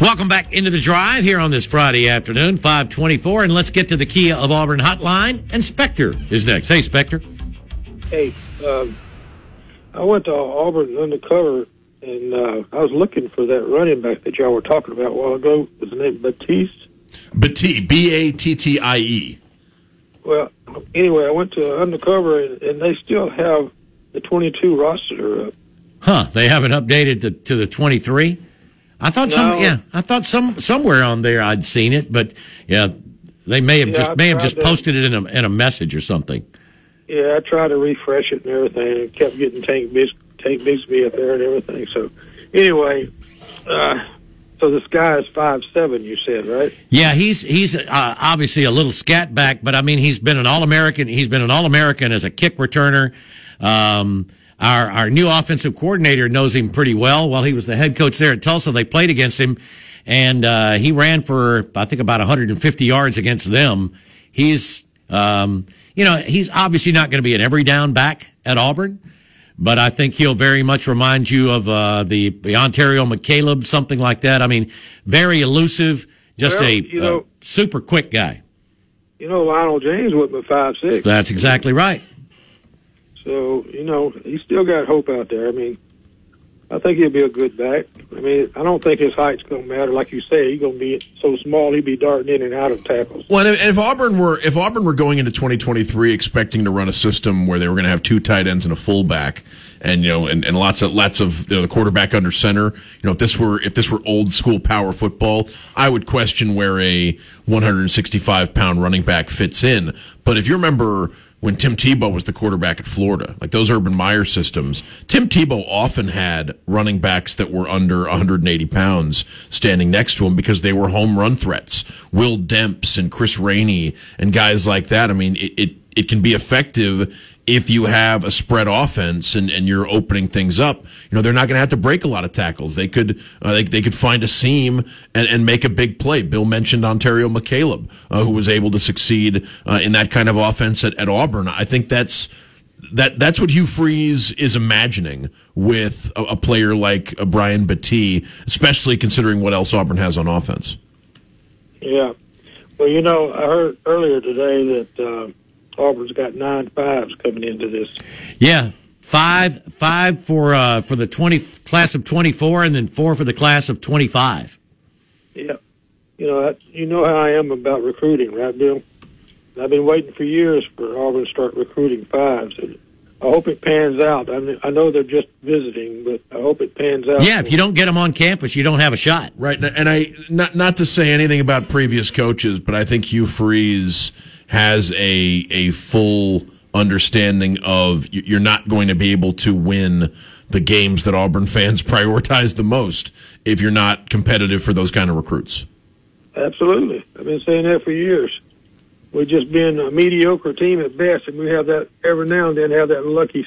Welcome 0.00 0.28
back 0.28 0.54
into 0.54 0.70
the 0.70 0.80
drive 0.80 1.24
here 1.24 1.38
on 1.38 1.50
this 1.50 1.66
Friday 1.66 2.08
afternoon, 2.08 2.56
524. 2.56 3.44
And 3.44 3.52
let's 3.52 3.68
get 3.68 3.88
to 3.88 3.98
the 3.98 4.06
Kia 4.06 4.34
of 4.34 4.50
Auburn 4.50 4.80
hotline. 4.80 5.52
And 5.52 5.62
Spectre 5.62 6.14
is 6.30 6.46
next. 6.46 6.68
Hey, 6.68 6.80
Spectre. 6.80 7.20
Hey, 8.06 8.32
um, 8.66 8.96
I 9.92 10.02
went 10.02 10.24
to 10.24 10.34
Auburn 10.34 10.96
undercover 10.96 11.66
and 12.00 12.32
uh, 12.32 12.64
I 12.72 12.80
was 12.80 12.90
looking 12.92 13.28
for 13.28 13.44
that 13.44 13.66
running 13.66 14.00
back 14.00 14.24
that 14.24 14.38
y'all 14.38 14.54
were 14.54 14.62
talking 14.62 14.92
about 14.92 15.08
a 15.08 15.12
while 15.12 15.34
ago. 15.34 15.68
Was 15.80 15.90
his 15.90 15.98
name 15.98 16.22
Batiste? 16.22 16.88
Battie, 17.34 17.86
B 17.86 18.14
A 18.14 18.32
T 18.32 18.54
T 18.54 18.80
I 18.80 18.96
E. 18.96 19.38
Well, 20.24 20.50
anyway, 20.94 21.26
I 21.26 21.30
went 21.30 21.52
to 21.52 21.78
undercover, 21.78 22.42
and, 22.42 22.62
and 22.62 22.78
they 22.78 22.94
still 23.02 23.28
have 23.28 23.70
the 24.12 24.20
22 24.20 24.80
roster 24.80 25.48
up. 25.48 25.54
Huh? 26.00 26.24
They 26.32 26.48
haven't 26.48 26.72
updated 26.72 27.20
the, 27.20 27.32
to 27.32 27.56
the 27.56 27.66
23. 27.66 28.46
I 29.00 29.10
thought 29.10 29.32
some. 29.32 29.58
Yeah, 29.58 29.78
I 29.94 30.00
thought 30.00 30.26
some 30.26 30.58
somewhere 30.60 31.02
on 31.02 31.22
there 31.22 31.40
I'd 31.42 31.64
seen 31.64 31.92
it, 31.92 32.12
but 32.12 32.34
yeah, 32.68 32.88
they 33.46 33.60
may 33.60 33.78
have 33.80 33.88
Yeah, 33.90 33.94
just 33.94 34.10
I 34.10 34.14
may 34.14 34.28
have 34.28 34.40
just 34.40 34.56
to- 34.56 34.62
posted 34.62 34.94
it 34.96 35.04
in 35.04 35.14
a 35.14 35.24
in 35.30 35.44
a 35.44 35.48
message 35.48 35.94
or 35.94 36.00
something. 36.00 36.44
Yeah, 37.08 37.36
I 37.36 37.40
tried 37.40 37.68
to 37.68 37.76
refresh 37.76 38.30
it 38.32 38.44
and 38.44 38.54
everything. 38.54 39.00
and 39.02 39.12
kept 39.12 39.36
getting 39.38 39.62
Tank 39.62 39.92
Bis- 39.92 40.12
Tank 40.38 40.62
Bixby 40.64 41.04
up 41.06 41.12
there 41.12 41.34
and 41.34 41.42
everything. 41.42 41.86
So, 41.88 42.08
anyway, 42.54 43.08
uh, 43.66 44.04
so 44.60 44.70
this 44.70 44.86
guy 44.88 45.18
is 45.18 45.26
five 45.34 45.62
seven. 45.74 46.04
You 46.04 46.14
said 46.16 46.46
right? 46.46 46.72
Yeah, 46.90 47.12
he's 47.14 47.42
he's 47.42 47.74
uh, 47.74 48.14
obviously 48.20 48.64
a 48.64 48.70
little 48.70 48.92
scat 48.92 49.34
back, 49.34 49.60
but 49.62 49.74
I 49.74 49.82
mean 49.82 49.98
he's 49.98 50.18
been 50.18 50.36
an 50.36 50.46
all 50.46 50.62
American. 50.62 51.08
He's 51.08 51.26
been 51.28 51.42
an 51.42 51.50
all 51.50 51.64
American 51.66 52.12
as 52.12 52.24
a 52.24 52.30
kick 52.30 52.58
returner. 52.58 53.12
Um, 53.60 54.26
our 54.60 54.90
our 54.90 55.10
new 55.10 55.28
offensive 55.28 55.74
coordinator 55.76 56.28
knows 56.28 56.54
him 56.54 56.68
pretty 56.70 56.94
well. 56.94 57.28
While 57.28 57.42
he 57.44 57.52
was 57.52 57.66
the 57.66 57.76
head 57.76 57.96
coach 57.96 58.18
there 58.18 58.32
at 58.32 58.42
Tulsa, 58.42 58.72
they 58.72 58.84
played 58.84 59.10
against 59.10 59.40
him, 59.40 59.56
and 60.06 60.44
uh, 60.44 60.72
he 60.72 60.92
ran 60.92 61.22
for 61.22 61.70
I 61.74 61.84
think 61.86 62.00
about 62.00 62.20
150 62.20 62.84
yards 62.84 63.18
against 63.18 63.50
them. 63.50 63.92
He's 64.30 64.84
um, 65.08 65.66
you 65.94 66.04
know 66.04 66.16
he's 66.16 66.50
obviously 66.50 66.92
not 66.92 67.10
going 67.10 67.18
to 67.18 67.22
be 67.22 67.34
an 67.34 67.40
every 67.40 67.64
down 67.64 67.92
back 67.92 68.30
at 68.44 68.58
Auburn. 68.58 69.00
But 69.62 69.78
I 69.78 69.90
think 69.90 70.14
he'll 70.14 70.34
very 70.34 70.62
much 70.62 70.86
remind 70.86 71.30
you 71.30 71.50
of 71.50 71.68
uh, 71.68 72.02
the, 72.04 72.30
the 72.30 72.56
Onterio 72.56 73.04
McCalebb, 73.04 73.66
something 73.66 73.98
like 73.98 74.22
that. 74.22 74.40
I 74.40 74.46
mean, 74.46 74.70
very 75.04 75.42
elusive, 75.42 76.06
just 76.38 76.60
Well, 76.60 76.68
a 76.70 76.72
you 76.76 76.98
know- 77.00 77.26
super 77.42 77.82
quick 77.82 78.10
guy. 78.10 78.40
You 79.18 79.28
know, 79.28 79.42
Lionel 79.42 79.78
James 79.78 80.14
wasn't 80.14 80.32
but 80.32 80.46
five 80.46 80.76
six. 80.80 81.04
That's 81.04 81.30
exactly 81.30 81.74
right. 81.74 82.00
So 83.24 83.64
you 83.70 83.84
know, 83.84 84.10
he's 84.10 84.42
still 84.42 84.64
got 84.64 84.86
hope 84.86 85.08
out 85.08 85.28
there. 85.28 85.48
I 85.48 85.52
mean, 85.52 85.78
I 86.72 86.78
think 86.78 86.98
he'll 86.98 87.10
be 87.10 87.24
a 87.24 87.28
good 87.28 87.56
back. 87.56 87.86
I 88.16 88.20
mean, 88.20 88.52
I 88.54 88.62
don't 88.62 88.82
think 88.82 89.00
his 89.00 89.14
height's 89.14 89.42
going 89.42 89.62
to 89.62 89.68
matter. 89.68 89.90
Like 89.90 90.12
you 90.12 90.20
say, 90.20 90.52
he's 90.52 90.60
going 90.60 90.74
to 90.74 90.78
be 90.78 91.00
so 91.20 91.36
small, 91.38 91.72
he'd 91.72 91.84
be 91.84 91.96
darting 91.96 92.32
in 92.32 92.42
and 92.42 92.54
out 92.54 92.70
of 92.70 92.84
tackles. 92.84 93.24
Well, 93.28 93.44
and 93.44 93.56
if, 93.56 93.76
Auburn 93.76 94.18
were 94.18 94.38
if 94.38 94.56
Auburn 94.56 94.84
were 94.84 94.94
going 94.94 95.18
into 95.18 95.32
2023 95.32 96.12
expecting 96.12 96.64
to 96.64 96.70
run 96.70 96.88
a 96.88 96.92
system 96.92 97.48
where 97.48 97.58
they 97.58 97.66
were 97.66 97.74
going 97.74 97.84
to 97.84 97.90
have 97.90 98.02
two 98.02 98.20
tight 98.20 98.46
ends 98.46 98.64
and 98.64 98.72
a 98.72 98.76
fullback, 98.76 99.42
and 99.80 100.04
you 100.04 100.10
know, 100.10 100.26
and, 100.28 100.44
and 100.44 100.56
lots 100.56 100.80
of 100.80 100.92
lots 100.92 101.18
of 101.18 101.50
you 101.50 101.56
know, 101.56 101.62
the 101.62 101.68
quarterback 101.68 102.14
under 102.14 102.30
center, 102.30 102.72
you 102.72 103.02
know, 103.04 103.12
if 103.12 103.18
this 103.18 103.36
were 103.36 103.60
if 103.62 103.74
this 103.74 103.90
were 103.90 104.00
old 104.06 104.32
school 104.32 104.60
power 104.60 104.92
football, 104.92 105.48
I 105.74 105.88
would 105.88 106.06
question 106.06 106.54
where 106.54 106.78
a 106.80 107.18
165 107.46 108.54
pound 108.54 108.80
running 108.80 109.02
back 109.02 109.28
fits 109.28 109.64
in. 109.64 109.92
But 110.24 110.38
if 110.38 110.46
you 110.46 110.54
remember 110.54 111.10
when 111.40 111.56
Tim 111.56 111.74
Tebow 111.74 112.12
was 112.12 112.24
the 112.24 112.32
quarterback 112.32 112.80
at 112.80 112.86
Florida, 112.86 113.34
like 113.40 113.50
those 113.50 113.70
Urban 113.70 113.96
Meyer 113.96 114.24
systems, 114.24 114.82
Tim 115.08 115.28
Tebow 115.28 115.64
often 115.68 116.08
had 116.08 116.56
running 116.66 116.98
backs 116.98 117.34
that 117.34 117.50
were 117.50 117.68
under 117.68 118.02
180 118.02 118.66
pounds 118.66 119.24
standing 119.48 119.90
next 119.90 120.16
to 120.16 120.26
him 120.26 120.36
because 120.36 120.60
they 120.60 120.72
were 120.72 120.88
home 120.88 121.18
run 121.18 121.36
threats. 121.36 121.84
Will 122.12 122.36
Demps 122.38 122.98
and 122.98 123.10
Chris 123.10 123.38
Rainey 123.38 123.94
and 124.18 124.32
guys 124.32 124.66
like 124.66 124.88
that. 124.88 125.10
I 125.10 125.14
mean, 125.14 125.36
it, 125.36 125.52
it, 125.56 125.70
it 125.96 126.08
can 126.08 126.20
be 126.20 126.34
effective 126.34 127.16
if 127.56 127.68
you 127.68 127.86
have 127.86 128.24
a 128.24 128.30
spread 128.30 128.68
offense 128.68 129.34
and, 129.34 129.50
and 129.50 129.66
you're 129.66 129.88
opening 129.88 130.28
things 130.28 130.60
up. 130.60 130.84
You 131.10 131.16
know, 131.16 131.22
they're 131.22 131.32
not 131.32 131.48
going 131.48 131.56
to 131.56 131.60
have 131.60 131.68
to 131.70 131.76
break 131.76 132.04
a 132.04 132.08
lot 132.08 132.24
of 132.24 132.32
tackles. 132.32 132.76
They 132.76 132.86
could, 132.86 133.20
uh, 133.42 133.52
they, 133.52 133.64
they 133.64 133.82
could 133.82 133.94
find 133.94 134.22
a 134.22 134.28
seam 134.28 134.84
and, 135.14 135.26
and 135.28 135.44
make 135.44 135.64
a 135.64 135.68
big 135.68 135.98
play. 135.98 136.22
Bill 136.22 136.44
mentioned 136.44 136.84
Onterio 136.84 137.28
McCalebb, 137.28 137.90
uh, 138.10 138.24
who 138.24 138.30
was 138.30 138.48
able 138.48 138.70
to 138.70 138.78
succeed 138.78 139.46
uh, 139.66 139.80
in 139.82 139.92
that 139.92 140.10
kind 140.10 140.28
of 140.28 140.36
offense 140.36 140.84
at, 140.84 140.94
at 140.94 141.08
Auburn. 141.08 141.48
I 141.48 141.64
think 141.64 141.88
that's, 141.88 142.28
that 142.92 143.18
that's 143.18 143.38
what 143.40 143.50
Hugh 143.50 143.66
Freeze 143.66 144.32
is 144.32 144.56
imagining 144.56 145.28
with 145.54 146.10
a, 146.16 146.22
a 146.22 146.36
player 146.36 146.74
like 146.74 147.20
uh, 147.20 147.24
Brian 147.24 147.66
Battie, 147.66 148.26
especially 148.46 148.96
considering 148.96 149.40
what 149.40 149.52
else 149.52 149.74
Auburn 149.74 149.98
has 149.98 150.16
on 150.16 150.26
offense. 150.26 150.78
Yeah. 151.82 152.12
Well, 152.78 152.88
you 152.88 153.02
know, 153.02 153.32
I 153.34 153.42
heard 153.42 153.76
earlier 153.84 154.20
today 154.22 154.86
that 154.96 155.00
uh, 155.00 155.32
Auburn's 155.78 156.12
got 156.12 156.34
nine 156.34 156.68
fives 156.70 157.14
coming 157.16 157.44
into 157.44 157.68
this. 157.68 157.98
Yeah, 158.38 158.70
five 159.00 159.64
five 159.64 160.24
for 160.24 160.54
uh, 160.54 160.82
for 160.82 160.96
the 160.96 161.06
20 161.06 161.38
class 161.38 161.94
of 161.94 162.04
24, 162.04 162.64
and 162.64 162.74
then 162.74 162.88
four 162.88 163.14
for 163.14 163.24
the 163.24 163.32
class 163.32 163.68
of 163.68 163.80
25. 163.80 164.58
Yeah. 165.34 165.56
You 166.18 166.26
know, 166.26 166.42
that, 166.42 166.62
you 166.66 166.84
know 166.84 167.04
how 167.04 167.16
I 167.16 167.30
am 167.30 167.50
about 167.50 167.82
recruiting, 167.82 168.34
right, 168.34 168.56
Bill? 168.56 168.82
I've 169.60 169.70
been 169.70 169.86
waiting 169.86 170.12
for 170.12 170.24
years 170.24 170.66
for 170.76 170.98
Auburn 170.98 171.24
to 171.24 171.30
start 171.30 171.54
recruiting 171.54 172.04
fives. 172.04 172.58
And 172.58 172.78
I 173.22 173.26
hope 173.26 173.48
it 173.48 173.60
pans 173.60 174.00
out. 174.00 174.30
I 174.30 174.38
mean, 174.38 174.60
I 174.62 174.70
know 174.70 174.90
they're 174.90 175.02
just 175.02 175.28
visiting, 175.42 176.04
but 176.04 176.20
I 176.30 176.40
hope 176.40 176.60
it 176.60 176.74
pans 176.74 177.08
out. 177.08 177.22
Yeah, 177.22 177.40
if 177.40 177.50
you 177.50 177.58
don't 177.58 177.74
get 177.74 177.86
them 177.86 177.96
on 177.96 178.12
campus, 178.12 178.56
you 178.56 178.62
don't 178.62 178.80
have 178.80 178.92
a 178.92 178.96
shot. 178.96 179.32
Right, 179.36 179.62
and 179.62 179.88
I 179.88 180.14
not 180.28 180.54
not 180.54 180.76
to 180.78 180.86
say 180.86 181.10
anything 181.10 181.40
about 181.40 181.68
previous 181.68 182.10
coaches, 182.10 182.60
but 182.60 182.74
I 182.74 182.84
think 182.84 183.06
Hugh 183.06 183.26
Freeze 183.26 184.12
has 184.50 184.92
a 184.92 185.46
a 185.50 185.70
full 185.70 186.44
understanding 186.74 187.56
of 187.62 188.06
you're 188.12 188.40
not 188.40 188.68
going 188.68 188.88
to 188.88 188.94
be 188.96 189.12
able 189.12 189.32
to 189.32 189.54
win 189.54 190.12
the 190.48 190.60
games 190.60 191.04
that 191.04 191.14
Auburn 191.14 191.46
fans 191.56 191.82
prioritize 191.82 192.56
the 192.56 192.64
most 192.64 193.12
if 193.44 193.60
you're 193.60 193.70
not 193.70 194.10
competitive 194.10 194.62
for 194.62 194.72
those 194.72 194.90
kind 194.90 195.08
of 195.08 195.16
recruits. 195.16 195.66
Absolutely. 196.34 197.04
I've 197.16 197.24
been 197.24 197.40
saying 197.40 197.64
that 197.64 197.82
for 197.84 197.92
years. 197.92 198.40
We've 199.12 199.28
just 199.28 199.52
been 199.52 199.78
a 199.78 199.90
mediocre 199.90 200.52
team 200.52 200.80
at 200.80 200.96
best, 200.96 201.28
and 201.28 201.38
we 201.38 201.48
have 201.50 201.66
that 201.66 201.88
every 202.04 202.26
now 202.26 202.48
and 202.48 202.58
then 202.58 202.70
have 202.72 202.88
that 202.88 203.06
lucky 203.06 203.46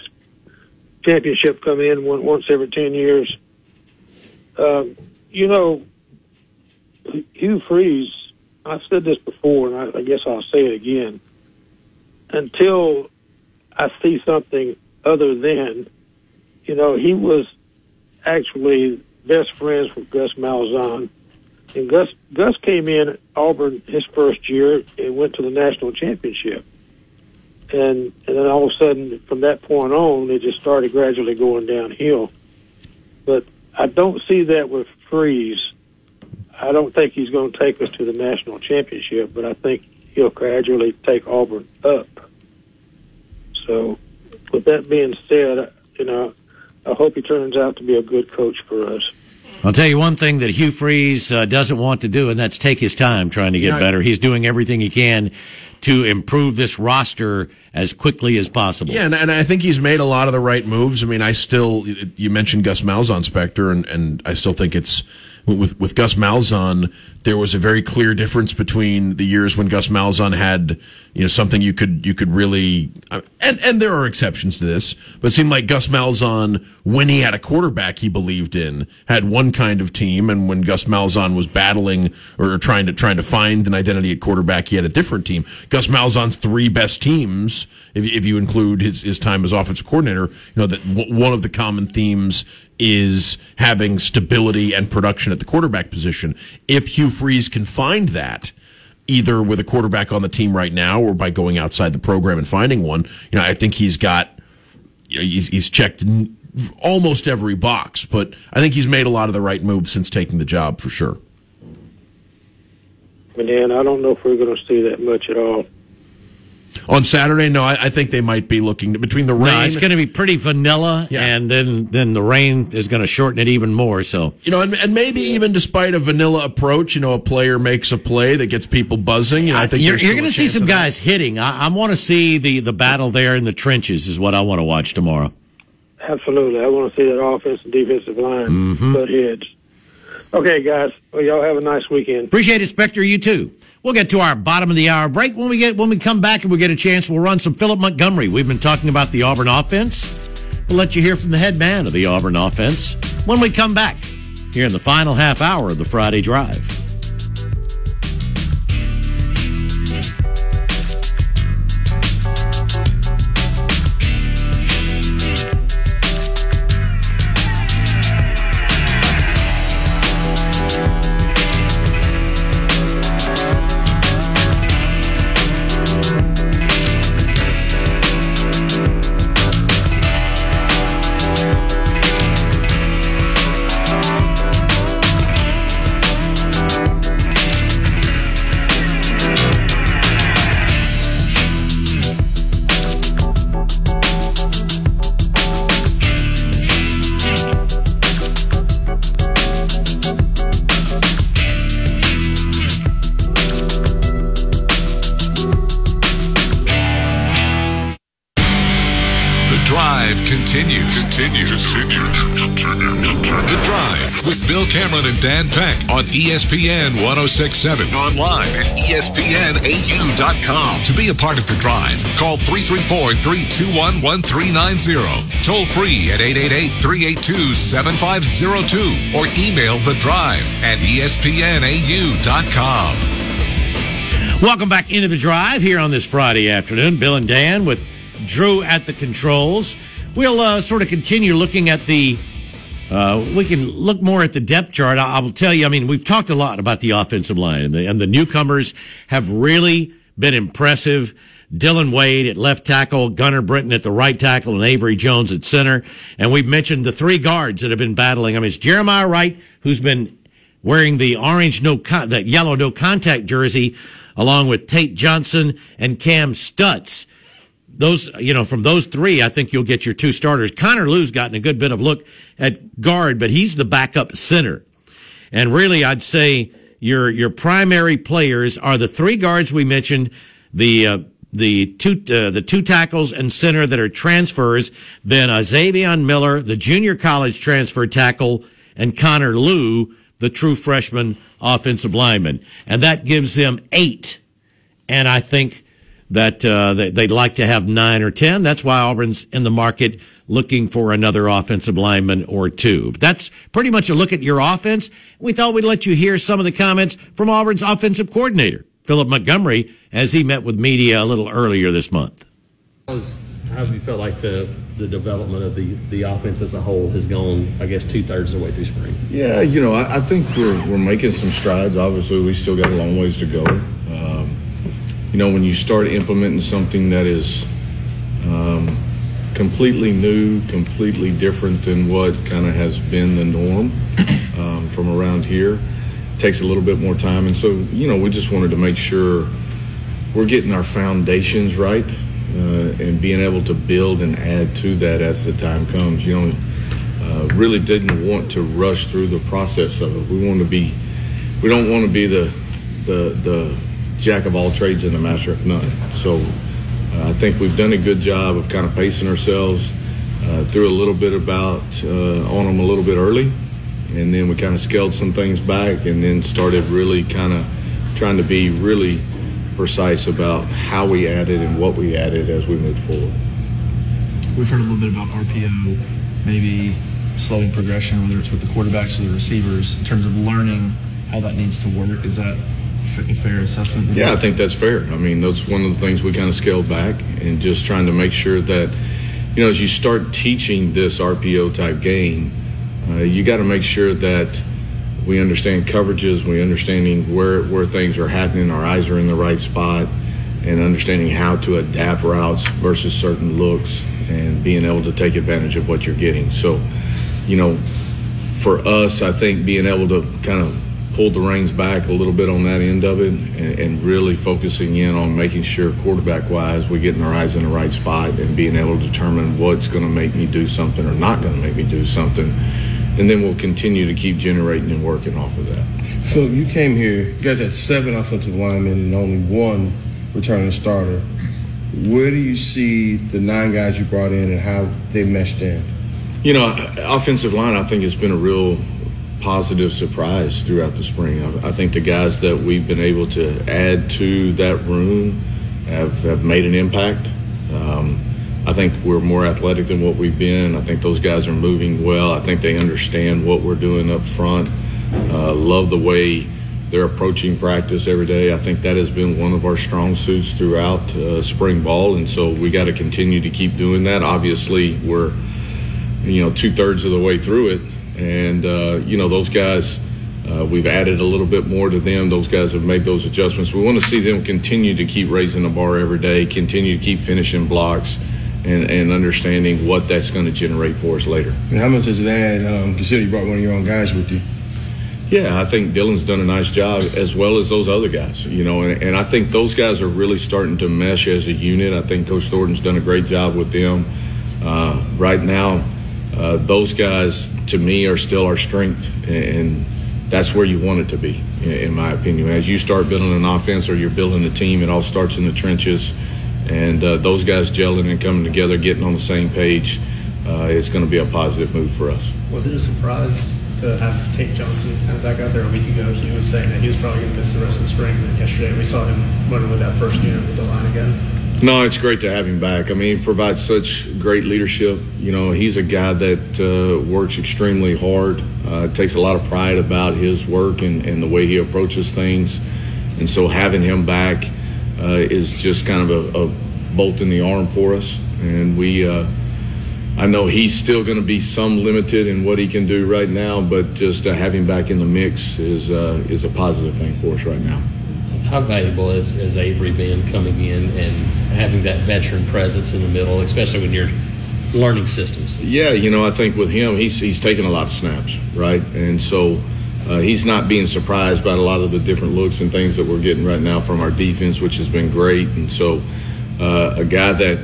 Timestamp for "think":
36.94-37.14, 39.54-39.84, 59.44-59.62, 64.54-64.76, 103.54-103.76, 108.60-108.74, 117.90-118.12, 129.68-129.82, 269.30-269.52, 295.22-295.63, 320.00-320.26, 357.14-357.40, 384.16-384.38, 409.12-409.46, 437.64-437.82, 441.52-441.72, 448.52-448.74, 450.62-450.82, 452.20-452.42, 458.38-458.60, 485.46-485.74, 489.04-489.30, 491.86-492.08, 556.12-556.36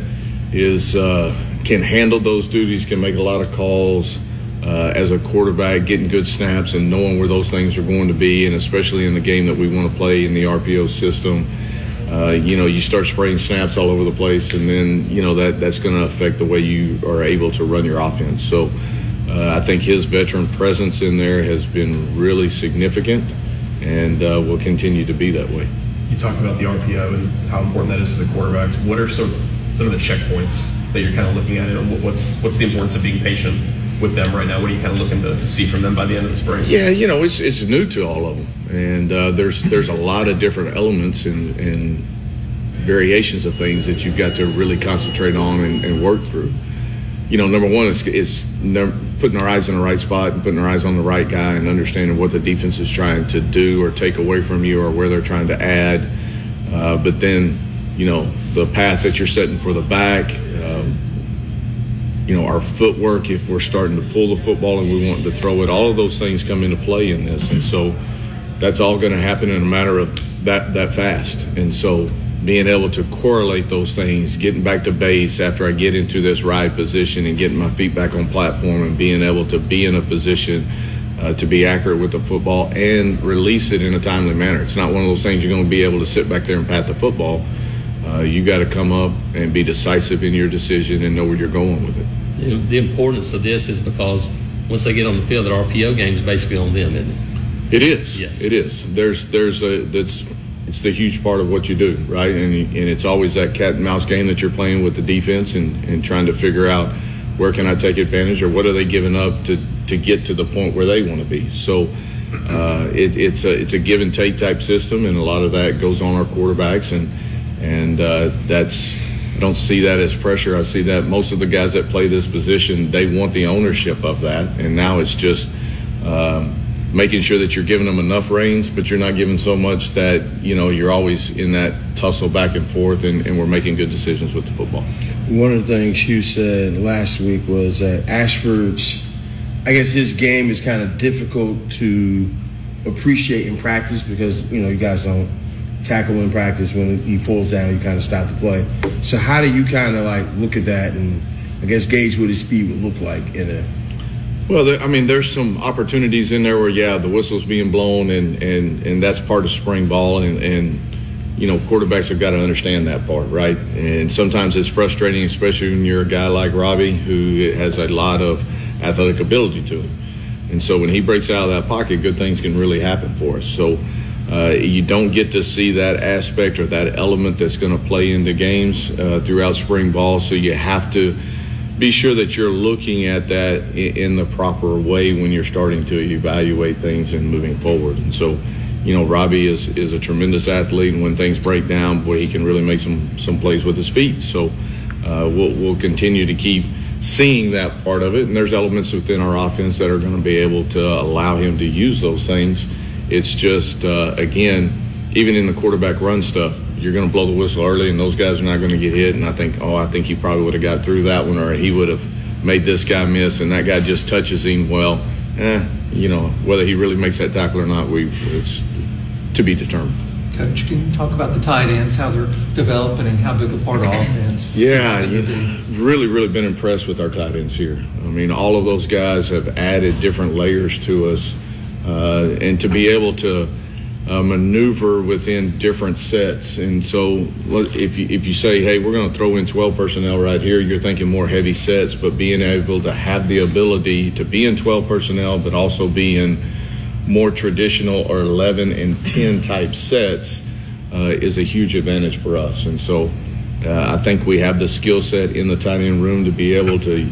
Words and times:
is 0.53 0.95
uh, 0.95 1.35
can 1.65 1.81
handle 1.81 2.21
those 2.21 2.47
duties, 2.47 2.85
can 2.85 3.01
make 3.01 3.15
a 3.15 3.21
lot 3.21 3.45
of 3.45 3.51
calls, 3.51 4.19
uh, 4.63 4.91
as 4.95 5.11
a 5.11 5.19
quarterback, 5.19 5.85
getting 5.85 6.07
good 6.07 6.27
snaps 6.27 6.73
and 6.73 6.89
knowing 6.89 7.19
where 7.19 7.27
those 7.27 7.49
things 7.49 7.77
are 7.77 7.81
going 7.81 8.07
to 8.07 8.13
be, 8.13 8.45
and 8.45 8.55
especially 8.55 9.05
in 9.05 9.13
the 9.13 9.21
game 9.21 9.45
that 9.47 9.55
we 9.55 9.73
want 9.73 9.89
to 9.89 9.97
play 9.97 10.25
in 10.25 10.33
the 10.33 10.43
RPO 10.43 10.89
system. 10.89 11.45
Uh, 12.11 12.31
you 12.31 12.57
know, 12.57 12.65
you 12.65 12.81
start 12.81 13.05
spraying 13.05 13.37
snaps 13.37 13.77
all 13.77 13.89
over 13.89 14.03
the 14.03 14.15
place, 14.15 14.53
and 14.53 14.67
then 14.67 15.09
you 15.09 15.21
know 15.21 15.35
that 15.35 15.59
that's 15.59 15.79
going 15.79 15.95
to 15.95 16.03
affect 16.03 16.39
the 16.39 16.45
way 16.45 16.59
you 16.59 16.99
are 17.07 17.23
able 17.23 17.51
to 17.51 17.63
run 17.63 17.85
your 17.85 17.99
offense. 17.99 18.43
So, 18.43 18.69
uh, 19.29 19.59
I 19.61 19.63
think 19.63 19.83
his 19.83 20.05
veteran 20.05 20.47
presence 20.47 21.01
in 21.01 21.17
there 21.17 21.43
has 21.43 21.65
been 21.65 22.17
really 22.17 22.49
significant, 22.49 23.23
and 23.81 24.23
uh, 24.23 24.41
will 24.41 24.57
continue 24.57 25.05
to 25.05 25.13
be 25.13 25.29
that 25.31 25.47
way. 25.49 25.69
You 26.09 26.17
talked 26.17 26.39
about 26.39 26.57
the 26.57 26.65
RPO 26.65 27.13
and 27.13 27.29
how 27.49 27.61
important 27.61 27.89
that 27.89 27.99
is 27.99 28.09
for 28.09 28.23
the 28.23 28.33
quarterbacks. 28.33 28.83
What 28.85 28.97
are 28.99 29.07
some 29.07 29.31
some 29.69 29.85
of 29.85 29.93
the 29.93 29.99
checkpoints 29.99 30.73
that 30.91 31.01
you're 31.01 31.13
kind 31.13 31.29
of 31.29 31.35
looking 31.35 31.59
at, 31.59 31.69
and 31.69 32.03
what's 32.03 32.41
what's 32.41 32.57
the 32.57 32.65
importance 32.65 32.95
of 32.95 33.03
being 33.03 33.21
patient 33.21 33.78
with 34.01 34.15
them 34.15 34.35
right 34.35 34.47
now? 34.47 34.61
What 34.61 34.71
are 34.71 34.73
you 34.73 34.81
kind 34.81 34.93
of 34.93 34.99
looking 34.99 35.21
to, 35.23 35.33
to 35.33 35.47
see 35.47 35.65
from 35.65 35.81
them 35.81 35.95
by 35.95 36.05
the 36.05 36.15
end 36.15 36.25
of 36.25 36.31
the 36.31 36.37
spring? 36.37 36.63
Yeah, 36.67 36.89
you 36.89 37.07
know, 37.07 37.23
it's, 37.23 37.39
it's 37.39 37.63
new 37.63 37.85
to 37.89 38.03
all 38.03 38.25
of 38.25 38.37
them, 38.37 38.47
and 38.69 39.11
uh, 39.11 39.31
there's 39.31 39.63
there's 39.63 39.89
a 39.89 39.93
lot 39.93 40.27
of 40.27 40.39
different 40.39 40.75
elements 40.75 41.25
and, 41.25 41.55
and 41.59 41.99
variations 42.85 43.45
of 43.45 43.55
things 43.55 43.85
that 43.85 44.03
you've 44.03 44.17
got 44.17 44.35
to 44.37 44.45
really 44.47 44.77
concentrate 44.77 45.35
on 45.35 45.59
and, 45.59 45.85
and 45.85 46.03
work 46.03 46.21
through. 46.23 46.51
You 47.29 47.37
know, 47.37 47.47
number 47.47 47.69
one 47.69 47.85
is, 47.85 48.07
is 48.07 48.47
putting 49.19 49.39
our 49.39 49.47
eyes 49.47 49.69
in 49.69 49.75
the 49.75 49.83
right 49.83 49.99
spot 49.99 50.33
and 50.33 50.41
putting 50.41 50.57
our 50.57 50.67
eyes 50.67 50.83
on 50.83 50.97
the 50.97 51.03
right 51.03 51.29
guy 51.29 51.53
and 51.53 51.67
understanding 51.67 52.17
what 52.17 52.31
the 52.31 52.39
defense 52.39 52.79
is 52.79 52.89
trying 52.89 53.27
to 53.27 53.39
do 53.39 53.83
or 53.83 53.91
take 53.91 54.17
away 54.17 54.41
from 54.41 54.65
you 54.65 54.81
or 54.81 54.89
where 54.89 55.09
they're 55.09 55.21
trying 55.21 55.47
to 55.47 55.61
add. 55.61 56.09
Uh, 56.73 56.97
but 56.97 57.19
then, 57.19 57.59
you 57.95 58.07
know, 58.07 58.25
the 58.53 58.65
path 58.65 59.03
that 59.03 59.19
you're 59.19 59.27
setting 59.27 59.59
for 59.59 59.73
the 59.73 59.81
back. 59.81 60.33
Um, 60.63 60.97
you 62.29 62.39
know, 62.39 62.45
our 62.45 62.61
footwork, 62.61 63.31
if 63.31 63.49
we're 63.49 63.59
starting 63.59 63.95
to 63.95 64.13
pull 64.13 64.35
the 64.35 64.39
football 64.39 64.79
and 64.79 64.91
we 64.91 65.09
want 65.09 65.23
to 65.23 65.31
throw 65.31 65.63
it, 65.63 65.69
all 65.69 65.89
of 65.89 65.97
those 65.97 66.19
things 66.19 66.43
come 66.43 66.63
into 66.63 66.77
play 66.85 67.09
in 67.09 67.25
this. 67.25 67.49
And 67.49 67.63
so 67.63 67.95
that's 68.59 68.79
all 68.79 68.99
going 68.99 69.13
to 69.13 69.17
happen 69.17 69.49
in 69.49 69.63
a 69.63 69.65
matter 69.65 69.97
of 69.97 70.45
that, 70.45 70.75
that 70.75 70.93
fast. 70.93 71.47
And 71.57 71.73
so 71.73 72.07
being 72.45 72.67
able 72.67 72.91
to 72.91 73.03
correlate 73.05 73.67
those 73.67 73.95
things, 73.95 74.37
getting 74.37 74.61
back 74.61 74.83
to 74.83 74.91
base 74.91 75.39
after 75.39 75.67
I 75.67 75.71
get 75.71 75.95
into 75.95 76.21
this 76.21 76.43
ride 76.43 76.75
position 76.75 77.25
and 77.25 77.35
getting 77.35 77.57
my 77.57 77.71
feet 77.71 77.95
back 77.95 78.13
on 78.13 78.29
platform 78.29 78.83
and 78.83 78.95
being 78.95 79.23
able 79.23 79.47
to 79.47 79.57
be 79.57 79.85
in 79.87 79.95
a 79.95 80.01
position 80.01 80.67
uh, 81.19 81.33
to 81.33 81.47
be 81.47 81.65
accurate 81.65 81.99
with 81.99 82.11
the 82.11 82.19
football 82.19 82.71
and 82.75 83.19
release 83.23 83.71
it 83.71 83.81
in 83.81 83.95
a 83.95 83.99
timely 83.99 84.35
manner. 84.35 84.61
It's 84.61 84.75
not 84.75 84.93
one 84.93 85.01
of 85.01 85.07
those 85.07 85.23
things 85.23 85.43
you're 85.43 85.51
going 85.51 85.63
to 85.63 85.69
be 85.69 85.81
able 85.81 85.97
to 85.97 86.05
sit 86.05 86.29
back 86.29 86.43
there 86.43 86.57
and 86.57 86.67
pat 86.67 86.85
the 86.85 86.93
football. 86.93 87.43
Uh, 88.05 88.19
you 88.19 88.45
got 88.45 88.59
to 88.59 88.67
come 88.67 88.91
up 88.91 89.13
and 89.33 89.51
be 89.51 89.63
decisive 89.63 90.23
in 90.23 90.35
your 90.35 90.47
decision 90.47 91.01
and 91.01 91.15
know 91.15 91.25
where 91.25 91.35
you're 91.35 91.49
going 91.49 91.87
with 91.87 91.97
it 91.97 92.18
the 92.39 92.77
importance 92.77 93.33
of 93.33 93.43
this 93.43 93.69
is 93.69 93.79
because 93.79 94.29
once 94.69 94.83
they 94.83 94.93
get 94.93 95.07
on 95.07 95.15
the 95.15 95.25
field, 95.25 95.45
the 95.45 95.51
RPO 95.51 95.97
game 95.97 96.13
is 96.13 96.21
basically 96.21 96.57
on 96.57 96.73
them, 96.73 96.95
isn't 96.95 97.09
it? 97.09 97.73
It 97.73 97.81
is. 97.83 98.19
Yes. 98.19 98.41
It 98.41 98.53
is. 98.53 98.91
There's 98.93 99.27
there's 99.27 99.63
a 99.63 99.83
that's 99.85 100.23
it's 100.67 100.81
the 100.81 100.91
huge 100.91 101.23
part 101.23 101.39
of 101.39 101.49
what 101.49 101.69
you 101.69 101.75
do, 101.75 101.97
right? 102.07 102.31
And 102.31 102.53
and 102.53 102.89
it's 102.89 103.05
always 103.05 103.35
that 103.35 103.53
cat 103.53 103.75
and 103.75 103.83
mouse 103.83 104.05
game 104.05 104.27
that 104.27 104.41
you're 104.41 104.51
playing 104.51 104.83
with 104.83 104.95
the 104.95 105.01
defense 105.01 105.55
and 105.55 105.83
and 105.85 106.03
trying 106.03 106.25
to 106.27 106.33
figure 106.33 106.67
out 106.67 106.93
where 107.37 107.53
can 107.53 107.67
I 107.67 107.75
take 107.75 107.97
advantage 107.97 108.43
or 108.43 108.49
what 108.49 108.65
are 108.65 108.73
they 108.73 108.85
giving 108.85 109.15
up 109.15 109.43
to 109.45 109.57
to 109.87 109.97
get 109.97 110.25
to 110.25 110.33
the 110.33 110.45
point 110.45 110.75
where 110.75 110.85
they 110.85 111.03
want 111.03 111.19
to 111.19 111.27
be. 111.27 111.49
So. 111.49 111.89
Uh, 112.47 112.87
it, 112.93 113.17
it's 113.17 113.43
a 113.43 113.49
it's 113.49 113.73
a 113.73 113.79
give 113.79 114.01
and 114.01 114.13
take 114.13 114.37
type 114.37 114.61
system, 114.61 115.07
and 115.07 115.17
a 115.17 115.21
lot 115.21 115.41
of 115.41 115.51
that 115.51 115.81
goes 115.81 115.99
on 115.99 116.13
our 116.13 116.25
quarterbacks, 116.25 116.95
and 116.95 117.09
and 117.59 117.99
uh, 117.99 118.29
that's 118.45 118.93
I 119.39 119.41
don't 119.41 119.55
see 119.55 119.79
that 119.85 120.01
as 120.01 120.13
pressure. 120.13 120.57
I 120.57 120.63
see 120.63 120.81
that 120.81 121.05
most 121.05 121.31
of 121.31 121.39
the 121.39 121.45
guys 121.45 121.71
that 121.71 121.87
play 121.87 122.09
this 122.09 122.27
position, 122.27 122.91
they 122.91 123.17
want 123.17 123.31
the 123.31 123.45
ownership 123.45 124.03
of 124.03 124.19
that. 124.19 124.59
And 124.59 124.75
now 124.75 124.99
it's 124.99 125.15
just 125.15 125.49
um, 126.03 126.53
making 126.91 127.21
sure 127.21 127.39
that 127.39 127.55
you're 127.55 127.63
giving 127.63 127.85
them 127.85 127.99
enough 127.99 128.31
reins, 128.31 128.69
but 128.69 128.89
you're 128.89 128.99
not 128.99 129.15
giving 129.15 129.37
so 129.37 129.55
much 129.55 129.91
that, 129.91 130.43
you 130.43 130.57
know, 130.57 130.67
you're 130.67 130.91
always 130.91 131.29
in 131.29 131.53
that 131.53 131.73
tussle 131.95 132.27
back 132.27 132.57
and 132.57 132.69
forth 132.69 133.05
and, 133.05 133.25
and 133.25 133.39
we're 133.39 133.47
making 133.47 133.77
good 133.77 133.89
decisions 133.89 134.33
with 134.33 134.43
the 134.43 134.51
football. 134.51 134.81
One 135.29 135.53
of 135.53 135.67
the 135.67 135.73
things 135.73 136.05
Hugh 136.05 136.21
said 136.21 136.73
last 136.73 137.21
week 137.21 137.47
was 137.47 137.79
that 137.79 138.09
Ashford's, 138.09 139.09
I 139.65 139.71
guess 139.71 139.93
his 139.93 140.11
game 140.11 140.49
is 140.49 140.59
kind 140.59 140.81
of 140.81 140.97
difficult 140.97 141.71
to 141.75 142.29
appreciate 142.85 143.47
in 143.47 143.55
practice 143.57 144.03
because 144.03 144.51
you 144.51 144.61
know 144.61 144.67
you 144.67 144.77
guys 144.77 145.05
don't 145.05 145.29
tackle 145.83 146.15
in 146.15 146.31
practice 146.31 146.73
when 146.73 146.97
he 146.97 147.17
pulls 147.17 147.51
down, 147.51 147.73
you 147.73 147.79
kind 147.79 147.97
of 147.97 148.03
stop 148.03 148.27
the 148.27 148.35
play. 148.35 148.65
So 149.01 149.17
how 149.17 149.41
do 149.41 149.51
you 149.51 149.63
kind 149.65 149.95
of 149.95 150.05
like 150.05 150.25
look 150.35 150.55
at 150.57 150.65
that 150.65 150.93
and 150.93 151.21
I 151.61 151.65
guess 151.65 151.85
gauge 151.85 152.17
what 152.17 152.29
his 152.29 152.39
speed 152.39 152.69
would 152.69 152.81
look 152.81 153.01
like 153.01 153.35
in 153.35 153.49
a 153.49 153.65
Well, 154.49 154.63
there, 154.63 154.79
I 154.79 154.87
mean, 154.87 155.07
there's 155.07 155.31
some 155.31 155.57
opportunities 155.57 156.31
in 156.31 156.43
there 156.43 156.57
where, 156.57 156.69
yeah, 156.69 156.97
the 156.97 157.09
whistle's 157.09 157.45
being 157.45 157.69
blown, 157.71 158.09
and 158.09 158.41
and 158.41 158.85
and 158.85 159.03
that's 159.03 159.19
part 159.19 159.45
of 159.45 159.51
spring 159.51 159.87
ball, 159.87 160.21
and 160.21 160.41
and 160.41 160.79
you 161.37 161.47
know, 161.47 161.57
quarterbacks 161.57 162.09
have 162.09 162.19
got 162.19 162.31
to 162.31 162.39
understand 162.39 162.87
that 162.87 163.05
part, 163.07 163.29
right? 163.29 163.57
And 163.57 164.11
sometimes 164.11 164.55
it's 164.57 164.67
frustrating, 164.67 165.23
especially 165.23 165.69
when 165.69 165.85
you're 165.85 166.01
a 166.01 166.07
guy 166.07 166.27
like 166.27 166.53
Robbie 166.53 166.97
who 166.97 167.51
has 167.53 167.77
a 167.77 167.87
lot 167.87 168.21
of 168.21 168.45
athletic 168.81 169.19
ability 169.21 169.63
to 169.65 169.81
him, 169.81 169.97
and 170.51 170.63
so 170.63 170.77
when 170.77 170.89
he 170.89 171.01
breaks 171.01 171.29
out 171.29 171.49
of 171.49 171.49
that 171.49 171.67
pocket, 171.67 172.01
good 172.01 172.15
things 172.15 172.41
can 172.41 172.57
really 172.57 172.79
happen 172.79 173.15
for 173.15 173.37
us. 173.37 173.45
So. 173.45 173.77
Uh, 174.31 174.49
you 174.49 174.83
don't 174.83 175.09
get 175.09 175.31
to 175.31 175.43
see 175.43 175.71
that 175.71 176.03
aspect 176.03 176.59
or 176.59 176.67
that 176.67 176.97
element 176.97 177.39
that's 177.39 177.57
going 177.57 177.75
to 177.75 177.83
play 177.87 178.11
into 178.11 178.31
games 178.33 178.91
uh, 178.91 179.21
throughout 179.25 179.55
spring 179.55 179.91
ball, 179.91 180.19
so 180.19 180.35
you 180.35 180.53
have 180.53 180.93
to 180.93 181.17
be 181.79 181.91
sure 181.91 182.13
that 182.13 182.35
you're 182.35 182.49
looking 182.49 183.05
at 183.05 183.29
that 183.29 183.75
in 183.75 184.17
the 184.17 184.25
proper 184.25 184.77
way 184.77 185.13
when 185.13 185.31
you're 185.31 185.45
starting 185.45 185.83
to 185.85 185.97
evaluate 185.97 186.77
things 186.77 187.13
and 187.13 187.25
moving 187.31 187.57
forward. 187.59 187.97
And 187.97 188.13
so, 188.13 188.37
you 188.83 188.93
know, 188.93 189.05
Robbie 189.05 189.47
is 189.47 189.69
is 189.69 189.93
a 189.93 189.99
tremendous 189.99 190.47
athlete, 190.47 190.93
and 190.93 191.01
when 191.01 191.15
things 191.15 191.39
break 191.39 191.67
down, 191.67 192.03
boy, 192.03 192.19
he 192.19 192.27
can 192.27 192.43
really 192.43 192.61
make 192.61 192.81
some 192.81 193.17
some 193.17 193.39
plays 193.39 193.63
with 193.63 193.77
his 193.77 193.89
feet. 193.89 194.21
So, 194.21 194.51
uh, 195.05 195.27
we'll 195.33 195.55
we'll 195.55 195.79
continue 195.79 196.25
to 196.25 196.35
keep 196.35 196.65
seeing 196.99 197.51
that 197.51 197.83
part 197.83 198.03
of 198.03 198.13
it. 198.13 198.23
And 198.27 198.35
there's 198.35 198.53
elements 198.53 198.91
within 198.91 199.21
our 199.21 199.47
offense 199.47 199.77
that 199.77 199.89
are 199.89 199.99
going 199.99 200.15
to 200.15 200.21
be 200.21 200.37
able 200.37 200.65
to 200.69 200.85
allow 200.85 201.37
him 201.37 201.57
to 201.57 201.65
use 201.65 202.01
those 202.01 202.27
things. 202.27 202.67
It's 203.09 203.33
just 203.33 203.85
uh, 203.85 204.15
again, 204.17 204.71
even 205.13 205.35
in 205.35 205.47
the 205.47 205.53
quarterback 205.53 206.01
run 206.01 206.21
stuff, 206.21 206.59
you're 206.77 206.93
going 206.93 207.07
to 207.07 207.11
blow 207.11 207.25
the 207.25 207.35
whistle 207.35 207.65
early, 207.65 207.89
and 207.89 207.99
those 207.99 208.15
guys 208.15 208.41
are 208.41 208.45
not 208.45 208.57
going 208.57 208.69
to 208.69 208.77
get 208.77 208.93
hit. 208.93 209.15
And 209.15 209.25
I 209.25 209.31
think, 209.31 209.59
oh, 209.61 209.75
I 209.75 209.87
think 209.87 210.05
he 210.05 210.15
probably 210.15 210.43
would 210.43 210.53
have 210.53 210.63
got 210.63 210.83
through 210.83 211.03
that 211.03 211.25
one, 211.25 211.37
or 211.37 211.53
he 211.53 211.71
would 211.71 211.89
have 211.89 212.07
made 212.43 212.65
this 212.65 212.85
guy 212.85 213.05
miss, 213.05 213.41
and 213.41 213.51
that 213.51 213.65
guy 213.65 213.79
just 213.79 214.07
touches 214.07 214.45
him. 214.45 214.69
Well, 214.69 215.01
eh, 215.37 215.67
you 215.91 216.09
know, 216.09 216.29
whether 216.45 216.65
he 216.65 216.75
really 216.75 216.95
makes 216.95 217.17
that 217.17 217.33
tackle 217.33 217.61
or 217.61 217.65
not, 217.65 217.89
we 217.89 218.09
it's 218.09 218.63
to 219.33 219.43
be 219.43 219.55
determined. 219.55 219.99
Coach, 220.35 220.67
can 220.67 220.87
you 220.87 220.95
talk 220.95 221.11
about 221.11 221.33
the 221.33 221.41
tight 221.41 221.67
ends, 221.67 221.97
how 221.97 222.11
they're 222.11 222.33
developing, 222.55 223.07
and 223.07 223.19
how 223.19 223.37
big 223.37 223.51
a 223.51 223.57
part 223.65 223.81
of 223.81 223.87
offense? 223.87 224.55
Yeah, 224.55 225.01
you 225.03 225.21
really, 225.83 226.07
really 226.07 226.29
been 226.29 226.45
impressed 226.45 226.87
with 226.87 227.01
our 227.01 227.09
tight 227.09 227.35
ends 227.35 227.55
here. 227.55 227.75
I 227.75 228.07
mean, 228.07 228.31
all 228.31 228.55
of 228.55 228.63
those 228.63 228.87
guys 228.87 229.29
have 229.29 229.57
added 229.57 229.99
different 229.99 230.35
layers 230.35 230.79
to 230.85 231.09
us, 231.09 231.35
uh, 231.89 232.37
and 232.41 232.61
to 232.61 232.69
be 232.69 232.87
able 232.87 233.15
to 233.15 233.47
uh, 234.07 234.23
maneuver 234.23 235.01
within 235.01 235.57
different 235.57 235.97
sets. 235.97 236.57
And 236.57 236.83
so, 236.83 237.27
if 237.47 237.97
you 237.97 238.07
if 238.09 238.25
you 238.25 238.33
say, 238.33 238.63
"Hey, 238.63 238.79
we're 238.79 238.91
going 238.91 239.11
to 239.11 239.17
throw 239.17 239.35
in 239.37 239.45
12 239.45 239.75
personnel 239.75 240.19
right 240.19 240.41
here," 240.41 240.59
you're 240.59 240.79
thinking 240.79 241.07
more 241.07 241.27
heavy 241.27 241.53
sets, 241.53 241.95
but 241.95 242.17
being 242.17 242.41
able 242.41 242.81
to 242.81 242.91
have 242.91 243.27
the 243.27 243.39
ability 243.39 244.11
to 244.11 244.23
be 244.23 244.45
in 244.45 244.55
12 244.55 244.87
personnel, 244.87 245.39
but 245.39 245.53
also 245.53 245.87
be 245.87 246.17
in 246.17 246.43
more 247.07 247.31
traditional 247.31 248.03
or 248.03 248.19
11 248.19 248.71
and 248.71 249.03
10 249.05 249.41
type 249.41 249.73
sets 249.73 250.43
uh, 250.93 251.05
is 251.07 251.37
a 251.37 251.43
huge 251.43 251.75
advantage 251.75 252.17
for 252.17 252.37
us. 252.37 252.65
And 252.65 252.79
so 252.79 253.11
uh, 253.65 253.97
I 253.97 254.03
think 254.03 254.25
we 254.25 254.39
have 254.39 254.59
the 254.59 254.67
skill 254.67 255.01
set 255.01 255.35
in 255.35 255.47
the 255.47 255.55
tight 255.55 255.81
end 255.81 256.03
room 256.03 256.25
to 256.25 256.31
be 256.31 256.53
able 256.53 256.79
to 256.81 257.09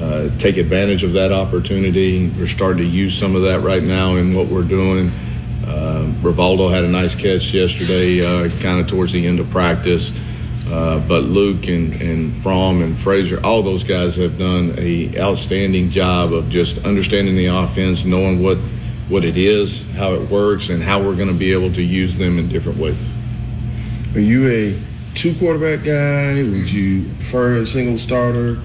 uh, 0.00 0.28
take 0.38 0.56
advantage 0.56 1.04
of 1.04 1.12
that 1.12 1.32
opportunity. 1.32 2.28
We're 2.30 2.46
starting 2.46 2.78
to 2.78 2.88
use 2.88 3.16
some 3.16 3.36
of 3.36 3.42
that 3.42 3.60
right 3.60 3.82
now 3.82 4.16
in 4.16 4.34
what 4.34 4.48
we're 4.48 4.62
doing. 4.62 5.10
Uh, 5.66 6.12
Rivaldo 6.20 6.70
had 6.70 6.84
a 6.84 6.88
nice 6.88 7.14
catch 7.14 7.54
yesterday, 7.54 8.24
uh, 8.24 8.50
kind 8.60 8.80
of 8.80 8.86
towards 8.86 9.12
the 9.12 9.26
end 9.26 9.40
of 9.40 9.48
practice. 9.50 10.12
Uh, 10.66 10.98
but 11.06 11.24
Luke 11.24 11.68
and, 11.68 11.92
and 12.00 12.42
Fromm 12.42 12.82
and 12.82 12.96
Frazier, 12.96 13.40
all 13.44 13.62
those 13.62 13.84
guys 13.84 14.16
have 14.16 14.38
done 14.38 14.74
a 14.78 15.18
outstanding 15.18 15.90
job 15.90 16.32
of 16.32 16.48
just 16.48 16.84
understanding 16.84 17.36
the 17.36 17.46
offense, 17.46 18.04
knowing 18.04 18.42
what 18.42 18.58
what 19.08 19.22
it 19.22 19.36
is, 19.36 19.86
how 19.92 20.14
it 20.14 20.30
works, 20.30 20.70
and 20.70 20.82
how 20.82 20.98
we're 21.02 21.14
going 21.14 21.28
to 21.28 21.34
be 21.34 21.52
able 21.52 21.70
to 21.74 21.82
use 21.82 22.16
them 22.16 22.38
in 22.38 22.48
different 22.48 22.78
ways. 22.78 22.96
Are 24.14 24.20
you 24.20 24.48
a 24.48 25.14
two 25.14 25.34
quarterback 25.34 25.84
guy? 25.84 26.42
Would 26.42 26.72
you 26.72 27.04
prefer 27.16 27.56
a 27.56 27.66
single 27.66 27.98
starter? 27.98 28.62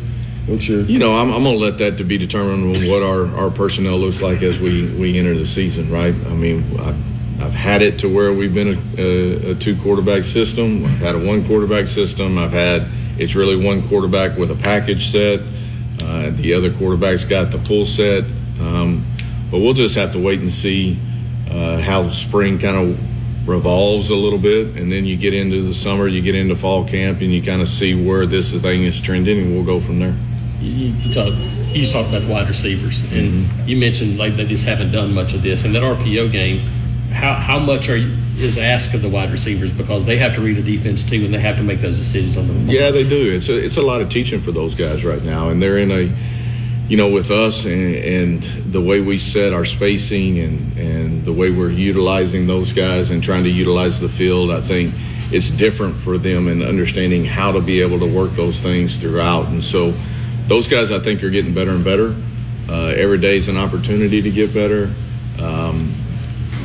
What's 0.49 0.67
your 0.67 0.81
You 0.81 0.97
know, 0.97 1.15
I'm, 1.15 1.31
I'm 1.31 1.43
going 1.43 1.57
to 1.59 1.63
let 1.63 1.77
that 1.77 1.99
to 1.99 2.03
be 2.03 2.17
determined 2.17 2.71
with 2.71 2.89
what 2.89 3.03
our, 3.03 3.27
our 3.35 3.51
personnel 3.51 3.99
looks 3.99 4.19
like 4.19 4.41
as 4.41 4.59
we, 4.59 4.91
we 4.93 5.17
enter 5.19 5.37
the 5.37 5.45
season, 5.45 5.91
right? 5.91 6.13
I 6.13 6.33
mean, 6.33 6.79
I, 6.79 6.89
I've 7.45 7.53
had 7.53 7.83
it 7.83 7.99
to 7.99 8.13
where 8.13 8.33
we've 8.33 8.53
been 8.53 8.69
a, 8.97 9.01
a, 9.01 9.51
a 9.51 9.55
two 9.55 9.75
quarterback 9.77 10.23
system. 10.23 10.85
I've 10.85 10.97
had 10.97 11.15
a 11.15 11.19
one 11.19 11.45
quarterback 11.45 11.85
system. 11.85 12.39
I've 12.39 12.51
had 12.51 12.87
it's 13.19 13.35
really 13.35 13.63
one 13.63 13.87
quarterback 13.87 14.37
with 14.39 14.49
a 14.49 14.55
package 14.55 15.11
set. 15.11 15.41
Uh, 16.01 16.31
the 16.31 16.55
other 16.55 16.73
quarterback's 16.73 17.25
got 17.25 17.51
the 17.51 17.59
full 17.59 17.85
set. 17.85 18.23
Um, 18.59 19.05
but 19.51 19.59
we'll 19.59 19.73
just 19.73 19.95
have 19.95 20.13
to 20.13 20.19
wait 20.19 20.39
and 20.39 20.51
see 20.51 20.99
uh, 21.51 21.79
how 21.79 22.09
spring 22.09 22.57
kind 22.57 22.75
of 22.75 23.47
revolves 23.47 24.09
a 24.09 24.15
little 24.15 24.39
bit, 24.39 24.75
and 24.75 24.91
then 24.91 25.05
you 25.05 25.17
get 25.17 25.33
into 25.33 25.61
the 25.61 25.73
summer, 25.73 26.07
you 26.07 26.21
get 26.21 26.35
into 26.35 26.55
fall 26.55 26.87
camp, 26.87 27.21
and 27.21 27.31
you 27.31 27.41
kind 27.41 27.61
of 27.61 27.69
see 27.69 27.93
where 27.93 28.25
this 28.25 28.53
thing 28.61 28.83
is 28.83 28.99
trending, 28.99 29.39
and 29.39 29.53
we'll 29.53 29.63
go 29.65 29.79
from 29.79 29.99
there. 29.99 30.15
You, 30.59 30.93
you 30.93 31.13
talk 31.13 31.33
you 31.69 31.81
just 31.81 31.93
talked 31.93 32.09
about 32.09 32.23
the 32.23 32.31
wide 32.31 32.47
receivers. 32.47 33.03
And 33.15 33.45
mm-hmm. 33.45 33.67
you 33.67 33.77
mentioned 33.77 34.17
like 34.17 34.35
they 34.35 34.45
just 34.45 34.65
haven't 34.65 34.91
done 34.91 35.13
much 35.13 35.33
of 35.33 35.41
this. 35.41 35.65
And 35.65 35.75
that 35.75 35.83
RPO 35.83 36.31
game 36.31 36.67
how 37.11 37.33
how 37.33 37.59
much 37.59 37.89
are 37.89 37.97
you, 37.97 38.17
is 38.37 38.57
asked 38.57 38.93
of 38.93 39.01
the 39.01 39.09
wide 39.09 39.31
receivers 39.31 39.73
because 39.73 40.05
they 40.05 40.17
have 40.17 40.35
to 40.35 40.41
read 40.41 40.57
a 40.57 40.61
defense 40.61 41.03
too 41.03 41.25
and 41.25 41.33
they 41.33 41.39
have 41.39 41.57
to 41.57 41.63
make 41.63 41.81
those 41.81 41.97
decisions 41.97 42.37
on 42.37 42.47
the 42.47 42.71
Yeah, 42.71 42.91
they 42.91 43.07
do. 43.07 43.33
It's 43.33 43.49
a, 43.49 43.57
it's 43.57 43.77
a 43.77 43.81
lot 43.81 44.01
of 44.01 44.09
teaching 44.09 44.41
for 44.41 44.51
those 44.51 44.75
guys 44.75 45.03
right 45.03 45.21
now, 45.21 45.49
and 45.49 45.61
they're 45.61 45.77
in 45.77 45.91
a, 45.91 46.15
you 46.87 46.97
know, 46.97 47.09
with 47.09 47.31
us 47.31 47.65
and, 47.65 47.95
and 47.95 48.41
the 48.71 48.81
way 48.81 49.01
we 49.01 49.17
set 49.17 49.53
our 49.53 49.65
spacing 49.65 50.39
and 50.39 50.77
and 50.77 51.25
the 51.25 51.33
way 51.33 51.51
we're 51.51 51.71
utilizing 51.71 52.47
those 52.47 52.71
guys 52.73 53.11
and 53.11 53.23
trying 53.23 53.43
to 53.43 53.49
utilize 53.49 53.99
the 53.99 54.09
field. 54.09 54.51
I 54.51 54.61
think 54.61 54.93
it's 55.31 55.51
different 55.51 55.95
for 55.95 56.17
them 56.17 56.47
in 56.47 56.63
understanding 56.63 57.25
how 57.25 57.51
to 57.51 57.61
be 57.61 57.81
able 57.81 57.99
to 57.99 58.07
work 58.07 58.31
those 58.35 58.61
things 58.61 58.97
throughout, 58.97 59.47
and 59.47 59.63
so 59.63 59.93
those 60.49 60.67
guys 60.67 60.89
I 60.91 60.99
think 60.99 61.23
are 61.23 61.29
getting 61.29 61.53
better 61.53 61.71
and 61.71 61.83
better. 61.83 62.15
Uh, 62.67 62.87
every 62.87 63.19
day 63.19 63.37
is 63.37 63.47
an 63.47 63.57
opportunity 63.57 64.21
to 64.21 64.31
get 64.31 64.53
better. 64.53 64.91
Um, 65.39 65.93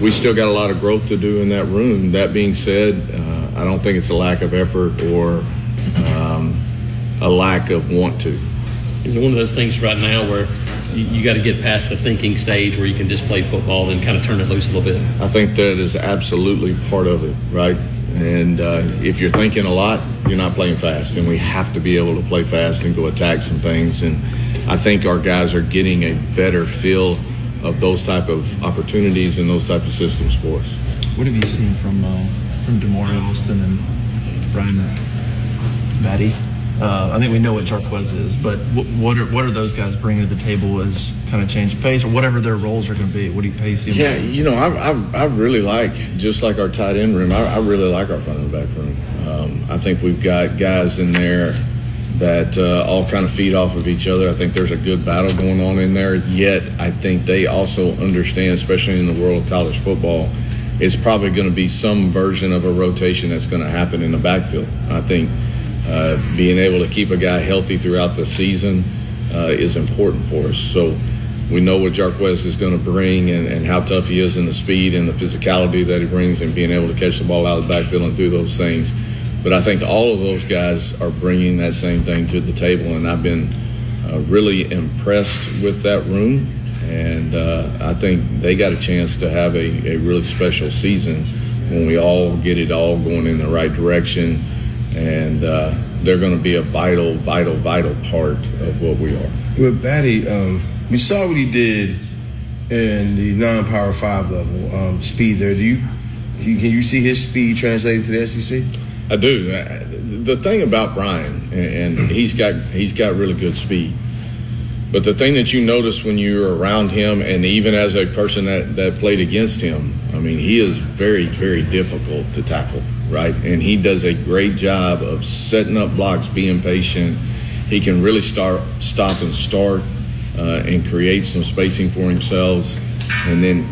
we 0.01 0.11
still 0.11 0.35
got 0.35 0.49
a 0.49 0.53
lot 0.53 0.71
of 0.71 0.81
growth 0.81 1.07
to 1.09 1.17
do 1.17 1.41
in 1.41 1.51
that 1.51 1.67
room. 1.67 2.13
That 2.13 2.33
being 2.33 2.55
said, 2.55 2.95
uh, 3.15 3.61
I 3.61 3.65
don't 3.65 3.81
think 3.81 3.99
it's 3.99 4.09
a 4.09 4.15
lack 4.15 4.43
of 4.43 4.53
effort 4.55 5.01
or 5.03 5.45
um, 6.07 6.61
a 7.21 7.29
lack 7.29 7.71
of 7.71 7.91
want 7.91 8.21
to. 8.23 8.39
is 9.05 9.17
it 9.17 9.23
one 9.23 9.31
of 9.31 9.37
those 9.37 9.55
things 9.55 9.81
right 9.81 9.99
now 9.99 10.29
where 10.29 10.49
you, 10.93 11.05
you 11.05 11.25
got 11.25 11.35
to 11.35 11.43
get 11.43 11.61
past 11.61 11.91
the 11.91 11.97
thinking 11.97 12.37
stage 12.37 12.77
where 12.77 12.87
you 12.87 12.95
can 12.95 13.09
just 13.09 13.25
play 13.27 13.43
football 13.43 13.91
and 13.91 14.03
kind 14.03 14.17
of 14.17 14.25
turn 14.25 14.41
it 14.41 14.49
loose 14.49 14.69
a 14.69 14.73
little 14.73 14.83
bit 14.83 15.01
I 15.21 15.29
think 15.29 15.55
that 15.57 15.79
is 15.79 15.95
absolutely 15.95 16.75
part 16.89 17.07
of 17.07 17.23
it, 17.23 17.37
right? 17.55 17.77
And 18.15 18.61
uh, 18.61 18.83
if 19.03 19.21
you're 19.21 19.31
thinking 19.31 19.67
a 19.67 19.73
lot, 19.73 20.01
you're 20.29 20.39
not 20.39 20.53
playing 20.53 20.77
fast. 20.77 21.17
And 21.17 21.27
we 21.27 21.37
have 21.39 21.73
to 21.75 21.81
be 21.81 21.97
able 21.97 22.15
to 22.21 22.27
play 22.29 22.45
fast 22.45 22.85
and 22.85 22.95
go 22.95 23.07
attack 23.07 23.43
some 23.43 23.59
things. 23.61 24.03
And 24.03 24.17
I 24.71 24.77
think 24.77 25.05
our 25.05 25.19
guys 25.19 25.55
are 25.55 25.63
getting 25.63 26.05
a 26.05 26.15
better 26.37 26.65
feel 26.65 27.17
of 27.63 27.81
those 27.81 28.05
type 28.05 28.29
of 28.29 28.63
opportunities 28.63 29.39
and 29.39 29.49
those 29.49 29.67
type 29.67 29.83
of 29.83 29.93
systems 29.93 30.35
for 30.35 30.61
us. 30.61 30.67
What 31.17 31.27
have 31.27 31.37
you 31.37 31.43
seen 31.43 31.75
from 31.75 32.05
uh, 32.05 32.27
from 32.65 32.81
Damari 32.81 33.21
Alston 33.27 33.61
and 33.63 34.53
Brian 34.53 34.77
Battie? 36.03 36.35
Uh, 36.81 37.11
I 37.13 37.21
think 37.21 37.33
we 37.33 37.39
know 37.39 37.53
what 37.55 37.65
Jarquez 37.65 38.13
is, 38.13 38.35
but 38.35 38.59
what, 38.75 38.87
what 38.87 39.17
are 39.17 39.27
what 39.27 39.45
are 39.45 39.51
those 39.51 39.73
guys 39.73 39.95
bringing 39.95 40.29
to 40.29 40.35
the 40.35 40.43
table 40.43 40.81
as 40.81 41.13
kind 41.31 41.41
of 41.41 41.49
change 41.49 41.75
of 41.75 41.81
pace 41.81 42.05
or 42.05 42.09
whatever 42.09 42.41
their 42.41 42.57
roles 42.57 42.91
are 42.91 42.95
going 42.95 43.07
to 43.07 43.15
be? 43.15 43.31
What 43.31 43.43
do 43.43 43.49
you 43.49 43.55
pace? 43.55 43.87
Yeah, 43.87 44.17
you 44.17 44.43
know, 44.43 44.55
I, 44.55 44.91
I, 44.91 45.23
I 45.23 45.25
really 45.27 45.63
like, 45.63 45.93
just 46.17 46.43
like 46.43 46.59
our 46.59 46.69
tight 46.69 46.97
end 46.97 47.17
room, 47.17 47.31
I, 47.31 47.55
I 47.55 47.59
really 47.59 47.89
like 47.89 48.11
our 48.11 48.19
running 48.19 48.51
back 48.51 48.69
room. 48.77 48.97
Um, 49.29 49.67
I 49.71 49.79
think 49.79 50.03
we've 50.03 50.21
got 50.21 50.59
guys 50.59 50.99
in 50.99 51.13
there 51.13 51.53
that 52.19 52.59
uh, 52.59 52.89
all 52.89 53.05
kind 53.05 53.25
of 53.25 53.31
feed 53.31 53.55
off 53.55 53.77
of 53.77 53.87
each 53.87 54.09
other. 54.09 54.29
I 54.29 54.33
think 54.33 54.53
there's 54.53 54.71
a 54.71 54.77
good 54.77 55.05
battle 55.05 55.35
going 55.37 55.61
on 55.61 55.79
in 55.79 55.95
there. 55.95 56.17
Yet, 56.17 56.69
I 56.81 56.91
think 56.91 57.25
they 57.25 57.47
also 57.47 57.93
understand, 57.97 58.53
especially 58.53 58.99
in 58.99 59.07
the 59.07 59.21
world 59.21 59.45
of 59.45 59.49
college 59.49 59.79
football, 59.79 60.29
it's 60.81 60.97
probably 60.97 61.31
going 61.31 61.49
to 61.49 61.55
be 61.55 61.69
some 61.69 62.11
version 62.11 62.53
of 62.53 62.65
a 62.65 62.73
rotation 62.73 63.31
that's 63.31 63.47
going 63.47 63.63
to 63.63 63.71
happen 63.71 64.03
in 64.03 64.11
the 64.11 64.19
backfield. 64.19 64.67
I 64.89 65.01
think 65.03 65.31
uh, 65.87 66.17
being 66.37 66.59
able 66.59 66.85
to 66.85 66.93
keep 66.93 67.11
a 67.11 67.17
guy 67.17 67.39
healthy 67.39 67.79
throughout 67.79 68.17
the 68.17 68.25
season 68.25 68.85
uh, 69.33 69.49
is 69.49 69.77
important 69.77 70.25
for 70.25 70.49
us. 70.49 70.59
So 70.59 70.97
we 71.51 71.61
know 71.61 71.77
what 71.77 71.93
Jarquez 71.93 72.47
is 72.47 72.57
going 72.57 72.77
to 72.77 72.83
bring 72.83 73.31
and, 73.31 73.47
and 73.47 73.67
how 73.67 73.81
tough 73.81 74.07
he 74.07 74.21
is 74.21 74.37
in 74.37 74.47
the 74.47 74.53
speed 74.53 74.95
and 74.95 75.07
the 75.07 75.13
physicality 75.13 75.87
that 75.87 76.01
he 76.01 76.07
brings 76.07 76.41
and 76.41 76.55
being 76.55 76.71
able 76.71 76.89
to 76.89 76.95
catch 76.95 77.19
the 77.19 77.25
ball 77.25 77.47
out 77.47 77.59
of 77.59 77.69
the 77.69 77.69
backfield 77.69 78.03
and 78.03 78.17
do 78.17 78.31
those 78.31 78.57
things. 78.57 78.93
But 79.43 79.53
I 79.53 79.61
think 79.61 79.83
all 79.83 80.13
of 80.15 80.21
those 80.21 80.43
guys 80.45 80.99
are 81.03 81.11
bringing 81.11 81.59
that 81.59 81.75
same 81.75 82.01
thing 82.01 82.27
to 82.29 82.41
the 82.41 82.53
table, 82.53 82.97
and 82.97 83.07
I've 83.07 83.23
been 83.23 83.53
uh, 84.07 84.21
really 84.21 84.73
impressed 84.73 85.47
with 85.63 85.83
that 85.83 86.05
room. 86.07 86.51
And 86.85 87.35
uh, 87.35 87.77
I 87.81 87.95
think 87.95 88.41
they 88.41 88.55
got 88.57 88.73
a 88.73 88.81
chance 88.81 89.17
to 89.19 89.29
have 89.29 89.55
a, 89.55 89.93
a 89.93 89.97
really 89.97 90.23
special 90.23 90.71
season 90.71 91.25
when 91.69 91.87
we 91.87 91.99
all 91.99 92.37
get 92.39 92.59
it 92.59 92.71
all 92.71 92.99
going 92.99 93.27
in 93.27 93.39
the 93.39 93.49
right 93.49 93.73
direction. 93.73 94.43
And 94.95 95.43
uh, 95.43 95.75
they're 96.03 96.19
going 96.19 96.37
to 96.37 96.43
be 96.43 96.55
a 96.57 96.63
vital, 96.63 97.17
vital, 97.17 97.57
vital 97.57 97.95
part 98.11 98.37
of 98.37 98.81
what 98.81 98.99
we 98.99 99.17
are. 99.17 99.31
With 99.59 99.83
Battie, 99.83 100.27
um, 100.31 100.63
we 100.91 100.99
saw 100.99 101.27
what 101.27 101.37
he 101.37 101.51
did 101.51 101.99
in 102.71 103.17
the 103.17 103.35
non-power 103.35 103.93
five 103.93 104.31
level 104.31 104.75
um, 104.75 105.03
speed 105.03 105.35
there. 105.35 105.55
Do 105.55 105.63
you, 105.63 105.79
can 106.39 106.59
you 106.59 106.83
see 106.83 107.03
his 107.03 107.29
speed 107.29 107.57
translated 107.57 108.05
to 108.07 108.11
the 108.13 108.27
SEC? 108.27 108.65
I 109.11 109.17
do. 109.17 109.51
The 110.25 110.37
thing 110.39 110.63
about 110.63 110.95
Brian, 110.95 111.49
and 111.53 111.99
and 111.99 112.11
he's 112.11 112.33
got 112.33 112.55
he's 112.69 112.95
got 112.95 113.15
really 113.17 113.35
good 113.35 113.55
speed. 113.55 113.93
But 114.95 115.03
the 115.03 115.13
thing 115.13 115.35
that 115.35 115.53
you 115.53 115.61
notice 115.61 116.05
when 116.05 116.19
you're 116.19 116.57
around 116.57 116.91
him, 116.91 117.21
and 117.21 117.45
even 117.45 117.75
as 117.75 117.97
a 117.97 118.07
person 118.07 118.45
that, 118.45 118.77
that 118.77 118.95
played 118.95 119.19
against 119.19 119.61
him, 119.61 119.93
I 120.13 120.21
mean, 120.21 120.39
he 120.39 120.61
is 120.61 120.79
very, 120.79 121.25
very 121.27 121.65
difficult 121.65 122.33
to 122.35 122.45
tackle, 122.45 122.81
right? 123.09 123.35
And 123.35 123.61
he 123.61 123.77
does 123.77 124.05
a 124.05 124.15
great 124.15 124.55
job 124.55 125.03
of 125.03 125.25
setting 125.25 125.77
up 125.77 125.91
blocks, 125.97 126.29
being 126.29 126.63
patient. 126.63 127.19
He 127.67 127.81
can 127.81 128.05
really 128.05 128.21
start, 128.21 128.61
stop 128.79 129.21
and 129.21 129.35
start, 129.35 129.83
uh, 130.39 130.63
and 130.65 130.87
create 130.87 131.25
some 131.25 131.43
spacing 131.43 131.91
for 131.91 132.09
himself. 132.09 132.73
And 133.27 133.43
then 133.43 133.67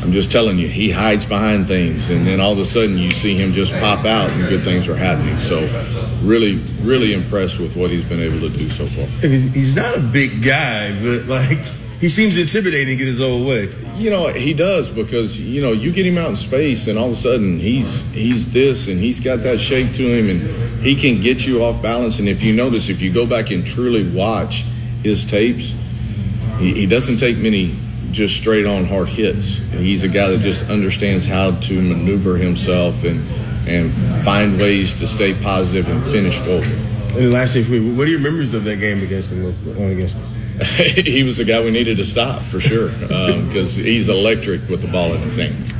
I'm 0.00 0.12
just 0.12 0.30
telling 0.30 0.58
you, 0.58 0.68
he 0.68 0.90
hides 0.90 1.26
behind 1.26 1.66
things, 1.66 2.08
and 2.08 2.24
then 2.24 2.40
all 2.40 2.52
of 2.52 2.58
a 2.58 2.64
sudden 2.64 2.96
you 2.96 3.10
see 3.10 3.34
him 3.34 3.52
just 3.52 3.72
pop 3.72 4.04
out, 4.04 4.30
and 4.30 4.48
good 4.48 4.62
things 4.62 4.86
are 4.88 4.94
happening. 4.94 5.38
So, 5.40 5.66
really, 6.22 6.56
really 6.82 7.12
impressed 7.12 7.58
with 7.58 7.76
what 7.76 7.90
he's 7.90 8.04
been 8.04 8.20
able 8.20 8.40
to 8.40 8.48
do 8.48 8.68
so 8.70 8.86
far. 8.86 9.06
He's 9.28 9.74
not 9.74 9.96
a 9.96 10.00
big 10.00 10.42
guy, 10.42 10.92
but 11.02 11.26
like 11.26 11.58
he 12.00 12.08
seems 12.08 12.38
intimidating 12.38 13.00
in 13.00 13.06
his 13.06 13.20
own 13.20 13.44
way. 13.44 13.74
You 13.96 14.10
know, 14.10 14.28
he 14.28 14.54
does 14.54 14.88
because 14.88 15.40
you 15.40 15.60
know 15.60 15.72
you 15.72 15.90
get 15.92 16.06
him 16.06 16.16
out 16.16 16.30
in 16.30 16.36
space, 16.36 16.86
and 16.86 16.96
all 16.96 17.06
of 17.06 17.12
a 17.12 17.16
sudden 17.16 17.58
he's 17.58 18.02
he's 18.12 18.52
this, 18.52 18.86
and 18.86 19.00
he's 19.00 19.18
got 19.18 19.42
that 19.42 19.58
shape 19.58 19.92
to 19.94 20.06
him, 20.06 20.30
and 20.30 20.80
he 20.80 20.94
can 20.94 21.20
get 21.20 21.44
you 21.44 21.64
off 21.64 21.82
balance. 21.82 22.20
And 22.20 22.28
if 22.28 22.40
you 22.40 22.54
notice, 22.54 22.88
if 22.88 23.02
you 23.02 23.12
go 23.12 23.26
back 23.26 23.50
and 23.50 23.66
truly 23.66 24.08
watch 24.08 24.64
his 25.02 25.26
tapes, 25.26 25.74
he, 26.58 26.72
he 26.72 26.86
doesn't 26.86 27.16
take 27.16 27.36
many 27.36 27.76
just 28.10 28.36
straight 28.36 28.66
on 28.66 28.84
hard 28.84 29.08
hits. 29.08 29.58
He's 29.58 30.02
a 30.02 30.08
guy 30.08 30.28
that 30.28 30.40
just 30.40 30.68
understands 30.68 31.26
how 31.26 31.52
to 31.52 31.80
maneuver 31.80 32.36
himself 32.36 33.04
and 33.04 33.20
and 33.68 33.92
find 34.24 34.58
ways 34.60 34.94
to 34.94 35.06
stay 35.06 35.34
positive 35.34 35.88
and 35.90 36.02
finish 36.10 36.38
forward. 36.38 36.66
And 37.16 37.32
lastly, 37.32 37.64
me, 37.68 37.90
what 37.92 38.06
are 38.06 38.10
your 38.10 38.20
memories 38.20 38.54
of 38.54 38.64
that 38.64 38.76
game 38.76 39.02
against 39.02 39.32
him? 39.32 39.44
Against 39.76 40.16
him? 40.16 40.24
he 41.04 41.22
was 41.22 41.36
the 41.36 41.44
guy 41.44 41.62
we 41.62 41.70
needed 41.70 41.98
to 41.98 42.04
stop 42.04 42.40
for 42.40 42.60
sure 42.60 42.88
um, 43.12 43.46
because 43.46 43.74
he's 43.74 44.08
electric 44.08 44.68
with 44.68 44.82
the 44.82 44.88
ball 44.88 45.14
in 45.14 45.20
his 45.20 45.36
hands. 45.36 45.72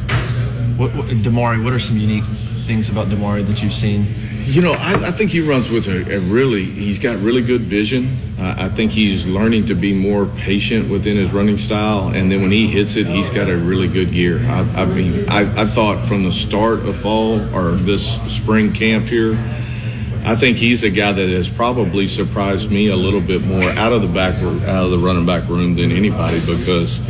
What, 0.78 0.94
what, 0.94 1.06
Damari, 1.06 1.62
what 1.64 1.72
are 1.72 1.80
some 1.80 1.96
unique 1.96 2.24
things 2.62 2.88
about 2.88 3.08
Damari 3.08 3.44
that 3.46 3.62
you've 3.62 3.72
seen? 3.72 4.06
You 4.48 4.62
know, 4.62 4.72
I, 4.72 5.08
I 5.08 5.10
think 5.10 5.30
he 5.30 5.42
runs 5.42 5.68
with 5.68 5.88
a, 5.88 6.16
a 6.16 6.20
really, 6.20 6.64
he's 6.64 6.98
got 6.98 7.18
really 7.18 7.42
good 7.42 7.60
vision. 7.60 8.16
I, 8.38 8.64
I 8.64 8.68
think 8.70 8.92
he's 8.92 9.26
learning 9.26 9.66
to 9.66 9.74
be 9.74 9.92
more 9.92 10.24
patient 10.24 10.88
within 10.88 11.18
his 11.18 11.34
running 11.34 11.58
style. 11.58 12.08
And 12.08 12.32
then 12.32 12.40
when 12.40 12.50
he 12.50 12.66
hits 12.66 12.96
it, 12.96 13.06
he's 13.06 13.28
got 13.28 13.50
a 13.50 13.58
really 13.58 13.88
good 13.88 14.10
gear. 14.10 14.42
I, 14.46 14.60
I 14.60 14.84
mean, 14.86 15.28
I, 15.28 15.64
I 15.64 15.66
thought 15.66 16.06
from 16.06 16.24
the 16.24 16.32
start 16.32 16.78
of 16.86 16.96
fall 16.96 17.34
or 17.54 17.72
this 17.72 18.22
spring 18.34 18.72
camp 18.72 19.04
here, 19.04 19.34
I 20.24 20.34
think 20.34 20.56
he's 20.56 20.82
a 20.82 20.90
guy 20.90 21.12
that 21.12 21.28
has 21.28 21.50
probably 21.50 22.08
surprised 22.08 22.70
me 22.70 22.88
a 22.88 22.96
little 22.96 23.20
bit 23.20 23.42
more 23.42 23.68
out 23.72 23.92
of 23.92 24.00
the 24.00 24.08
back, 24.08 24.36
out 24.36 24.84
of 24.84 24.90
the 24.90 24.98
running 24.98 25.26
back 25.26 25.46
room 25.50 25.76
than 25.76 25.92
anybody 25.92 26.40
because 26.40 27.00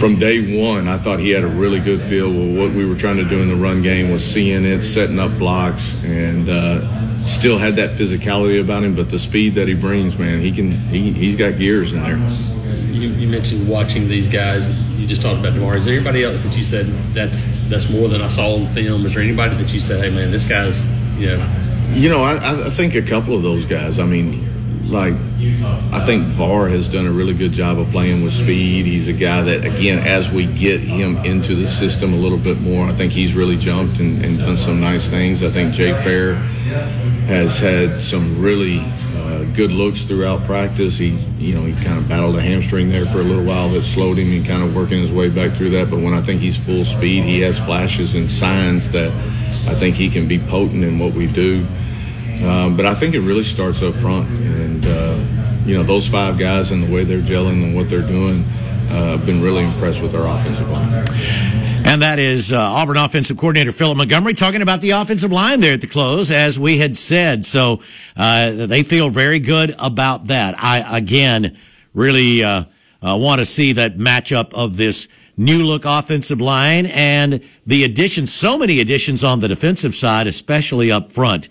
from 0.00 0.18
day 0.18 0.58
one, 0.58 0.88
I 0.88 0.96
thought 0.96 1.20
he 1.20 1.28
had 1.28 1.44
a 1.44 1.46
really 1.46 1.78
good 1.78 2.00
feel 2.00 2.30
with 2.30 2.56
what 2.58 2.70
we 2.72 2.86
were 2.86 2.96
trying 2.96 3.18
to 3.18 3.24
do 3.24 3.42
in 3.42 3.50
the 3.50 3.54
run 3.54 3.82
game 3.82 4.10
was 4.10 4.24
seeing 4.24 4.64
it, 4.64 4.80
setting 4.80 5.18
up 5.18 5.30
blocks, 5.38 5.94
and 6.04 6.48
uh, 6.48 7.26
still 7.26 7.58
had 7.58 7.76
that 7.76 7.98
physicality 7.98 8.62
about 8.62 8.82
him. 8.82 8.96
But 8.96 9.10
the 9.10 9.18
speed 9.18 9.54
that 9.56 9.68
he 9.68 9.74
brings, 9.74 10.16
man, 10.16 10.40
he 10.40 10.52
can 10.52 10.72
he, 10.88 11.12
he's 11.12 11.36
got 11.36 11.58
gears 11.58 11.92
in 11.92 12.02
there. 12.02 12.16
You, 12.90 13.10
you 13.10 13.28
mentioned 13.28 13.68
watching 13.68 14.08
these 14.08 14.26
guys. 14.26 14.70
You 14.92 15.06
just 15.06 15.20
talked 15.20 15.38
about 15.38 15.52
Demar. 15.52 15.76
Is 15.76 15.84
there 15.84 15.94
anybody 15.94 16.24
else 16.24 16.44
that 16.44 16.56
you 16.56 16.64
said 16.64 16.86
that's 17.12 17.44
that's 17.68 17.90
more 17.90 18.08
than 18.08 18.22
I 18.22 18.28
saw 18.28 18.54
on 18.54 18.68
film? 18.68 19.04
Is 19.04 19.12
there 19.12 19.22
anybody 19.22 19.54
that 19.56 19.70
you 19.70 19.80
said, 19.80 20.02
hey 20.02 20.10
man, 20.10 20.30
this 20.30 20.48
guy's 20.48 20.88
you 21.18 21.36
know? 21.36 21.62
You 21.92 22.08
know, 22.08 22.22
I, 22.22 22.66
I 22.66 22.70
think 22.70 22.94
a 22.94 23.02
couple 23.02 23.36
of 23.36 23.42
those 23.42 23.66
guys. 23.66 23.98
I 23.98 24.06
mean, 24.06 24.49
like 24.90 25.14
I 25.92 26.04
think 26.04 26.24
VAR 26.26 26.68
has 26.68 26.88
done 26.88 27.06
a 27.06 27.12
really 27.12 27.34
good 27.34 27.52
job 27.52 27.78
of 27.78 27.90
playing 27.90 28.24
with 28.24 28.32
speed. 28.32 28.86
He's 28.86 29.08
a 29.08 29.12
guy 29.12 29.42
that, 29.42 29.64
again, 29.64 29.98
as 30.06 30.30
we 30.30 30.46
get 30.46 30.80
him 30.80 31.16
into 31.18 31.54
the 31.54 31.66
system 31.66 32.12
a 32.12 32.16
little 32.16 32.38
bit 32.38 32.60
more, 32.60 32.86
I 32.86 32.94
think 32.94 33.12
he's 33.12 33.34
really 33.34 33.56
jumped 33.56 34.00
and, 34.00 34.24
and 34.24 34.38
done 34.38 34.56
some 34.56 34.80
nice 34.80 35.08
things. 35.08 35.42
I 35.42 35.50
think 35.50 35.74
Jake 35.74 35.96
Fair 36.02 36.34
has 37.26 37.58
had 37.58 38.02
some 38.02 38.40
really 38.40 38.80
uh, 39.16 39.44
good 39.54 39.70
looks 39.70 40.02
throughout 40.02 40.44
practice. 40.44 40.98
He, 40.98 41.10
you 41.38 41.54
know, 41.54 41.64
he 41.64 41.72
kind 41.84 41.98
of 41.98 42.08
battled 42.08 42.36
a 42.36 42.42
hamstring 42.42 42.90
there 42.90 43.06
for 43.06 43.20
a 43.20 43.24
little 43.24 43.44
while 43.44 43.68
that 43.70 43.82
slowed 43.82 44.18
him 44.18 44.32
and 44.32 44.44
kind 44.44 44.62
of 44.62 44.74
working 44.74 44.98
his 44.98 45.12
way 45.12 45.28
back 45.28 45.52
through 45.52 45.70
that. 45.70 45.90
But 45.90 45.98
when 46.00 46.14
I 46.14 46.22
think 46.22 46.40
he's 46.40 46.58
full 46.58 46.84
speed, 46.84 47.24
he 47.24 47.40
has 47.40 47.58
flashes 47.60 48.14
and 48.14 48.30
signs 48.30 48.90
that 48.90 49.10
I 49.68 49.74
think 49.74 49.94
he 49.94 50.10
can 50.10 50.26
be 50.26 50.38
potent 50.38 50.82
in 50.82 50.98
what 50.98 51.12
we 51.12 51.26
do. 51.26 51.66
Um, 52.42 52.76
but 52.76 52.86
I 52.86 52.94
think 52.94 53.14
it 53.14 53.20
really 53.20 53.44
starts 53.44 53.82
up 53.82 53.94
front, 53.96 54.28
and 54.28 54.86
uh, 54.86 55.18
you 55.66 55.76
know 55.76 55.82
those 55.82 56.08
five 56.08 56.38
guys 56.38 56.70
and 56.70 56.82
the 56.82 56.92
way 56.92 57.04
they're 57.04 57.18
gelling 57.20 57.62
and 57.62 57.76
what 57.76 57.88
they're 57.88 58.00
doing. 58.06 58.44
Uh, 58.90 59.16
been 59.18 59.40
really 59.40 59.62
impressed 59.62 60.00
with 60.00 60.16
our 60.16 60.26
offensive 60.26 60.68
line. 60.68 61.04
And 61.84 62.02
that 62.02 62.18
is 62.18 62.52
uh, 62.52 62.58
Auburn 62.58 62.96
offensive 62.96 63.36
coordinator 63.36 63.70
Philip 63.70 63.96
Montgomery 63.96 64.34
talking 64.34 64.62
about 64.62 64.80
the 64.80 64.90
offensive 64.90 65.30
line 65.30 65.60
there 65.60 65.74
at 65.74 65.80
the 65.80 65.86
close, 65.86 66.32
as 66.32 66.58
we 66.58 66.78
had 66.78 66.96
said. 66.96 67.44
So 67.44 67.80
uh, 68.16 68.66
they 68.66 68.82
feel 68.82 69.08
very 69.08 69.38
good 69.38 69.74
about 69.78 70.26
that. 70.26 70.56
I 70.58 70.98
again 70.98 71.56
really 71.94 72.42
uh, 72.42 72.64
want 73.02 73.38
to 73.40 73.46
see 73.46 73.72
that 73.74 73.96
matchup 73.96 74.52
of 74.54 74.76
this 74.76 75.08
new 75.36 75.62
look 75.64 75.84
offensive 75.84 76.40
line 76.40 76.86
and 76.86 77.42
the 77.66 77.84
additions. 77.84 78.32
So 78.32 78.58
many 78.58 78.80
additions 78.80 79.22
on 79.22 79.40
the 79.40 79.48
defensive 79.48 79.94
side, 79.94 80.26
especially 80.26 80.90
up 80.90 81.12
front 81.12 81.48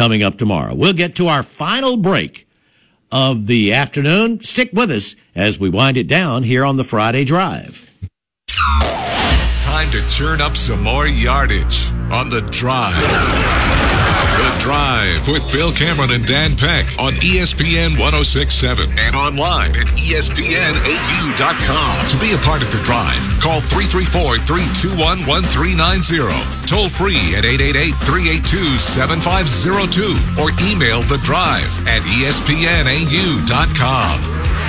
coming 0.00 0.22
up 0.22 0.38
tomorrow. 0.38 0.74
We'll 0.74 0.94
get 0.94 1.16
to 1.16 1.26
our 1.26 1.42
final 1.42 1.98
break 1.98 2.48
of 3.12 3.46
the 3.46 3.74
afternoon. 3.74 4.40
Stick 4.40 4.70
with 4.72 4.90
us 4.90 5.14
as 5.34 5.60
we 5.60 5.68
wind 5.68 5.98
it 5.98 6.08
down 6.08 6.42
here 6.42 6.64
on 6.64 6.78
the 6.78 6.84
Friday 6.84 7.22
Drive. 7.22 7.86
Time 9.60 9.90
to 9.90 10.00
churn 10.08 10.40
up 10.40 10.56
some 10.56 10.82
more 10.82 11.06
yardage 11.06 11.90
on 12.10 12.30
the 12.30 12.40
drive. 12.50 13.79
Drive 14.60 15.26
with 15.26 15.50
Bill 15.50 15.72
Cameron 15.72 16.10
and 16.10 16.26
Dan 16.26 16.54
Peck 16.54 16.84
on 16.98 17.14
ESPN 17.14 17.96
1067 17.96 18.90
and 18.98 19.16
online 19.16 19.74
at 19.74 19.86
ESPNAU.com. 19.96 20.36
To 22.06 22.16
be 22.20 22.34
a 22.34 22.38
part 22.44 22.60
of 22.60 22.70
the 22.70 22.76
drive, 22.84 23.24
call 23.40 23.62
334 23.62 24.36
321 24.44 25.24
1390. 25.24 26.68
Toll 26.68 26.90
free 26.90 27.34
at 27.34 27.46
888 27.48 27.96
382 28.04 28.76
7502 28.76 30.12
or 30.36 30.52
email 30.68 31.00
the 31.08 31.16
drive 31.24 31.64
at 31.88 32.02
ESPNAU.com. 32.20 33.40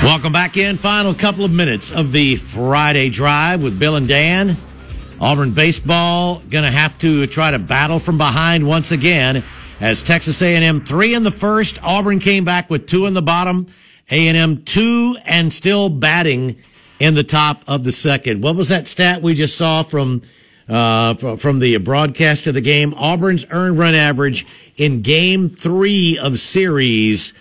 Welcome 0.07 0.31
back 0.31 0.55
in. 0.55 0.77
Final 0.77 1.13
couple 1.13 1.43
of 1.43 1.51
minutes 1.51 1.91
of 1.91 2.13
the 2.13 2.37
Friday 2.37 3.09
drive 3.09 3.61
with 3.61 3.77
Bill 3.77 3.97
and 3.97 4.07
Dan. 4.07 4.55
Auburn 5.19 5.51
baseball 5.51 6.41
going 6.49 6.63
to 6.63 6.71
have 6.71 6.97
to 6.99 7.27
try 7.27 7.51
to 7.51 7.59
battle 7.59 7.99
from 7.99 8.17
behind 8.17 8.65
once 8.65 8.93
again 8.93 9.43
as 9.81 10.03
Texas 10.03 10.41
A&M 10.41 10.85
three 10.85 11.15
in 11.15 11.23
the 11.23 11.31
first. 11.31 11.83
Auburn 11.83 12.19
came 12.19 12.45
back 12.45 12.69
with 12.69 12.85
two 12.85 13.07
in 13.07 13.13
the 13.13 13.21
bottom. 13.21 13.67
A&M 14.11 14.63
two 14.63 15.15
and 15.25 15.51
still 15.51 15.89
batting 15.89 16.55
in 16.99 17.15
the 17.15 17.23
top 17.23 17.63
of 17.67 17.83
the 17.83 17.91
second. 17.91 18.41
What 18.43 18.55
was 18.55 18.69
that 18.69 18.87
stat 18.87 19.21
we 19.21 19.33
just 19.33 19.57
saw 19.57 19.83
from 19.83 20.21
uh, 20.69 21.15
from 21.37 21.59
the 21.59 21.77
broadcast 21.77 22.45
of 22.47 22.53
the 22.53 22.61
game? 22.61 22.93
Auburn's 22.95 23.45
earned 23.49 23.79
run 23.79 23.95
average 23.95 24.45
in 24.77 25.01
game 25.01 25.49
three 25.49 26.19
of 26.21 26.39
series 26.39 27.33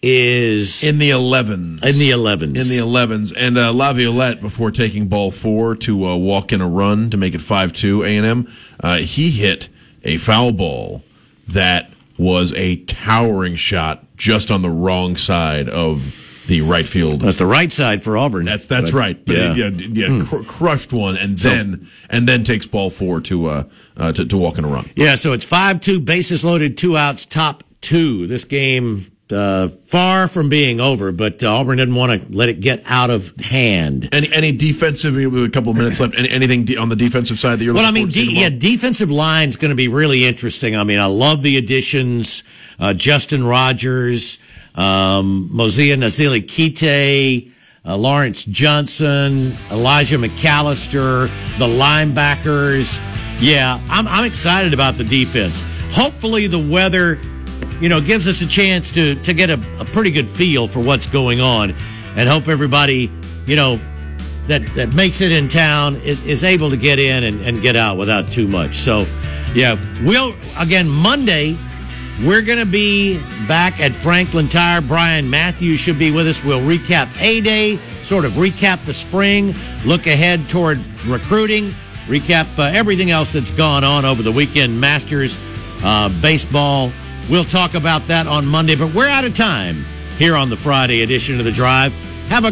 is 0.00 0.82
in 0.82 0.98
the 0.98 1.10
11s. 1.10 1.84
In 1.84 1.98
the 1.98 2.10
11s. 2.10 2.42
In 2.42 2.54
the 2.54 2.78
11s. 2.80 3.32
And 3.36 3.56
uh, 3.56 3.72
LaViolette, 3.72 4.40
before 4.40 4.72
taking 4.72 5.06
ball 5.06 5.30
four 5.30 5.76
to 5.76 6.04
uh, 6.04 6.16
walk 6.16 6.52
in 6.52 6.60
a 6.60 6.68
run 6.68 7.10
to 7.10 7.16
make 7.16 7.34
it 7.34 7.40
5 7.40 7.72
2 7.72 8.02
A&M, 8.02 8.52
uh, 8.80 8.96
he 8.96 9.30
hit 9.30 9.68
a 10.02 10.16
foul 10.16 10.52
ball 10.52 11.04
that 11.52 11.90
was 12.18 12.52
a 12.54 12.76
towering 12.84 13.56
shot 13.56 14.04
just 14.16 14.50
on 14.50 14.62
the 14.62 14.70
wrong 14.70 15.16
side 15.16 15.68
of 15.68 16.44
the 16.48 16.60
right 16.60 16.84
field. 16.84 17.20
That's 17.20 17.38
the 17.38 17.46
right 17.46 17.72
side 17.72 18.02
for 18.02 18.16
Auburn. 18.16 18.44
That's 18.44 18.66
that's 18.66 18.90
But, 18.90 18.98
right. 18.98 19.24
But 19.24 19.36
yeah. 19.36 19.54
yeah, 19.54 19.68
yeah, 19.68 20.06
Hmm. 20.08 20.22
cr- 20.24 20.42
crushed 20.42 20.92
one, 20.92 21.16
and 21.16 21.38
So- 21.38 21.50
then 21.50 21.88
and 22.10 22.28
then 22.28 22.44
takes 22.44 22.66
ball 22.66 22.90
four 22.90 23.20
to 23.22 23.46
uh, 23.46 23.64
uh 23.96 24.12
to, 24.12 24.24
to 24.24 24.36
walk 24.36 24.58
in 24.58 24.64
a 24.64 24.68
run. 24.68 24.88
Yeah, 24.96 25.14
so 25.14 25.32
it's 25.32 25.44
5 25.44 25.80
2 25.80 26.00
bases 26.00 26.44
loaded, 26.44 26.76
two 26.76 26.96
outs, 26.96 27.26
top 27.26 27.64
two. 27.80 28.26
This 28.26 28.44
game 28.44 29.06
uh, 29.32 29.68
far 29.68 30.28
from 30.28 30.48
being 30.48 30.80
over, 30.80 31.12
but 31.12 31.42
uh, 31.42 31.52
Auburn 31.52 31.78
didn't 31.78 31.94
want 31.94 32.22
to 32.22 32.36
let 32.36 32.48
it 32.48 32.60
get 32.60 32.82
out 32.86 33.10
of 33.10 33.34
hand. 33.36 34.08
Any 34.12 34.32
any 34.32 34.52
defensive? 34.52 35.16
A 35.16 35.48
couple 35.48 35.70
of 35.70 35.76
minutes 35.76 36.00
left. 36.00 36.14
Any, 36.16 36.28
anything 36.28 36.64
de- 36.64 36.76
on 36.76 36.88
the 36.88 36.96
defensive 36.96 37.38
side 37.38 37.58
that 37.58 37.64
you're? 37.64 37.74
Well, 37.74 37.84
I 37.84 37.88
looking 37.88 38.04
mean, 38.04 38.12
de- 38.12 38.40
yeah, 38.40 38.48
defensive 38.50 39.10
line's 39.10 39.56
going 39.56 39.70
to 39.70 39.76
be 39.76 39.88
really 39.88 40.26
interesting. 40.26 40.76
I 40.76 40.84
mean, 40.84 40.98
I 40.98 41.06
love 41.06 41.42
the 41.42 41.56
additions: 41.56 42.44
uh, 42.78 42.94
Justin 42.94 43.44
Rogers, 43.44 44.38
um, 44.74 45.48
Mosiah 45.50 45.96
Nasili-Kite, 45.96 47.52
uh, 47.84 47.96
Lawrence 47.96 48.44
Johnson, 48.44 49.52
Elijah 49.70 50.18
McAllister, 50.18 51.28
the 51.58 51.66
linebackers. 51.66 53.00
Yeah, 53.40 53.80
I'm 53.88 54.06
I'm 54.06 54.24
excited 54.24 54.72
about 54.72 54.96
the 54.96 55.04
defense. 55.04 55.62
Hopefully, 55.90 56.46
the 56.46 56.70
weather, 56.70 57.18
you 57.82 57.88
know, 57.88 58.00
gives 58.00 58.28
us 58.28 58.40
a 58.42 58.46
chance 58.46 58.92
to 58.92 59.16
to 59.16 59.34
get 59.34 59.50
a, 59.50 59.60
a 59.80 59.84
pretty 59.84 60.12
good 60.12 60.28
feel 60.28 60.68
for 60.68 60.78
what's 60.78 61.06
going 61.06 61.40
on, 61.40 61.74
and 62.16 62.28
hope 62.28 62.46
everybody, 62.46 63.10
you 63.44 63.56
know, 63.56 63.80
that 64.46 64.64
that 64.76 64.94
makes 64.94 65.20
it 65.20 65.32
in 65.32 65.48
town 65.48 65.96
is, 65.96 66.24
is 66.24 66.44
able 66.44 66.70
to 66.70 66.76
get 66.76 67.00
in 67.00 67.24
and, 67.24 67.40
and 67.42 67.60
get 67.60 67.74
out 67.74 67.98
without 67.98 68.30
too 68.30 68.46
much. 68.46 68.76
So, 68.76 69.04
yeah, 69.52 69.76
we'll 70.04 70.34
again 70.58 70.88
Monday. 70.88 71.58
We're 72.22 72.42
going 72.42 72.58
to 72.58 72.70
be 72.70 73.18
back 73.48 73.80
at 73.80 73.90
Franklin 73.94 74.48
Tire. 74.48 74.80
Brian 74.80 75.28
Matthews 75.28 75.80
should 75.80 75.98
be 75.98 76.12
with 76.12 76.28
us. 76.28 76.44
We'll 76.44 76.60
recap 76.60 77.10
A 77.20 77.40
Day, 77.40 77.78
sort 78.02 78.24
of 78.24 78.32
recap 78.32 78.84
the 78.84 78.92
spring, 78.92 79.56
look 79.84 80.06
ahead 80.06 80.48
toward 80.48 80.78
recruiting, 81.06 81.74
recap 82.06 82.46
uh, 82.58 82.64
everything 82.64 83.10
else 83.10 83.32
that's 83.32 83.50
gone 83.50 83.82
on 83.82 84.04
over 84.04 84.22
the 84.22 84.30
weekend. 84.30 84.78
Masters, 84.78 85.40
uh, 85.82 86.10
baseball. 86.20 86.92
We'll 87.30 87.44
talk 87.44 87.74
about 87.74 88.06
that 88.06 88.26
on 88.26 88.46
Monday, 88.46 88.74
but 88.74 88.92
we're 88.92 89.08
out 89.08 89.24
of 89.24 89.34
time 89.34 89.86
here 90.18 90.34
on 90.34 90.50
the 90.50 90.56
Friday 90.56 91.02
edition 91.02 91.38
of 91.38 91.44
the 91.44 91.52
Drive. 91.52 91.92
Have 92.28 92.44
a 92.44 92.50